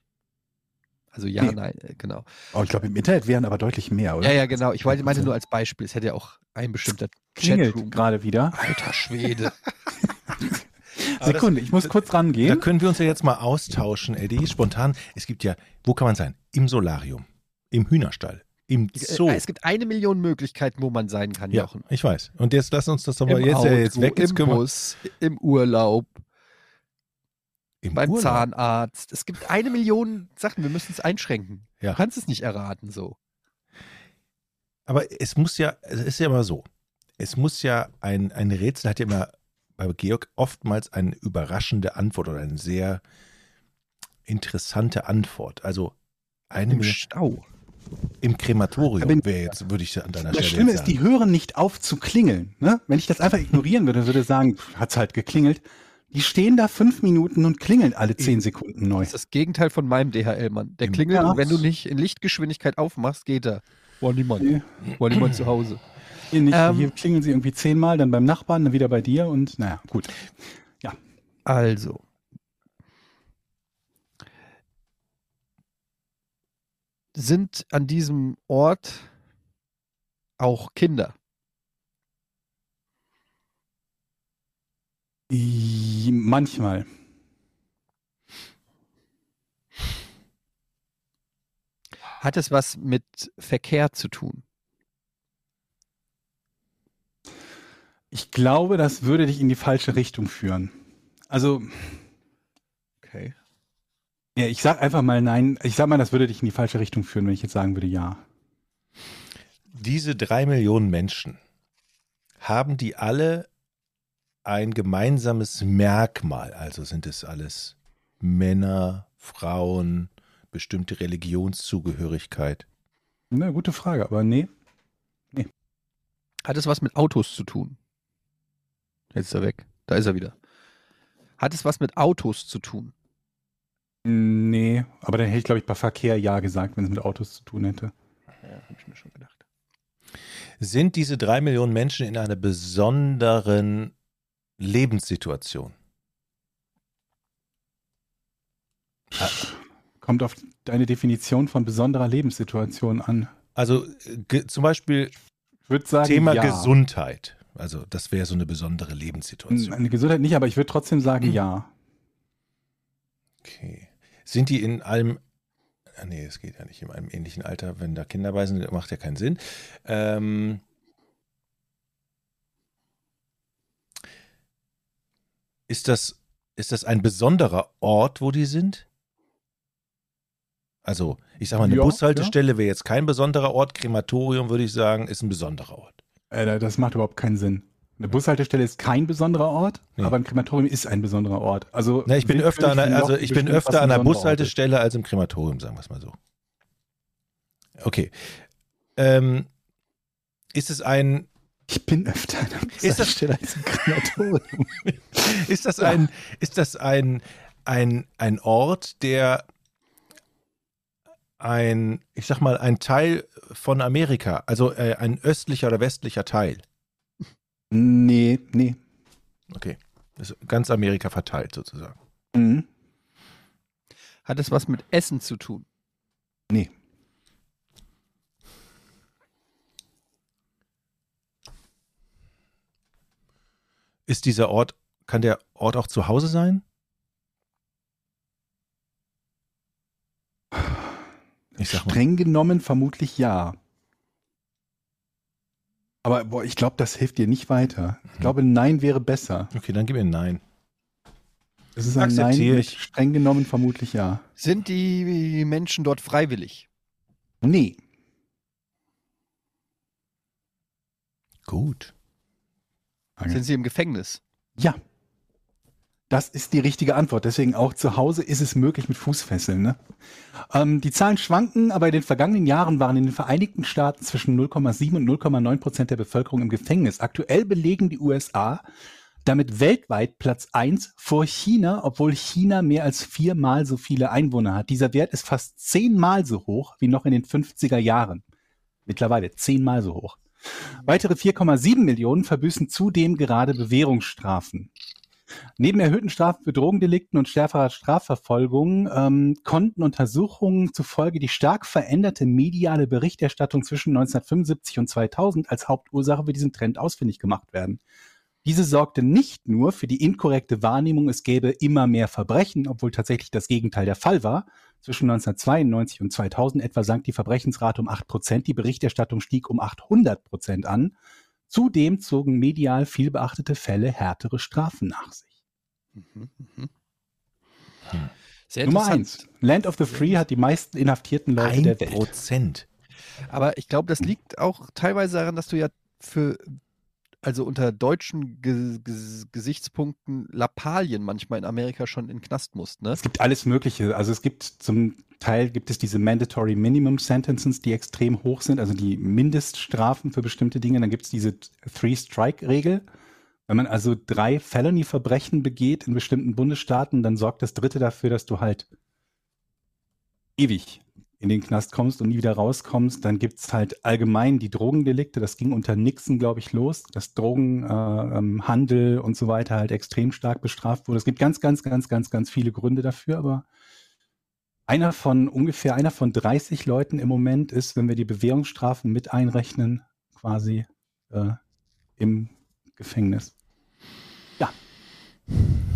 Also 1.11 1.27
ja, 1.29 1.45
Nee. 1.45 1.53
nein, 1.53 1.75
äh, 1.81 1.95
genau. 1.97 2.25
Oh, 2.53 2.63
ich 2.63 2.69
glaube, 2.69 2.87
im 2.87 2.95
Internet 2.97 3.27
wären 3.27 3.45
aber 3.47 3.57
deutlich 3.59 3.91
mehr, 3.91 4.17
oder? 4.19 4.29
Ja, 4.29 4.35
ja, 4.35 4.47
genau. 4.47 4.73
Ich 4.73 4.85
wollte- 4.85 5.03
meinte 5.03 5.23
nur 5.23 5.33
als 5.33 5.47
Beispiel. 5.49 5.87
Es 5.87 5.95
hätte 5.95 6.09
ja 6.09 6.13
auch 6.15 6.39
ein 6.55 6.73
bestimmter 6.73 7.09
Klingelt 7.35 7.73
Chatroom. 7.73 7.91
gerade 7.91 8.23
wieder. 8.23 8.53
Alter 8.59 8.93
Schwede. 8.93 9.53
Sekunde, 11.23 11.61
ich 11.61 11.73
muss 11.73 11.89
kurz 11.89 12.09
Da 12.09 12.19
rangehen. 12.19 12.61
können 12.61 12.81
wir 12.81 12.89
uns 12.89 12.99
ja 12.99 13.05
jetzt 13.07 13.25
mal 13.25 13.35
austauschen, 13.35 14.15
Eddie, 14.15 14.47
spontan. 14.47 14.95
Es 15.15 15.27
gibt 15.27 15.45
ja, 15.45 15.55
wo 15.85 15.95
kann 15.95 16.07
man 16.07 16.15
sein? 16.15 16.35
Im 16.53 16.69
Solarium, 16.69 17.25
im 17.71 17.89
Hühnerstall, 17.89 18.43
im 18.67 18.89
Zoo. 18.95 19.29
Äh, 19.29 19.35
Es 19.37 19.47
gibt 19.47 19.65
eine 19.65 19.87
Million 19.87 20.21
Möglichkeiten, 20.21 20.83
wo 20.83 20.91
man 20.91 21.09
sein 21.09 21.33
kann, 21.33 21.51
ja, 21.51 21.63
Jochen. 21.63 21.83
ich 21.91 22.03
weiß. 22.05 22.33
Und 22.39 22.53
jetzt 22.53 22.73
lass 22.73 22.89
uns 22.89 23.03
das 23.05 23.17
doch 23.17 23.27
mal 23.27 23.41
Im 23.41 23.47
jetzt, 23.47 23.57
Auto, 23.57 23.67
ja, 23.69 23.75
jetzt 23.79 24.01
weg. 24.01 24.19
Jetzt 24.19 24.39
im 24.39 24.47
Bus, 24.47 24.97
im 25.21 25.39
Urlaub, 25.39 26.07
im 27.87 27.95
beim 27.95 28.11
Urlaub. 28.11 28.23
Zahnarzt. 28.23 29.13
Es 29.13 29.25
gibt 29.27 29.51
eine 29.51 29.71
Million 29.71 30.29
Sachen, 30.37 30.63
wir 30.63 30.71
müssen 30.71 30.93
es 30.93 31.01
einschränken. 31.01 31.67
Ja. 31.81 31.93
Du 31.93 31.97
kannst 31.97 32.17
es 32.19 32.27
nicht 32.29 32.43
erraten 32.43 32.91
so. 32.91 33.17
Aber 34.85 35.05
es 35.21 35.37
muss 35.37 35.59
ja, 35.59 35.77
es 35.83 36.01
ist 36.01 36.21
ja 36.21 36.27
immer 36.27 36.45
so. 36.45 36.65
Es 37.19 37.37
muss 37.37 37.63
ja 37.63 37.89
ein, 38.01 38.31
ein 38.33 38.51
Rätsel 38.51 38.91
hat 38.91 38.99
ja 39.01 39.07
immer 39.07 39.31
bei 39.77 39.89
Georg 39.97 40.29
oftmals 40.37 40.93
eine 40.93 41.15
überraschende 41.17 41.97
Antwort 41.97 42.29
oder 42.29 42.41
eine 42.41 42.59
sehr 42.59 43.03
interessante 44.25 45.07
Antwort. 45.09 45.65
Also 45.65 45.93
eine 46.49 46.73
Im 46.73 46.79
Million- 46.79 46.95
Stau. 46.95 47.45
im 48.21 48.37
Krematorium 48.37 49.25
wäre 49.25 49.43
jetzt, 49.43 49.71
würde 49.71 49.85
ich 49.85 50.03
an 50.03 50.13
deiner 50.13 50.31
Das 50.31 50.39
Stelle 50.39 50.49
Schlimme 50.49 50.71
jetzt 50.73 50.81
ist, 50.81 50.87
die 50.89 51.01
hören 51.01 51.31
nicht 51.31 51.57
auf 51.57 51.81
zu 51.81 51.97
klingeln. 51.97 52.55
Ne? 52.59 52.81
Wenn 52.87 52.99
ich 52.99 53.07
das 53.07 53.21
einfach 53.21 53.39
ignorieren 53.39 53.87
würde, 53.87 54.07
würde 54.07 54.21
ich 54.21 54.27
sagen, 54.27 54.57
hat 54.75 54.91
es 54.91 54.97
halt 54.97 55.15
geklingelt. 55.15 55.63
Die 56.09 56.23
stehen 56.23 56.57
da 56.57 56.69
fünf 56.69 57.03
Minuten 57.03 57.45
und 57.45 57.59
klingeln 57.61 57.93
alle 57.93 58.17
zehn 58.17 58.41
Sekunden 58.41 58.89
neu. 58.89 59.01
Das 59.01 59.09
ist 59.09 59.15
das 59.15 59.31
Gegenteil 59.31 59.71
von 59.71 59.87
meinem 59.87 60.13
DHL-Mann. 60.13 60.77
Der 60.79 60.87
Im- 60.87 60.93
klingelt 60.93 61.17
Ja. 61.21 61.31
und 61.31 61.37
wenn 61.37 61.49
du 61.49 61.59
nicht 61.59 61.87
in 61.87 61.99
Lichtgeschwindigkeit 61.99 62.79
aufmachst, 62.79 63.27
geht 63.27 63.45
er. 63.47 63.61
War 64.01 64.13
niemand. 64.13 64.43
Nee. 64.43 64.63
War 64.99 65.09
niemand 65.11 65.35
zu 65.35 65.47
Hause. 65.47 65.79
Hier, 66.31 66.41
nicht, 66.43 66.55
Ähm. 66.57 66.77
hier 66.77 66.91
klingeln 66.91 67.23
sie 67.23 67.31
irgendwie 67.31 67.53
zehnmal, 67.53 67.99
dann 67.99 68.11
beim 68.11 68.25
Nachbarn, 68.25 68.65
dann 68.65 68.73
wieder 68.73 68.89
bei 68.89 69.01
dir 69.01 69.27
und 69.27 69.59
naja, 69.59 69.81
gut. 69.89 70.07
Also. 71.45 72.01
Sind 77.17 77.67
an 77.71 77.87
diesem 77.87 78.37
Ort 78.47 79.01
auch 80.39 80.75
Kinder? 80.75 81.15
Manchmal. 85.31 86.87
Hat 92.21 92.37
es 92.37 92.51
was 92.51 92.77
mit 92.77 93.05
Verkehr 93.39 93.93
zu 93.93 94.09
tun? 94.09 94.43
Ich 98.11 98.31
glaube, 98.31 98.77
das 98.77 99.03
würde 99.03 99.27
dich 99.27 99.41
in 99.41 99.49
die 99.49 99.55
falsche 99.55 99.97
Richtung 99.97 100.29
führen. 100.29 100.71
Also, 101.29 101.63
Okay. 103.03 103.35
ja, 104.37 104.47
ich 104.47 104.63
sag 104.63 104.81
einfach 104.81 105.03
mal 105.03 105.23
nein. 105.23 105.59
Ich 105.63 105.77
sag 105.77 105.87
mal, 105.89 105.99
das 105.99 106.13
würde 106.13 106.27
dich 106.27 106.43
in 106.43 106.47
die 106.47 106.53
falsche 106.53 106.81
Richtung 106.81 107.05
führen, 107.05 107.27
wenn 107.27 107.35
ich 107.35 107.43
jetzt 107.43 107.53
sagen 107.53 107.77
würde 107.77 107.87
ja. 107.87 108.19
Diese 109.65 110.17
drei 110.17 110.47
Millionen 110.47 110.89
Menschen, 110.91 111.39
haben 112.39 112.77
die 112.77 112.97
alle 112.97 113.49
ein 114.47 114.73
gemeinsames 114.73 115.63
Merkmal? 115.63 116.53
Also 116.53 116.85
sind 116.85 117.07
es 117.07 117.25
alles 117.25 117.77
Männer, 118.21 119.07
Frauen, 119.17 120.09
bestimmte 120.51 121.01
Religionszugehörigkeit? 121.01 122.67
Na, 123.31 123.51
gute 123.51 123.73
Frage, 123.73 124.05
aber 124.05 124.23
nee. 124.23 124.49
Hat 126.45 126.57
es 126.57 126.67
was 126.67 126.81
mit 126.81 126.95
Autos 126.95 127.35
zu 127.35 127.43
tun? 127.43 127.77
Jetzt 129.15 129.27
ist 129.27 129.35
er 129.35 129.43
weg. 129.43 129.67
Da 129.87 129.97
ist 129.97 130.07
er 130.07 130.15
wieder. 130.15 130.37
Hat 131.39 131.53
es 131.53 131.65
was 131.65 131.81
mit 131.81 131.97
Autos 131.97 132.47
zu 132.47 132.61
tun? 132.61 132.93
Nee, 134.05 134.85
aber 135.01 135.19
dann 135.19 135.27
hätte 135.27 135.39
ich, 135.39 135.45
glaube 135.45 135.59
ich, 135.59 135.67
bei 135.67 135.75
Verkehr 135.75 136.21
ja 136.21 136.39
gesagt, 136.39 136.77
wenn 136.77 136.85
es 136.85 136.91
mit 136.91 137.01
Autos 137.01 137.35
zu 137.35 137.43
tun 137.43 137.65
hätte. 137.65 137.93
Ja, 138.45 138.63
habe 138.63 138.77
ich 138.79 138.87
mir 138.87 138.95
schon 138.95 139.13
gedacht. 139.13 139.45
Sind 140.61 140.95
diese 140.95 141.19
drei 141.19 141.41
Millionen 141.41 141.73
Menschen 141.73 142.07
in 142.07 142.17
einer 142.17 142.37
besonderen 142.37 143.96
Lebenssituation? 144.59 145.73
Kommt 150.01 150.23
auf 150.23 150.35
deine 150.65 150.87
Definition 150.87 151.49
von 151.49 151.65
besonderer 151.65 152.09
Lebenssituation 152.09 153.01
an. 153.01 153.29
Also 153.55 153.87
zum 154.47 154.63
Beispiel 154.63 155.11
sagen, 155.85 156.09
Thema 156.09 156.35
ja. 156.35 156.43
Gesundheit. 156.43 157.37
Also 157.55 157.85
das 157.89 158.13
wäre 158.13 158.27
so 158.27 158.35
eine 158.35 158.47
besondere 158.47 158.95
Lebenssituation. 158.95 159.73
Eine 159.73 159.89
Gesundheit 159.89 160.21
nicht, 160.21 160.37
aber 160.37 160.47
ich 160.47 160.57
würde 160.57 160.67
trotzdem 160.67 161.01
sagen, 161.01 161.33
ja. 161.33 161.71
Okay. 163.41 163.89
Sind 164.25 164.51
die 164.51 164.63
in 164.63 164.83
einem, 164.83 165.19
ah, 165.97 166.05
nee, 166.05 166.25
es 166.25 166.41
geht 166.41 166.59
ja 166.59 166.65
nicht, 166.65 166.83
in 166.83 166.91
einem 166.91 167.09
ähnlichen 167.11 167.43
Alter, 167.45 167.81
wenn 167.81 167.95
da 167.95 168.05
Kinder 168.05 168.33
bei 168.33 168.47
sind, 168.47 168.71
macht 168.73 168.91
ja 168.91 168.97
keinen 168.97 169.17
Sinn. 169.17 169.39
Ähm, 169.87 170.61
ist, 175.69 175.89
das, 175.89 176.21
ist 176.57 176.73
das 176.73 176.85
ein 176.85 177.03
besonderer 177.03 177.71
Ort, 177.81 178.21
wo 178.21 178.31
die 178.31 178.47
sind? 178.47 178.87
Also, 180.83 181.17
ich 181.41 181.49
sag 181.49 181.59
mal, 181.59 181.65
eine 181.65 181.77
Ja, 181.77 181.83
Bushaltestelle 181.83 182.57
wäre 182.59 182.69
jetzt 182.69 182.85
kein 182.85 183.07
besonderer 183.07 183.53
Ort. 183.53 183.75
Krematorium, 183.75 184.51
würde 184.51 184.65
ich 184.65 184.73
sagen, 184.73 185.09
ist 185.09 185.23
ein 185.23 185.29
besonderer 185.29 185.79
Ort. 185.79 186.05
Äh, 186.31 186.59
das 186.61 186.79
macht 186.79 186.95
überhaupt 186.95 187.17
keinen 187.17 187.37
Sinn. 187.37 187.65
Eine 187.99 188.09
Bushaltestelle 188.09 188.63
ist 188.63 188.79
kein 188.79 189.07
besonderer 189.07 189.49
Ort, 189.49 189.81
Nee. 189.97 190.05
aber 190.05 190.17
ein 190.17 190.25
Krematorium 190.25 190.67
ist 190.71 190.87
ein 190.87 191.01
besonderer 191.01 191.41
Ort. 191.41 191.67
Also 191.73 192.05
Na, 192.07 192.17
ich 192.17 192.27
bin 192.27 192.41
öfter 192.43 192.71
an 192.71 192.79
einer, 192.79 192.97
also 192.97 193.17
ich 193.17 193.33
bin 193.33 193.49
öfter 193.49 193.81
an 193.83 193.91
einer. 193.91 194.05
Bushaltestelle 194.05 194.79
als 194.79 194.95
im 194.95 195.03
Krematorium, 195.03 195.59
sagen 195.61 195.77
wir 195.77 195.81
es 195.81 195.89
mal 195.89 196.01
so. 196.01 196.13
Okay. 197.83 198.11
Ähm, 198.99 199.47
ist 200.53 200.69
es 200.71 200.83
ein, 200.83 201.27
Ich 201.69 201.85
bin 201.85 202.07
öfter 202.07 202.39
an 202.41 202.47
einer 202.47 202.61
das- 202.61 202.83
Bushaltestelle 202.83 203.39
als 203.41 203.57
im 203.57 203.63
Krematorium. 203.65 204.67
ist 205.49 205.67
das 205.67 205.81
ein, 205.81 206.09
ist 206.41 206.59
das 206.59 206.77
ein, 206.77 207.23
ein, 207.65 208.07
ein 208.19 208.39
Ort, 208.41 209.03
der 209.03 209.45
ein, 211.39 212.01
ich 212.15 212.27
sag 212.27 212.41
mal, 212.41 212.57
ein 212.59 212.79
Teil 212.79 213.27
von 213.53 213.81
Amerika, 213.81 214.43
also 214.47 214.73
äh, 214.73 214.95
ein 214.99 215.19
östlicher 215.23 215.67
oder 215.69 215.81
westlicher 215.81 216.25
Teil. 216.25 216.59
nee, 217.71 218.39
nee. 218.53 218.75
Okay. 219.55 219.77
Ist 220.19 220.35
ganz 220.49 220.71
Amerika 220.71 221.11
verteilt 221.11 221.55
sozusagen. 221.55 222.01
Mhm. 222.35 222.67
Hat 224.25 224.39
es 224.39 224.51
was 224.51 224.67
mit 224.67 224.85
Essen 224.91 225.21
zu 225.21 225.37
tun? 225.37 225.67
Nee. 226.51 226.71
Ist 234.07 234.25
dieser 234.25 234.49
Ort, 234.49 234.75
kann 235.07 235.23
der 235.23 235.39
Ort 235.55 235.77
auch 235.77 235.87
zu 235.87 236.09
Hause 236.09 236.29
sein? 236.29 236.63
Ich 241.59 241.71
sag 241.71 241.87
mal. 241.87 241.91
Streng 241.91 242.17
genommen 242.17 242.61
vermutlich 242.61 243.19
ja. 243.19 243.55
Aber 246.03 246.25
boah, 246.25 246.45
ich 246.45 246.55
glaube, 246.55 246.77
das 246.77 246.95
hilft 246.95 247.19
dir 247.19 247.27
nicht 247.27 247.49
weiter. 247.51 247.99
Mhm. 248.03 248.11
Ich 248.15 248.21
glaube, 248.21 248.43
Nein 248.45 248.81
wäre 248.81 249.01
besser. 249.01 249.49
Okay, 249.57 249.73
dann 249.73 249.87
gib 249.87 249.97
mir 249.97 250.03
ein 250.03 250.11
Nein. 250.11 250.41
Es 251.75 251.87
ist 251.87 251.97
ein 251.97 252.09
Nein 252.09 252.19
Akzeptiere 252.21 252.57
mit 252.57 252.67
ich. 252.67 252.81
streng 252.81 253.13
genommen 253.13 253.45
vermutlich 253.45 253.93
ja. 253.93 254.21
Sind 254.35 254.69
die 254.69 255.45
Menschen 255.45 255.83
dort 255.83 256.01
freiwillig? 256.01 256.69
Nee. 257.41 257.77
Gut. 261.45 261.93
Sind 263.25 263.45
sie 263.45 263.55
im 263.55 263.63
Gefängnis? 263.63 264.23
Ja. 264.59 264.75
Das 266.09 266.29
ist 266.29 266.53
die 266.53 266.61
richtige 266.61 266.95
Antwort. 266.95 267.25
Deswegen 267.25 267.57
auch 267.57 267.75
zu 267.75 267.97
Hause 267.97 268.23
ist 268.23 268.41
es 268.41 268.55
möglich 268.55 268.89
mit 268.89 268.97
Fußfesseln. 268.97 269.61
Ne? 269.61 269.77
Ähm, 270.53 270.81
die 270.81 270.93
Zahlen 270.93 271.17
schwanken, 271.17 271.73
aber 271.73 271.87
in 271.87 271.93
den 271.93 272.03
vergangenen 272.03 272.47
Jahren 272.47 272.79
waren 272.79 272.97
in 272.97 273.05
den 273.05 273.13
Vereinigten 273.13 273.65
Staaten 273.65 274.05
zwischen 274.05 274.39
0,7 274.39 274.95
und 274.95 275.09
0,9 275.09 275.57
Prozent 275.57 275.91
der 275.91 275.97
Bevölkerung 275.97 276.43
im 276.43 276.49
Gefängnis. 276.49 277.01
Aktuell 277.01 277.45
belegen 277.45 277.89
die 277.89 277.99
USA 277.99 278.61
damit 279.27 279.59
weltweit 279.59 280.19
Platz 280.19 280.49
1 280.53 280.95
vor 280.97 281.27
China, 281.27 281.85
obwohl 281.85 282.15
China 282.15 282.63
mehr 282.63 282.85
als 282.85 283.03
viermal 283.03 283.67
so 283.67 283.77
viele 283.77 284.13
Einwohner 284.13 284.55
hat. 284.55 284.71
Dieser 284.71 284.95
Wert 284.95 285.13
ist 285.13 285.27
fast 285.27 285.59
zehnmal 285.59 286.25
so 286.25 286.47
hoch 286.47 286.77
wie 286.79 286.89
noch 286.89 287.05
in 287.07 287.13
den 287.13 287.25
50er 287.25 287.79
Jahren. 287.79 288.23
Mittlerweile 288.85 289.33
zehnmal 289.33 289.83
so 289.83 289.95
hoch. 289.95 290.17
Weitere 290.85 291.15
4,7 291.15 291.79
Millionen 291.79 292.25
verbüßen 292.25 292.69
zudem 292.69 293.17
gerade 293.17 293.55
Bewährungsstrafen. 293.55 294.71
Neben 295.59 295.81
erhöhten 295.81 296.09
Strafen 296.09 296.45
für 296.45 296.53
Drogendelikten 296.53 297.19
und 297.19 297.29
schärferer 297.29 297.71
Strafverfolgung 297.71 298.89
ähm, 298.95 299.37
konnten 299.43 299.83
Untersuchungen 299.83 300.73
zufolge 300.73 301.19
die 301.19 301.29
stark 301.29 301.67
veränderte 301.67 302.27
mediale 302.27 302.87
Berichterstattung 302.87 303.65
zwischen 303.65 303.97
1975 303.97 304.79
und 304.79 304.89
2000 304.89 305.51
als 305.51 305.69
Hauptursache 305.69 306.25
für 306.27 306.33
diesen 306.33 306.53
Trend 306.53 306.79
ausfindig 306.79 307.19
gemacht 307.19 307.53
werden. 307.53 307.81
Diese 308.47 308.63
sorgte 308.63 309.03
nicht 309.03 309.49
nur 309.49 309.73
für 309.73 309.89
die 309.89 310.01
inkorrekte 310.01 310.63
Wahrnehmung, 310.63 311.09
es 311.09 311.25
gäbe 311.25 311.51
immer 311.51 311.89
mehr 311.89 312.07
Verbrechen, 312.07 312.69
obwohl 312.69 312.93
tatsächlich 312.93 313.33
das 313.33 313.49
Gegenteil 313.49 313.87
der 313.87 313.97
Fall 313.97 314.23
war. 314.23 314.47
Zwischen 314.87 315.11
1992 315.11 316.01
und 316.01 316.13
2000 316.13 316.63
etwa 316.63 316.85
sank 316.85 317.03
die 317.03 317.13
Verbrechensrate 317.13 317.83
um 317.83 317.89
8 317.89 318.07
Prozent, 318.07 318.47
die 318.47 318.55
Berichterstattung 318.55 319.21
stieg 319.21 319.51
um 319.51 319.59
800 319.59 320.23
Prozent 320.23 320.65
an. 320.65 320.97
Zudem 321.49 321.99
zogen 321.99 322.39
medial 322.39 322.87
viel 322.87 323.11
beachtete 323.11 323.57
Fälle 323.57 323.91
härtere 323.91 324.39
Strafen 324.39 324.87
nach 324.87 325.13
sich. 325.13 325.45
Mhm, 325.93 326.31
mhm. 326.39 326.71
Sehr 328.47 328.67
Nummer 328.67 328.93
interessant. 328.93 329.29
eins. 329.33 329.41
Land 329.41 329.67
of 329.67 329.75
the 329.77 329.87
Free 329.87 330.17
hat 330.17 330.31
die 330.31 330.37
meisten 330.37 330.79
inhaftierten 330.79 331.35
Leute 331.35 331.49
Ein 331.49 331.63
der 331.65 331.81
Welt. 331.81 331.91
Prozent. 331.91 332.69
Aber 333.29 333.59
ich 333.59 333.67
glaube, 333.67 333.89
das 333.89 333.99
liegt 333.99 334.39
auch 334.39 334.69
teilweise 334.75 335.17
daran, 335.17 335.35
dass 335.35 335.49
du 335.49 335.57
ja 335.57 335.67
für, 335.99 336.39
also 337.27 337.45
unter 337.45 337.73
deutschen 337.73 338.41
Ge 338.41 338.79
Ge 338.83 338.95
Gesichtspunkten 339.33 340.29
Lappalien 340.31 341.03
manchmal 341.03 341.41
in 341.41 341.45
Amerika 341.45 341.87
schon 341.87 342.09
in 342.09 342.21
Knast 342.21 342.55
musst, 342.55 342.83
ne? 342.83 342.91
Es 342.91 343.03
gibt 343.03 343.21
alles 343.21 343.47
Mögliche. 343.47 343.97
Also 343.97 344.13
es 344.13 344.23
gibt 344.23 344.45
zum 344.45 344.95
Teil 345.19 345.51
gibt 345.51 345.71
es 345.71 345.79
diese 345.79 345.99
Mandatory 345.99 346.55
Minimum 346.55 346.99
Sentences, 346.99 347.61
die 347.61 347.73
extrem 347.73 348.23
hoch 348.23 348.43
sind, 348.43 348.61
also 348.61 348.75
die 348.75 348.97
Mindeststrafen 348.97 350.13
für 350.13 350.23
bestimmte 350.23 350.61
Dinge. 350.61 350.81
Dann 350.81 350.91
gibt 350.91 351.05
es 351.05 351.11
diese 351.11 351.35
Three-Strike-Regel. 351.41 352.83
Wenn 353.49 353.57
man 353.57 353.67
also 353.67 353.97
drei 354.07 354.39
Felony-Verbrechen 354.39 355.43
begeht 355.43 355.89
in 355.89 355.95
bestimmten 355.95 356.37
Bundesstaaten, 356.37 357.03
dann 357.03 357.17
sorgt 357.17 357.43
das 357.43 357.55
dritte 357.55 357.79
dafür, 357.79 358.11
dass 358.11 358.27
du 358.27 358.41
halt 358.41 358.69
ewig 360.37 360.81
in 361.19 361.29
den 361.29 361.41
Knast 361.41 361.73
kommst 361.73 362.01
und 362.03 362.09
nie 362.09 362.19
wieder 362.19 362.33
rauskommst. 362.33 363.05
Dann 363.05 363.19
gibt 363.19 363.39
es 363.39 363.53
halt 363.53 363.85
allgemein 363.85 364.39
die 364.39 364.51
Drogendelikte. 364.51 365.21
Das 365.21 365.37
ging 365.37 365.53
unter 365.53 365.77
Nixon, 365.77 366.19
glaube 366.19 366.41
ich, 366.41 366.53
los, 366.53 366.83
dass 366.93 367.15
Drogenhandel 367.15 368.79
äh, 368.79 368.97
ähm, 368.97 369.01
und 369.01 369.17
so 369.17 369.27
weiter 369.29 369.57
halt 369.57 369.73
extrem 369.73 370.13
stark 370.13 370.41
bestraft 370.41 370.89
wurde. 370.89 370.99
Es 370.99 371.05
gibt 371.05 371.19
ganz, 371.19 371.41
ganz, 371.41 371.63
ganz, 371.63 371.89
ganz, 371.89 372.11
ganz 372.11 372.31
viele 372.31 372.53
Gründe 372.53 372.83
dafür, 372.83 373.19
aber 373.19 373.47
einer 374.67 374.93
von 374.93 375.29
ungefähr 375.29 375.75
einer 375.75 375.91
von 375.91 376.13
30 376.13 376.67
Leuten 376.67 376.99
im 376.99 377.09
Moment 377.09 377.53
ist, 377.53 377.77
wenn 377.77 377.89
wir 377.89 377.95
die 377.95 378.05
Bewährungsstrafen 378.05 378.93
mit 378.93 379.13
einrechnen, 379.13 379.83
quasi 380.15 380.67
äh, 381.11 381.31
im 381.97 382.29
Gefängnis. 382.75 383.37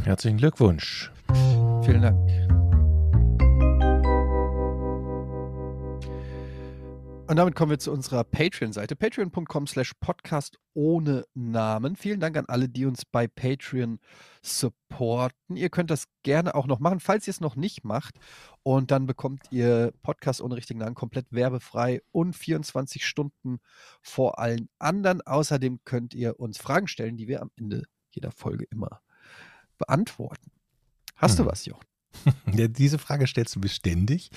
Herzlichen 0.04 0.38
Glückwunsch. 0.38 1.10
Vielen 1.84 2.02
Dank. 2.02 2.49
Und 7.30 7.36
damit 7.36 7.54
kommen 7.54 7.70
wir 7.70 7.78
zu 7.78 7.92
unserer 7.92 8.24
Patreon-Seite. 8.24 8.96
Patreon.com 8.96 9.68
slash 9.68 9.92
Podcast 10.00 10.58
ohne 10.74 11.24
Namen. 11.32 11.94
Vielen 11.94 12.18
Dank 12.18 12.36
an 12.36 12.46
alle, 12.46 12.68
die 12.68 12.86
uns 12.86 13.04
bei 13.04 13.28
Patreon 13.28 14.00
supporten. 14.42 15.54
Ihr 15.54 15.70
könnt 15.70 15.92
das 15.92 16.06
gerne 16.24 16.56
auch 16.56 16.66
noch 16.66 16.80
machen, 16.80 16.98
falls 16.98 17.28
ihr 17.28 17.30
es 17.30 17.40
noch 17.40 17.54
nicht 17.54 17.84
macht. 17.84 18.16
Und 18.64 18.90
dann 18.90 19.06
bekommt 19.06 19.44
ihr 19.52 19.94
Podcast 20.02 20.40
ohne 20.40 20.56
richtigen 20.56 20.80
Namen 20.80 20.96
komplett 20.96 21.26
werbefrei 21.30 22.02
und 22.10 22.34
24 22.34 23.06
Stunden 23.06 23.60
vor 24.02 24.40
allen 24.40 24.68
anderen. 24.80 25.24
Außerdem 25.24 25.84
könnt 25.84 26.14
ihr 26.14 26.40
uns 26.40 26.58
Fragen 26.58 26.88
stellen, 26.88 27.16
die 27.16 27.28
wir 27.28 27.42
am 27.42 27.52
Ende 27.54 27.84
jeder 28.08 28.32
Folge 28.32 28.64
immer 28.72 29.02
beantworten. 29.78 30.50
Hast 31.14 31.38
du 31.38 31.44
Hm. 31.44 31.48
was, 31.52 31.64
Jochen? 31.64 31.86
Ja, 32.52 32.66
diese 32.66 32.98
Frage 32.98 33.28
stellst 33.28 33.54
du 33.54 33.60
beständig. 33.60 34.32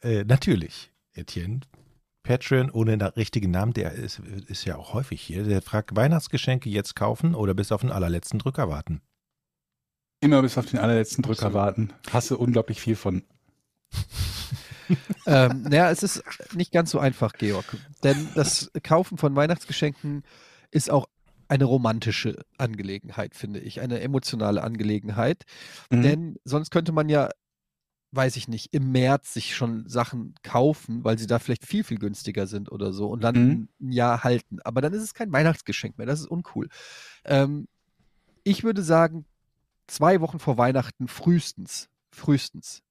Äh, 0.00 0.24
natürlich, 0.24 0.92
Etienne. 1.12 1.60
Patreon 2.28 2.70
ohne 2.70 3.16
richtigen 3.16 3.50
Namen, 3.50 3.72
der 3.72 3.92
ist, 3.92 4.20
ist 4.48 4.66
ja 4.66 4.76
auch 4.76 4.92
häufig 4.92 5.22
hier. 5.22 5.44
Der 5.44 5.62
fragt 5.62 5.96
Weihnachtsgeschenke 5.96 6.68
jetzt 6.68 6.94
kaufen 6.94 7.34
oder 7.34 7.54
bis 7.54 7.72
auf 7.72 7.80
den 7.80 7.90
allerletzten 7.90 8.38
Drücker 8.38 8.68
warten. 8.68 9.00
Immer 10.20 10.42
bis 10.42 10.58
auf 10.58 10.66
den 10.66 10.78
allerletzten 10.78 11.22
Drücker 11.22 11.54
warten. 11.54 11.94
Hasse 12.12 12.36
unglaublich 12.36 12.82
viel 12.82 12.96
von. 12.96 13.22
ähm, 15.26 15.62
naja, 15.62 15.90
es 15.90 16.02
ist 16.02 16.22
nicht 16.54 16.70
ganz 16.70 16.90
so 16.90 16.98
einfach, 16.98 17.32
Georg. 17.32 17.64
Denn 18.04 18.28
das 18.34 18.70
Kaufen 18.82 19.16
von 19.16 19.34
Weihnachtsgeschenken 19.34 20.22
ist 20.70 20.90
auch 20.90 21.06
eine 21.48 21.64
romantische 21.64 22.44
Angelegenheit, 22.58 23.36
finde 23.36 23.60
ich. 23.60 23.80
Eine 23.80 24.00
emotionale 24.00 24.62
Angelegenheit. 24.62 25.44
Mhm. 25.88 26.02
Denn 26.02 26.36
sonst 26.44 26.70
könnte 26.72 26.92
man 26.92 27.08
ja 27.08 27.30
weiß 28.12 28.36
ich 28.36 28.48
nicht, 28.48 28.72
im 28.72 28.90
März 28.92 29.34
sich 29.34 29.54
schon 29.54 29.86
Sachen 29.88 30.34
kaufen, 30.42 31.04
weil 31.04 31.18
sie 31.18 31.26
da 31.26 31.38
vielleicht 31.38 31.66
viel, 31.66 31.84
viel 31.84 31.98
günstiger 31.98 32.46
sind 32.46 32.72
oder 32.72 32.92
so 32.92 33.08
und 33.08 33.22
dann 33.22 33.34
Mhm. 33.36 33.68
ein 33.80 33.92
Jahr 33.92 34.24
halten. 34.24 34.60
Aber 34.64 34.80
dann 34.80 34.92
ist 34.94 35.02
es 35.02 35.12
kein 35.14 35.30
Weihnachtsgeschenk 35.32 35.98
mehr. 35.98 36.06
Das 36.06 36.20
ist 36.20 36.26
uncool. 36.26 36.68
Ähm, 37.24 37.68
ich 38.44 38.64
würde 38.64 38.82
sagen, 38.82 39.26
zwei 39.86 40.20
Wochen 40.22 40.38
vor 40.38 40.56
Weihnachten 40.56 41.06
frühestens. 41.08 41.88
Frühestens. 42.10 42.82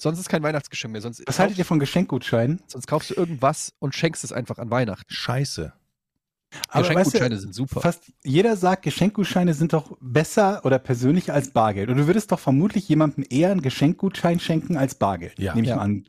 Sonst 0.00 0.20
ist 0.20 0.28
kein 0.28 0.44
Weihnachtsgeschenk 0.44 0.92
mehr. 0.92 1.00
Sonst, 1.00 1.22
Was 1.26 1.40
haltet 1.40 1.58
ihr 1.58 1.64
von 1.64 1.80
Geschenkgutscheinen? 1.80 2.60
sonst 2.68 2.86
kaufst 2.86 3.10
du 3.10 3.14
irgendwas 3.14 3.72
und 3.80 3.96
schenkst 3.96 4.22
es 4.22 4.32
einfach 4.32 4.58
an 4.58 4.70
Weihnachten. 4.70 5.12
Scheiße. 5.12 5.72
Aber 6.68 6.82
weißt 6.82 6.88
du, 6.88 6.94
Geschenkgutscheine 6.94 7.38
sind 7.38 7.54
super. 7.54 7.80
Fast 7.80 8.12
jeder 8.24 8.56
sagt, 8.56 8.82
Geschenkgutscheine 8.82 9.54
sind 9.54 9.72
doch 9.72 9.96
besser 10.00 10.64
oder 10.64 10.78
persönlicher 10.78 11.34
als 11.34 11.50
Bargeld. 11.50 11.90
Und 11.90 11.98
du 11.98 12.06
würdest 12.06 12.32
doch 12.32 12.38
vermutlich 12.38 12.88
jemandem 12.88 13.24
eher 13.28 13.50
einen 13.50 13.62
Geschenkgutschein 13.62 14.40
schenken 14.40 14.76
als 14.76 14.94
Bargeld. 14.94 15.38
Ja. 15.38 15.54
Nehme 15.54 15.64
ich 15.64 15.70
Ja. 15.70 15.76
mal 15.76 15.82
an. 15.82 16.04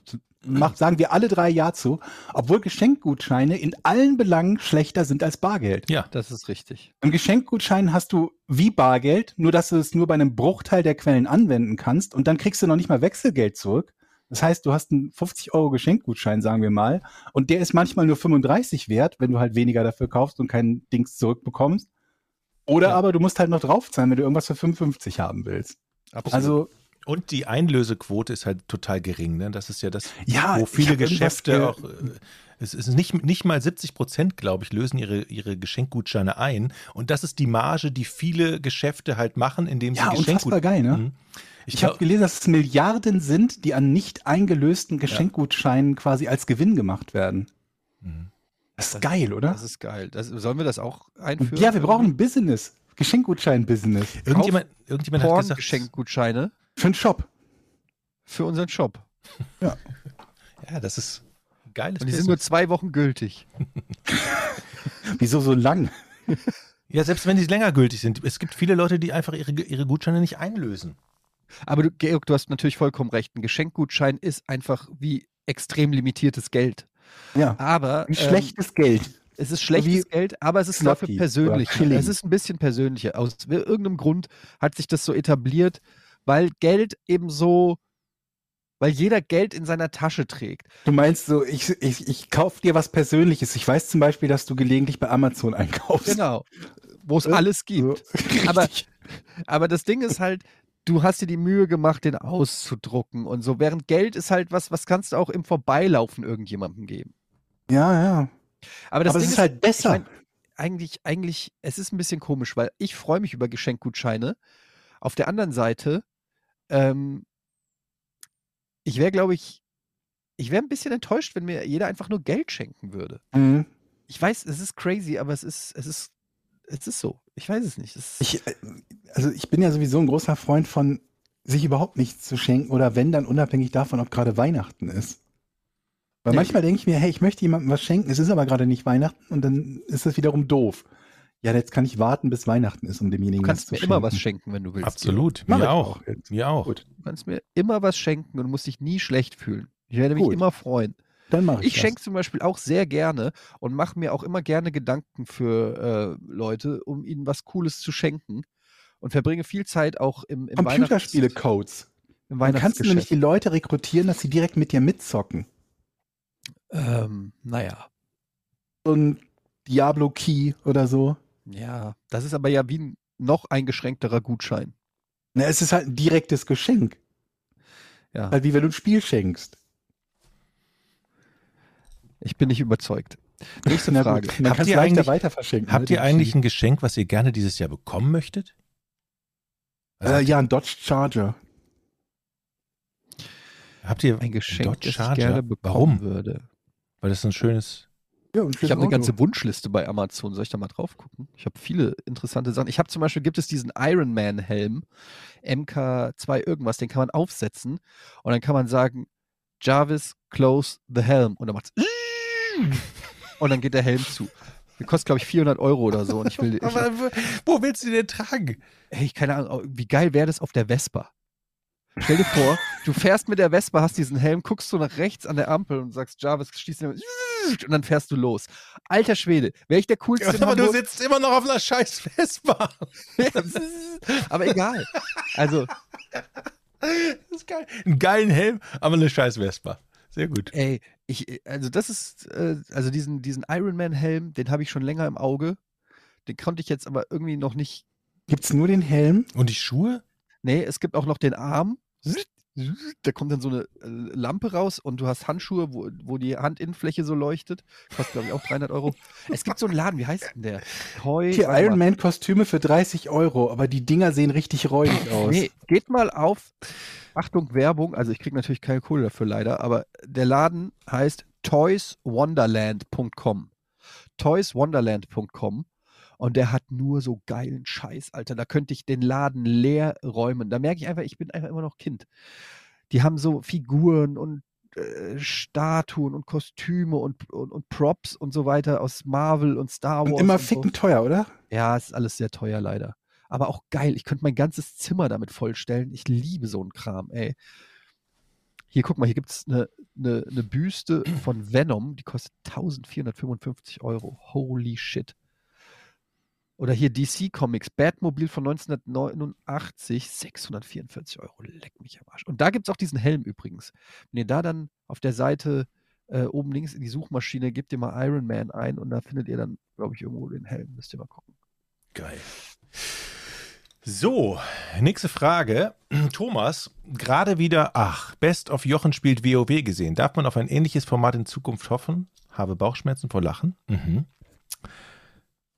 Mach, 0.48 0.78
sagen 0.78 0.98
wir 0.99 1.11
alle 1.11 1.28
drei 1.28 1.49
Ja 1.49 1.74
zu, 1.74 1.99
obwohl 2.34 2.61
Geschenkgutscheine 2.61 3.57
in 3.57 3.76
allen 3.84 4.16
Belangen 4.16 4.57
schlechter 4.57 5.03
sind 5.03 5.22
als 5.22 5.36
Bargeld. 5.36 5.90
Ja. 5.90 6.06
Das 6.11 6.32
ist 6.32 6.48
richtig. 6.48 6.94
Ein 7.02 7.11
Geschenkgutschein 7.11 7.91
hast 7.91 8.14
du 8.14 8.32
wie 8.48 8.72
Bargeld, 8.72 9.34
nur 9.36 9.52
dass 9.52 9.70
du 9.70 9.76
es 9.76 9.94
nur 9.94 10.07
bei 10.07 10.14
einem 10.14 10.36
Bruchteil 10.38 10.82
der 10.82 10.95
Quellen 10.95 11.28
anwenden 11.28 11.76
kannst 11.76 12.16
und 12.16 12.28
dann 12.28 12.38
kriegst 12.38 12.61
du 12.61 12.68
noch 12.68 12.78
nicht 12.78 12.88
mal 12.88 13.02
Wechselgeld 13.02 13.57
zurück. 13.57 13.94
Das 14.30 14.43
heißt, 14.43 14.65
du 14.65 14.72
hast 14.73 14.91
einen 14.91 15.11
50 15.11 15.53
Euro 15.53 15.69
Geschenkgutschein, 15.72 16.41
sagen 16.41 16.61
wir 16.61 16.69
mal, 16.72 17.01
und 17.34 17.49
der 17.49 17.60
ist 17.60 17.73
manchmal 17.73 18.06
nur 18.06 18.15
35 18.15 18.88
wert, 18.89 19.15
wenn 19.19 19.31
du 19.31 19.39
halt 19.39 19.56
weniger 19.56 19.84
dafür 19.84 20.07
kaufst 20.07 20.39
und 20.39 20.47
kein 20.47 20.84
Dings 20.93 21.18
zurückbekommst. 21.18 21.89
Oder 22.65 22.89
Ja. 22.89 22.95
aber 22.95 23.11
du 23.11 23.19
musst 23.19 23.39
halt 23.39 23.49
noch 23.49 23.60
draufzahlen, 23.61 24.11
wenn 24.11 24.18
du 24.18 24.23
irgendwas 24.23 24.45
für 24.47 24.56
55 24.56 25.19
haben 25.19 25.45
willst. 25.45 25.77
Absolut. 26.11 26.34
Also, 26.35 26.69
Und 27.06 27.31
die 27.31 27.47
Einlösequote 27.47 28.34
ist 28.34 28.45
halt 28.45 28.68
total 28.68 29.01
gering. 29.01 29.38
Ne? 29.38 29.49
Das 29.49 29.69
ist 29.72 29.81
ja 29.81 29.89
das, 29.89 30.11
Ja, 30.27 30.60
wo 30.60 30.65
viele 30.68 30.95
Geschäfte 30.95 31.51
ge- 31.53 31.61
auch. 31.61 31.80
äh, 31.84 32.11
Es 32.60 32.73
ist 32.76 32.89
nicht, 32.89 33.23
nicht 33.26 33.45
mal 33.45 33.60
70 33.61 33.93
Prozent, 33.95 34.35
glaube 34.38 34.65
ich, 34.65 34.73
lösen 34.73 34.97
ihre, 34.99 35.22
ihre 35.23 35.56
Geschenkgutscheine 35.57 36.38
ein. 36.38 36.73
Und 36.93 37.10
das 37.10 37.23
ist 37.23 37.39
die 37.39 37.47
Marge, 37.47 37.89
die 37.91 38.03
viele 38.06 38.60
Geschäfte 38.60 39.15
halt 39.18 39.38
machen, 39.38 39.65
indem 39.65 39.95
sie 39.95 40.01
ja, 40.01 40.11
unfassbar 40.11 40.60
geil, 40.61 40.84
ne? 40.84 41.11
Ich, 41.74 41.84
habe 41.84 41.98
gelesen, 41.98 42.22
dass 42.22 42.41
es 42.41 42.48
Milliarden 42.48 43.20
sind, 43.20 43.64
die 43.66 43.74
an 43.74 43.94
nicht 43.94 44.26
eingelösten 44.28 44.98
Geschenkgutscheinen 45.00 45.96
quasi 45.96 46.28
als 46.28 46.46
Gewinn 46.46 46.76
gemacht 46.76 47.14
werden. 47.14 47.48
Mhm. 48.02 48.28
Das 48.76 48.88
ist 48.88 48.94
Das- 48.96 49.02
geil, 49.02 49.34
oder? 49.34 49.52
Das 49.52 49.64
ist 49.64 49.80
geil. 49.80 50.10
Das, 50.10 50.28
sollen 50.28 50.58
wir 50.58 50.66
das 50.66 50.80
auch 50.80 51.10
einführen? 51.20 51.62
Ja, 51.62 51.74
wir 51.74 51.82
brauchen 51.82 52.06
ein 52.08 52.18
Business. 52.18 52.74
Geschenkgutschein-Business. 52.96 54.16
Irgendjemand, 54.26 54.66
irgendjemand 54.86 55.24
hat 55.24 55.30
gesagt, 55.30 55.48
Porn-Geschenkgutscheine 55.50 56.52
Für 56.76 56.86
einen 56.88 56.94
Shop. 56.94 57.28
für 58.26 58.46
unseren 58.46 58.68
Shop. 58.70 59.00
ja, 59.62 60.80
das 60.82 60.98
ist 60.98 61.22
ein 61.66 61.74
geiles 61.74 62.02
Und 62.02 62.08
die 62.08 62.12
sind 62.14 62.26
nur 62.28 62.36
Business. 62.36 62.46
zwei 62.48 62.68
Wochen 62.70 62.91
gültig. 62.91 63.48
Wieso 65.20 65.40
so 65.41 65.54
lang? 65.54 65.90
Ja, 66.90 67.04
selbst 67.04 67.26
wenn 67.26 67.38
die 67.38 67.46
länger 67.46 67.72
gültig 67.72 68.02
sind. 68.02 68.24
Es 68.24 68.40
gibt 68.40 68.54
viele 68.54 68.76
Leute, 68.76 69.00
die 69.00 69.14
einfach 69.14 69.34
ihre, 69.34 69.52
ihre 69.52 69.86
Gutscheine 69.86 70.20
nicht 70.20 70.38
einlösen. 70.38 70.96
Aber 71.65 71.84
du, 71.84 71.91
Georg, 71.91 72.26
du 72.26 72.34
hast 72.34 72.49
natürlich 72.49 72.77
vollkommen 72.77 73.09
recht. 73.09 73.35
Ein 73.35 73.41
Geschenkgutschein 73.41 74.17
ist 74.19 74.43
einfach 74.47 74.88
wie 74.99 75.27
extrem 75.45 75.91
limitiertes 75.91 76.51
Geld. 76.51 76.88
Ja. 77.35 77.55
Aber 77.59 78.01
Ein 78.07 78.09
ähm, 78.09 78.13
schlechtes 78.15 78.73
Geld. 78.73 79.01
es 79.38 79.51
ist 79.51 79.61
schlechtes 79.63 79.91
wie 79.93 80.01
Geld, 80.09 80.41
aber 80.41 80.59
es 80.61 80.67
ist 80.67 80.80
Slotty 80.80 81.17
dafür. 81.17 81.65
Schilling. 81.65 81.97
Es 81.97 82.07
ist 82.07 82.23
ein 82.23 82.30
bisschen 82.30 82.57
persönlicher. 82.59 83.17
Aus 83.17 83.35
irgendeinem 83.49 83.97
Grund 83.97 84.27
hat 84.59 84.76
sich 84.76 84.88
das 84.88 85.03
so 85.05 85.13
etabliert, 85.13 85.80
weil 86.26 86.49
Geld 86.59 86.97
eben 87.07 87.30
so, 87.31 87.77
weil 88.80 88.91
jeder 88.91 89.21
Geld 89.21 89.53
in 89.55 89.65
seiner 89.65 89.89
Tasche 89.91 90.27
trägt. 90.27 90.67
Du 90.85 90.91
meinst 90.91 91.26
so, 91.26 91.43
ich, 91.43 91.69
ich, 91.81 92.07
ich 92.07 92.30
kauf 92.30 92.59
dir 92.61 92.76
was 92.76 92.89
Persönliches. 92.89 93.55
Ich 93.55 93.67
weiß 93.67 93.89
zum 93.89 93.99
Beispiel, 93.99 94.30
dass 94.30 94.45
du 94.45 94.55
gelegentlich 94.55 94.99
bei 94.99 95.09
Amazon 95.09 95.53
einkaufst. 95.55 96.05
Genau. 96.05 96.45
Wo 97.03 97.17
es 97.17 97.26
Äh, 97.26 97.31
alles 97.31 97.65
gibt. 97.65 97.97
So. 97.97 98.27
Aber-. 98.47 98.69
Aber 99.47 99.67
das 99.67 99.84
Ding 99.84 100.01
ist 100.03 100.19
halt, 100.19 100.43
du 100.90 101.03
hast 101.03 101.22
dir 101.22 101.28
die 101.28 101.38
Mühe 101.38 101.68
gemacht, 101.68 102.03
den 102.03 102.16
auszudrucken 102.16 103.26
und 103.26 103.41
so. 103.41 103.60
Während 103.60 103.88
Geld 103.88 104.16
ist 104.16 104.32
halt 104.32 104.52
was, 104.52 104.72
was 104.72 104.86
kannst 104.86 105.11
du 105.11 105.18
auch 105.18 105.30
im 105.30 105.44
Vorbeilaufen 105.44 106.24
irgendjemandem 106.24 106.88
geben. 106.88 107.14
Ja, 107.70 107.94
ja. 107.94 108.30
Aber 108.90 109.03
das 109.03 109.16
Aber 109.16 109.22
Ding 109.22 109.30
ist 109.30 109.38
halt 109.38 109.61
besser. 109.61 109.95
Ich 109.95 110.02
mein, 110.02 110.06
eigentlich, 110.56 110.99
eigentlich, 111.03 111.53
es 111.61 111.78
ist 111.78 111.94
ein 111.94 111.98
bisschen 111.98 112.20
komisch, 112.20 112.57
weil 112.57 112.72
ich 112.78 112.95
freue 112.95 113.20
mich 113.20 113.34
über 113.34 113.48
Geschenkgutscheine. 113.48 114.36
Auf 114.99 115.16
der 115.16 115.28
anderen 115.28 115.52
Seite, 115.52 116.03
ähm, 116.70 117.26
ich 118.84 118.98
wäre, 118.98 119.11
glaube 119.11 119.34
ich, 119.34 119.61
ich 120.36 120.52
wäre 120.52 120.64
ein 120.64 120.70
bisschen 120.70 120.91
enttäuscht, 120.91 121.36
wenn 121.36 121.45
mir 121.45 121.66
jeder 121.68 121.88
einfach 121.88 122.10
nur 122.10 122.22
Geld 122.22 122.52
schenken 122.52 122.94
würde. 122.94 123.22
Mhm. 123.34 123.66
Ich 124.07 124.22
weiß, 124.22 124.45
es 124.45 124.60
ist 124.60 124.76
crazy, 124.76 125.18
aber 125.20 125.34
es 125.34 125.44
ist, 125.44 125.74
es 125.76 125.86
ist, 125.86 126.11
es 126.70 126.88
ist 126.88 127.00
so. 127.00 127.20
Ich 127.36 127.48
weiß 127.50 127.64
es 127.66 127.78
nicht. 127.78 127.96
Es 127.96 128.18
Ich, 128.20 128.46
äh, 128.48 128.54
also 129.14 129.30
ich 129.32 129.50
bin 129.50 129.62
ja 129.62 129.72
sowieso 129.72 130.00
ein 130.00 130.08
großer 130.08 130.36
Freund 130.36 130.68
von, 130.68 131.00
sich 131.44 131.64
überhaupt 131.64 131.98
nichts 131.98 132.26
zu 132.28 132.38
schenken 132.38 132.72
oder 132.72 132.96
wenn, 132.96 133.12
dann 133.12 133.26
unabhängig 133.26 133.72
davon, 133.72 134.00
ob 134.00 134.12
gerade 134.12 134.38
Weihnachten 134.38 134.90
ist. 134.90 135.22
Weil 136.24 136.32
Nee. 136.34 136.38
manchmal 136.38 136.62
denke 136.62 136.80
ich 136.80 136.86
mir, 136.88 136.98
hey, 136.98 137.10
ich 137.10 137.22
möchte 137.22 137.41
jemandem 137.41 137.70
was 137.72 137.82
schenken, 137.82 138.10
es 138.12 138.20
ist 138.20 138.30
aber 138.30 138.46
gerade 138.46 138.66
nicht 138.66 138.86
Weihnachten 138.86 139.34
und 139.34 139.41
dann 139.41 139.82
ist 139.88 140.06
das 140.06 140.18
wiederum 140.18 140.48
doof. 140.48 140.84
Ja, 141.41 141.54
jetzt 141.54 141.72
kann 141.72 141.86
ich 141.86 141.98
warten, 141.98 142.30
bis 142.30 142.46
Weihnachten 142.48 142.86
ist, 142.88 143.00
um 143.00 143.10
demjenigen 143.12 143.41
du 143.44 143.48
kannst 143.48 143.72
mir 143.72 143.78
was 143.78 143.80
zu 143.80 143.86
immer 143.86 144.02
was 144.02 144.14
schenken. 144.18 144.40
schenken, 144.41 144.54
wenn 144.54 144.64
du 144.66 144.74
willst. 144.76 144.88
Absolut. 144.88 145.40
Ich 145.44 145.48
Mir 145.48 145.72
auch. 145.72 146.02
auch 146.02 146.08
jetzt. 146.08 146.30
Mir 146.30 146.50
auch. 146.50 146.66
Gut. 146.66 146.86
Du 146.98 147.04
kannst 147.04 147.26
mir 147.28 147.41
immer 147.54 147.82
was 147.82 147.98
schenken 147.98 148.38
und 148.40 148.50
musst 148.52 148.68
dich 148.68 148.82
nie 148.82 149.00
schlecht 149.00 149.36
fühlen. 149.36 149.70
Ich 149.88 149.98
werde 149.98 150.16
mich 150.16 150.26
Gut. 150.26 150.34
immer 150.34 150.52
freuen. 150.52 150.96
Dann 151.30 151.45
mache 151.45 151.64
ich 151.64 151.68
Ich 151.68 151.73
das. 151.73 151.81
schenke 151.81 152.01
zum 152.01 152.14
Beispiel 152.14 152.41
auch 152.41 152.57
sehr 152.57 152.85
gerne 152.85 153.31
und 153.60 153.73
mache 153.73 153.97
mir 153.99 154.14
auch 154.14 154.23
immer 154.23 154.41
gerne 154.41 154.72
Gedanken 154.72 155.26
für 155.26 156.18
äh, 156.19 156.26
Leute, 156.31 156.84
um 156.84 157.06
ihnen 157.06 157.26
was 157.27 157.45
Cooles 157.45 157.80
zu 157.80 157.91
schenken. 157.91 158.41
Und 158.99 159.11
verbringe 159.11 159.43
viel 159.45 159.65
Zeit 159.65 159.99
auch 159.99 160.23
im, 160.26 160.47
im 160.49 160.56
Computerspiele-Codes. 160.57 161.89
Im 162.30 162.39
Dann 162.39 162.53
kannst 162.53 162.80
du 162.80 162.84
nämlich 162.84 163.07
die. 163.07 163.15
Leute 163.15 163.51
rekrutieren, 163.53 164.07
dass 164.07 164.19
sie 164.19 164.30
direkt 164.30 164.57
mit 164.57 164.72
dir 164.73 164.81
mitzocken. 164.81 165.45
Ähm, 166.72 167.34
naja, 167.43 167.89
So 168.85 168.93
ein 168.93 169.19
Diablo-Key 169.68 170.53
oder 170.65 170.88
so. 170.88 171.15
ja, 171.45 171.95
das 172.10 172.26
ist 172.26 172.34
aber 172.34 172.49
ja 172.49 172.68
wie 172.68 172.77
ein 172.80 172.97
noch 173.18 173.45
eingeschränkterer 173.49 174.22
Gutschein. 174.22 174.73
Na, 175.34 175.45
es 175.45 175.61
ist 175.61 175.72
halt 175.72 175.88
ein 175.88 175.95
direktes 175.95 176.45
Geschenk. 176.45 176.97
Ja, 178.14 178.31
Halt 178.31 178.43
wie 178.43 178.53
wenn 178.53 178.61
du 178.64 178.69
ein 178.69 178.73
Spiel 178.73 179.01
schenkst. 179.01 179.57
Ich 182.22 182.38
bin 182.38 182.48
nicht 182.50 182.60
überzeugt. 182.60 183.18
Nächste 183.66 183.91
Frage. 184.04 184.28
Dann 184.40 184.50
Habt 184.58 184.68
ihr 184.68 184.76
leichter 184.76 184.82
eigentlich- 184.82 185.08
weiter 185.08 185.30
verschenken. 185.30 185.72
Habt 185.74 185.90
ne, 185.90 185.96
ihr 185.96 186.02
eigentlich 186.02 186.36
ein 186.36 186.41
Geschenk, 186.41 186.82
was 186.82 186.98
ihr 186.98 187.06
gerne 187.06 187.32
dieses 187.32 187.60
Jahr 187.60 187.70
bekommen 187.70 188.12
möchtet? 188.12 188.56
Also 190.00 190.16
Äh, 190.16 190.22
ja, 190.24 190.40
ein 190.40 190.50
Dodge 190.50 190.76
Charger. 190.80 191.36
Habt 193.84 194.04
ihr 194.04 194.20
Ein 194.22 194.32
Geschenk, 194.32 194.64
Dodge 194.66 194.80
das 194.82 194.90
ich 194.90 194.96
Charger? 194.96 195.16
gerne 195.16 195.44
bekommen 195.44 195.74
Warum? 195.74 196.02
würde. 196.02 196.50
Weil 197.02 197.10
das 197.10 197.26
ein 197.26 197.32
schönes. 197.32 197.88
Ja, 198.36 198.44
ein 198.44 198.50
Ich 198.52 198.60
schönes 198.60 198.72
habe 198.72 198.82
eine 198.82 198.90
ganze 198.91 199.18
Wunschliste 199.18 199.70
bei 199.70 199.88
Amazon. 199.88 200.34
Soll 200.34 200.44
ich 200.44 200.50
da 200.50 200.58
mal 200.58 200.68
drauf 200.68 200.98
gucken? 200.98 201.28
Ich 201.36 201.46
habe 201.46 201.58
viele 201.58 201.96
interessante 202.06 202.52
Sachen. 202.52 202.68
Ich 202.68 202.78
habe 202.78 202.90
zum 202.90 203.00
Beispiel, 203.00 203.22
gibt 203.24 203.38
es 203.38 203.48
diesen 203.48 203.72
Iron 203.78 204.14
Man 204.14 204.38
Helm, 204.38 204.84
MK2 205.44 206.46
irgendwas, 206.46 206.78
den 206.78 206.90
kann 206.90 207.00
man 207.00 207.10
aufsetzen 207.10 207.80
und 208.24 208.32
dann 208.32 208.41
kann 208.41 208.54
man 208.54 208.68
sagen, 208.68 209.08
Jarvis, 209.62 210.16
close 210.30 210.78
the 210.88 211.02
helm. 211.02 211.36
Und 211.38 211.48
dann 211.48 211.56
macht's 211.56 211.72
und 213.40 213.49
dann 213.49 213.61
geht 213.61 213.73
der 213.73 213.81
Helm 213.84 214.03
zu. 214.06 214.30
Der 214.80 214.86
kostet, 214.88 215.07
glaube 215.07 215.19
ich, 215.19 215.26
400 215.26 215.60
Euro 215.60 215.81
oder 215.84 216.06
so. 216.06 216.19
Und 216.22 216.27
ich 216.27 216.40
will, 216.41 216.56
ich, 216.56 216.64
Aber 216.64 216.91
wo- 217.45 217.61
willst 217.61 217.84
du 217.84 217.91
den 217.91 218.07
tragen? 218.07 218.61
hey, 218.91 219.10
keine 219.10 219.36
Ahnung, 219.36 219.64
wie 219.68 219.86
geil 219.88 220.14
wäre 220.14 220.26
das 220.27 220.40
auf 220.40 220.52
der 220.53 220.68
Vespa? 220.68 221.11
Stell 221.98 222.15
dir 222.18 222.23
vor, 222.26 222.57
du 222.86 222.94
fährst 222.94 223.27
mit 223.27 223.40
der 223.40 223.49
Vespa, 223.49 223.81
hast 223.81 223.98
diesen 223.98 224.15
Helm, 224.18 224.41
guckst 224.41 224.72
du 224.72 224.77
nach 224.77 224.98
rechts 224.98 225.26
an 225.26 225.36
der 225.36 225.49
Ampel 225.49 225.80
und 225.80 225.91
sagst, 225.94 226.22
Jarvis, 226.22 226.49
schließ 226.57 226.77
den 226.77 226.91
und 227.65 227.69
dann 227.72 227.84
fährst 227.84 228.10
du 228.11 228.15
los. 228.15 228.45
Alter 228.88 229.15
Schwede, 229.15 229.52
wäre 229.68 229.80
ich 229.81 229.88
der 229.88 229.98
coolste 229.98 230.34
in 230.36 230.41
Aber 230.44 230.56
du 230.56 230.72
sitzt 230.72 231.02
immer 231.02 231.19
noch 231.19 231.31
auf 231.31 231.44
einer 231.44 231.60
scheiß 231.60 231.99
Vespa. 231.99 232.69
aber 234.30 234.48
egal. 234.48 234.86
Also, 235.34 235.65
Das 236.80 236.90
ist 237.31 237.48
geil. 237.48 237.68
Einen 237.86 237.99
geilen 237.99 238.30
Helm, 238.30 238.61
aber 238.80 238.95
eine 238.95 239.10
scheiß 239.10 239.36
Vespa. 239.38 239.80
Sehr 240.20 240.28
gut. 240.28 240.54
ey, 240.54 240.82
ich, 241.08 241.41
also 241.46 241.70
das 241.70 241.90
ist, 241.90 242.28
äh, 242.28 242.58
also 242.72 242.90
diesen, 242.90 243.22
diesen 243.22 243.46
Ironman-Helm, 243.48 244.34
den 244.34 244.50
habe 244.50 244.64
ich 244.64 244.70
schon 244.70 244.82
länger 244.82 245.08
im 245.08 245.18
Auge. 245.18 245.58
Den 246.28 246.36
konnte 246.36 246.62
ich 246.62 246.70
jetzt 246.70 246.88
aber 246.88 247.06
irgendwie 247.10 247.38
noch 247.38 247.56
nicht. 247.56 247.86
Gibt's 248.28 248.54
nur 248.54 248.68
den 248.68 248.82
Helm? 248.82 249.26
Und 249.34 249.50
die 249.50 249.56
Schuhe? 249.56 250.04
Nee, 250.41 250.64
es 250.64 250.80
gibt 250.80 250.96
auch 250.96 251.06
noch 251.06 251.18
den 251.18 251.34
Arm. 251.34 251.78
Da 253.04 253.12
kommt 253.12 253.32
dann 253.32 253.40
so 253.40 253.50
eine 253.50 253.62
äh, 253.82 253.88
Lampe 254.16 254.52
raus 254.52 254.80
und 254.80 255.00
du 255.00 255.08
hast 255.08 255.28
Handschuhe, 255.28 255.74
wo, 255.74 255.90
wo 256.04 256.18
die 256.18 256.38
Handinnenfläche 256.38 257.04
so 257.04 257.16
leuchtet. 257.16 257.64
Kostet, 257.96 258.14
glaube 258.14 258.28
ich, 258.28 258.34
auch 258.34 258.41
300 258.41 258.72
Euro. 258.72 258.94
Es 259.30 259.44
gibt 259.44 259.60
so 259.60 259.68
einen 259.68 259.76
Laden, 259.76 259.98
wie 259.98 260.06
heißt 260.06 260.32
denn 260.36 260.41
der? 260.41 260.62
Toy. 260.98 261.38
Mal. 261.38 261.64
Iron 261.64 261.80
Man 261.80 261.96
Kostüme 261.98 262.46
für 262.46 262.60
30 262.60 263.10
Euro, 263.10 263.50
aber 263.52 263.68
die 263.68 263.86
Dinger 263.86 264.12
sehen 264.12 264.32
richtig 264.32 264.70
räudig 264.72 265.10
aus. 265.12 265.32
Nee, 265.32 265.52
geht 265.68 265.90
mal 265.90 266.10
auf 266.10 266.52
Achtung, 267.20 267.54
Werbung, 267.54 267.96
also 267.96 268.12
ich 268.12 268.20
kriege 268.20 268.36
natürlich 268.36 268.62
keine 268.62 268.82
Kohle 268.82 269.04
dafür 269.04 269.28
leider, 269.28 269.62
aber 269.62 269.86
der 270.06 270.26
Laden 270.26 270.72
heißt 270.90 271.26
toyswonderland.com. 271.44 273.52
Toyswonderland.com 274.18 275.66
und 276.18 276.38
der 276.38 276.52
hat 276.52 276.72
nur 276.72 277.02
so 277.02 277.22
geilen 277.26 277.66
Scheiß, 277.66 278.14
Alter. 278.14 278.36
Da 278.36 278.46
könnte 278.46 278.74
ich 278.74 278.86
den 278.86 279.02
Laden 279.02 279.46
leer 279.46 279.96
räumen. 280.04 280.50
Da 280.50 280.60
merke 280.60 280.82
ich 280.82 280.88
einfach, 280.88 281.04
ich 281.04 281.18
bin 281.18 281.32
einfach 281.32 281.50
immer 281.50 281.62
noch 281.62 281.78
Kind. 281.78 282.06
Die 282.91 283.04
haben 283.04 283.18
so 283.18 283.41
Figuren 283.41 284.18
und 284.18 284.41
äh, 284.76 285.18
Statuen 285.18 286.14
und 286.14 286.26
Kostüme 286.26 286.98
und, 286.98 287.30
und, 287.32 287.52
und 287.52 287.70
Props 287.70 288.16
und 288.16 288.34
so 288.34 288.46
weiter 288.46 288.82
aus 288.82 289.06
Marvel 289.06 289.58
und 289.58 289.72
Star 289.72 290.06
Wars. 290.06 290.14
Und 290.14 290.20
immer 290.20 290.34
und 290.34 290.40
so. 290.40 290.46
ficken 290.46 290.74
teuer, 290.74 291.04
oder? 291.04 291.26
Ja, 291.50 291.78
es 291.78 291.88
ist 291.88 291.94
alles 291.94 292.18
sehr 292.18 292.30
teuer 292.30 292.62
leider. 292.62 292.96
Aber 293.30 293.47
auch 293.47 293.64
geil. 293.69 293.95
Ich 293.95 294.03
könnte 294.03 294.23
mein 294.23 294.35
ganzes 294.35 294.76
Zimmer 294.76 295.07
damit 295.07 295.31
vollstellen. 295.31 295.93
Ich 295.93 296.07
liebe 296.07 296.47
so 296.47 296.61
einen 296.61 296.73
Kram, 296.73 297.10
ey. 297.11 297.35
Hier, 298.68 298.84
guck 298.84 298.97
mal, 298.97 299.06
hier 299.06 299.15
gibt 299.15 299.30
es 299.30 299.47
eine, 299.47 299.69
eine, 299.97 300.26
eine 300.30 300.43
Büste 300.43 301.03
von 301.23 301.51
Venom, 301.51 301.95
die 301.95 302.03
kostet 302.03 302.34
1455 302.45 303.81
Euro. 303.81 304.19
Holy 304.34 304.77
shit. 304.77 305.15
Oder 306.57 306.73
hier 306.73 306.89
DC 306.89 307.31
Comics, 307.31 307.69
Batmobil 307.69 308.27
von 308.27 308.45
1989, 308.45 310.10
644 310.11 311.22
Euro. 311.22 311.34
Leck 311.41 311.80
mich 311.80 311.99
am 311.99 312.07
Arsch. 312.11 312.26
Und 312.26 312.41
da 312.41 312.49
gibt 312.49 312.68
es 312.68 312.72
auch 312.72 312.76
diesen 312.76 312.99
Helm 312.99 313.23
übrigens. 313.23 313.72
Wenn 314.11 314.19
ihr 314.19 314.27
da 314.27 314.41
dann 314.41 314.69
auf 314.88 314.99
der 314.99 315.14
Seite 315.14 315.68
äh, 316.07 316.26
oben 316.26 316.51
links 316.51 316.73
in 316.73 316.81
die 316.81 316.89
Suchmaschine 316.89 317.51
gebt 317.51 317.72
ihr 317.72 317.77
mal 317.77 318.06
Iron 318.06 318.27
Man 318.27 318.51
ein 318.51 318.77
und 318.77 318.89
da 318.89 318.99
findet 318.99 319.30
ihr 319.30 319.38
dann, 319.38 319.57
glaube 319.77 319.95
ich, 319.95 320.01
irgendwo 320.01 320.27
den 320.27 320.43
Helm. 320.43 320.76
Müsst 320.76 320.93
ihr 320.93 320.99
mal 320.99 321.07
gucken. 321.07 321.34
Geil. 321.93 322.19
So, 323.90 324.40
nächste 324.80 325.10
Frage. 325.10 325.74
Thomas, 326.14 326.70
gerade 326.94 327.40
wieder, 327.40 327.72
ach, 327.74 328.14
Best 328.16 328.52
of 328.52 328.66
Jochen 328.66 328.94
spielt 328.94 329.26
WoW 329.26 329.64
gesehen. 329.64 329.95
Darf 329.95 330.16
man 330.16 330.28
auf 330.28 330.38
ein 330.38 330.48
ähnliches 330.48 330.86
Format 330.86 331.16
in 331.16 331.26
Zukunft 331.26 331.72
hoffen? 331.72 332.07
Habe 332.30 332.56
Bauchschmerzen 332.56 333.10
vor 333.10 333.24
Lachen. 333.24 333.56
Mhm. 333.68 334.06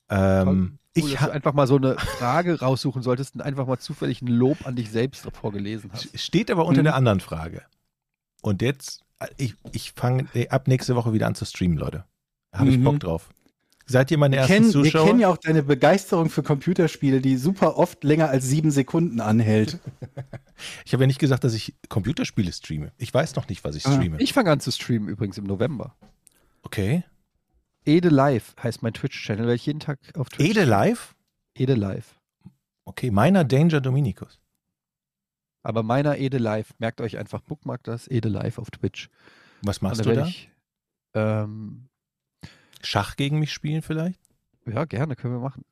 Ähm, 0.10 0.78
Cool, 0.98 1.04
ich 1.10 1.14
dass 1.16 1.26
du 1.26 1.32
einfach 1.32 1.54
mal 1.54 1.68
so 1.68 1.76
eine 1.76 1.98
Frage 1.98 2.60
raussuchen 2.62 3.02
solltest 3.02 3.36
und 3.36 3.42
einfach 3.42 3.68
mal 3.68 3.80
zufällig 3.80 4.22
ein 4.22 4.28
Lob 4.28 4.66
an 4.66 4.76
dich 4.78 4.90
selbst 4.92 5.28
vorgelesen 5.34 5.92
hast. 5.92 6.18
steht 6.20 6.50
aber 6.52 6.66
unter 6.66 6.82
Mhm. 6.82 6.86
der 6.86 6.96
anderen 6.96 7.20
Frage. 7.20 7.64
Und 8.42 8.62
jetzt, 8.62 9.02
äh, 9.20 9.28
ich, 9.36 9.56
ich 9.74 9.92
fange 9.92 10.28
ab 10.50 10.68
nächste 10.70 10.96
Woche 10.96 11.12
wieder 11.12 11.28
an 11.28 11.36
zu 11.36 11.44
streamen, 11.46 11.78
Leute. 11.78 12.06
Habe 12.54 12.70
ich 12.70 12.78
Mhm. 12.78 12.84
Bock 12.86 13.00
drauf. 13.02 13.30
Seid 13.92 14.10
ihr 14.12 14.18
meine 14.18 14.36
Wir 14.38 14.40
ersten 14.42 14.54
kennen, 14.54 14.66
wir 14.74 14.84
Zuschauer? 14.84 15.06
kennen 15.08 15.20
ja 15.20 15.28
auch 15.28 15.38
deine 15.38 15.64
Begeisterung 15.64 16.30
für 16.30 16.44
Computerspiele, 16.44 17.22
die 17.22 17.38
super 17.38 17.78
oft 17.78 18.04
länger 18.04 18.30
als 18.30 18.46
sieben 18.46 18.72
Sekunden 18.72 19.20
anhält. 19.22 19.80
ich 20.86 20.94
habe 20.94 21.04
ja 21.04 21.08
nicht 21.08 21.20
gesagt, 21.20 21.44
dass 21.44 21.54
ich 21.54 21.76
Computerspiele 21.90 22.52
streame. 22.52 22.92
Ich 22.98 23.14
weiß 23.14 23.36
noch 23.36 23.48
nicht, 23.50 23.64
was 23.64 23.76
ich 23.76 23.86
Ah. 23.86 23.92
streame. 23.94 24.20
Ich 24.22 24.34
fange 24.34 24.50
an 24.52 24.60
zu 24.60 24.72
streamen 24.72 25.10
übrigens 25.10 25.38
im 25.38 25.44
November. 25.46 25.96
Okay. 26.64 27.04
Ede 27.86 28.10
Live 28.10 28.56
heißt 28.62 28.82
mein 28.84 28.94
Twitch-Channel, 28.94 29.46
weil 29.48 29.56
ich 29.56 29.66
jeden 29.66 29.80
Tag 29.80 30.00
auf 30.18 30.30
Twitch. 30.30 30.50
Ede 30.50 30.64
live? 30.64 31.16
Ede 31.56 31.74
Live. 31.74 32.16
Okay, 32.86 33.12
meiner 33.12 33.44
Danger 33.44 33.82
Dominikus. 33.82 34.40
Aber 35.64 35.84
meiner 35.84 36.18
Ede 36.18 36.38
Live, 36.38 36.74
merkt 36.80 37.02
euch 37.02 37.18
einfach, 37.18 37.42
bookmarkt 37.42 37.88
das, 37.88 38.08
Ede 38.10 38.30
Live 38.30 38.58
auf 38.58 38.72
Twitch. 38.72 39.10
Was 39.64 39.82
machst 39.82 40.06
du 40.06 40.14
da? 40.14 40.26
Ich, 40.26 40.50
ähm, 41.14 41.88
Schach 42.84 43.16
gegen 43.16 43.40
mich 43.40 43.52
spielen 43.54 43.82
vielleicht? 43.82 44.20
ja, 44.66 44.86
gerne, 44.86 45.16
können 45.16 45.34
wir 45.34 45.40
machen. 45.40 45.66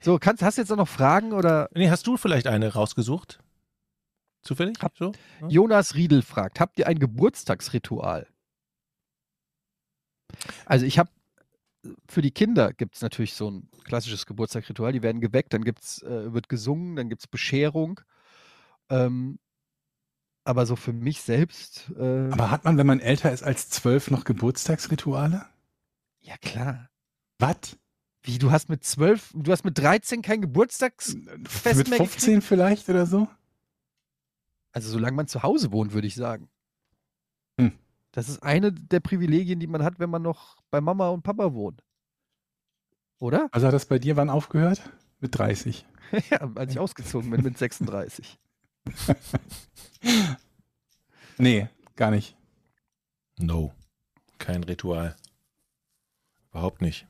so, 0.00 0.18
kannst, 0.18 0.42
hast 0.42 0.58
du 0.58 0.62
jetzt 0.62 0.70
noch 0.70 0.88
Fragen 0.88 1.32
oder 1.32 1.68
Nee, 1.74 1.90
hast 1.90 2.06
du 2.06 2.16
vielleicht 2.16 2.46
eine 2.46 2.72
rausgesucht? 2.72 3.40
Zufällig? 4.42 4.76
Hab- 4.80 4.96
so? 4.96 5.12
Jonas 5.48 5.94
Riedel 5.94 6.22
fragt, 6.22 6.60
habt 6.60 6.78
ihr 6.78 6.86
ein 6.86 6.98
Geburtstagsritual? 6.98 8.26
Also 10.64 10.86
ich 10.86 10.98
habe, 10.98 11.10
für 12.08 12.22
die 12.22 12.30
Kinder 12.30 12.72
gibt 12.72 12.94
es 12.94 13.02
natürlich 13.02 13.34
so 13.34 13.50
ein 13.50 13.68
klassisches 13.84 14.26
Geburtstagsritual. 14.26 14.92
Die 14.92 15.02
werden 15.02 15.20
geweckt, 15.20 15.52
dann 15.52 15.64
gibt's, 15.64 16.02
äh, 16.02 16.32
wird 16.32 16.48
gesungen, 16.48 16.96
dann 16.96 17.08
gibt 17.08 17.22
es 17.22 17.26
Bescherung. 17.26 18.00
Ähm, 18.88 19.38
aber 20.50 20.66
so 20.66 20.74
für 20.74 20.92
mich 20.92 21.22
selbst, 21.22 21.92
äh, 21.96 22.28
Aber 22.32 22.50
hat 22.50 22.64
man, 22.64 22.76
wenn 22.76 22.86
man 22.86 22.98
älter 22.98 23.30
ist 23.32 23.44
als 23.44 23.70
zwölf, 23.70 24.10
noch 24.10 24.24
Geburtstagsrituale? 24.24 25.46
ja 26.20 26.36
klar. 26.38 26.90
Was? 27.38 27.78
Wie, 28.22 28.38
du 28.38 28.50
hast 28.50 28.68
mit 28.68 28.84
zwölf, 28.84 29.32
du 29.34 29.50
hast 29.52 29.64
mit 29.64 29.78
13 29.78 30.22
kein 30.22 30.42
Geburtstags... 30.42 31.16
Fest 31.48 31.78
Mit 31.78 31.88
mehr 31.88 31.98
15 31.98 32.42
vielleicht 32.42 32.88
oder 32.88 33.06
so? 33.06 33.28
Also 34.72 34.90
solange 34.90 35.16
man 35.16 35.28
zu 35.28 35.42
Hause 35.44 35.70
wohnt, 35.70 35.92
würde 35.92 36.08
ich 36.08 36.16
sagen. 36.16 36.50
Hm. 37.58 37.72
Das 38.10 38.28
ist 38.28 38.42
eine 38.42 38.72
der 38.72 39.00
Privilegien, 39.00 39.60
die 39.60 39.68
man 39.68 39.84
hat, 39.84 40.00
wenn 40.00 40.10
man 40.10 40.22
noch 40.22 40.56
bei 40.70 40.80
Mama 40.80 41.08
und 41.10 41.22
Papa 41.22 41.54
wohnt. 41.54 41.82
Oder? 43.20 43.48
Also 43.52 43.68
hat 43.68 43.74
das 43.74 43.86
bei 43.86 44.00
dir 44.00 44.16
wann 44.16 44.30
aufgehört? 44.30 44.90
Mit 45.20 45.38
30. 45.38 45.86
ja, 46.30 46.50
als 46.56 46.72
ich 46.72 46.78
ausgezogen 46.80 47.30
bin 47.30 47.42
mit 47.42 47.56
36. 47.56 48.38
Nee, 51.40 51.68
gar 51.96 52.10
nicht. 52.10 52.36
No. 53.38 53.72
Kein 54.36 54.62
Ritual. 54.62 55.16
Überhaupt 56.50 56.82
nicht. 56.82 57.06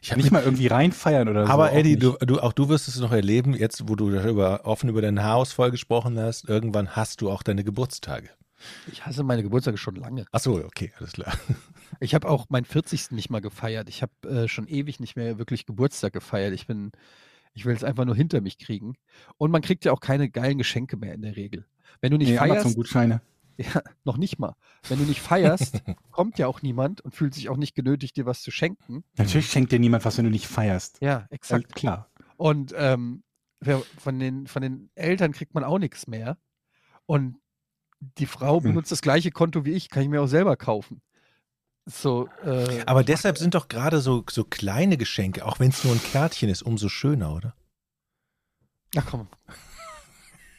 Ich 0.00 0.10
habe 0.10 0.20
Nicht 0.20 0.30
mal 0.30 0.42
irgendwie 0.42 0.66
reinfeiern 0.66 1.28
oder 1.28 1.46
so. 1.46 1.52
Aber 1.52 1.72
Eddie, 1.72 1.98
du, 1.98 2.16
du, 2.20 2.40
auch 2.40 2.54
du 2.54 2.68
wirst 2.70 2.88
es 2.88 2.98
noch 2.98 3.12
erleben, 3.12 3.54
jetzt 3.54 3.88
wo 3.88 3.96
du 3.96 4.10
darüber, 4.10 4.64
offen 4.64 4.88
über 4.88 5.02
deinen 5.02 5.22
Haarausfall 5.22 5.70
gesprochen 5.70 6.18
hast, 6.18 6.48
irgendwann 6.48 6.96
hast 6.96 7.20
du 7.20 7.30
auch 7.30 7.42
deine 7.42 7.64
Geburtstage. 7.64 8.30
Ich 8.92 9.04
hasse 9.04 9.22
meine 9.22 9.42
Geburtstage 9.42 9.78
schon 9.78 9.96
lange. 9.96 10.26
Ach 10.32 10.40
so, 10.40 10.56
okay, 10.56 10.92
alles 10.98 11.12
klar. 11.12 11.32
Ich 12.02 12.14
habe 12.14 12.30
auch 12.30 12.46
meinen 12.48 12.64
40. 12.64 13.10
nicht 13.10 13.28
mal 13.28 13.40
gefeiert. 13.42 13.90
Ich 13.90 14.00
habe 14.00 14.12
äh, 14.26 14.48
schon 14.48 14.66
ewig 14.68 15.00
nicht 15.00 15.16
mehr 15.16 15.36
wirklich 15.38 15.66
Geburtstag 15.66 16.14
gefeiert. 16.14 16.54
Ich 16.54 16.66
bin, 16.66 16.92
ich 17.54 17.64
will 17.64 17.74
es 17.74 17.84
einfach 17.84 18.04
nur 18.04 18.16
hinter 18.16 18.40
mich 18.40 18.58
kriegen. 18.58 18.94
Und 19.36 19.50
man 19.50 19.62
kriegt 19.62 19.84
ja 19.84 19.92
auch 19.92 20.00
keine 20.00 20.30
geilen 20.30 20.58
Geschenke 20.58 20.96
mehr 20.96 21.14
in 21.14 21.22
der 21.22 21.36
Regel. 21.36 21.66
Wenn 22.00 22.12
du 22.12 22.18
nicht 22.18 22.30
nee, 22.30 22.36
feierst, 22.36 22.60
Amazon-Gutscheine. 22.60 23.22
Ja, 23.58 23.82
noch 24.04 24.16
nicht 24.16 24.38
mal. 24.38 24.54
Wenn 24.88 25.00
du 25.00 25.04
nicht 25.04 25.20
feierst, 25.20 25.82
kommt 26.12 26.38
ja 26.38 26.46
auch 26.46 26.62
niemand 26.62 27.02
und 27.02 27.14
fühlt 27.14 27.34
sich 27.34 27.50
auch 27.50 27.58
nicht 27.58 27.74
genötigt, 27.74 28.16
dir 28.16 28.24
was 28.24 28.40
zu 28.40 28.50
schenken. 28.50 29.04
Natürlich 29.18 29.50
schenkt 29.50 29.70
dir 29.70 29.78
niemand 29.78 30.06
was, 30.06 30.16
wenn 30.16 30.24
du 30.24 30.30
nicht 30.30 30.46
feierst. 30.46 30.98
Ja, 31.02 31.26
exakt. 31.28 31.64
Exakt, 31.64 31.74
klar. 31.74 32.10
Und 32.38 32.72
ähm, 32.74 33.22
von, 33.98 34.18
den, 34.18 34.46
von 34.46 34.62
den 34.62 34.90
Eltern 34.94 35.32
kriegt 35.32 35.52
man 35.52 35.62
auch 35.62 35.78
nichts 35.78 36.06
mehr. 36.06 36.38
Und 37.04 37.36
die 38.00 38.24
Frau 38.24 38.56
Hm. 38.56 38.62
benutzt 38.62 38.92
das 38.92 39.02
gleiche 39.02 39.30
Konto 39.30 39.66
wie 39.66 39.72
ich, 39.72 39.90
kann 39.90 40.02
ich 40.02 40.08
mir 40.08 40.22
auch 40.22 40.26
selber 40.26 40.56
kaufen. 40.56 41.02
So, 41.92 42.28
äh, 42.44 42.82
Aber 42.86 43.02
deshalb 43.04 43.36
sind 43.38 43.54
doch 43.54 43.68
gerade 43.68 44.00
so, 44.00 44.24
so 44.30 44.44
kleine 44.44 44.96
Geschenke, 44.96 45.44
auch 45.44 45.58
wenn 45.60 45.70
es 45.70 45.82
nur 45.84 45.94
ein 45.94 46.02
Kärtchen 46.02 46.48
ist, 46.48 46.62
umso 46.62 46.88
schöner, 46.88 47.34
oder? 47.34 47.54
ach 48.96 49.06
komm. 49.08 49.28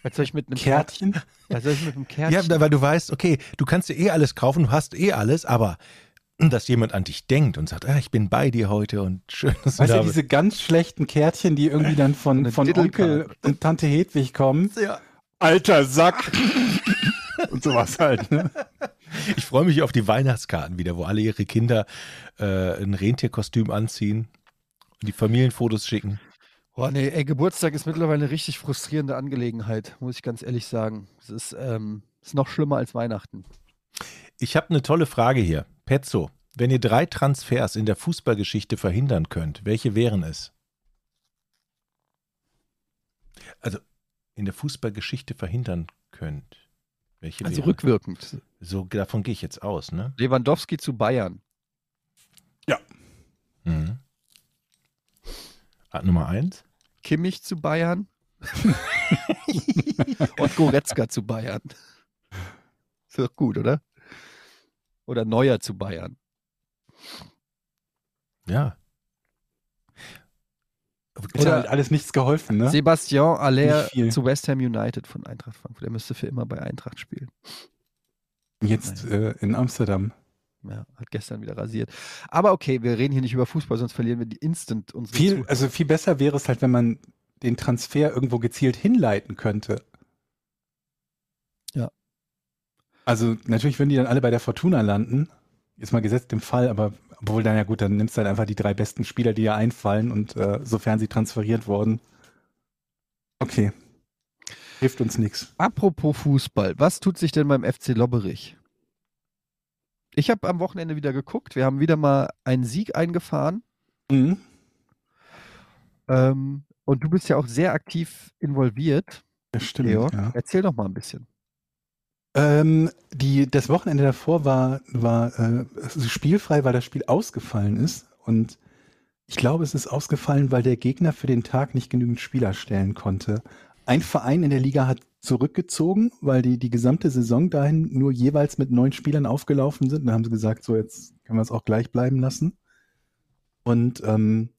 Was 0.04 0.16
soll 0.16 0.24
ich 0.24 0.34
mit 0.34 0.48
einem 0.48 0.58
Kärtchen? 0.58 1.12
Kärtchen? 1.12 1.30
Was 1.50 1.64
soll 1.64 1.74
ich 1.74 1.82
mit 1.82 1.96
einem 1.96 2.06
Ja, 2.10 2.16
Kärtchen? 2.30 2.50
da- 2.50 2.60
weil 2.60 2.70
du 2.70 2.82
weißt, 2.82 3.12
okay, 3.12 3.38
du 3.58 3.66
kannst 3.66 3.90
dir 3.90 3.98
eh 3.98 4.10
alles 4.10 4.36
kaufen, 4.36 4.64
du 4.64 4.72
hast 4.72 4.94
eh 4.98 5.12
alles, 5.14 5.46
aber 5.46 5.78
dass 6.40 6.68
jemand 6.68 6.94
an 6.94 7.04
dich 7.04 7.28
denkt 7.28 7.58
und 7.60 7.70
sagt, 7.70 7.86
ah, 7.88 7.98
ich 8.00 8.10
bin 8.10 8.28
bei 8.30 8.50
dir 8.50 8.70
heute 8.70 9.04
und 9.04 9.22
schön, 9.32 9.54
dass 9.64 9.76
du 9.76 9.84
Weißt 9.84 9.92
da 9.94 9.98
du, 9.98 10.04
bist. 10.06 10.16
diese 10.16 10.24
ganz 10.28 10.60
schlechten 10.60 11.06
Kärtchen, 11.06 11.56
die 11.56 11.68
irgendwie 11.68 11.96
dann 11.96 12.16
von, 12.16 12.52
von. 12.52 12.72
Onkel 12.76 13.30
und 13.44 13.62
Tante 13.62 13.86
Hedwig 13.86 14.34
kommen? 14.34 14.72
Ja. 14.82 15.00
Alter 15.40 15.86
Sack! 15.86 16.32
und 17.52 17.62
sowas 17.64 18.00
halt, 18.00 18.32
ne? 18.32 18.50
Ich 19.38 19.46
freue 19.46 19.66
mich 19.66 19.82
auf 19.82 19.92
die 19.92 20.08
Weihnachtskarten 20.08 20.78
wieder, 20.78 20.96
wo 20.96 21.04
alle 21.04 21.22
ihre 21.22 21.46
Kinder 21.46 21.86
äh, 22.40 22.82
ein 22.82 22.94
Rentierkostüm 22.94 23.72
anziehen 23.72 24.28
und 25.02 25.08
die 25.08 25.12
Familienfotos 25.12 25.86
schicken. 25.86 26.20
Boah, 26.74 26.92
nee, 26.92 27.10
ey, 27.10 27.26
Geburtstag 27.26 27.74
ist 27.74 27.86
mittlerweile 27.86 28.24
eine 28.24 28.32
richtig 28.32 28.58
frustrierende 28.58 29.18
Angelegenheit, 29.18 29.98
muss 30.00 30.16
ich 30.16 30.22
ganz 30.22 30.42
ehrlich 30.42 30.66
sagen. 30.66 31.08
Es 31.20 31.30
ist, 31.30 31.56
ähm, 31.60 32.04
ist 32.22 32.34
noch 32.34 32.48
schlimmer 32.48 32.78
als 32.78 32.96
Weihnachten. 32.96 33.44
Ich 34.40 34.56
habe 34.56 34.70
eine 34.70 34.82
tolle 34.82 35.06
Frage 35.06 35.42
hier. 35.42 35.66
Petzo, 35.86 36.32
wenn 36.56 36.72
ihr 36.72 36.80
drei 36.80 37.06
Transfers 37.06 37.76
in 37.76 37.86
der 37.86 37.96
Fußballgeschichte 37.96 38.78
verhindern 38.78 39.30
könnt, 39.30 39.66
welche 39.66 39.96
wären 39.96 40.24
es? 40.24 40.54
Also 43.60 43.80
in 44.36 44.46
der 44.46 44.54
Fußballgeschichte 44.54 45.36
verhindern 45.36 45.88
könnt. 46.12 46.61
Welche 47.22 47.46
Also 47.46 47.58
wären? 47.60 47.70
rückwirkend. 47.70 48.42
So, 48.60 48.84
davon 48.86 49.24
gehe 49.24 49.32
ich 49.32 49.42
jetzt 49.42 49.62
aus, 49.62 49.92
ne? 49.92 50.14
Lewandowski 50.18 50.78
zu 50.78 50.98
Bayern. 50.98 51.42
Mhm. 53.64 54.00
Ah, 55.92 56.02
Nummer 56.02 56.28
eins. 56.28 56.64
Kimmich 57.04 57.44
zu 57.44 57.56
Bayern. 57.58 58.08
und 60.40 60.56
Goretzka 60.56 61.08
zu 61.10 61.24
Bayern. 61.24 61.62
Ist 63.08 63.20
doch 63.20 63.36
gut, 63.36 63.58
oder? 63.58 63.82
Oder 65.06 65.26
Neuer 65.26 65.60
zu 65.60 65.78
Bayern. 65.78 66.18
Ja. 68.48 68.78
Oder- 71.18 71.44
ja 71.44 71.52
halt 71.52 71.68
alles 71.68 71.92
nichts 71.92 72.14
geholfen, 72.14 72.58
ne? 72.58 72.70
Sebastian 72.70 73.38
Aller 73.38 73.90
zu 74.10 74.24
West 74.24 74.48
Ham 74.48 74.60
United 74.60 75.08
von 75.08 75.26
Eintracht 75.26 75.58
Frankfurt. 75.58 75.88
Er 75.88 75.92
müsste 75.92 76.14
für 76.14 76.28
immer 76.28 76.46
bei 76.46 76.60
Eintracht 76.62 77.00
spielen. 77.00 77.30
Jetzt 78.64 79.06
äh, 79.06 79.32
in 79.40 79.56
Amsterdam. 79.56 80.14
Ja, 80.64 80.86
hat 80.96 81.10
gestern 81.10 81.42
wieder 81.42 81.58
rasiert. 81.58 81.92
Aber 82.30 82.52
okay, 82.52 82.84
wir 82.84 82.98
reden 82.98 83.14
hier 83.14 83.22
nicht 83.22 83.34
über 83.34 83.48
Fußball, 83.48 83.78
sonst 83.78 83.94
verlieren 83.94 84.20
wir 84.20 84.28
die 84.28 84.38
instant 84.38 84.94
unsere 84.94 85.18
Viel, 85.18 85.46
also 85.48 85.68
viel 85.68 85.88
besser 85.88 86.20
wäre 86.20 86.38
es 86.38 86.48
halt, 86.48 86.62
wenn 86.62 86.70
man 86.70 87.00
den 87.42 87.58
Transfer 87.58 88.14
irgendwo 88.14 88.38
gezielt 88.38 88.76
hinleiten 88.76 89.36
könnte. 89.36 89.84
Ja. 91.74 91.92
Also 93.06 93.36
natürlich 93.48 93.80
würden 93.80 93.90
die 93.90 93.96
dann 93.96 94.06
alle 94.06 94.22
bei 94.22 94.30
der 94.30 94.40
Fortuna 94.40 94.82
landen. 94.82 95.30
Ist 95.78 95.94
mal 95.94 96.02
gesetzt 96.02 96.32
im 96.32 96.42
Fall, 96.42 96.70
aber 96.70 96.94
obwohl 97.22 97.44
dann 97.44 97.56
ja 97.56 97.64
gut, 97.64 97.82
dann 97.82 97.98
nimmst 97.98 98.16
du 98.16 98.20
halt 98.20 98.28
einfach 98.28 98.46
die 98.46 98.56
drei 98.56 98.74
besten 98.74 99.04
Spieler, 99.04 99.34
die 99.34 99.44
dir 99.44 99.56
einfallen 99.56 100.12
und 100.12 100.36
äh, 100.36 100.60
sofern 100.64 101.00
sie 101.00 101.08
transferiert 101.08 101.68
wurden. 101.68 102.00
Okay. 103.40 103.72
Hilft 104.80 105.02
uns 105.02 105.18
nichts. 105.18 105.54
Apropos 105.58 106.18
Fußball, 106.18 106.74
was 106.78 107.00
tut 107.00 107.18
sich 107.18 107.32
denn 107.32 107.48
beim 107.48 107.64
FC 107.64 107.90
Lobberich? 107.90 108.58
Ich 110.14 110.30
habe 110.30 110.50
am 110.50 110.60
Wochenende 110.60 110.96
wieder 110.96 111.14
geguckt. 111.14 111.56
Wir 111.56 111.66
haben 111.66 111.80
wieder 111.80 111.96
mal 111.96 112.30
einen 112.44 112.64
Sieg 112.64 112.96
eingefahren. 112.96 113.64
Mhm. 114.12 114.38
Ähm, 116.08 116.64
und 116.86 117.04
du 117.04 117.10
bist 117.10 117.30
ja 117.30 117.38
auch 117.38 117.48
sehr 117.48 117.74
aktiv 117.74 118.34
involviert, 118.40 119.24
Das 119.52 119.64
stimmt. 119.64 119.90
Georg. 119.90 120.14
Ja. 120.14 120.32
Erzähl 120.34 120.62
doch 120.62 120.74
mal 120.74 120.86
ein 120.86 120.94
bisschen. 120.94 121.28
Ähm, 122.34 122.90
die, 123.14 123.50
das 123.50 123.70
Wochenende 123.70 124.04
davor 124.04 124.46
war, 124.46 124.82
war 124.88 125.38
äh, 125.38 125.66
spielfrei, 126.08 126.64
weil 126.64 126.74
das 126.74 126.86
Spiel 126.86 127.04
ausgefallen 127.08 127.78
ist. 127.78 128.08
Und 128.26 128.58
ich 129.28 129.36
glaube, 129.36 129.64
es 129.64 129.76
ist 129.76 129.88
ausgefallen, 129.88 130.52
weil 130.52 130.64
der 130.64 130.78
Gegner 130.78 131.14
für 131.14 131.28
den 131.28 131.44
Tag 131.44 131.76
nicht 131.76 131.90
genügend 131.90 132.20
Spieler 132.20 132.54
stellen 132.54 132.94
konnte. 132.94 133.42
Ein 133.86 134.02
Verein 134.02 134.44
in 134.44 134.50
der 134.50 134.60
Liga 134.60 134.88
hat 134.88 135.02
zurückgezogen, 135.20 136.12
weil 136.22 136.42
die 136.42 136.58
die 136.58 136.70
gesamte 136.70 137.10
Saison 137.10 137.50
dahin 137.50 137.90
nur 137.92 138.12
jeweils 138.12 138.58
mit 138.58 138.72
neun 138.72 138.92
Spielern 138.92 139.26
aufgelaufen 139.26 139.90
sind. 139.90 140.08
Da 140.08 140.14
haben 140.14 140.24
sie 140.24 140.30
gesagt, 140.30 140.64
so 140.64 140.76
jetzt 140.76 141.14
können 141.24 141.38
wir 141.38 141.44
es 141.44 141.52
auch 141.52 141.66
gleich 141.66 141.92
bleiben 141.92 142.20
lassen. 142.20 142.58
Und 143.64 144.02
ähm, 144.06 144.50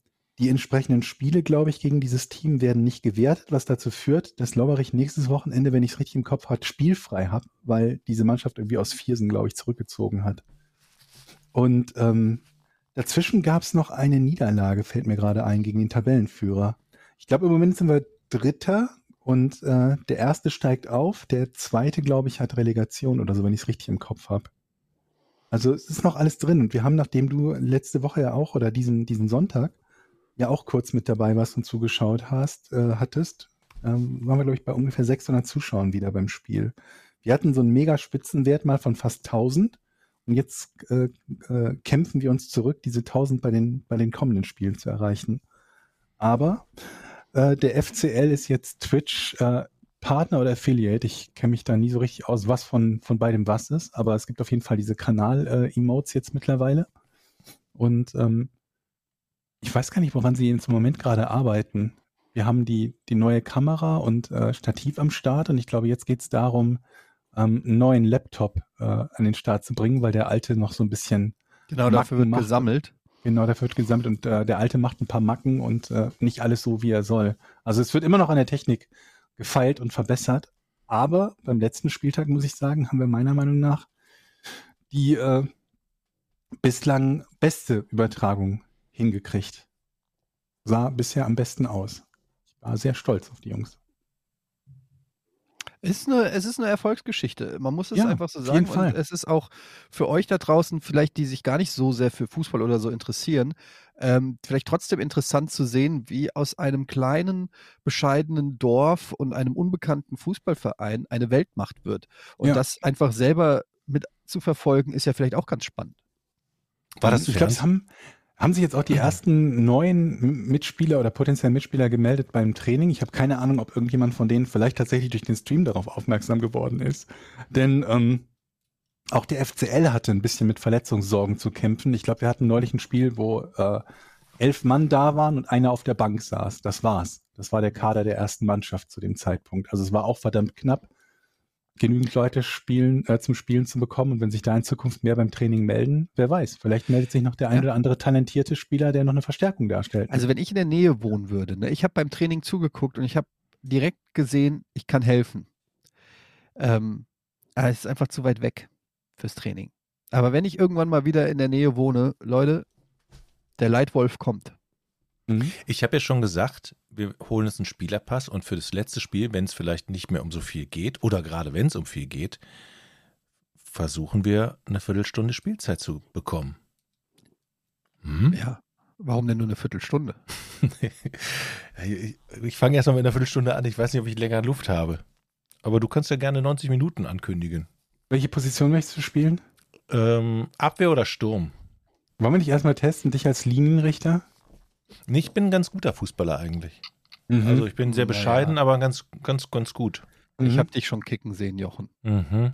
die 0.43 0.49
entsprechenden 0.49 1.03
Spiele, 1.03 1.41
glaube 1.41 1.69
ich, 1.69 1.79
gegen 1.79 2.01
dieses 2.01 2.27
Team 2.27 2.59
werden 2.59 2.83
nicht 2.83 3.01
gewertet, 3.01 3.45
was 3.53 3.63
dazu 3.63 3.89
führt, 3.91 4.41
dass 4.41 4.55
Lobberich 4.55 4.91
nächstes 4.91 5.29
Wochenende, 5.29 5.71
wenn 5.71 5.83
ich 5.83 5.93
es 5.93 5.99
richtig 5.99 6.15
im 6.15 6.25
Kopf 6.25 6.47
habe, 6.49 6.65
spielfrei 6.65 7.27
hat, 7.27 7.45
weil 7.61 8.01
diese 8.07 8.25
Mannschaft 8.25 8.57
irgendwie 8.57 8.77
aus 8.77 8.91
Viersen, 8.91 9.29
glaube 9.29 9.47
ich, 9.47 9.55
zurückgezogen 9.55 10.25
hat. 10.25 10.43
Und 11.53 11.93
ähm, 11.95 12.41
dazwischen 12.93 13.41
gab 13.41 13.61
es 13.61 13.73
noch 13.73 13.89
eine 13.89 14.19
Niederlage, 14.19 14.83
fällt 14.83 15.07
mir 15.07 15.15
gerade 15.15 15.45
ein, 15.45 15.63
gegen 15.63 15.79
den 15.79 15.87
Tabellenführer. 15.87 16.75
Ich 17.19 17.27
glaube, 17.27 17.45
im 17.45 17.51
Moment 17.53 17.77
sind 17.77 17.87
wir 17.87 18.05
Dritter 18.29 18.89
und 19.19 19.63
äh, 19.63 19.95
der 20.09 20.17
erste 20.17 20.49
steigt 20.49 20.89
auf, 20.89 21.25
der 21.25 21.53
zweite, 21.53 22.01
glaube 22.01 22.27
ich, 22.27 22.41
hat 22.41 22.57
Relegation 22.57 23.21
oder 23.21 23.33
so, 23.33 23.45
wenn 23.45 23.53
ich 23.53 23.61
es 23.61 23.67
richtig 23.69 23.87
im 23.87 23.99
Kopf 23.99 24.27
habe. 24.27 24.49
Also 25.49 25.73
es 25.73 25.89
ist 25.89 26.03
noch 26.03 26.17
alles 26.17 26.37
drin 26.37 26.59
und 26.59 26.73
wir 26.73 26.83
haben, 26.83 26.95
nachdem 26.95 27.29
du 27.29 27.53
letzte 27.53 28.03
Woche 28.03 28.19
ja 28.19 28.33
auch 28.33 28.55
oder 28.55 28.71
diesen, 28.71 29.05
diesen 29.05 29.29
Sonntag 29.29 29.71
ja 30.35 30.49
auch 30.49 30.65
kurz 30.65 30.93
mit 30.93 31.09
dabei 31.09 31.35
warst 31.35 31.57
und 31.57 31.63
zugeschaut 31.63 32.31
hast, 32.31 32.73
äh, 32.73 32.95
hattest, 32.95 33.49
ähm, 33.83 34.25
waren 34.25 34.39
wir, 34.39 34.45
glaube 34.45 34.55
ich, 34.55 34.65
bei 34.65 34.73
ungefähr 34.73 35.05
600 35.05 35.45
Zuschauern 35.45 35.93
wieder 35.93 36.11
beim 36.11 36.27
Spiel. 36.27 36.73
Wir 37.21 37.33
hatten 37.33 37.53
so 37.53 37.61
einen 37.61 37.69
mega 37.71 37.97
Spitzenwert 37.97 38.65
mal 38.65 38.77
von 38.77 38.95
fast 38.95 39.25
1000 39.27 39.79
und 40.25 40.35
jetzt 40.35 40.71
äh, 40.89 41.09
äh, 41.49 41.75
kämpfen 41.83 42.21
wir 42.21 42.31
uns 42.31 42.49
zurück, 42.49 42.81
diese 42.83 42.99
1000 42.99 43.41
bei 43.41 43.51
den, 43.51 43.85
bei 43.87 43.97
den 43.97 44.11
kommenden 44.11 44.43
Spielen 44.43 44.77
zu 44.77 44.89
erreichen. 44.89 45.41
Aber 46.17 46.67
äh, 47.33 47.55
der 47.57 47.81
FCL 47.81 48.31
ist 48.31 48.47
jetzt 48.47 48.81
Twitch 48.81 49.35
äh, 49.39 49.63
Partner 49.99 50.39
oder 50.39 50.51
Affiliate. 50.51 51.07
Ich 51.07 51.33
kenne 51.33 51.51
mich 51.51 51.63
da 51.63 51.77
nie 51.77 51.89
so 51.89 51.99
richtig 51.99 52.27
aus, 52.27 52.47
was 52.47 52.63
von, 52.63 52.99
von 53.01 53.19
beidem 53.19 53.47
was 53.47 53.69
ist, 53.69 53.95
aber 53.95 54.15
es 54.15 54.27
gibt 54.27 54.41
auf 54.41 54.51
jeden 54.51 54.63
Fall 54.63 54.77
diese 54.77 54.95
Kanal-Emotes 54.95 56.13
jetzt 56.13 56.33
mittlerweile. 56.33 56.87
Und 57.73 58.13
ähm, 58.15 58.49
ich 59.63 59.73
weiß 59.73 59.91
gar 59.91 60.01
nicht, 60.01 60.13
woran 60.15 60.35
sie 60.35 60.49
jetzt 60.49 60.67
im 60.67 60.73
Moment 60.73 60.99
gerade 60.99 61.29
arbeiten. 61.29 61.93
Wir 62.33 62.45
haben 62.45 62.65
die, 62.65 62.95
die 63.09 63.15
neue 63.15 63.41
Kamera 63.41 63.97
und 63.97 64.29
äh, 64.31 64.53
Stativ 64.53 64.99
am 64.99 65.09
Start 65.11 65.49
und 65.49 65.57
ich 65.57 65.67
glaube, 65.67 65.87
jetzt 65.87 66.05
geht 66.05 66.21
es 66.21 66.29
darum, 66.29 66.79
ähm, 67.35 67.63
einen 67.65 67.77
neuen 67.77 68.03
Laptop 68.03 68.59
äh, 68.79 68.83
an 68.83 69.23
den 69.23 69.33
Start 69.33 69.63
zu 69.63 69.73
bringen, 69.73 70.01
weil 70.01 70.11
der 70.11 70.27
alte 70.27 70.55
noch 70.55 70.73
so 70.73 70.83
ein 70.83 70.89
bisschen, 70.89 71.35
Genau, 71.69 71.89
dafür 71.89 72.17
wird 72.17 72.27
Macken 72.27 72.29
machen. 72.29 72.43
gesammelt. 72.43 72.93
genau, 73.23 73.45
dafür 73.45 73.67
wird 73.69 73.75
gesammelt 73.75 74.07
und 74.07 74.25
äh, 74.25 74.45
der 74.45 74.57
alte 74.59 74.77
macht 74.77 74.99
ein 75.01 75.07
paar 75.07 75.21
Macken 75.21 75.61
und 75.61 75.91
äh, 75.91 76.09
nicht 76.19 76.41
alles 76.41 76.61
so, 76.61 76.81
wie 76.81 76.91
er 76.91 77.03
soll. 77.03 77.37
Also 77.63 77.81
es 77.81 77.93
wird 77.93 78.03
immer 78.03 78.17
noch 78.17 78.29
an 78.29 78.35
der 78.35 78.45
Technik 78.45 78.89
gefeilt 79.37 79.79
und 79.79 79.93
verbessert, 79.93 80.51
aber 80.87 81.35
beim 81.43 81.59
letzten 81.59 81.89
Spieltag, 81.89 82.27
muss 82.27 82.43
ich 82.43 82.55
sagen, 82.55 82.87
haben 82.89 82.99
wir 82.99 83.07
meiner 83.07 83.33
Meinung 83.33 83.59
nach 83.59 83.87
die 84.91 85.15
äh, 85.15 85.43
bislang 86.61 87.25
beste 87.39 87.85
Übertragung 87.89 88.61
hingekriegt. 88.93 89.67
Sah 90.65 90.89
bisher 90.89 91.25
am 91.25 91.35
besten 91.35 91.65
aus. 91.65 92.03
Ich 92.45 92.61
war 92.61 92.77
sehr 92.77 92.93
stolz 92.93 93.29
auf 93.29 93.41
die 93.41 93.49
Jungs. 93.49 93.77
Es 95.81 95.99
ist 95.99 96.07
eine, 96.07 96.31
es 96.31 96.45
ist 96.45 96.59
eine 96.59 96.69
Erfolgsgeschichte. 96.69 97.57
Man 97.59 97.73
muss 97.73 97.91
es 97.91 97.97
Ja, 97.97 98.05
einfach 98.05 98.29
so 98.29 98.39
auf 98.39 98.45
sagen. 98.45 98.59
jeden 98.59 98.67
Fall. 98.67 98.91
Und 98.93 98.97
es 98.97 99.11
ist 99.11 99.27
auch 99.27 99.49
für 99.91 100.07
euch 100.07 100.27
da 100.27 100.37
draußen, 100.37 100.79
vielleicht 100.79 101.17
die 101.17 101.25
sich 101.25 101.43
gar 101.43 101.57
nicht 101.57 101.71
so 101.71 101.91
sehr 101.91 102.09
für 102.09 102.27
Fußball 102.27 102.61
oder 102.61 102.79
so 102.79 102.89
interessieren, 102.89 103.53
ähm, 103.99 104.39
vielleicht 104.45 104.67
trotzdem 104.67 105.01
interessant 105.01 105.51
zu 105.51 105.65
sehen, 105.65 106.05
wie 106.07 106.33
aus 106.33 106.57
einem 106.57 106.87
kleinen, 106.87 107.49
bescheidenen 107.83 108.57
Dorf 108.59 109.11
und 109.11 109.33
einem 109.33 109.57
unbekannten 109.57 110.15
Fußballverein 110.15 111.05
eine 111.09 111.29
Weltmacht 111.31 111.83
wird. 111.83 112.07
Und 112.37 112.49
Ja. 112.49 112.53
das 112.53 112.81
einfach 112.81 113.11
selber 113.11 113.63
mit 113.85 114.05
zu 114.25 114.39
verfolgen, 114.39 114.93
ist 114.93 115.03
ja 115.03 115.11
vielleicht 115.11 115.35
auch 115.35 115.47
ganz 115.47 115.65
spannend. 115.65 115.97
War 117.01 117.11
das 117.11 117.27
ich 117.27 117.35
glaube, 117.35 117.51
es 117.51 117.61
haben, 117.61 117.87
haben 118.35 118.53
sich 118.53 118.63
jetzt 118.63 118.75
auch 118.75 118.83
die 118.83 118.95
ersten 118.95 119.63
neuen 119.63 120.47
Mitspieler 120.47 120.99
oder 120.99 121.11
potenziellen 121.11 121.53
Mitspieler 121.53 121.89
gemeldet 121.89 122.31
beim 122.31 122.53
Training. 122.53 122.89
Ich 122.89 123.01
habe 123.01 123.11
keine 123.11 123.37
Ahnung, 123.37 123.59
ob 123.59 123.75
irgendjemand 123.75 124.13
von 124.13 124.27
denen 124.27 124.45
vielleicht 124.45 124.77
tatsächlich 124.77 125.11
durch 125.11 125.23
den 125.23 125.35
Stream 125.35 125.65
darauf 125.65 125.87
aufmerksam 125.87 126.39
geworden 126.39 126.81
ist. 126.81 127.07
Denn 127.49 127.85
ähm, 127.87 128.27
auch 129.11 129.25
der 129.25 129.45
FCL 129.45 129.91
hatte 129.91 130.11
ein 130.11 130.21
bisschen 130.21 130.47
mit 130.47 130.59
Verletzungssorgen 130.59 131.37
zu 131.37 131.51
kämpfen. 131.51 131.93
Ich 131.93 132.03
glaube, 132.03 132.21
wir 132.21 132.27
hatten 132.27 132.47
neulich 132.47 132.73
ein 132.73 132.79
Spiel, 132.79 133.17
wo 133.17 133.41
äh, 133.57 133.79
elf 134.39 134.63
Mann 134.63 134.89
da 134.89 135.15
waren 135.15 135.37
und 135.37 135.49
einer 135.49 135.71
auf 135.71 135.83
der 135.83 135.93
Bank 135.93 136.21
saß. 136.21 136.61
Das 136.61 136.83
war's. 136.83 137.23
Das 137.35 137.51
war 137.51 137.61
der 137.61 137.71
Kader 137.71 138.03
der 138.03 138.17
ersten 138.17 138.45
Mannschaft 138.45 138.91
zu 138.91 138.99
dem 138.99 139.15
Zeitpunkt. 139.15 139.71
Also 139.71 139.83
es 139.83 139.91
war 139.91 140.05
auch 140.05 140.17
verdammt 140.17 140.55
knapp, 140.55 140.87
genügend 141.79 142.13
Leute 142.13 142.43
spielen, 142.43 143.03
äh, 143.07 143.19
zum 143.19 143.35
Spielen 143.35 143.65
zu 143.65 143.79
bekommen. 143.79 144.13
Und 144.13 144.21
wenn 144.21 144.31
sich 144.31 144.41
da 144.41 144.55
in 144.55 144.63
Zukunft 144.63 145.03
mehr 145.03 145.15
beim 145.15 145.31
Training 145.31 145.65
melden, 145.65 146.09
wer 146.15 146.29
weiß, 146.29 146.57
vielleicht 146.61 146.89
meldet 146.89 147.11
sich 147.11 147.21
noch 147.21 147.35
der 147.35 147.49
ein 147.49 147.55
Ja. 147.57 147.61
oder 147.61 147.73
andere 147.73 147.97
talentierte 147.97 148.55
Spieler, 148.55 148.91
der 148.91 149.03
noch 149.03 149.13
eine 149.13 149.21
Verstärkung 149.21 149.69
darstellt. 149.69 150.11
Also 150.11 150.27
wenn 150.27 150.37
ich 150.37 150.49
in 150.49 150.55
der 150.55 150.65
Nähe 150.65 151.01
wohnen 151.01 151.29
würde, 151.29 151.57
ne, 151.57 151.69
ich 151.69 151.83
habe 151.83 151.93
beim 151.93 152.09
Training 152.09 152.43
zugeguckt 152.43 152.97
und 152.97 153.03
ich 153.03 153.17
habe 153.17 153.27
direkt 153.63 153.97
gesehen, 154.13 154.65
ich 154.73 154.87
kann 154.87 155.01
helfen. 155.01 155.47
Ähm, 156.55 157.05
aber 157.55 157.69
es 157.69 157.79
ist 157.79 157.87
einfach 157.87 158.07
zu 158.07 158.23
weit 158.23 158.41
weg 158.41 158.69
fürs 159.15 159.35
Training. 159.35 159.71
Aber 160.11 160.31
wenn 160.31 160.45
ich 160.45 160.59
irgendwann 160.59 160.89
mal 160.89 161.05
wieder 161.05 161.27
in 161.29 161.37
der 161.39 161.47
Nähe 161.47 161.75
wohne, 161.75 162.15
Leute, 162.21 162.65
der 163.59 163.69
Leitwolf 163.69 164.19
kommt. 164.19 164.53
Mhm. 165.37 165.51
Ich 165.65 165.83
habe 165.83 165.97
ja 165.97 165.99
schon 165.99 166.21
gesagt, 166.21 166.75
wir 166.89 167.15
holen 167.29 167.45
uns 167.45 167.59
einen 167.59 167.65
Spielerpass 167.65 168.29
und 168.29 168.43
für 168.45 168.55
das 168.55 168.73
letzte 168.73 168.99
Spiel, 168.99 169.33
wenn 169.33 169.45
es 169.45 169.53
vielleicht 169.53 169.89
nicht 169.89 170.11
mehr 170.11 170.21
um 170.21 170.31
so 170.31 170.41
viel 170.41 170.65
geht 170.65 171.03
oder 171.03 171.21
gerade 171.21 171.53
wenn 171.53 171.67
es 171.67 171.75
um 171.75 171.85
viel 171.85 172.05
geht, 172.05 172.39
versuchen 173.55 174.25
wir 174.25 174.57
eine 174.65 174.79
Viertelstunde 174.79 175.33
Spielzeit 175.33 175.79
zu 175.79 176.01
bekommen. 176.13 176.57
Hm? 178.01 178.33
Ja. 178.33 178.61
Warum 178.97 179.27
denn 179.27 179.37
nur 179.37 179.47
eine 179.47 179.55
Viertelstunde? 179.55 180.15
ich 181.83 182.19
ich 182.41 182.57
fange 182.57 182.77
erst 182.77 182.87
mal 182.87 182.93
mit 182.93 183.01
einer 183.01 183.11
Viertelstunde 183.11 183.55
an. 183.55 183.65
Ich 183.65 183.77
weiß 183.77 183.91
nicht, 183.91 184.01
ob 184.01 184.07
ich 184.07 184.17
länger 184.17 184.41
Luft 184.43 184.69
habe. 184.69 184.99
Aber 185.63 185.79
du 185.79 185.87
kannst 185.87 186.09
ja 186.09 186.15
gerne 186.15 186.41
90 186.41 186.69
Minuten 186.69 187.05
ankündigen. 187.05 187.67
Welche 188.09 188.29
Position 188.29 188.71
möchtest 188.71 188.97
du 188.97 189.01
spielen? 189.01 189.41
Ähm, 189.89 190.47
Abwehr 190.57 190.91
oder 190.91 191.05
Sturm? 191.05 191.51
Wollen 192.19 192.33
wir 192.33 192.37
nicht 192.37 192.49
erstmal 192.49 192.75
testen, 192.75 193.11
dich 193.11 193.25
als 193.25 193.45
Linienrichter? 193.45 194.23
Nee, 195.07 195.19
Ich 195.19 195.31
bin 195.31 195.45
ein 195.45 195.51
ganz 195.51 195.71
guter 195.71 195.93
Fußballer 195.93 196.37
eigentlich. 196.39 196.81
Mhm. 197.27 197.47
Also 197.47 197.65
ich 197.65 197.75
bin 197.75 197.93
sehr 197.93 198.05
Naja. 198.05 198.17
bescheiden, 198.17 198.57
aber 198.57 198.77
ganz, 198.79 199.05
ganz, 199.23 199.49
ganz 199.49 199.73
gut. 199.73 200.03
Ich 200.41 200.53
Mhm. 200.53 200.57
habe 200.59 200.71
dich 200.71 200.87
schon 200.87 201.03
kicken 201.03 201.33
sehen, 201.33 201.57
Jochen. 201.57 201.89
Mhm. 202.01 202.53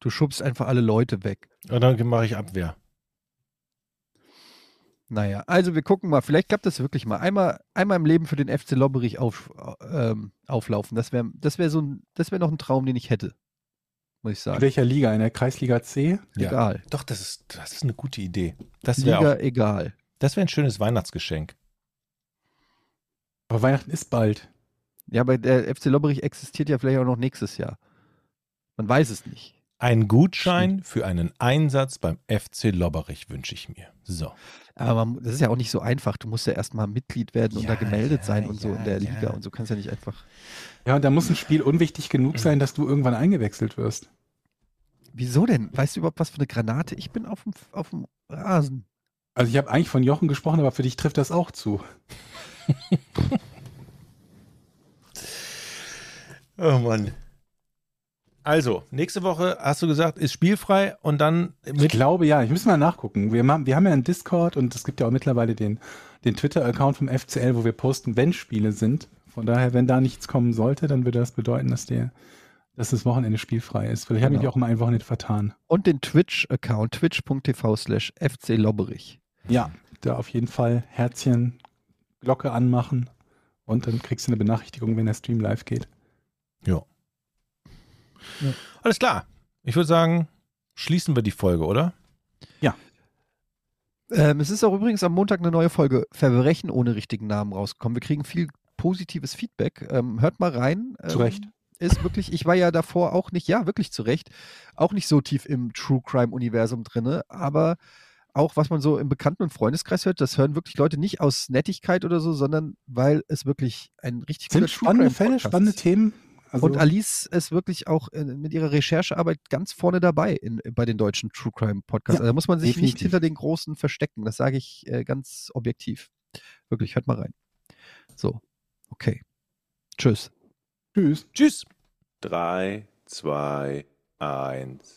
Du 0.00 0.10
schubst 0.10 0.42
einfach 0.42 0.66
alle 0.66 0.80
Leute 0.82 1.24
weg. 1.24 1.48
Und 1.70 1.80
dann 1.80 2.06
mache 2.06 2.26
ich 2.26 2.36
Abwehr. 2.36 2.76
Naja, 5.08 5.44
also 5.46 5.74
wir 5.74 5.82
gucken 5.82 6.10
mal. 6.10 6.22
Vielleicht 6.22 6.48
klappt 6.48 6.66
das 6.66 6.80
wirklich 6.80 7.06
mal. 7.06 7.18
Einmal, 7.18 7.60
einmal 7.74 7.96
im 7.96 8.06
Leben 8.06 8.26
für 8.26 8.36
den 8.36 8.48
FC 8.48 8.72
Lobberich 8.72 9.18
auf, 9.18 9.50
ähm, 9.90 10.32
auflaufen. 10.46 10.96
Das 10.96 11.12
wäre 11.12 11.30
das 11.34 11.58
wär 11.58 11.70
so 11.70 11.80
ein, 11.82 12.02
das 12.14 12.30
wäre 12.32 12.40
noch 12.40 12.50
ein 12.50 12.58
Traum, 12.58 12.86
den 12.86 12.96
ich 12.96 13.10
hätte. 13.10 13.34
Muss 14.22 14.32
ich 14.32 14.38
In 14.38 14.42
sagen. 14.52 14.62
welcher 14.62 14.84
Liga? 14.84 15.12
In 15.12 15.20
der 15.20 15.30
Kreisliga 15.30 15.82
C? 15.82 16.18
Ja. 16.36 16.48
Egal. 16.48 16.82
Doch, 16.90 17.02
das 17.02 17.20
ist, 17.20 17.44
das 17.56 17.72
ist 17.72 17.82
eine 17.82 17.92
gute 17.94 18.22
Idee. 18.22 18.56
Das 18.82 18.96
Liga 18.98 19.34
auch, 19.34 19.38
egal. 19.38 19.94
das 20.18 20.36
wäre 20.36 20.46
ein 20.46 20.48
schönes 20.48 20.80
Weihnachtsgeschenk. 20.80 21.54
Aber 23.54 23.62
Weihnachten 23.62 23.92
ist 23.92 24.10
bald. 24.10 24.48
Ja, 25.06 25.20
aber 25.20 25.38
der 25.38 25.72
FC 25.72 25.84
Lobberich 25.84 26.24
existiert 26.24 26.68
ja 26.68 26.76
vielleicht 26.76 26.98
auch 26.98 27.04
noch 27.04 27.14
nächstes 27.14 27.56
Jahr. 27.56 27.78
Man 28.76 28.88
weiß 28.88 29.10
es 29.10 29.26
nicht. 29.26 29.54
Ein 29.78 30.08
Gutschein 30.08 30.82
für 30.82 31.06
einen 31.06 31.30
Einsatz 31.38 32.00
beim 32.00 32.18
FC 32.26 32.74
Lobberich 32.74 33.30
wünsche 33.30 33.54
ich 33.54 33.68
mir. 33.68 33.86
So. 34.02 34.32
Aber 34.74 35.04
man, 35.04 35.22
das 35.22 35.34
ist 35.34 35.40
ja 35.40 35.50
auch 35.50 35.56
nicht 35.56 35.70
so 35.70 35.78
einfach. 35.78 36.16
Du 36.16 36.26
musst 36.26 36.48
ja 36.48 36.54
erstmal 36.54 36.88
Mitglied 36.88 37.32
werden 37.36 37.56
und 37.56 37.62
Ja, 37.62 37.68
da 37.68 37.74
gemeldet 37.76 38.22
ja, 38.22 38.26
sein 38.26 38.48
und 38.48 38.60
so 38.60 38.70
ja, 38.70 38.74
in 38.74 38.84
der 38.86 39.00
ja. 39.00 39.10
Liga 39.14 39.30
und 39.30 39.44
so 39.44 39.52
kannst 39.52 39.70
ja 39.70 39.76
nicht 39.76 39.90
einfach. 39.90 40.24
Ja, 40.84 40.96
und 40.96 41.04
da 41.04 41.10
muss 41.10 41.30
ein 41.30 41.36
Spiel 41.36 41.62
unwichtig 41.62 42.08
genug 42.08 42.40
sein, 42.40 42.58
dass 42.58 42.74
du 42.74 42.88
irgendwann 42.88 43.14
eingewechselt 43.14 43.76
wirst. 43.76 44.10
Wieso 45.12 45.46
denn? 45.46 45.70
Weißt 45.72 45.94
du 45.94 46.00
überhaupt, 46.00 46.18
was 46.18 46.30
für 46.30 46.38
eine 46.38 46.48
Granate 46.48 46.96
ich 46.96 47.12
bin 47.12 47.24
auf 47.24 47.44
dem, 47.44 47.52
auf 47.70 47.90
dem 47.90 48.08
Rasen? 48.28 48.84
Also 49.34 49.48
ich 49.48 49.56
habe 49.58 49.70
eigentlich 49.70 49.90
von 49.90 50.02
Jochen 50.02 50.26
gesprochen, 50.26 50.58
aber 50.58 50.72
für 50.72 50.82
dich 50.82 50.96
trifft 50.96 51.18
das 51.18 51.30
auch 51.30 51.52
zu. 51.52 51.80
Oh 56.58 56.78
Mann. 56.78 57.10
Also, 58.44 58.84
nächste 58.90 59.22
Woche 59.22 59.56
hast 59.60 59.82
du 59.82 59.86
gesagt, 59.86 60.18
ist 60.18 60.32
spielfrei 60.32 60.96
und 61.00 61.18
dann 61.20 61.54
Ich 61.64 61.88
glaube 61.88 62.26
ja, 62.26 62.42
ich 62.42 62.50
muss 62.50 62.66
mal 62.66 62.76
nachgucken. 62.76 63.32
Wir, 63.32 63.42
ma- 63.42 63.60
wir 63.64 63.74
haben 63.74 63.86
ja 63.86 63.92
einen 63.92 64.04
Discord 64.04 64.56
und 64.56 64.74
es 64.74 64.84
gibt 64.84 65.00
ja 65.00 65.06
auch 65.06 65.10
mittlerweile 65.10 65.54
den, 65.54 65.80
den 66.24 66.36
Twitter-Account 66.36 66.98
vom 66.98 67.08
FCL, 67.08 67.56
wo 67.56 67.64
wir 67.64 67.72
posten, 67.72 68.16
wenn 68.16 68.32
Spiele 68.34 68.72
sind. 68.72 69.08
Von 69.28 69.46
daher, 69.46 69.72
wenn 69.72 69.86
da 69.86 70.00
nichts 70.00 70.28
kommen 70.28 70.52
sollte, 70.52 70.86
dann 70.86 71.04
würde 71.06 71.18
das 71.20 71.32
bedeuten, 71.32 71.68
dass 71.70 71.86
der, 71.86 72.12
dass 72.76 72.90
das 72.90 73.04
Wochenende 73.06 73.38
spielfrei 73.38 73.88
ist. 73.88 74.04
Vielleicht 74.04 74.24
habe 74.24 74.34
ich 74.34 74.38
mich 74.40 74.42
Genau. 74.42 74.52
auch 74.52 74.56
mal 74.56 74.70
ein 74.70 74.78
Wochenende 74.78 75.04
vertan. 75.04 75.54
Und 75.66 75.86
den 75.86 76.00
Twitch-Account, 76.02 76.92
twitch.tv 76.92 77.76
slash 77.76 78.12
FC 78.20 78.50
Lobberich. 78.50 79.20
Ja, 79.48 79.70
da 80.02 80.16
auf 80.16 80.28
jeden 80.28 80.46
Fall 80.48 80.84
Herzchen, 80.90 81.58
Glocke 82.24 82.52
anmachen 82.52 83.10
und 83.64 83.86
dann 83.86 84.00
kriegst 84.00 84.26
du 84.26 84.30
eine 84.30 84.36
Benachrichtigung, 84.36 84.96
wenn 84.96 85.06
der 85.06 85.14
Stream 85.14 85.40
live 85.40 85.64
geht. 85.64 85.88
Ja. 86.66 86.82
Ja. 88.40 88.52
Alles 88.82 88.98
klar. 88.98 89.26
Ich 89.62 89.76
würde 89.76 89.86
sagen, 89.86 90.28
schließen 90.74 91.14
wir 91.14 91.22
die 91.22 91.30
Folge, 91.30 91.64
oder? 91.64 91.92
Ähm, 94.10 94.40
es 94.40 94.50
ist 94.50 94.64
auch 94.64 94.74
übrigens 94.74 95.02
am 95.02 95.12
Montag 95.12 95.40
eine 95.40 95.50
neue 95.50 95.70
Folge 95.70 96.06
Verbrechen 96.12 96.70
ohne 96.70 96.94
richtigen 96.94 97.26
Namen 97.26 97.52
rausgekommen. 97.52 97.96
Wir 97.96 98.00
kriegen 98.00 98.24
viel 98.24 98.48
positives 98.76 99.34
Feedback. 99.34 99.86
Ähm, 99.90 100.20
hört 100.20 100.40
mal 100.40 100.50
rein. 100.50 100.94
Ähm, 101.02 101.10
Zu 101.10 101.18
Recht. 101.18 101.44
Ist 101.78 102.04
wirklich, 102.04 102.32
ich 102.32 102.44
war 102.44 102.54
ja 102.54 102.70
davor 102.70 103.12
auch 103.12 103.32
nicht, 103.32 103.48
ja, 103.48 103.66
wirklich 103.66 103.90
zu 103.90 104.02
Recht, 104.02 104.30
auch 104.76 104.92
nicht 104.92 105.08
so 105.08 105.20
tief 105.20 105.44
im 105.44 105.72
True 105.72 106.00
Crime-Universum 106.04 106.84
drinne, 106.84 107.22
aber 107.28 107.76
auch 108.34 108.56
was 108.56 108.68
man 108.68 108.80
so 108.80 108.98
im 108.98 109.08
Bekannten- 109.08 109.44
und 109.44 109.52
Freundeskreis 109.52 110.04
hört, 110.04 110.20
das 110.20 110.36
hören 110.36 110.54
wirklich 110.54 110.76
Leute 110.76 110.98
nicht 110.98 111.20
aus 111.20 111.48
Nettigkeit 111.48 112.04
oder 112.04 112.20
so, 112.20 112.32
sondern 112.32 112.76
weil 112.86 113.22
es 113.28 113.46
wirklich 113.46 113.90
ein 114.02 114.22
richtig 114.28 114.50
Sind 114.50 114.62
guter 114.62 114.68
spannende 114.72 115.10
Fälle, 115.10 115.38
spannende 115.38 115.70
ist. 115.70 115.78
Themen. 115.78 116.12
Also, 116.50 116.66
Und 116.66 116.76
Alice 116.76 117.26
ist 117.32 117.50
wirklich 117.50 117.88
auch 117.88 118.08
äh, 118.12 118.24
mit 118.24 118.52
ihrer 118.52 118.70
Recherchearbeit 118.70 119.38
ganz 119.50 119.72
vorne 119.72 119.98
dabei 120.00 120.34
in, 120.34 120.60
bei 120.72 120.84
den 120.84 120.98
deutschen 120.98 121.30
True 121.30 121.52
Crime 121.54 121.80
Podcasts. 121.86 122.18
Ja, 122.18 122.22
also 122.22 122.28
da 122.28 122.32
muss 122.32 122.46
man 122.46 122.60
sich 122.60 122.68
nicht 122.68 122.76
definitiv. 122.76 123.02
hinter 123.02 123.20
den 123.20 123.34
Großen 123.34 123.76
verstecken. 123.76 124.24
Das 124.24 124.36
sage 124.36 124.56
ich 124.56 124.84
äh, 124.86 125.04
ganz 125.04 125.50
objektiv. 125.54 126.10
Wirklich, 126.68 126.94
hört 126.94 127.06
mal 127.06 127.16
rein. 127.16 127.34
So, 128.14 128.40
okay. 128.88 129.22
Tschüss. 129.96 130.30
tschüss. 130.94 131.26
Tschüss. 131.32 131.64
3, 132.20 132.86
2, 133.06 133.84
1. 134.18 134.96